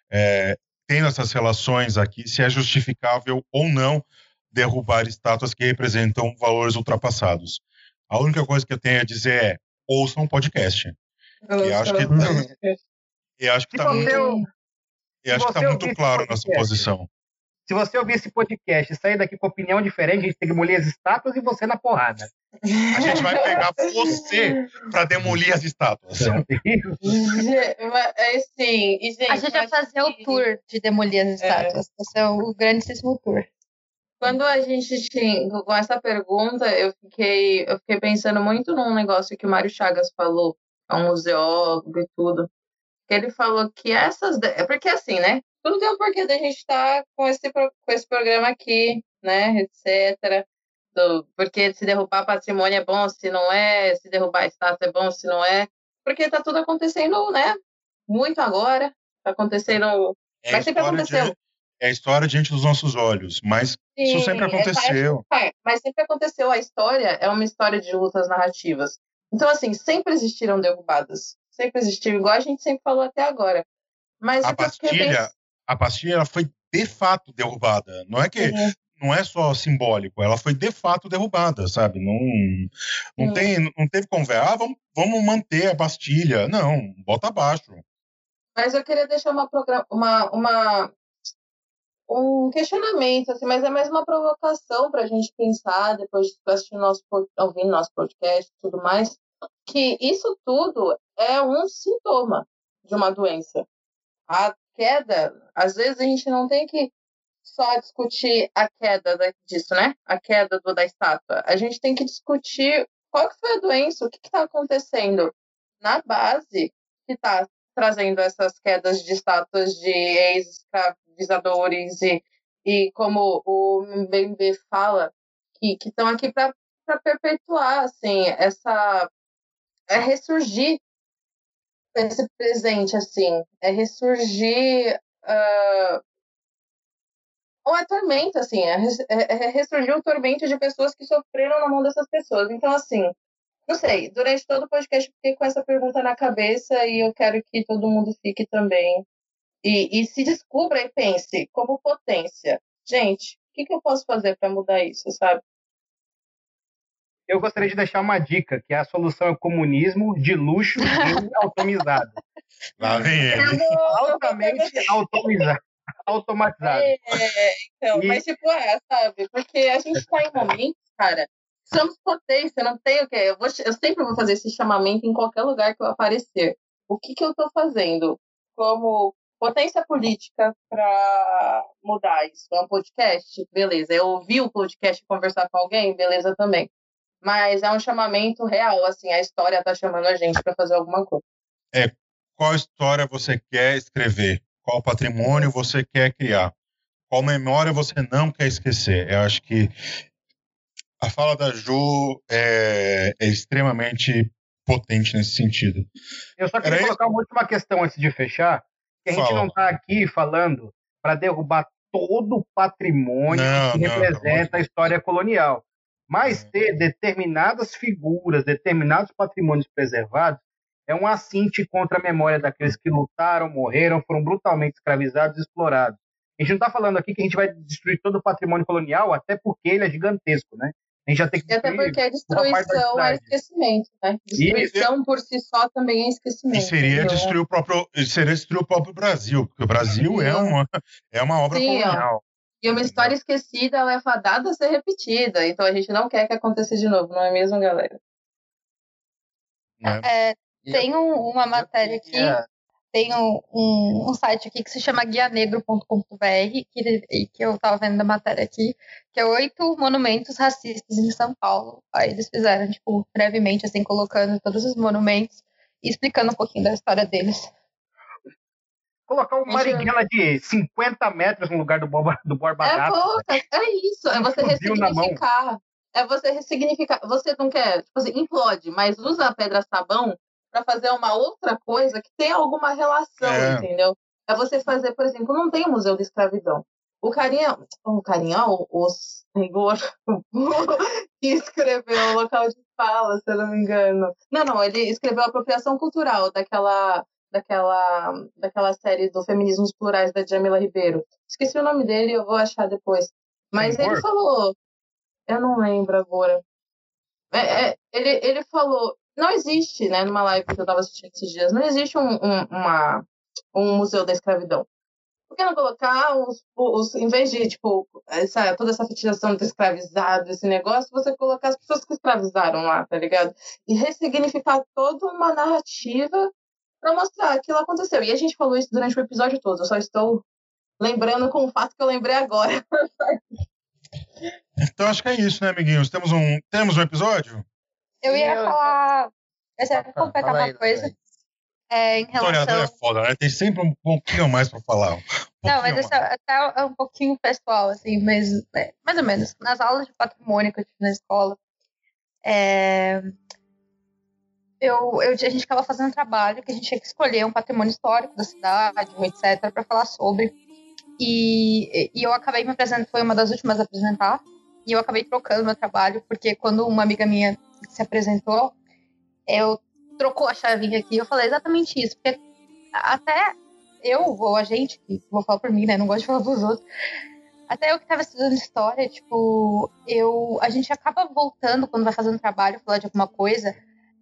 é, 0.10 0.56
tendo 0.88 1.08
essas 1.08 1.34
relações 1.34 1.98
aqui, 1.98 2.26
se 2.26 2.42
é 2.42 2.50
justificável 2.50 3.46
ou 3.52 3.68
não 3.68 4.02
derrubar 4.50 5.06
estátuas 5.06 5.54
que 5.54 5.66
representam 5.66 6.34
valores 6.38 6.78
ultrapassados. 6.78 7.60
A 8.08 8.18
única 8.18 8.46
coisa 8.46 8.66
que 8.66 8.72
eu 8.72 8.80
tenho 8.80 9.02
a 9.02 9.06
dizer 9.06 9.44
é 9.44 9.58
ouçam 9.86 10.24
o 10.24 10.30
podcast. 10.30 10.88
E 11.50 11.74
acho 11.74 11.94
que, 11.96 12.04
e 13.42 13.50
acho 13.50 13.68
que 13.68 13.78
você, 13.78 13.94
muito, 13.94 14.48
e 15.26 15.32
acho 15.32 15.48
que 15.48 15.54
tá 15.54 15.62
muito 15.64 15.94
claro 15.94 16.24
a 16.24 16.28
nossa 16.28 16.50
posição. 16.50 17.10
Se 17.72 17.74
você 17.74 17.98
ouvir 17.98 18.16
esse 18.16 18.30
podcast 18.30 18.92
e 18.92 18.96
sair 18.98 19.18
daqui 19.18 19.38
com 19.38 19.48
opinião 19.48 19.82
diferente, 19.82 20.20
a 20.20 20.22
gente 20.24 20.36
tem 20.38 20.50
que 20.50 20.54
demolir 20.54 20.78
as 20.78 20.86
estátuas 20.88 21.38
e 21.38 21.42
você 21.42 21.66
na 21.66 21.78
porrada. 21.78 22.28
A 22.62 23.00
gente 23.00 23.24
vai 23.24 23.42
pegar 23.42 23.72
você 23.94 24.68
para 24.92 25.06
demolir 25.06 25.54
as 25.54 25.64
estátuas. 25.64 26.20
É 26.22 26.30
assim, 28.36 28.98
e, 29.02 29.12
gente, 29.14 29.32
A 29.32 29.38
gente 29.38 29.52
vai 29.54 29.68
fazer 29.70 30.02
o 30.02 30.14
tour 30.24 30.60
de 30.68 30.82
demolir 30.82 31.26
as 31.26 31.36
estátuas. 31.42 31.90
Esse 31.98 32.20
é 32.20 32.28
o 32.28 32.54
grandíssimo 32.54 33.18
tour. 33.24 33.42
Quando 34.20 34.44
a 34.44 34.60
gente 34.60 35.02
tinha, 35.10 35.50
com 35.50 35.74
essa 35.74 35.98
pergunta, 36.00 36.68
eu 36.78 36.94
fiquei, 37.02 37.64
eu 37.68 37.80
fiquei 37.80 38.00
pensando 38.02 38.42
muito 38.42 38.76
num 38.76 38.94
negócio 38.94 39.36
que 39.38 39.48
o 39.48 39.50
Mário 39.50 39.70
Chagas 39.70 40.12
falou, 40.16 40.56
é 40.92 40.96
um 40.96 41.08
museólogo 41.08 41.98
e 42.00 42.06
tudo. 42.18 42.52
Que 43.08 43.14
ele 43.16 43.32
falou 43.32 43.72
que 43.74 43.92
essas. 43.94 44.38
de- 44.38 44.48
É 44.50 44.66
porque 44.68 44.90
assim, 44.90 45.20
né? 45.22 45.42
Tudo 45.64 45.80
tem 45.80 45.90
um 45.90 45.98
porquê 45.98 46.26
da 46.26 46.36
gente 46.36 46.58
estar 46.58 47.04
com, 47.16 47.28
esse, 47.28 47.52
com 47.52 47.70
esse 47.90 48.08
programa 48.08 48.48
aqui, 48.48 49.04
né? 49.22 49.58
Etc. 49.62 50.46
Do, 50.94 51.26
porque 51.38 51.74
se 51.74 51.86
derrubar 51.86 52.26
patrimônio 52.26 52.78
é 52.78 52.84
bom, 52.84 53.08
se 53.08 53.30
não 53.30 53.52
é, 53.52 53.96
se 53.96 54.10
derrubar 54.10 54.46
estátua 54.46 54.88
é 54.88 54.92
bom, 54.92 55.12
se 55.12 55.28
não 55.28 55.44
é. 55.44 55.68
Porque 56.04 56.30
tá 56.30 56.42
tudo 56.42 56.58
acontecendo, 56.58 57.32
né? 57.32 57.56
muito 58.12 58.40
agora, 58.42 58.94
tá 59.24 59.32
acontecendo. 59.32 60.16
É 60.44 60.52
Mas 60.52 60.66
sempre 60.66 60.82
aconteceu. 60.82 61.26
de- 61.26 61.38
é 61.80 61.88
a 61.88 61.92
história 61.92 62.28
diante 62.28 62.52
dos 62.52 62.64
nossos 62.64 62.96
olhos, 62.96 63.42
mas 63.44 63.76
isso 63.98 64.20
Sim, 64.20 64.26
sempre 64.26 64.44
é, 64.44 64.48
aconteceu. 64.48 65.26
é, 65.34 65.52
mas 65.66 65.82
sempre 65.82 66.04
aconteceu. 66.04 66.52
A 66.52 66.58
história 66.58 67.08
é 67.20 67.28
uma 67.28 67.44
história 67.44 67.82
de 67.82 67.92
lutas 67.96 68.28
narrativas. 68.28 69.00
Então, 69.34 69.50
assim, 69.50 69.74
sempre 69.74 70.14
existiram 70.14 70.60
derrubadas. 70.60 71.38
Sempre 71.50 71.82
existiu, 71.82 72.16
igual 72.16 72.36
a 72.36 72.40
gente 72.40 72.62
sempre 72.62 72.82
falou 72.84 73.02
até 73.02 73.24
agora. 73.24 73.66
Mas 74.20 74.46
A 74.46 74.54
pastilha, 74.54 75.32
a 75.68 75.76
pastilha 75.76 76.16
ela 76.16 76.26
foi 76.26 76.50
de 76.74 76.86
fato 76.86 77.34
derrubada. 77.34 78.06
Não 78.08 78.22
é 78.22 78.30
que 78.30 78.50
Sim. 78.50 78.74
não 79.02 79.14
é 79.14 79.24
só 79.24 79.54
simbólico, 79.54 80.22
ela 80.22 80.38
foi 80.38 80.54
de 80.54 80.72
fato 80.72 81.10
derrubada, 81.10 81.68
sabe? 81.68 82.00
Não, 82.00 82.14
não, 83.18 83.28
Sim. 83.28 83.34
tem, 83.34 83.74
não 83.78 83.88
teve 83.88 84.08
conversa. 84.08 84.54
Ah, 84.54 84.56
vamos, 84.56 84.78
vamos 84.96 85.24
manter 85.24 85.72
a 85.72 85.74
Bastilha. 85.74 86.48
Não, 86.48 86.94
bota 87.06 87.28
abaixo. 87.28 87.74
Mas 88.56 88.74
eu 88.74 88.84
queria 88.84 89.08
deixar 89.08 89.32
uma, 89.32 89.50
uma, 89.90 90.30
uma 90.32 90.94
um 92.12 92.50
questionamento, 92.50 93.32
assim, 93.32 93.46
mas 93.46 93.64
é 93.64 93.70
mais 93.70 93.90
uma 93.90 94.06
provocação 94.06 94.92
para 94.92 95.04
a 95.04 95.08
gente 95.08 95.34
pensar 95.38 95.96
depois 95.96 96.28
de 96.28 96.38
assistir 96.46 96.76
nosso 96.76 97.04
ouvindo 97.40 97.70
nosso 97.70 97.92
podcast 97.96 98.52
e 98.52 98.62
tudo 98.62 98.84
mais, 98.84 99.18
que 99.66 99.98
isso 100.02 100.38
tudo 100.46 100.98
é 101.18 101.42
um 101.42 101.68
sintoma 101.68 102.46
de 102.84 102.94
uma 102.96 103.12
doença. 103.12 103.66
A 104.28 104.56
queda, 104.76 105.34
às 105.56 105.76
vezes 105.76 106.00
a 106.00 106.04
gente 106.04 106.30
não 106.30 106.48
tem 106.48 106.66
que 106.68 106.92
só 107.44 107.80
discutir 107.80 108.50
a 108.56 108.70
queda 108.70 109.18
da- 109.18 109.34
disso, 109.48 109.74
né? 109.74 109.96
A 110.06 110.20
queda 110.20 110.60
do, 110.60 110.74
da 110.74 110.86
estátua. 110.86 111.44
A 111.46 111.56
gente 111.56 111.80
tem 111.80 111.96
que 111.96 112.06
discutir 112.06 112.88
qual 113.10 113.28
que 113.30 113.36
foi 113.40 113.58
a 113.58 113.60
doença, 113.60 114.06
o 114.06 114.10
que 114.10 114.20
está 114.24 114.44
acontecendo 114.44 115.34
na 115.82 116.02
base 116.04 116.72
que 117.06 117.14
está 117.14 117.48
trazendo 117.76 118.20
essas 118.20 118.60
quedas 118.60 119.04
de 119.04 119.14
estátuas 119.14 119.74
de 119.76 119.90
ex-escravizadores 119.90 122.02
e, 122.02 122.24
e 122.66 122.92
como 122.94 123.42
o 123.46 123.84
Mbembe 123.86 124.54
fala, 124.70 125.12
que 125.60 125.78
estão 125.86 126.08
aqui 126.08 126.32
para 126.32 126.54
perpetuar 127.04 127.86
assim, 127.86 128.26
essa 128.38 129.10
é 129.90 129.98
ressurgir 130.00 130.80
esse 131.96 132.28
presente 132.38 132.96
assim, 132.96 133.44
é 133.62 133.72
ressurgir 133.72 135.00
ah, 135.24 136.02
ou 137.66 137.78
é 137.78 137.86
tormento, 137.86 138.40
assim, 138.40 138.62
é, 138.62 138.76
é, 139.10 139.46
é 139.46 139.48
ressurgir 139.50 139.96
o 139.96 140.02
tormento 140.02 140.48
de 140.48 140.58
pessoas 140.58 140.96
que 140.96 141.06
sofreram 141.06 141.60
na 141.60 141.68
mão 141.70 141.84
dessas 141.84 142.08
pessoas. 142.10 142.50
Então, 142.50 142.72
assim, 142.72 143.04
não 143.68 143.76
sei, 143.76 144.10
durante 144.10 144.46
todo 144.48 144.64
o 144.64 144.70
podcast 144.70 145.10
eu 145.10 145.16
fiquei 145.16 145.36
com 145.36 145.46
essa 145.46 145.64
pergunta 145.64 146.02
na 146.02 146.16
cabeça 146.16 146.86
e 146.88 147.06
eu 147.06 147.14
quero 147.14 147.42
que 147.44 147.64
todo 147.66 147.90
mundo 147.90 148.14
fique 148.22 148.48
também. 148.48 149.06
E, 149.64 150.02
e 150.02 150.06
se 150.08 150.24
descubra 150.24 150.82
e 150.82 150.90
pense 150.90 151.48
como 151.54 151.80
potência. 151.80 152.60
Gente, 152.86 153.36
o 153.36 153.54
que, 153.54 153.66
que 153.66 153.74
eu 153.74 153.82
posso 153.82 154.06
fazer 154.06 154.36
para 154.38 154.50
mudar 154.50 154.84
isso, 154.84 155.10
sabe? 155.12 155.42
Eu 157.28 157.40
gostaria 157.40 157.70
de 157.70 157.76
deixar 157.76 158.02
uma 158.02 158.20
dica, 158.20 158.62
que 158.68 158.74
a 158.74 158.84
solução 158.84 159.28
é 159.28 159.32
o 159.32 159.38
comunismo 159.38 160.14
de 160.16 160.36
luxo 160.36 160.80
e 161.30 161.36
automizado. 161.44 162.12
Lá 162.80 163.00
vem 163.00 163.20
ele. 163.20 163.42
Altamente 163.98 164.90
automizado. 164.90 165.60
automatizado. 166.06 166.82
É, 166.84 166.98
então, 167.78 168.04
E- 168.04 168.08
mas 168.08 168.24
tipo, 168.24 168.50
é, 168.52 168.80
sabe? 168.92 169.30
Porque 169.30 169.58
a 169.60 169.80
gente 169.80 170.06
tá 170.06 170.24
em 170.24 170.32
momentos, 170.34 170.82
cara, 170.98 171.28
somos 171.74 171.98
potência, 172.04 172.64
não 172.64 172.78
tem 172.78 173.04
o 173.04 173.10
que. 173.10 173.16
Eu, 173.16 173.38
vou, 173.38 173.48
eu 173.48 173.74
sempre 173.74 174.04
vou 174.04 174.16
fazer 174.16 174.34
esse 174.34 174.50
chamamento 174.52 175.06
em 175.06 175.14
qualquer 175.14 175.44
lugar 175.44 175.76
que 175.76 175.82
eu 175.82 175.88
aparecer. 175.88 176.58
O 176.88 177.00
que, 177.00 177.14
que 177.14 177.24
eu 177.24 177.34
tô 177.34 177.50
fazendo 177.54 178.20
como 178.56 179.16
potência 179.40 179.84
política 179.88 180.54
para 180.70 181.64
mudar 181.84 182.26
isso? 182.28 182.48
É 182.54 182.62
um 182.62 182.68
podcast? 182.68 183.48
Beleza. 183.52 183.94
Eu 183.94 184.08
ouvi 184.08 184.42
o 184.42 184.52
podcast 184.52 185.02
e 185.02 185.08
conversar 185.08 185.48
com 185.50 185.58
alguém? 185.58 185.96
Beleza 185.96 186.36
também. 186.36 186.70
Mas 187.24 187.62
é 187.62 187.72
um 187.72 187.80
chamamento 187.80 188.46
real, 188.46 188.84
assim, 188.86 189.12
a 189.12 189.20
história 189.20 189.64
tá 189.64 189.76
chamando 189.76 190.08
a 190.08 190.16
gente 190.16 190.42
para 190.42 190.56
fazer 190.56 190.76
alguma 190.76 191.06
coisa. 191.06 191.24
Qual 192.36 192.56
história 192.56 193.06
você 193.06 193.40
quer 193.52 193.78
escrever? 193.78 194.42
Qual 194.64 194.82
patrimônio 194.82 195.52
você 195.52 195.86
quer 195.86 196.14
criar? 196.14 196.52
Qual 197.08 197.22
memória 197.22 197.72
você 197.72 197.94
não 198.12 198.32
quer 198.32 198.48
esquecer? 198.48 199.12
Eu 199.12 199.20
acho 199.20 199.42
que 199.44 199.70
a 201.00 201.10
fala 201.10 201.36
da 201.36 201.52
Ju 201.52 202.22
é, 202.30 203.14
é 203.20 203.28
extremamente 203.28 204.32
potente 204.66 205.16
nesse 205.16 205.36
sentido. 205.36 205.86
Eu 206.38 206.48
só 206.48 206.60
queria 206.62 206.78
Era 206.78 206.86
colocar 206.86 207.08
uma 207.08 207.20
última 207.20 207.46
questão 207.46 207.84
antes 207.84 207.98
de 207.98 208.10
fechar, 208.12 208.64
que 209.04 209.12
a 209.12 209.14
gente 209.14 209.26
Fala. 209.26 209.40
não 209.40 209.48
está 209.48 209.70
aqui 209.70 210.08
falando 210.08 210.74
para 211.02 211.16
derrubar 211.16 211.68
todo 211.92 212.38
o 212.38 212.46
patrimônio 212.56 213.44
Não, 213.44 213.72
que 213.74 213.80
não, 213.80 213.90
representa 213.90 214.52
não. 214.54 214.60
a 214.60 214.62
história 214.62 215.02
colonial, 215.02 215.64
mas 216.12 216.44
ter 216.44 216.74
determinadas 216.74 217.74
figuras, 217.74 218.44
determinados 218.44 219.14
patrimônios 219.16 219.66
preservados 219.74 220.42
é 220.86 220.94
um 220.94 221.08
assinte 221.08 221.66
contra 221.66 222.00
a 222.00 222.04
memória 222.04 222.38
daqueles 222.38 222.76
que 222.76 222.90
lutaram, 222.90 223.50
morreram, 223.50 224.04
foram 224.06 224.22
brutalmente 224.22 224.76
escravizados 224.76 225.38
e 225.38 225.42
explorados. 225.42 225.98
A 226.38 226.44
gente 226.44 226.50
não 226.50 226.58
está 226.58 226.70
falando 226.70 226.98
aqui 226.98 227.14
que 227.14 227.22
a 227.22 227.24
gente 227.24 227.38
vai 227.38 227.54
destruir 227.54 227.98
todo 228.04 228.18
o 228.18 228.22
patrimônio 228.22 228.66
colonial, 228.66 229.14
até 229.14 229.40
porque 229.42 229.70
ele 229.70 229.86
é 229.86 229.90
gigantesco, 229.90 230.58
né? 230.58 230.72
A 231.08 231.12
gente 231.12 231.18
já 231.20 231.30
tem 231.30 231.40
que 231.40 231.50
E 231.50 231.56
até 231.56 231.72
porque 231.74 232.02
a 232.02 232.10
destruição 232.10 233.00
é 233.00 233.14
esquecimento, 233.14 233.90
né? 234.04 234.18
Destruição 234.26 235.04
por 235.06 235.18
si 235.18 235.40
só 235.40 235.70
também 235.70 236.08
é 236.08 236.10
esquecimento. 236.10 236.62
E 236.62 236.62
seria 236.62 236.90
entendeu? 236.90 237.08
destruir 237.08 237.40
o 237.40 237.48
próprio, 237.48 237.88
seria 238.06 238.34
destruir 238.34 238.62
o 238.62 238.68
próprio 238.68 238.94
Brasil, 238.94 239.48
porque 239.48 239.64
o 239.64 239.68
Brasil 239.68 240.22
é 240.22 240.36
uma, 240.36 240.68
é 241.14 241.24
uma 241.24 241.40
obra 241.40 241.58
Sim, 241.58 241.80
ó. 241.80 241.84
colonial. 241.84 242.24
E 242.62 242.70
uma 242.70 242.82
história 242.82 243.16
esquecida, 243.16 243.78
ela 243.78 243.94
é 243.94 244.02
fadada 244.02 244.50
a 244.50 244.54
ser 244.54 244.68
repetida. 244.70 245.46
Então 245.48 245.66
a 245.66 245.72
gente 245.74 245.90
não 245.92 246.08
quer 246.10 246.28
que 246.28 246.34
aconteça 246.34 246.76
de 246.78 246.88
novo, 246.88 247.14
não 247.14 247.24
é 247.24 247.32
mesmo, 247.32 247.60
galera? 247.60 248.00
É, 250.04 250.36
E 250.64 250.72
tem 250.72 250.96
um- 250.96 251.16
uma 251.32 251.46
matéria 251.48 251.98
aqui, 251.98 252.12
tem 252.92 253.14
um, 253.16 253.42
um, 253.54 254.10
um 254.12 254.14
site 254.14 254.48
aqui 254.48 254.64
que 254.64 254.70
se 254.72 254.80
chama 254.82 255.04
guianegro.com.br, 255.06 256.66
que, 256.72 257.28
que 257.34 257.44
eu 257.46 257.58
tava 257.60 257.78
vendo 257.78 257.98
da 257.98 258.04
matéria 258.04 258.44
aqui, 258.44 258.76
que 259.14 259.20
é 259.20 259.26
oito 259.26 259.76
monumentos 259.78 260.38
racistas 260.38 260.98
em 260.98 261.12
São 261.12 261.34
Paulo. 261.36 261.84
Aí 261.94 262.12
eles 262.12 262.30
fizeram, 262.30 262.70
tipo, 262.72 263.08
brevemente, 263.14 263.66
assim, 263.66 263.84
colocando 263.84 264.40
todos 264.42 264.66
os 264.66 264.76
monumentos 264.76 265.44
e 265.84 265.90
explicando 265.90 266.32
um 266.32 266.36
pouquinho 266.36 266.66
da 266.66 266.74
história 266.74 267.06
deles. 267.06 267.52
Colocar 269.12 269.38
Gente, 269.40 269.52
Marighella 269.52 270.06
de 270.10 270.40
50 270.40 271.12
metros 271.12 271.50
no 271.50 271.58
lugar 271.58 271.82
do, 271.82 271.88
Borba, 271.88 272.18
do 272.24 272.38
Borba 272.38 272.66
É 272.66 272.78
Gato. 272.78 273.22
é 273.28 273.72
isso. 273.86 274.08
É 274.08 274.22
você 274.22 274.42
ressignificar. 274.42 275.58
É 275.94 276.08
você 276.08 276.32
ressignificar. 276.32 277.02
Você 277.04 277.36
não 277.38 277.50
quer, 277.50 277.84
tipo 277.84 278.00
assim, 278.00 278.18
implode, 278.18 278.72
mas 278.72 278.98
usa 278.98 279.26
a 279.26 279.36
pedra 279.36 279.62
sabão 279.64 280.18
para 280.50 280.64
fazer 280.64 280.92
uma 280.92 281.14
outra 281.14 281.60
coisa 281.66 282.02
que 282.02 282.10
tem 282.18 282.32
alguma 282.32 282.72
relação, 282.74 283.28
É. 283.28 283.56
entendeu? 283.56 283.98
É 284.30 284.34
você 284.34 284.62
fazer, 284.64 284.94
por 284.94 285.04
exemplo, 285.06 285.34
não 285.34 285.52
tem 285.52 285.66
o 285.66 285.72
Museu 285.72 285.98
da 285.98 286.02
Escravidão. 286.02 286.66
O 287.02 287.12
carinha, 287.12 287.58
o 287.84 288.02
carinha, 288.02 288.46
o, 288.48 288.66
o 288.70 288.88
senhor 288.90 289.78
que 291.22 291.28
escreveu 291.34 292.12
o 292.12 292.14
local 292.22 292.48
de 292.48 292.56
fala, 292.78 293.18
se 293.18 293.24
eu 293.30 293.36
não 293.36 293.48
me 293.48 293.58
engano. 293.58 294.16
Não, 294.32 294.46
não, 294.46 294.64
ele 294.64 294.80
escreveu 294.84 295.24
a 295.24 295.28
apropriação 295.28 295.78
cultural 295.78 296.32
daquela, 296.32 297.04
daquela, 297.32 298.14
daquela 298.36 298.74
série 298.74 299.10
do 299.10 299.24
Feminismos 299.24 299.72
Plurais 299.72 300.12
da 300.12 300.26
Jamila 300.26 300.60
Ribeiro. 300.60 301.06
Esqueci 301.28 301.58
o 301.58 301.64
nome 301.64 301.86
dele, 301.86 302.14
eu 302.14 302.26
vou 302.26 302.36
achar 302.36 302.68
depois. 302.68 303.12
Mas 303.52 303.80
ele 303.80 304.00
falou, 304.02 304.56
eu 305.28 305.42
não 305.42 305.58
lembro 305.58 305.98
agora. 305.98 306.44
É, 307.34 307.70
é, 307.70 307.78
ele, 307.94 308.20
ele 308.24 308.44
falou, 308.46 308.96
não 309.18 309.30
existe, 309.32 309.88
né, 309.90 310.04
numa 310.04 310.24
live 310.24 310.46
que 310.46 310.60
eu 310.60 310.66
tava 310.66 310.80
assistindo 310.80 311.12
esses 311.14 311.32
dias, 311.32 311.54
não 311.54 311.62
existe 311.62 311.98
um, 311.98 312.14
um, 312.16 312.44
uma, 312.50 313.06
um 313.56 313.78
museu 313.78 314.06
da 314.06 314.14
escravidão. 314.14 314.66
Por 315.30 315.38
que 315.38 315.46
não 315.46 315.56
colocar 315.56 316.18
os, 316.18 316.44
os 316.58 316.94
em 316.96 317.08
vez 317.08 317.32
de, 317.32 317.48
tipo, 317.48 317.88
essa, 318.10 318.54
toda 318.58 318.72
essa 318.72 318.86
fetichização 318.86 319.34
do 319.34 319.44
escravizado, 319.44 320.30
esse 320.30 320.46
negócio, 320.46 320.92
você 320.92 321.16
colocar 321.16 321.50
as 321.50 321.58
pessoas 321.58 321.86
que 321.86 321.94
escravizaram 321.94 322.64
lá, 322.64 322.86
tá 322.86 322.98
ligado? 322.98 323.34
E 323.66 323.74
ressignificar 323.74 324.62
toda 324.76 325.08
uma 325.08 325.34
narrativa 325.34 326.30
pra 326.82 326.94
mostrar 326.94 327.34
que 327.34 327.38
aquilo 327.40 327.58
aconteceu. 327.60 328.04
E 328.04 328.12
a 328.12 328.16
gente 328.16 328.36
falou 328.36 328.58
isso 328.58 328.70
durante 328.72 328.98
o 328.98 329.02
episódio 329.02 329.40
todo, 329.40 329.60
eu 329.62 329.66
só 329.66 329.78
estou 329.78 330.26
lembrando 330.82 331.30
com 331.30 331.46
o 331.46 331.52
fato 331.52 331.76
que 331.76 331.82
eu 331.84 331.88
lembrei 331.88 332.16
agora. 332.16 332.66
Então 334.58 334.88
acho 334.88 335.02
que 335.02 335.10
é 335.10 335.16
isso, 335.16 335.44
né, 335.44 335.50
amiguinhos? 335.50 335.90
Temos 335.90 336.12
um, 336.12 336.40
temos 336.50 336.78
um 336.78 336.82
episódio? 336.82 337.44
Eu 338.02 338.16
ia 338.16 338.36
Eu- 338.36 338.46
falar. 338.46 339.12
Eu 339.60 339.68
ia 339.68 339.84
completar 339.94 340.24
Fala 340.24 340.40
uma 340.40 340.46
aí, 340.46 340.54
coisa 340.54 340.96
é, 341.70 342.00
em 342.00 342.04
Historiador 342.04 342.46
relação. 342.56 342.64
é 342.76 342.80
foda, 342.80 343.02
né? 343.02 343.16
Tem 343.16 343.30
sempre 343.30 343.62
um 343.66 343.74
pouquinho 343.84 344.26
a 344.26 344.28
mais 344.28 344.50
pra 344.50 344.62
falar. 344.62 344.96
Um 344.96 345.02
Não, 345.44 345.62
mas 345.62 345.78
isso 345.78 345.94
é 345.94 346.14
até 346.14 346.62
é 346.62 346.66
um 346.66 346.74
pouquinho 346.74 347.18
pessoal, 347.20 347.70
assim, 347.70 348.02
mas 348.04 348.30
é, 348.56 348.74
mais 348.86 348.98
ou 348.98 349.04
menos. 349.04 349.36
Nas 349.42 349.60
aulas 349.60 349.88
de 349.88 349.94
patrimônio 349.94 350.54
que 350.54 350.62
eu 350.62 350.66
tive 350.66 350.78
na 350.80 350.92
escola, 350.92 351.38
é, 352.26 353.02
eu, 354.62 355.02
eu, 355.02 355.12
a 355.12 355.16
gente 355.16 355.40
ficava 355.40 355.64
fazendo 355.64 355.92
trabalho 355.92 356.44
que 356.44 356.52
a 356.52 356.56
gente 356.56 356.68
tinha 356.68 356.80
que 356.80 356.86
escolher 356.86 357.26
um 357.26 357.32
patrimônio 357.32 357.72
histórico 357.72 358.16
da 358.16 358.24
cidade, 358.24 358.92
etc., 359.04 359.52
para 359.52 359.64
falar 359.64 359.86
sobre. 359.86 360.32
E, 361.00 361.90
e 361.96 362.04
eu 362.04 362.14
acabei 362.14 362.44
me 362.44 362.52
apresentando, 362.52 362.88
foi 362.88 363.02
uma 363.02 363.16
das 363.16 363.32
últimas 363.32 363.60
a 363.60 363.64
apresentar, 363.64 364.22
e 364.68 364.72
eu 364.72 364.80
acabei 364.80 365.04
trocando 365.04 365.44
meu 365.44 365.56
trabalho, 365.56 366.04
porque 366.08 366.36
quando 366.36 366.68
uma 366.68 366.84
amiga 366.84 367.08
minha 367.08 367.36
se 367.68 367.82
apresentou, 367.82 368.54
eu 369.28 369.60
trocou 369.98 370.28
a 370.28 370.34
chavinha 370.36 370.78
aqui, 370.78 370.98
eu 370.98 371.06
falei 371.06 371.26
exatamente 371.26 371.84
isso, 371.84 371.98
porque 371.98 372.20
até 372.72 373.34
eu, 373.84 374.02
ou 374.04 374.36
a 374.36 374.44
gente, 374.44 374.80
vou 375.10 375.24
falar 375.24 375.40
por 375.40 375.50
mim, 375.50 375.66
né, 375.66 375.76
não 375.76 375.88
gosto 375.88 376.02
de 376.02 376.06
falar 376.06 376.22
pros 376.22 376.44
outros, 376.44 376.68
até 377.50 377.72
eu 377.72 377.80
que 377.80 377.86
estava 377.86 378.04
estudando 378.04 378.34
história, 378.34 378.88
tipo, 378.88 379.72
eu, 379.88 380.38
a 380.40 380.50
gente 380.50 380.72
acaba 380.72 381.10
voltando 381.12 381.68
quando 381.68 381.84
vai 381.84 381.94
fazendo 381.94 382.20
trabalho, 382.20 382.62
falar 382.64 382.78
de 382.78 382.86
alguma 382.86 383.08
coisa, 383.08 383.56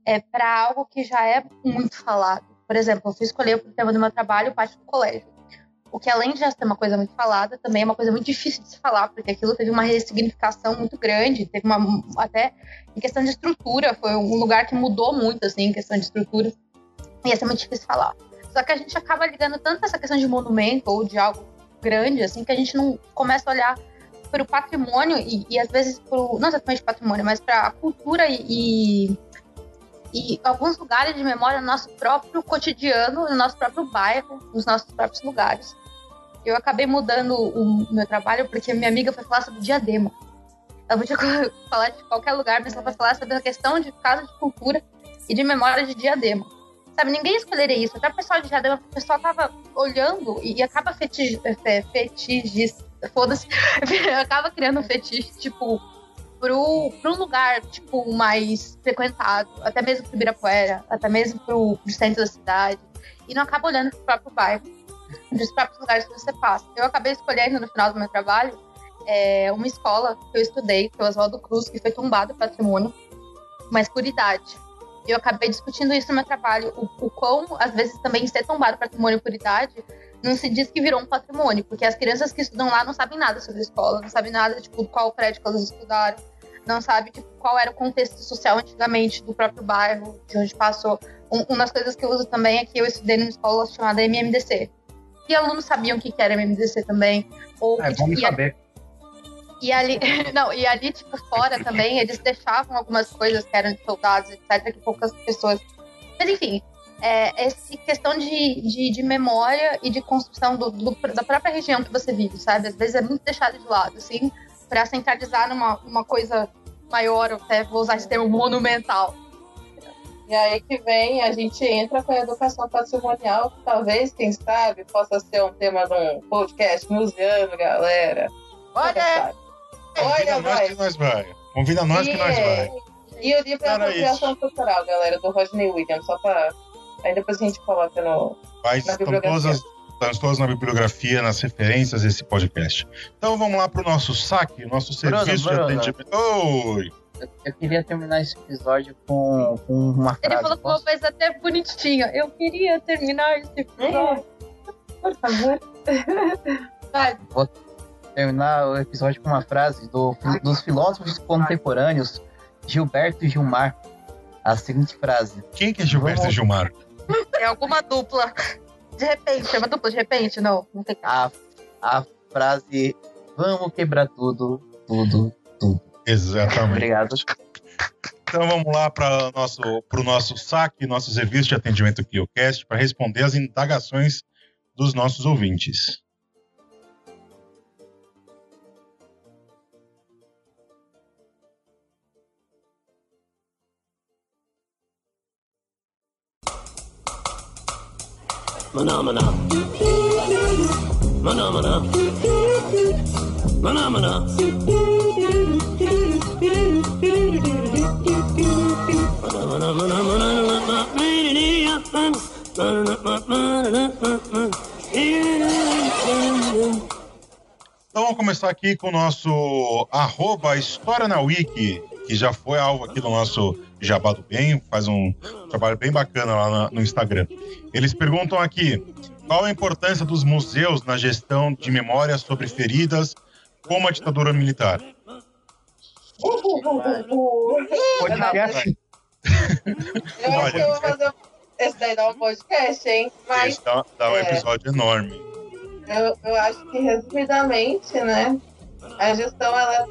é 0.10 0.20
para 0.20 0.66
algo 0.66 0.86
que 0.86 1.04
já 1.04 1.24
é 1.24 1.44
muito 1.64 2.04
falado. 2.04 2.44
Por 2.66 2.76
exemplo, 2.76 3.12
eu 3.12 3.14
fui 3.14 3.28
escolher 3.28 3.58
o 3.58 3.72
tema 3.72 3.94
do 3.94 4.00
meu 4.00 4.10
trabalho 4.10 4.56
parte 4.56 4.76
do 4.76 4.84
colégio. 4.84 5.28
O 5.92 6.00
que 6.00 6.10
além 6.10 6.34
de 6.34 6.40
já 6.40 6.50
ser 6.50 6.66
uma 6.66 6.76
coisa 6.76 6.98
muito 6.98 7.14
falada, 7.14 7.60
também 7.60 7.84
é 7.84 7.86
uma 7.86 7.94
coisa 7.94 8.12
muito 8.12 8.26
difícil 8.26 8.64
de 8.64 8.70
se 8.70 8.80
falar, 8.80 9.10
porque 9.10 9.30
aquilo 9.30 9.56
teve 9.56 9.70
uma 9.70 9.84
ressignificação 9.84 10.76
muito 10.76 10.98
grande, 10.98 11.46
teve 11.46 11.66
uma 11.66 12.04
até 12.18 12.54
em 12.96 13.00
questão 13.00 13.24
de 13.24 13.30
estrutura, 13.30 13.94
foi 13.94 14.16
um 14.16 14.36
lugar 14.36 14.66
que 14.66 14.74
mudou 14.74 15.14
muito 15.14 15.46
assim 15.46 15.66
em 15.66 15.74
questão 15.74 15.96
de 15.96 16.06
estrutura. 16.06 16.52
E 17.24 17.30
ia 17.30 17.36
ser 17.36 17.46
muito 17.46 17.60
difícil 17.60 17.86
falar. 17.86 18.16
Só 18.52 18.64
que 18.64 18.72
a 18.72 18.78
gente 18.78 18.98
acaba 18.98 19.28
ligando 19.28 19.60
tanto 19.60 19.86
essa 19.86 20.00
questão 20.00 20.18
de 20.18 20.28
monumento 20.28 20.90
ou 20.90 21.04
de 21.04 21.20
algo 21.20 21.46
grande 21.82 22.24
assim 22.24 22.44
que 22.44 22.52
a 22.52 22.56
gente 22.56 22.76
não 22.76 22.98
começa 23.14 23.48
a 23.48 23.54
olhar 23.54 23.80
para 24.32 24.44
o 24.44 24.46
patrimônio 24.46 25.18
e, 25.18 25.46
e, 25.50 25.60
às 25.60 25.70
vezes 25.70 26.00
pro, 26.00 26.38
não 26.40 26.48
exatamente 26.48 26.84
patrimônio, 26.84 27.26
mas 27.26 27.40
para 27.40 27.68
a 27.68 27.72
cultura 27.72 28.28
e, 28.28 28.46
e 28.48 29.18
e 30.14 30.40
alguns 30.44 30.78
lugares 30.78 31.16
de 31.16 31.24
memória 31.24 31.60
no 31.60 31.68
nosso 31.68 31.90
próprio 31.90 32.42
cotidiano, 32.42 33.30
no 33.30 33.36
nosso 33.36 33.58
próprio 33.58 33.86
bairro, 33.86 34.40
nos 34.54 34.66
nossos 34.66 34.92
próprios 34.92 35.22
lugares. 35.24 35.76
Eu 36.46 36.56
acabei 36.56 36.86
mudando 36.86 37.36
o 37.36 37.94
meu 37.94 38.08
trabalho 38.08 38.50
porque 38.50 38.74
minha 38.74 38.90
amiga 38.90 39.12
foi 39.12 39.24
falar 39.24 39.42
sobre 39.42 39.62
diadema. 39.62 40.12
Ela 40.88 41.00
podia 41.00 41.18
falar 41.70 41.90
de 41.90 42.04
qualquer 42.06 42.34
lugar, 42.34 42.62
mas 42.62 42.74
ela 42.74 42.84
foi 42.84 42.94
falar 42.94 43.16
sobre 43.16 43.36
a 43.36 43.42
questão 43.42 43.80
de 43.80 43.92
casa 43.92 44.26
de 44.26 44.40
cultura 44.40 44.82
e 45.28 45.36
de 45.36 45.44
memória 45.44 45.86
de 45.86 45.94
diadema. 45.94 46.46
Sabe, 46.96 47.12
ninguém 47.12 47.36
escolheria 47.36 47.78
isso. 47.78 47.96
Até 47.96 48.10
o 48.10 48.16
pessoal 48.16 48.42
de 48.42 48.50
diadema, 48.50 48.76
o 48.76 48.94
pessoal 48.94 49.20
tava 49.20 49.52
olhando 49.76 50.40
e, 50.44 50.62
acaba 50.62 50.92
fetiche, 50.92 51.40
fetiche, 51.94 52.76
foda-se, 53.14 53.48
acaba 54.20 54.50
criando 54.52 54.80
um 54.80 54.84
fetiche, 54.84 55.32
tipo, 55.38 55.80
pro, 56.40 56.92
pro 57.02 57.16
lugar, 57.16 57.62
tipo, 57.66 58.12
mais 58.14 58.78
frequentado, 58.82 59.50
até 59.62 59.82
mesmo 59.82 60.06
pro 60.08 60.16
Ibirapuera, 60.16 60.84
até 60.90 61.10
mesmo 61.10 61.40
pro, 61.42 61.78
pro 61.78 61.94
centro 61.94 62.22
da 62.22 62.28
cidade, 62.28 62.80
e 63.28 63.34
não 63.34 63.44
acaba 63.44 63.68
olhando 63.68 63.92
pro 63.92 64.00
próprio 64.00 64.32
bairro, 64.32 64.64
dos 65.32 65.52
próprios 65.52 65.80
lugares 65.80 66.06
que 66.06 66.14
você 66.14 66.34
passa. 66.34 66.66
Eu 66.76 66.86
acabei 66.86 67.14
escolhendo 67.14 67.60
no 67.60 67.68
final 67.68 67.94
do 67.94 68.00
meu 68.00 68.08
trabalho 68.10 68.58
é, 69.06 69.52
uma 69.52 69.68
escola 69.68 70.16
que 70.16 70.38
eu 70.38 70.42
estudei, 70.42 70.90
que 70.90 71.02
é 71.02 71.04
o 71.04 71.08
Oswaldo 71.08 71.40
Cruz, 71.40 71.70
que 71.70 71.80
foi 71.80 71.92
tombado 71.92 72.36
patrimônio, 72.36 72.94
mas 73.72 73.90
por 73.90 74.06
idade. 74.06 74.58
Eu 75.08 75.18
acabei 75.18 75.50
discutindo 75.50 75.94
isso 75.94 76.10
no 76.10 76.16
meu 76.16 76.24
trabalho, 76.24 76.72
o, 76.76 77.06
o 77.06 77.10
quão, 77.10 77.46
às 77.60 77.72
vezes, 77.74 77.98
também 78.02 78.28
ser 78.28 78.46
tombado 78.46 78.78
patrimônio 78.78 79.20
por 79.20 79.34
idade 79.34 79.84
não 80.24 80.36
se 80.36 80.50
diz 80.50 80.70
que 80.70 80.82
virou 80.82 81.02
um 81.02 81.06
patrimônio, 81.06 81.64
porque 81.64 81.86
as 81.86 81.96
crianças 81.96 82.32
que 82.32 82.42
estudam 82.42 82.70
lá 82.70 82.84
não 82.84 82.94
sabem 82.94 83.18
nada 83.18 83.40
sobre 83.40 83.60
a 83.60 83.64
escola, 83.64 84.02
não 84.02 84.10
sabem 84.10 84.32
nada, 84.32 84.60
tipo, 84.60 84.86
qual 84.86 85.12
prédio 85.12 85.42
que 85.42 85.48
elas 85.48 85.64
estudaram, 85.64 86.18
não 86.66 86.82
sabe 86.82 87.12
tipo, 87.12 87.28
qual 87.40 87.58
era 87.58 87.72
o 87.72 87.74
contexto 87.74 88.18
social 88.18 88.58
antigamente 88.58 89.24
do 89.24 89.34
próprio 89.34 89.64
bairro, 89.64 90.20
de 90.28 90.38
onde 90.38 90.54
passou. 90.56 91.00
Um, 91.32 91.44
uma 91.50 91.60
das 91.60 91.72
coisas 91.72 91.96
que 91.96 92.06
eu 92.06 92.10
uso 92.10 92.26
também 92.26 92.60
é 92.60 92.66
que 92.66 92.80
eu 92.80 92.86
estudei 92.86 93.18
numa 93.18 93.30
escola 93.30 93.66
chamada 93.66 94.02
MMDC. 94.04 94.70
E 95.28 95.36
alunos 95.36 95.66
sabiam 95.66 95.98
o 95.98 96.02
que 96.02 96.14
era 96.18 96.34
MMDC 96.36 96.84
também. 96.84 97.30
Ou 97.60 97.82
é, 97.82 97.92
vamos 97.92 98.20
saber. 98.20 98.56
E 99.62 99.72
ali, 99.72 100.00
não, 100.34 100.52
e 100.54 100.66
ali, 100.66 100.92
tipo, 100.92 101.18
fora 101.30 101.64
também, 101.64 102.00
eles 102.00 102.18
deixavam 102.20 102.78
algumas 102.78 103.10
coisas 103.12 103.44
que 103.46 103.56
eram 103.56 103.74
de 103.74 103.84
soldados, 103.84 104.32
etc., 104.32 104.74
que 104.74 104.80
poucas 104.80 105.12
pessoas. 105.26 105.60
Mas 106.20 106.30
enfim, 106.30 106.62
é, 107.02 107.46
essa 107.46 107.78
questão 107.78 108.18
de, 108.18 108.62
de, 108.62 108.92
de, 108.92 109.04
memória 109.04 109.80
e 109.82 109.90
de 109.90 110.02
construção 110.02 110.58
do, 110.58 110.70
do, 110.70 110.92
da 111.14 111.24
própria 111.24 111.54
região 111.54 111.84
que 111.84 111.92
você 111.92 112.12
vive, 112.12 112.38
sabe? 112.38 112.68
Às 112.68 112.76
vezes 112.76 112.96
é 112.96 113.02
muito 113.02 113.24
deixado 113.24 113.58
de 113.58 113.68
lado, 113.68 113.98
assim, 113.98 114.32
para 114.68 114.86
centralizar 114.86 115.50
numa 115.50 115.78
uma 115.78 116.04
coisa 116.04 116.50
maior, 116.92 117.34
até 117.34 117.64
vou 117.64 117.82
usar 117.82 117.96
esse 117.96 118.08
termo 118.08 118.28
monumental. 118.28 119.16
E 120.28 120.36
aí 120.36 120.62
que 120.62 120.78
vem, 120.82 121.24
a 121.24 121.32
gente 121.32 121.66
entra 121.66 122.04
com 122.04 122.12
a 122.12 122.20
educação 122.20 122.70
patrimonial, 122.70 123.50
que 123.50 123.62
talvez, 123.64 124.14
quem 124.14 124.32
sabe, 124.32 124.84
possa 124.86 125.20
ser 125.20 125.44
um 125.44 125.52
tema 125.54 125.88
de 125.88 125.94
um 125.94 126.22
podcast 126.30 126.92
museano, 126.92 127.58
galera. 127.58 128.28
Olha! 128.76 129.34
Convida 129.98 130.40
nós 130.40 130.70
que 130.70 130.76
nós 130.76 130.96
vai. 130.96 131.36
Convida 131.54 131.84
nós 131.84 132.08
e, 132.08 132.12
que 132.12 132.18
nós 132.18 132.36
vai. 132.36 132.72
E 133.22 133.36
o 133.36 133.42
livro 133.42 133.66
é 133.66 133.70
apropriação 133.70 134.36
cultural, 134.36 134.86
galera, 134.86 135.20
do 135.20 135.32
Rodney 135.32 135.72
Williams, 135.72 136.06
só 136.06 136.18
pra... 136.20 136.54
Aí 137.04 137.16
depois 137.16 137.42
a 137.42 137.46
gente 137.46 137.60
coloca 137.62 138.02
no... 138.02 138.36
Mas 138.64 138.86
na 138.86 138.94
estão 138.94 140.20
todas 140.20 140.40
na 140.40 140.48
bibliografia, 140.48 141.22
nas 141.22 141.42
referências 141.42 142.04
desse 142.04 142.24
podcast. 142.24 142.88
Então 143.18 143.38
vamos 143.38 143.58
lá 143.58 143.68
para 143.68 143.82
o 143.82 143.84
nosso 143.84 144.16
saque, 144.16 144.66
nosso 144.66 144.94
serviço 144.94 145.50
Bruno, 145.50 145.68
de 145.68 145.74
atendimento. 145.74 146.16
Oi! 146.16 146.92
Eu, 147.46 147.54
queria 147.54 147.84
terminar 147.84 148.22
esse 148.22 148.38
episódio 148.38 148.96
com, 149.06 149.60
com 149.68 149.92
uma 149.92 150.16
frase. 150.16 150.36
Ele 150.36 150.42
falou 150.42 150.58
com 150.58 150.70
uma 150.70 150.82
coisa 150.82 151.10
até 151.10 151.38
bonitinha. 151.40 152.10
Eu 152.14 152.30
queria 152.32 152.80
terminar 152.80 153.40
esse 153.40 153.52
episódio. 153.58 154.26
Por 155.02 155.16
favor. 155.18 155.60
Vai. 156.94 157.18
Vou 157.30 157.48
terminar 158.16 158.70
o 158.70 158.78
episódio 158.78 159.22
com 159.22 159.30
uma 159.30 159.42
frase 159.42 159.90
do, 159.90 160.16
dos 160.42 160.62
filósofos 160.62 161.18
contemporâneos 161.18 162.22
Gilberto 162.66 163.26
e 163.26 163.30
Gilmar. 163.30 163.76
A 164.42 164.56
seguinte 164.56 164.96
frase. 164.96 165.44
Quem 165.52 165.74
que 165.74 165.82
é 165.82 165.86
Gilberto 165.86 166.22
Vamos... 166.22 166.34
e 166.34 166.36
Gilmar? 166.36 166.72
É 167.40 167.46
alguma 167.46 167.82
dupla. 167.82 168.34
De 168.98 169.06
repente, 169.06 169.56
é 169.56 169.60
uma 169.60 169.68
dupla 169.68 169.90
de 169.90 169.96
repente? 169.96 170.42
Não, 170.42 170.68
não 170.74 170.84
tem 170.84 170.98
a, 171.04 171.32
a 171.82 172.06
frase 172.32 172.96
vamos 173.40 173.74
quebrar 173.74 174.08
tudo, 174.10 174.60
tudo, 174.86 175.34
tudo. 175.60 175.82
Exatamente. 176.06 176.72
Obrigado. 176.72 177.16
Então 178.24 178.48
vamos 178.48 178.76
lá 178.76 178.90
para 178.90 179.30
o 179.30 179.32
nosso, 179.32 179.62
nosso 180.04 180.38
saque, 180.38 180.86
nosso 180.86 181.12
serviço 181.12 181.50
de 181.50 181.56
atendimento 181.56 182.06
KioCast, 182.06 182.66
para 182.66 182.78
responder 182.78 183.24
as 183.24 183.34
indagações 183.34 184.22
dos 184.76 184.94
nossos 184.94 185.26
ouvintes. 185.26 186.02
Maná, 198.74 199.02
maná. 199.02 199.34
Maná, 201.22 201.52
maná. 201.52 201.82
Maná, 203.62 203.90
maná. 203.90 204.26
Então 217.90 218.04
vamos 218.04 218.18
começar 218.18 218.50
aqui 218.50 218.76
com 218.78 218.90
o 218.90 218.92
nosso 218.92 219.88
arroba 219.92 220.56
História 220.58 221.08
na 221.08 221.20
Wiki, 221.22 221.82
que 222.10 222.16
já 222.16 222.34
foi 222.34 222.58
alvo 222.58 222.86
aqui 222.86 223.00
do 223.00 223.08
nosso 223.08 223.56
Jabá 223.80 224.14
do 224.14 224.24
Bem, 224.24 224.60
faz 224.68 224.88
um 224.88 225.14
trabalho 225.48 225.78
bem 225.78 225.92
bacana 225.92 226.34
lá 226.34 226.72
no 226.72 226.82
Instagram. 226.82 227.28
Eles 227.72 227.94
perguntam 227.94 228.40
aqui 228.40 228.84
qual 229.28 229.46
a 229.46 229.52
importância 229.52 230.04
dos 230.04 230.24
museus 230.24 230.84
na 230.84 230.98
gestão 230.98 231.54
de 231.54 231.70
memórias 231.70 232.22
sobre 232.22 232.48
feridas 232.48 233.14
como 233.62 233.88
a 233.88 233.92
ditadura 233.92 234.34
militar. 234.34 234.82
Podcast. 238.00 238.76
Eu 240.24 240.40
acho 240.40 240.52
que 240.52 240.62
eu 240.62 240.68
vou 240.68 240.82
fazer. 240.82 241.14
Esse 241.60 241.78
daí 241.78 241.96
dá 241.96 242.10
um 242.10 242.16
podcast, 242.16 242.90
hein? 242.90 243.12
Mas, 243.28 243.54
Esse 243.54 243.66
dá, 243.66 243.86
dá 244.00 244.10
um 244.10 244.16
é, 244.16 244.22
episódio 244.22 244.72
enorme. 244.72 245.22
Eu, 245.88 246.18
eu 246.24 246.36
acho 246.38 246.66
que, 246.72 246.80
resumidamente, 246.80 247.94
né? 248.02 248.42
A 248.98 249.14
gestão, 249.14 249.60
ela. 249.60 249.88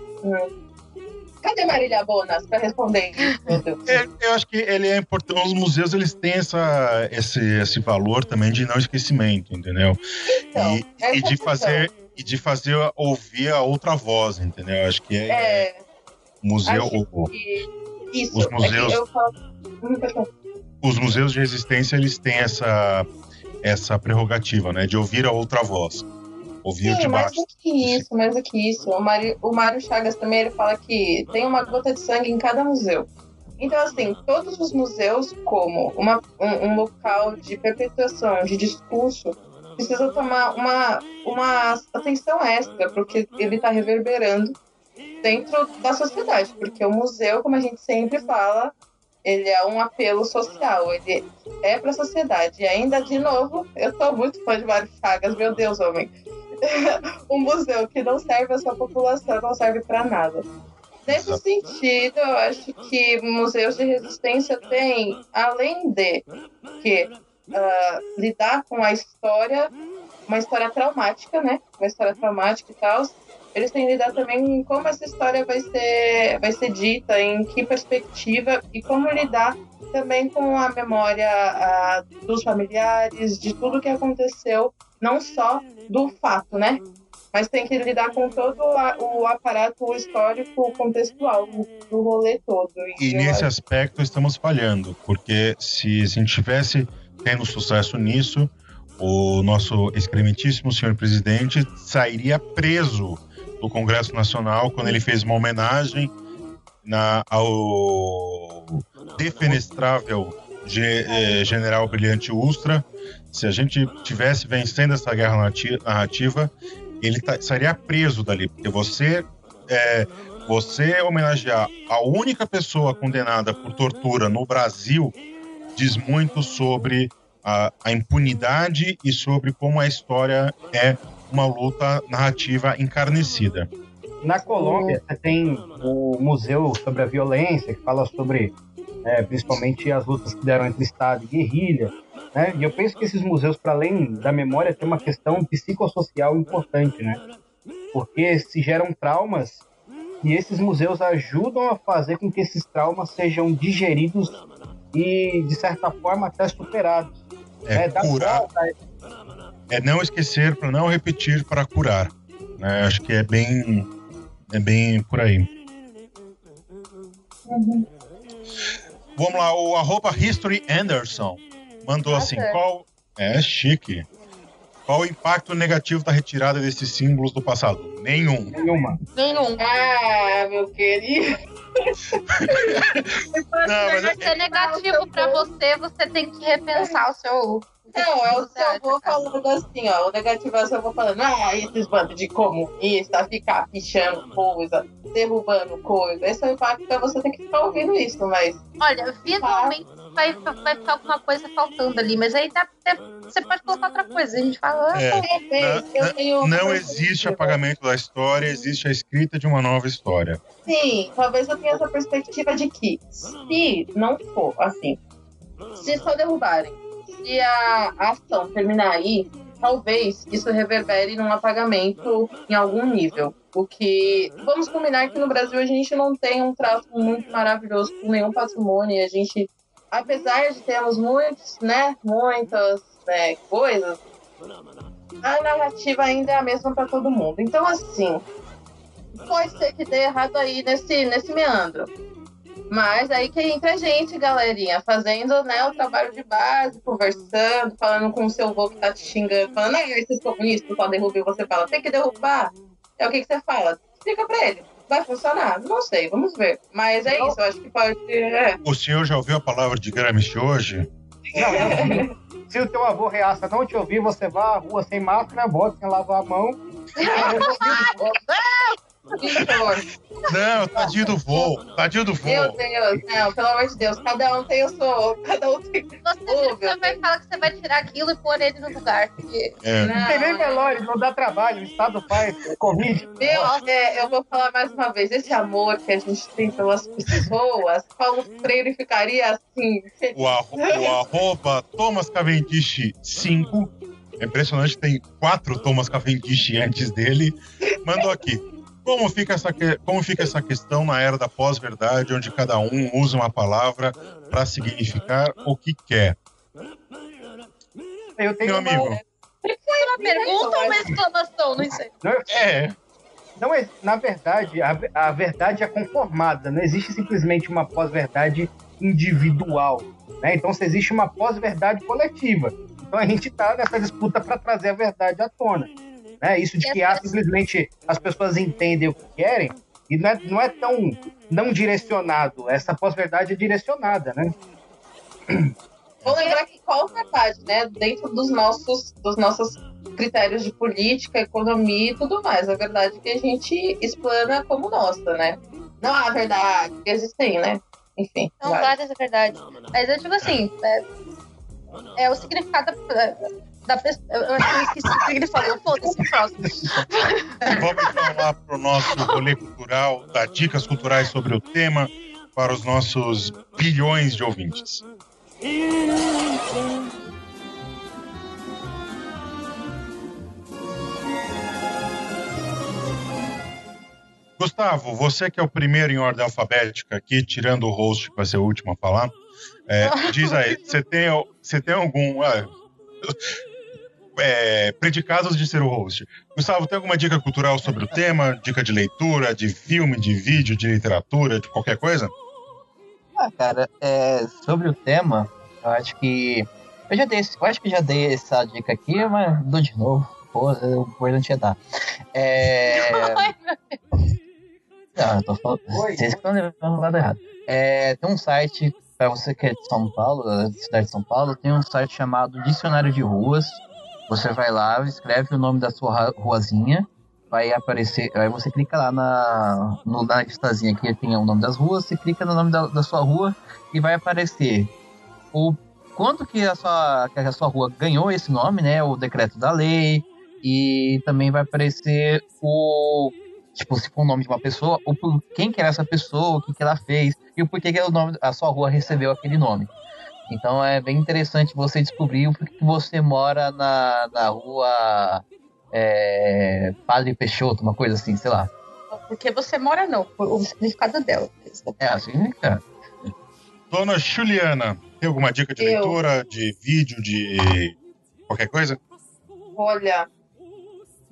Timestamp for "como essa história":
74.77-75.45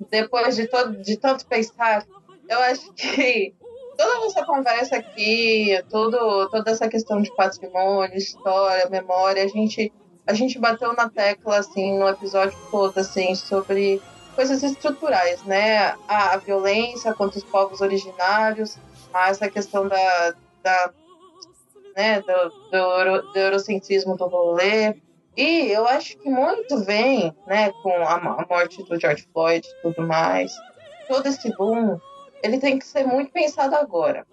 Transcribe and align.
depois 0.09 0.55
de, 0.55 0.67
todo, 0.67 1.01
de 1.01 1.17
tanto 1.17 1.45
pensar, 1.45 2.05
eu 2.49 2.59
acho 2.61 2.91
que 2.93 3.53
toda 3.97 4.27
essa 4.27 4.45
conversa 4.45 4.97
aqui, 4.97 5.83
tudo, 5.89 6.49
toda 6.49 6.71
essa 6.71 6.87
questão 6.87 7.21
de 7.21 7.33
patrimônio, 7.35 8.15
história, 8.15 8.89
memória, 8.89 9.43
a 9.43 9.47
gente, 9.47 9.91
a 10.25 10.33
gente 10.33 10.59
bateu 10.59 10.93
na 10.93 11.09
tecla, 11.09 11.57
assim, 11.57 11.97
no 11.97 12.07
episódio 12.07 12.57
todo, 12.69 12.97
assim, 12.99 13.33
sobre 13.33 14.01
coisas 14.35 14.61
estruturais, 14.61 15.43
né? 15.43 15.95
A, 16.07 16.33
a 16.33 16.37
violência 16.37 17.13
contra 17.13 17.39
os 17.39 17.43
povos 17.43 17.81
originários, 17.81 18.77
essa 19.13 19.49
questão 19.49 19.87
da, 19.87 20.35
da 20.61 20.91
né, 21.95 22.21
do, 22.21 22.49
do, 22.71 23.31
do 23.33 23.39
eurocentrismo 23.39 24.15
do 24.15 24.27
rolê. 24.27 24.95
E 25.35 25.71
eu 25.71 25.87
acho 25.87 26.17
que 26.17 26.29
muito 26.29 26.83
vem, 26.83 27.35
né, 27.47 27.71
com 27.81 27.91
a, 27.91 28.15
a 28.15 28.45
morte 28.47 28.83
do 28.83 28.99
George 28.99 29.27
Floyd 29.33 29.67
e 29.67 29.81
tudo 29.81 30.05
mais, 30.05 30.55
todo 31.07 31.25
esse 31.25 31.51
boom 31.55 31.99
ele 32.43 32.59
tem 32.59 32.77
que 32.77 32.85
ser 32.85 33.05
muito 33.05 33.31
pensado 33.31 33.75
agora. 33.75 34.25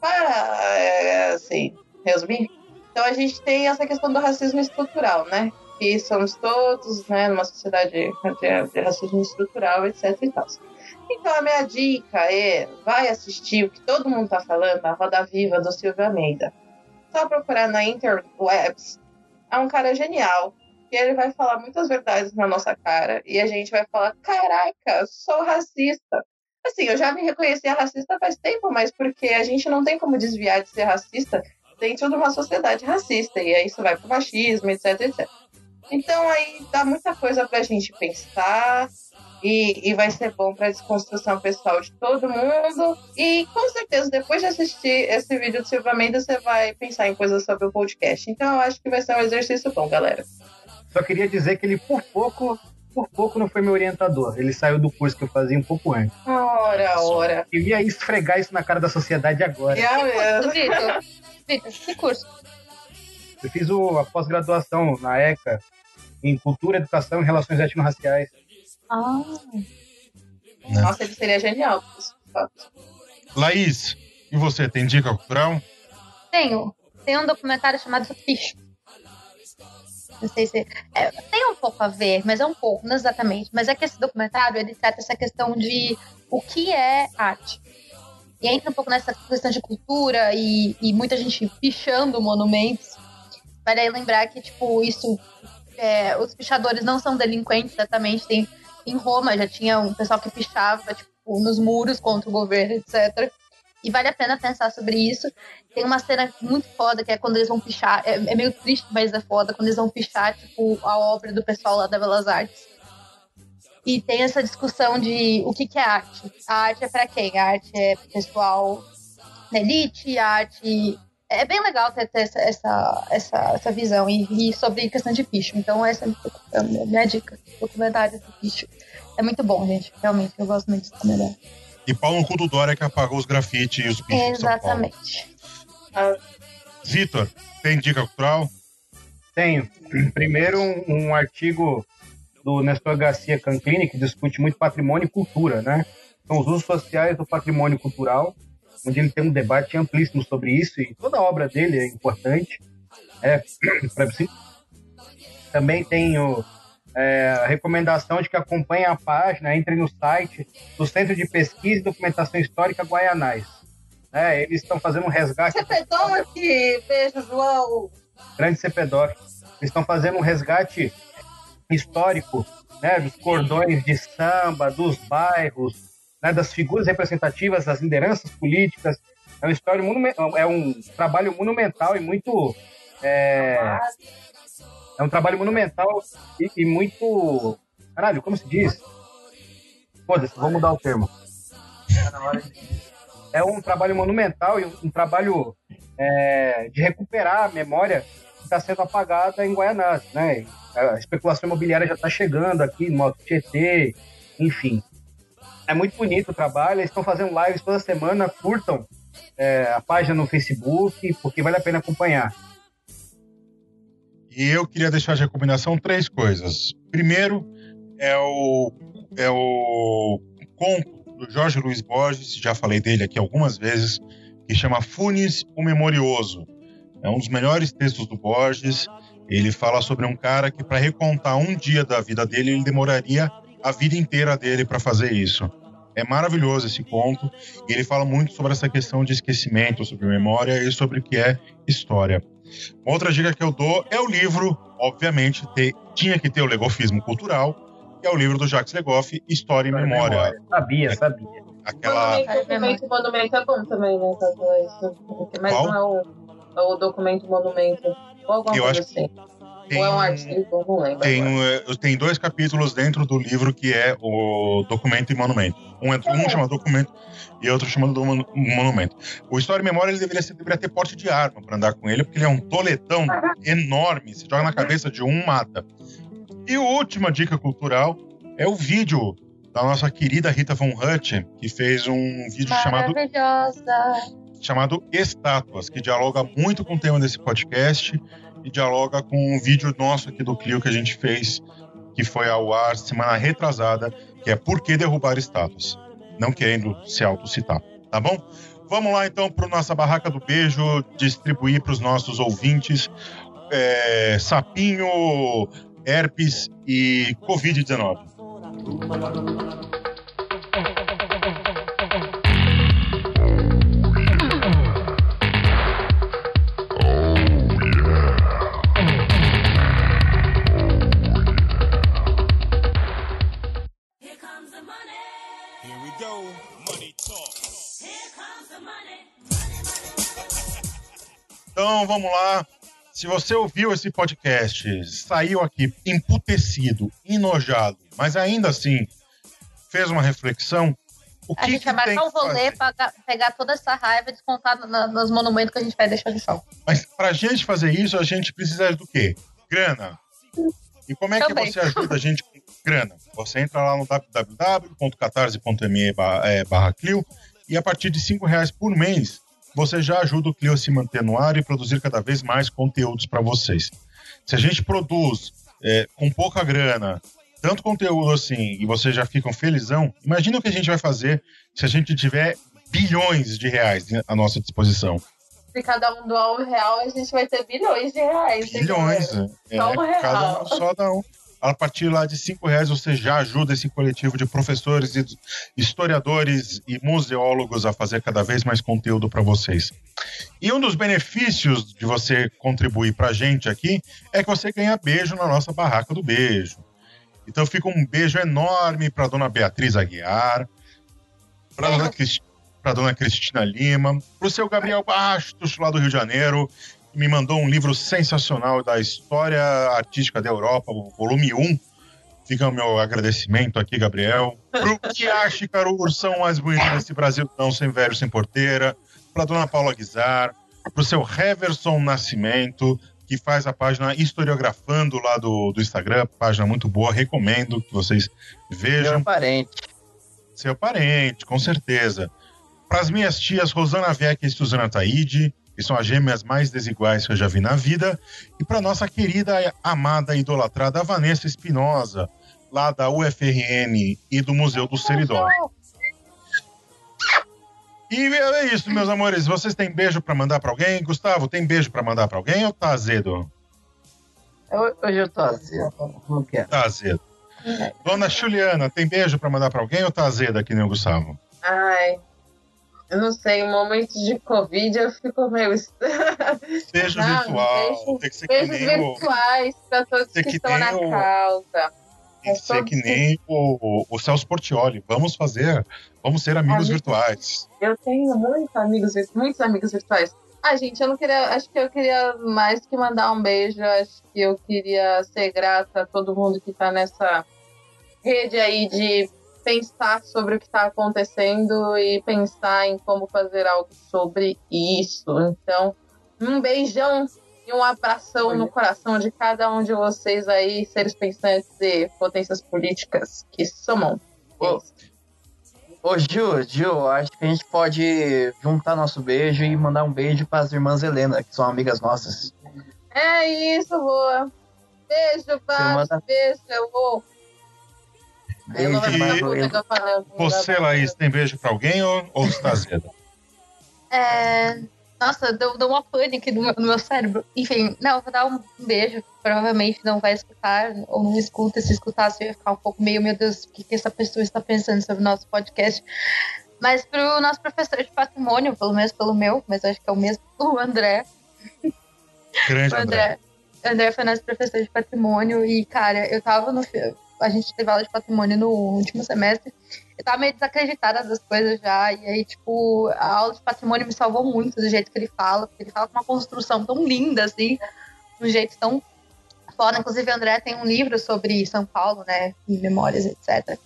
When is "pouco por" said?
52.02-53.08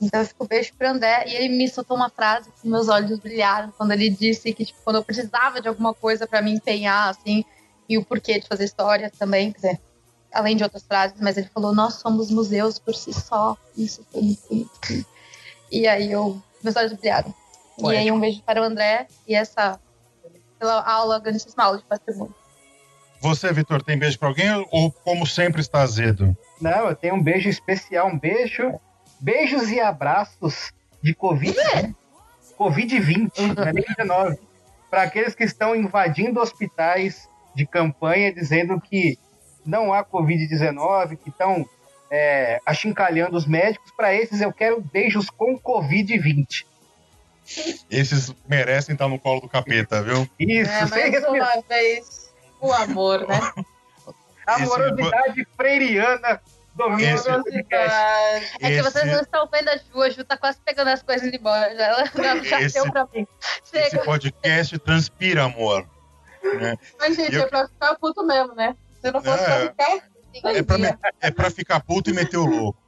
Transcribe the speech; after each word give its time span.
Então 0.00 0.20
eu 0.20 0.26
fico 0.26 0.46
beijo 0.46 0.72
pro 0.74 0.88
André. 0.88 1.24
E 1.26 1.34
ele 1.34 1.48
me 1.56 1.68
soltou 1.68 1.96
uma 1.96 2.08
frase 2.08 2.50
que 2.60 2.68
meus 2.68 2.88
olhos 2.88 3.18
brilharam 3.18 3.72
quando 3.76 3.92
ele 3.92 4.08
disse 4.08 4.52
que, 4.52 4.64
tipo, 4.64 4.78
quando 4.82 4.96
eu 4.96 5.04
precisava 5.04 5.60
de 5.60 5.68
alguma 5.68 5.92
coisa 5.92 6.26
pra 6.26 6.40
me 6.40 6.52
empenhar, 6.52 7.08
assim, 7.08 7.44
e 7.88 7.98
o 7.98 8.04
porquê 8.04 8.38
de 8.38 8.46
fazer 8.46 8.64
história 8.64 9.10
também, 9.18 9.50
quer 9.52 9.58
dizer, 9.58 9.80
além 10.32 10.56
de 10.56 10.62
outras 10.62 10.82
frases, 10.82 11.20
mas 11.20 11.36
ele 11.36 11.48
falou, 11.52 11.74
nós 11.74 11.94
somos 11.94 12.30
museus 12.30 12.78
por 12.78 12.94
si 12.94 13.12
só. 13.12 13.56
Isso 13.76 14.06
foi 14.10 14.22
muito 14.22 14.48
bonito. 14.48 15.06
E 15.70 15.86
aí 15.86 16.10
eu, 16.10 16.40
meus 16.62 16.76
olhos 16.76 16.92
brilharam. 16.92 17.34
E 17.78 17.96
aí 17.96 18.10
um 18.10 18.18
beijo 18.18 18.42
para 18.42 18.60
o 18.60 18.64
André 18.64 19.06
e 19.26 19.34
essa 19.34 19.78
pela 20.58 20.82
aula, 20.82 21.20
grandíssima 21.20 21.64
aula 21.64 21.78
de 21.78 21.84
patrimônio. 21.84 22.34
Você, 23.20 23.52
Vitor, 23.52 23.82
tem 23.82 23.98
beijo 23.98 24.18
pra 24.18 24.28
alguém 24.28 24.50
ou, 24.70 24.90
como 24.90 25.26
sempre, 25.26 25.60
está 25.60 25.82
azedo? 25.82 26.36
Não, 26.60 26.88
eu 26.88 26.94
tenho 26.94 27.14
um 27.14 27.22
beijo 27.22 27.48
especial, 27.48 28.08
um 28.08 28.18
beijo, 28.18 28.78
beijos 29.20 29.70
e 29.70 29.80
abraços 29.80 30.72
de 31.02 31.14
Covid, 31.14 31.56
Covid-20, 32.58 33.54
não 33.56 33.64
é 33.64 33.72
nem 33.72 33.84
19, 33.84 34.38
para 34.90 35.02
aqueles 35.02 35.34
que 35.34 35.44
estão 35.44 35.74
invadindo 35.74 36.40
hospitais 36.40 37.28
de 37.54 37.66
campanha 37.66 38.32
dizendo 38.32 38.80
que 38.80 39.18
não 39.68 39.92
há 39.92 40.02
Covid-19, 40.04 41.18
que 41.22 41.28
estão 41.28 41.68
é, 42.10 42.60
achincalhando 42.64 43.36
os 43.36 43.46
médicos. 43.46 43.92
Para 43.92 44.14
esses, 44.14 44.40
eu 44.40 44.52
quero 44.52 44.80
beijos 44.80 45.28
com 45.30 45.58
Covid-20. 45.58 46.64
Esses 47.90 48.34
merecem 48.48 48.94
estar 48.94 49.08
no 49.08 49.18
colo 49.18 49.40
do 49.40 49.48
capeta, 49.48 50.02
viu? 50.02 50.28
Isso, 50.38 50.70
É, 50.70 50.86
mais 50.86 51.24
uma 51.24 51.62
vez, 51.68 52.32
o 52.60 52.72
amor, 52.72 53.26
né? 53.26 53.38
amorosidade 54.46 55.46
freiriana 55.56 56.40
domina 56.74 57.12
Esse- 57.12 57.28
o 57.30 57.42
podcast. 57.42 57.96
É 58.60 58.68
que 58.70 58.82
vocês 58.82 59.06
não 59.06 59.20
estão 59.20 59.48
vendo 59.48 59.68
a 59.68 59.76
Ju, 59.76 60.02
a 60.02 60.10
Ju 60.10 60.24
tá 60.24 60.36
quase 60.36 60.58
pegando 60.64 60.88
as 60.88 61.02
coisas 61.02 61.24
e 61.24 61.28
indo 61.28 61.36
embora. 61.36 61.74
Já, 61.76 61.84
ela 61.86 62.06
já, 62.44 62.60
Esse- 62.62 62.74
deu 62.74 62.90
pra 62.92 63.06
mim. 63.14 63.26
Esse 63.74 63.90
Chega. 63.90 64.04
podcast 64.04 64.78
transpira 64.78 65.44
amor. 65.44 65.86
né? 66.60 66.76
Mas, 66.98 67.16
gente, 67.16 67.34
Eu- 67.34 67.42
é 67.42 67.46
pra 67.46 67.66
ficar 67.68 67.94
puto 67.96 68.24
mesmo, 68.24 68.54
né? 68.54 68.74
Se 69.00 69.10
não 69.12 69.22
fosse 69.22 69.42
É. 69.44 69.68
pra 69.70 69.86
ficar. 70.00 70.08
É 70.44 70.62
pra, 70.62 70.78
me- 70.78 70.98
é 71.20 71.30
pra 71.30 71.50
ficar 71.50 71.80
puto 71.80 72.10
e 72.10 72.12
meter 72.12 72.36
o 72.36 72.44
louco. 72.46 72.78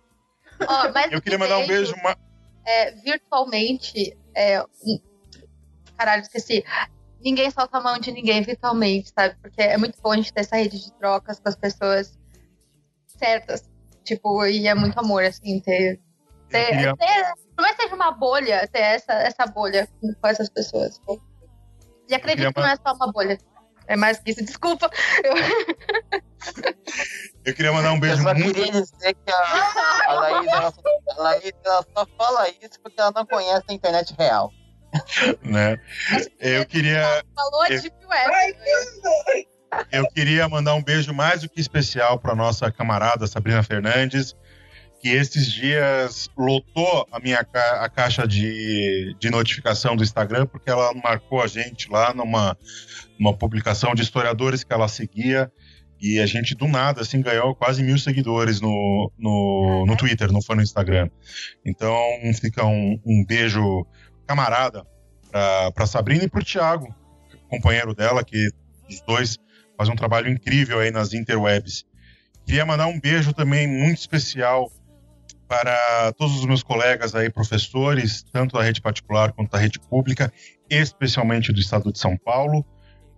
Ó, 0.68 0.92
mas 0.92 1.10
Eu 1.10 1.22
queria 1.22 1.38
mandar 1.38 1.58
um 1.58 1.66
beijo. 1.66 1.94
ma- 2.02 2.16
é, 2.66 2.92
virtualmente. 2.92 4.16
É, 4.34 4.62
um- 4.62 5.00
caralho, 5.96 6.22
esqueci. 6.22 6.64
Ninguém 7.22 7.50
solta 7.50 7.78
a 7.78 7.80
mão 7.80 7.98
de 7.98 8.12
ninguém 8.12 8.42
virtualmente, 8.42 9.10
sabe? 9.18 9.36
Porque 9.42 9.60
é 9.62 9.76
muito 9.76 10.00
bom 10.02 10.12
a 10.12 10.16
gente 10.16 10.32
ter 10.32 10.40
essa 10.40 10.56
rede 10.56 10.78
de 10.82 10.92
trocas 10.94 11.38
com 11.40 11.48
as 11.48 11.56
pessoas 11.56 12.18
certas. 13.06 13.68
Tipo, 14.04 14.46
e 14.46 14.66
é 14.66 14.74
muito 14.74 14.98
amor, 14.98 15.24
assim, 15.24 15.60
ter. 15.60 16.00
ter, 16.48 16.66
queria- 16.66 16.96
ter 16.96 17.32
por 17.56 17.62
mais 17.62 17.76
que 17.76 17.82
seja 17.82 17.94
uma 17.94 18.10
bolha, 18.12 18.66
ter 18.68 18.80
essa, 18.80 19.12
essa 19.12 19.46
bolha 19.46 19.86
com, 20.00 20.12
com 20.14 20.26
essas 20.28 20.48
pessoas. 20.48 21.00
E 22.08 22.14
acredito 22.14 22.36
queria 22.38 22.52
que 22.52 22.60
não 22.60 22.66
é 22.68 22.76
só 22.76 22.94
uma 22.94 23.12
bolha. 23.12 23.38
É 23.90 23.96
mais 23.96 24.18
que 24.20 24.30
isso. 24.30 24.44
Desculpa. 24.44 24.88
Eu- 25.24 25.34
Eu 27.44 27.54
queria 27.54 27.72
mandar 27.72 27.90
um 27.92 27.94
Eu 27.96 28.00
beijo 28.00 28.22
só 28.22 28.32
muito. 28.34 28.54
queria 28.54 28.70
dizer 28.72 29.14
que 29.14 29.32
a, 29.32 30.04
a 30.08 30.12
Laís, 30.14 30.46
ela, 30.52 30.70
só- 30.70 30.80
a 31.18 31.22
Laís 31.22 31.52
ela 31.64 31.84
só 31.96 32.06
fala 32.16 32.48
isso 32.48 32.80
porque 32.82 33.00
ela 33.00 33.10
não 33.14 33.26
conhece 33.26 33.64
a 33.68 33.72
internet 33.72 34.14
real. 34.18 34.50
Né? 35.42 35.76
Eu 36.38 36.64
queria, 36.66 37.22
Falou 37.34 37.66
Eu- 37.66 37.80
Deep 37.80 37.96
Web. 38.06 38.56
eu 39.92 40.06
queria 40.08 40.48
mandar 40.48 40.74
um 40.74 40.82
beijo 40.82 41.12
mais 41.14 41.42
do 41.42 41.48
que 41.48 41.60
especial 41.60 42.18
para 42.18 42.34
nossa 42.34 42.70
camarada 42.72 43.26
Sabrina 43.26 43.62
Fernandes, 43.62 44.34
que 45.00 45.08
esses 45.08 45.50
dias 45.50 46.28
lotou 46.36 47.06
a 47.10 47.18
minha 47.18 47.42
ca- 47.42 47.82
a 47.82 47.88
caixa 47.88 48.28
de, 48.28 49.16
de 49.18 49.30
notificação 49.30 49.96
do 49.96 50.02
Instagram, 50.02 50.46
porque 50.46 50.68
ela 50.68 50.92
marcou 50.94 51.40
a 51.42 51.46
gente 51.46 51.90
lá 51.90 52.12
numa, 52.12 52.56
numa 53.18 53.34
publicação 53.34 53.94
de 53.94 54.02
historiadores 54.02 54.62
que 54.62 54.72
ela 54.72 54.88
seguia. 54.88 55.50
E 56.02 56.18
a 56.18 56.26
gente, 56.26 56.54
do 56.54 56.66
nada, 56.66 57.02
assim, 57.02 57.20
ganhou 57.20 57.54
quase 57.54 57.82
mil 57.82 57.98
seguidores 57.98 58.60
no, 58.60 59.12
no, 59.18 59.84
no 59.86 59.96
Twitter, 59.96 60.32
não 60.32 60.40
foi 60.40 60.56
no 60.56 60.62
Instagram. 60.62 61.10
Então, 61.64 61.94
fica 62.40 62.64
um, 62.64 62.98
um 63.04 63.24
beijo 63.24 63.86
camarada 64.26 64.86
para 65.30 65.86
Sabrina 65.86 66.24
e 66.24 66.28
para 66.28 66.40
o 66.40 66.44
Thiago, 66.44 66.94
companheiro 67.48 67.94
dela, 67.94 68.24
que 68.24 68.48
os 68.88 69.00
dois 69.02 69.36
fazem 69.76 69.92
um 69.92 69.96
trabalho 69.96 70.30
incrível 70.30 70.80
aí 70.80 70.90
nas 70.90 71.12
interwebs. 71.12 71.84
Queria 72.46 72.64
mandar 72.64 72.86
um 72.86 72.98
beijo 72.98 73.32
também 73.34 73.66
muito 73.66 73.98
especial 73.98 74.72
para 75.50 76.12
todos 76.12 76.36
os 76.36 76.46
meus 76.46 76.62
colegas 76.62 77.12
aí, 77.12 77.28
professores, 77.28 78.22
tanto 78.32 78.56
da 78.56 78.62
rede 78.62 78.80
particular 78.80 79.32
quanto 79.32 79.50
da 79.50 79.58
rede 79.58 79.80
pública, 79.80 80.32
especialmente 80.70 81.52
do 81.52 81.58
estado 81.58 81.92
de 81.92 81.98
São 81.98 82.16
Paulo, 82.16 82.64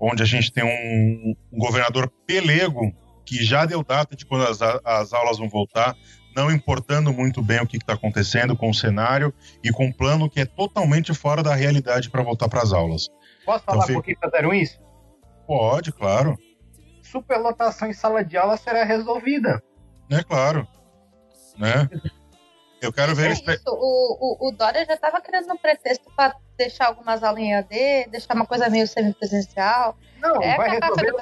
onde 0.01 0.23
a 0.23 0.25
gente 0.25 0.51
tem 0.51 0.65
um, 0.65 1.35
um 1.53 1.59
governador 1.59 2.11
pelego 2.27 2.91
que 3.27 3.45
já 3.45 3.67
deu 3.67 3.85
data 3.85 4.17
de 4.17 4.25
quando 4.25 4.47
as, 4.47 4.63
as 4.63 5.13
aulas 5.13 5.37
vão 5.37 5.47
voltar, 5.47 5.95
não 6.35 6.51
importando 6.51 7.13
muito 7.13 7.43
bem 7.43 7.61
o 7.61 7.67
que 7.67 7.77
está 7.77 7.93
acontecendo 7.93 8.57
com 8.57 8.71
o 8.71 8.75
cenário 8.75 9.31
e 9.63 9.71
com 9.71 9.85
um 9.85 9.93
plano 9.93 10.31
que 10.31 10.41
é 10.41 10.47
totalmente 10.47 11.13
fora 11.13 11.43
da 11.43 11.55
realidade 11.55 12.09
para 12.09 12.23
voltar 12.23 12.49
para 12.49 12.63
as 12.63 12.73
aulas. 12.73 13.09
Posso 13.45 13.63
falar 13.63 13.85
então, 13.85 13.97
por 13.97 14.05
que 14.05 14.17
fizeram 14.17 14.55
isso? 14.55 14.81
Pode, 15.47 15.93
claro. 15.93 16.39
Superlotação 17.03 17.91
em 17.91 17.93
sala 17.93 18.25
de 18.25 18.39
aula 18.39 18.57
será 18.57 18.85
resolvida. 18.85 19.63
É 20.11 20.23
claro. 20.23 20.67
Né? 21.59 21.87
Eu 22.83 22.93
quero 22.93 23.15
ver. 23.15 23.31
É 23.31 23.33
isso. 23.33 23.45
O, 23.69 24.47
o, 24.47 24.49
o 24.49 24.53
Dória 24.53 24.85
já 24.85 24.95
estava 24.95 25.21
querendo 25.21 25.53
um 25.53 25.57
pretexto 25.57 26.11
para 26.17 26.35
deixar 26.59 26.87
algumas 26.87 27.23
aulas 27.23 27.41
em 27.41 27.55
AD, 27.55 28.09
deixar 28.11 28.35
uma 28.35 28.45
coisa 28.45 28.69
meio 28.69 28.89
semipresencial. 28.89 29.97
Não, 30.21 30.43
é 30.43 30.57
vai 30.57 30.71
resolver, 30.71 31.13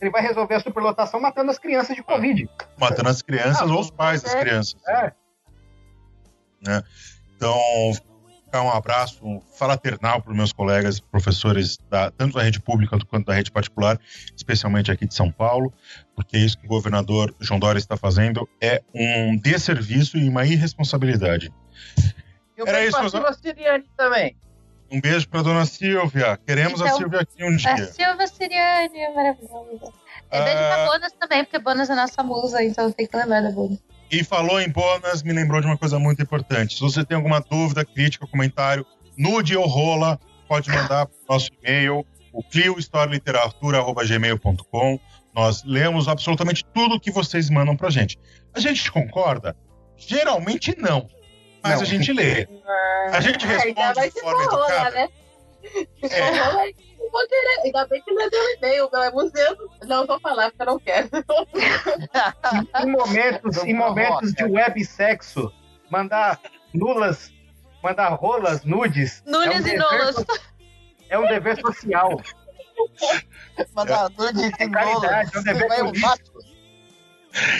ele 0.00 0.10
vai 0.10 0.22
resolver 0.22 0.54
a 0.54 0.60
superlotação 0.60 1.20
matando 1.20 1.50
as 1.50 1.58
crianças 1.58 1.94
de 1.94 2.02
Covid. 2.02 2.48
Matando 2.78 3.10
as 3.10 3.20
crianças 3.20 3.62
ah, 3.62 3.72
ou 3.72 3.80
os 3.80 3.90
pais 3.90 4.22
das 4.22 4.34
é, 4.34 4.40
crianças. 4.40 4.76
É. 4.88 5.12
Né? 6.66 6.82
Então, 7.36 7.58
um 8.54 8.70
abraço 8.70 9.42
fraternal 9.56 10.22
para 10.22 10.30
os 10.30 10.36
meus 10.36 10.52
colegas 10.52 11.00
professores, 11.00 11.78
da, 11.90 12.10
tanto 12.10 12.34
da 12.34 12.42
rede 12.42 12.60
pública 12.60 12.98
quanto 13.06 13.26
da 13.26 13.34
rede 13.34 13.50
particular, 13.50 13.98
especialmente 14.34 14.90
aqui 14.90 15.06
de 15.06 15.14
São 15.14 15.30
Paulo, 15.30 15.72
porque 16.14 16.38
isso 16.38 16.58
que 16.58 16.66
o 16.66 16.68
governador 16.68 17.34
João 17.40 17.60
Dória 17.60 17.78
está 17.78 17.96
fazendo 17.96 18.48
é 18.60 18.82
um 18.94 19.36
desserviço 19.36 20.16
e 20.16 20.28
uma 20.28 20.46
irresponsabilidade. 20.46 21.52
E 22.56 22.62
um 22.62 22.66
Era 22.66 22.84
isso, 22.84 22.98
meus... 23.00 23.12
Siriane 23.38 23.84
também. 23.96 24.36
Um 24.90 25.00
beijo 25.00 25.28
para 25.28 25.42
dona 25.42 25.66
Silvia. 25.66 26.38
Queremos 26.46 26.80
então, 26.80 26.94
a 26.94 26.96
Silvia 26.96 27.20
aqui 27.20 27.44
um 27.44 27.56
dia. 27.56 27.74
A 27.74 27.78
Silvia 27.78 28.26
Siriane 28.28 28.98
é 28.98 29.12
maravilhosa. 29.12 29.92
E 30.32 30.42
beijo 30.42 30.58
ah... 30.58 30.74
pra 30.74 30.86
Bonas 30.86 31.12
também, 31.12 31.44
porque 31.44 31.58
Bonas 31.58 31.90
é 31.90 31.94
nossa 31.94 32.22
musa, 32.22 32.62
então 32.62 32.90
tem 32.92 33.06
que 33.06 33.16
lembrar 33.16 33.42
da 33.42 33.50
Bonas. 33.50 33.78
E 34.10 34.22
falou 34.22 34.60
em 34.60 34.68
Bonas, 34.68 35.22
me 35.22 35.32
lembrou 35.32 35.58
de 35.60 35.66
uma 35.66 35.76
coisa 35.76 35.98
muito 35.98 36.22
importante. 36.22 36.76
Se 36.76 36.80
você 36.80 37.04
tem 37.04 37.16
alguma 37.16 37.40
dúvida, 37.40 37.84
crítica, 37.84 38.24
comentário, 38.26 38.86
nude 39.16 39.56
ou 39.56 39.66
rola, 39.66 40.20
pode 40.48 40.70
mandar 40.70 41.06
para 41.06 41.16
o 41.28 41.32
nosso 41.32 41.50
e-mail, 41.60 42.06
o 42.32 42.40
cliohistorialiteratura.gmail.com. 42.42 45.00
Nós 45.34 45.64
lemos 45.64 46.06
absolutamente 46.08 46.64
tudo 46.72 47.00
que 47.00 47.10
vocês 47.10 47.50
mandam 47.50 47.76
pra 47.76 47.90
gente. 47.90 48.18
A 48.54 48.60
gente 48.60 48.90
concorda? 48.90 49.54
Geralmente 49.96 50.74
não. 50.78 51.10
Mas 51.62 51.76
não. 51.76 51.82
a 51.82 51.84
gente 51.84 52.12
lê. 52.12 52.48
A 53.12 53.20
gente 53.20 53.46
responde 53.46 54.10
de 54.10 54.20
forma 54.20 54.42
educada. 54.42 54.90
Né? 54.90 55.08
É 56.02 56.74
vou 56.98 57.28
querer. 57.28 57.60
Ainda 57.64 57.86
bem 57.86 58.02
que 58.02 58.12
não 58.12 58.22
é 58.22 58.30
deu 58.30 58.42
e-mail, 58.56 58.90
é 58.92 59.10
museu. 59.10 59.70
Não 59.86 60.06
vou 60.06 60.20
falar 60.20 60.50
porque 60.50 60.62
eu 60.62 60.66
não 60.66 60.78
quero. 60.78 61.08
em 62.82 62.90
momentos, 62.90 63.56
em 63.64 63.74
momentos 63.74 64.32
de 64.32 64.44
web 64.44 64.84
sexo, 64.84 65.52
mandar 65.90 66.40
nulas, 66.72 67.32
mandar 67.82 68.08
rolas, 68.10 68.64
nudes. 68.64 69.22
Nudes 69.26 69.66
é 69.66 69.70
um 69.70 69.74
e 69.74 69.78
nulas. 69.78 70.24
É 71.08 71.18
um 71.18 71.26
dever 71.26 71.60
social. 71.60 72.20
Mandar 73.74 74.10
nudes 74.10 74.52
e 74.58 74.66
nulas. 74.66 75.34
É 75.34 75.38
um 75.38 75.42
dever 75.42 75.68
político. 75.68 76.40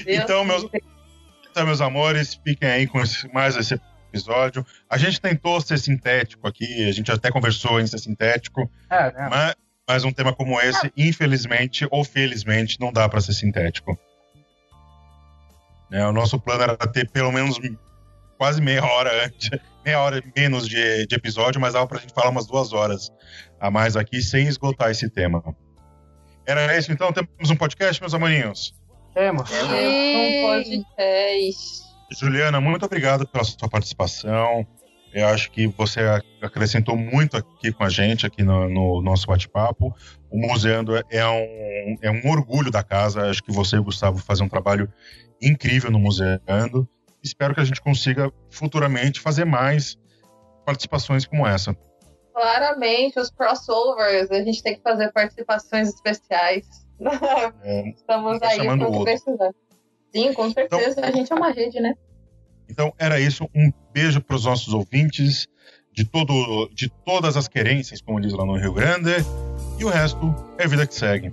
Então, 0.07 0.45
meus, 0.45 0.67
então, 1.51 1.67
meus 1.67 1.81
amores, 1.81 2.41
fiquem 2.43 2.69
aí 2.69 2.87
com 2.87 2.99
mais 3.33 3.57
esse 3.57 3.81
episódio. 4.17 4.65
A 4.89 4.97
gente 4.97 5.21
tentou 5.21 5.61
ser 5.61 5.79
sintético 5.79 6.47
aqui, 6.49 6.89
a 6.89 6.93
gente 6.93 7.11
até 7.13 7.31
conversou 7.31 7.81
em 7.81 7.87
ser 7.87 7.99
sintético, 7.99 8.71
é, 8.91 9.13
né? 9.13 9.29
mas, 9.31 9.55
mas, 9.89 10.05
um 10.05 10.13
tema 10.13 10.35
como 10.35 10.61
esse, 10.61 10.91
infelizmente 10.97 11.87
ou 11.91 12.05
felizmente, 12.05 12.81
não 12.81 12.93
dá 12.93 13.09
para 13.09 13.21
ser 13.21 13.35
sintético. 13.35 13.99
Né, 15.91 16.05
o 16.07 16.13
nosso 16.13 16.41
plano 16.41 16.65
era 16.65 16.77
ter 16.77 17.09
pelo 17.11 17.31
menos 17.31 17.61
quase 18.37 18.61
meia 18.61 18.85
hora 18.85 19.27
antes, 19.27 19.51
meia 19.85 20.01
hora 20.01 20.23
menos 20.37 20.69
de, 20.69 21.07
de 21.07 21.15
episódio, 21.15 21.61
mas 21.61 21.75
dava 21.75 21.87
pra 21.87 22.01
gente 22.01 22.13
falar 22.13 22.31
umas 22.31 22.47
duas 22.47 22.73
horas 22.73 23.13
a 23.61 23.71
mais 23.71 23.97
aqui 23.97 24.21
sem 24.21 24.49
esgotar 24.49 24.91
esse 24.91 25.09
tema. 25.09 25.43
Era 26.47 26.77
isso 26.77 26.93
então? 26.93 27.13
Temos 27.13 27.51
um 27.51 27.57
podcast, 27.57 28.01
meus 28.01 28.15
amorinhos? 28.15 28.75
Temos. 29.15 29.51
Temos 29.51 29.73
um 29.73 30.43
podcast. 30.43 31.86
Juliana, 32.11 32.61
muito 32.61 32.87
obrigado 32.87 33.27
pela 33.27 33.45
sua 33.45 33.69
participação. 33.69 34.67
Eu 35.13 35.29
acho 35.29 35.51
que 35.51 35.67
você 35.67 36.01
acrescentou 36.43 36.97
muito 36.97 37.37
aqui 37.37 37.73
com 37.73 37.85
a 37.85 37.89
gente, 37.89 38.27
aqui 38.27 38.43
no, 38.43 38.69
no 38.69 39.01
nosso 39.01 39.27
bate-papo. 39.27 39.95
O 40.31 40.39
Museando 40.39 40.95
é 41.11 41.27
um, 41.27 41.97
é 42.03 42.11
um 42.11 42.31
orgulho 42.31 42.71
da 42.71 42.83
casa. 42.83 43.31
Acho 43.31 43.43
que 43.43 43.51
você 43.53 43.77
e 43.77 43.79
o 43.79 43.85
Gustavo 43.85 44.19
fazem 44.19 44.45
um 44.45 44.49
trabalho 44.49 44.93
incrível 45.41 45.91
no 45.91 45.99
Museando. 45.99 46.87
Espero 47.23 47.55
que 47.55 47.61
a 47.61 47.65
gente 47.65 47.81
consiga 47.81 48.31
futuramente 48.51 49.21
fazer 49.21 49.45
mais 49.45 49.97
participações 50.67 51.25
como 51.25 51.47
essa. 51.47 51.77
Claramente, 52.35 53.19
os 53.19 53.31
crossovers, 53.31 54.31
a 54.31 54.43
gente 54.43 54.63
tem 54.63 54.75
que 54.77 54.83
fazer 54.83 55.11
participações 55.13 55.89
especiais. 55.89 56.67
É, 57.63 57.89
Estamos 57.91 58.41
aí 58.41 58.57
para 58.59 59.03
precisar. 59.03 59.55
Sim, 60.17 60.33
com 60.33 60.51
certeza. 60.51 60.93
Então, 60.93 61.05
a 61.05 61.13
gente 61.13 61.33
é 61.33 61.37
uma 61.37 61.51
rede, 61.51 61.81
né? 61.81 61.95
Então, 62.69 62.93
era 62.99 63.21
isso. 63.21 63.49
Um 63.55 63.71
beijo 63.93 64.21
para 64.21 64.37
os 64.37 64.45
nossos 64.45 64.73
ouvintes 64.73 65.47
de, 65.93 66.05
todo, 66.05 66.69
de 66.75 66.91
todas 67.05 67.37
as 67.37 67.49
querências, 67.49 68.01
como 68.01 68.21
diz 68.21 68.33
lá 68.33 68.45
no 68.45 68.57
Rio 68.57 68.73
Grande. 68.73 69.13
E 69.79 69.85
o 69.85 69.89
resto 69.89 70.35
é 70.59 70.67
vida 70.67 70.87
que 70.87 70.95
segue. 70.95 71.33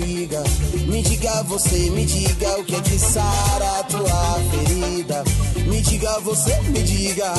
mexiga. 0.00 0.42
Me 0.86 1.02
diga 1.02 1.42
você, 1.44 1.90
me 1.90 2.04
diga 2.04 2.58
o 2.58 2.64
que 2.64 2.74
é 2.74 2.80
que 2.80 2.98
sara 2.98 3.78
a 3.78 3.84
tua 3.84 4.40
ferida. 4.50 5.24
Me 5.66 5.80
diga 5.82 6.18
você, 6.20 6.58
me 6.62 6.82
diga. 6.82 7.32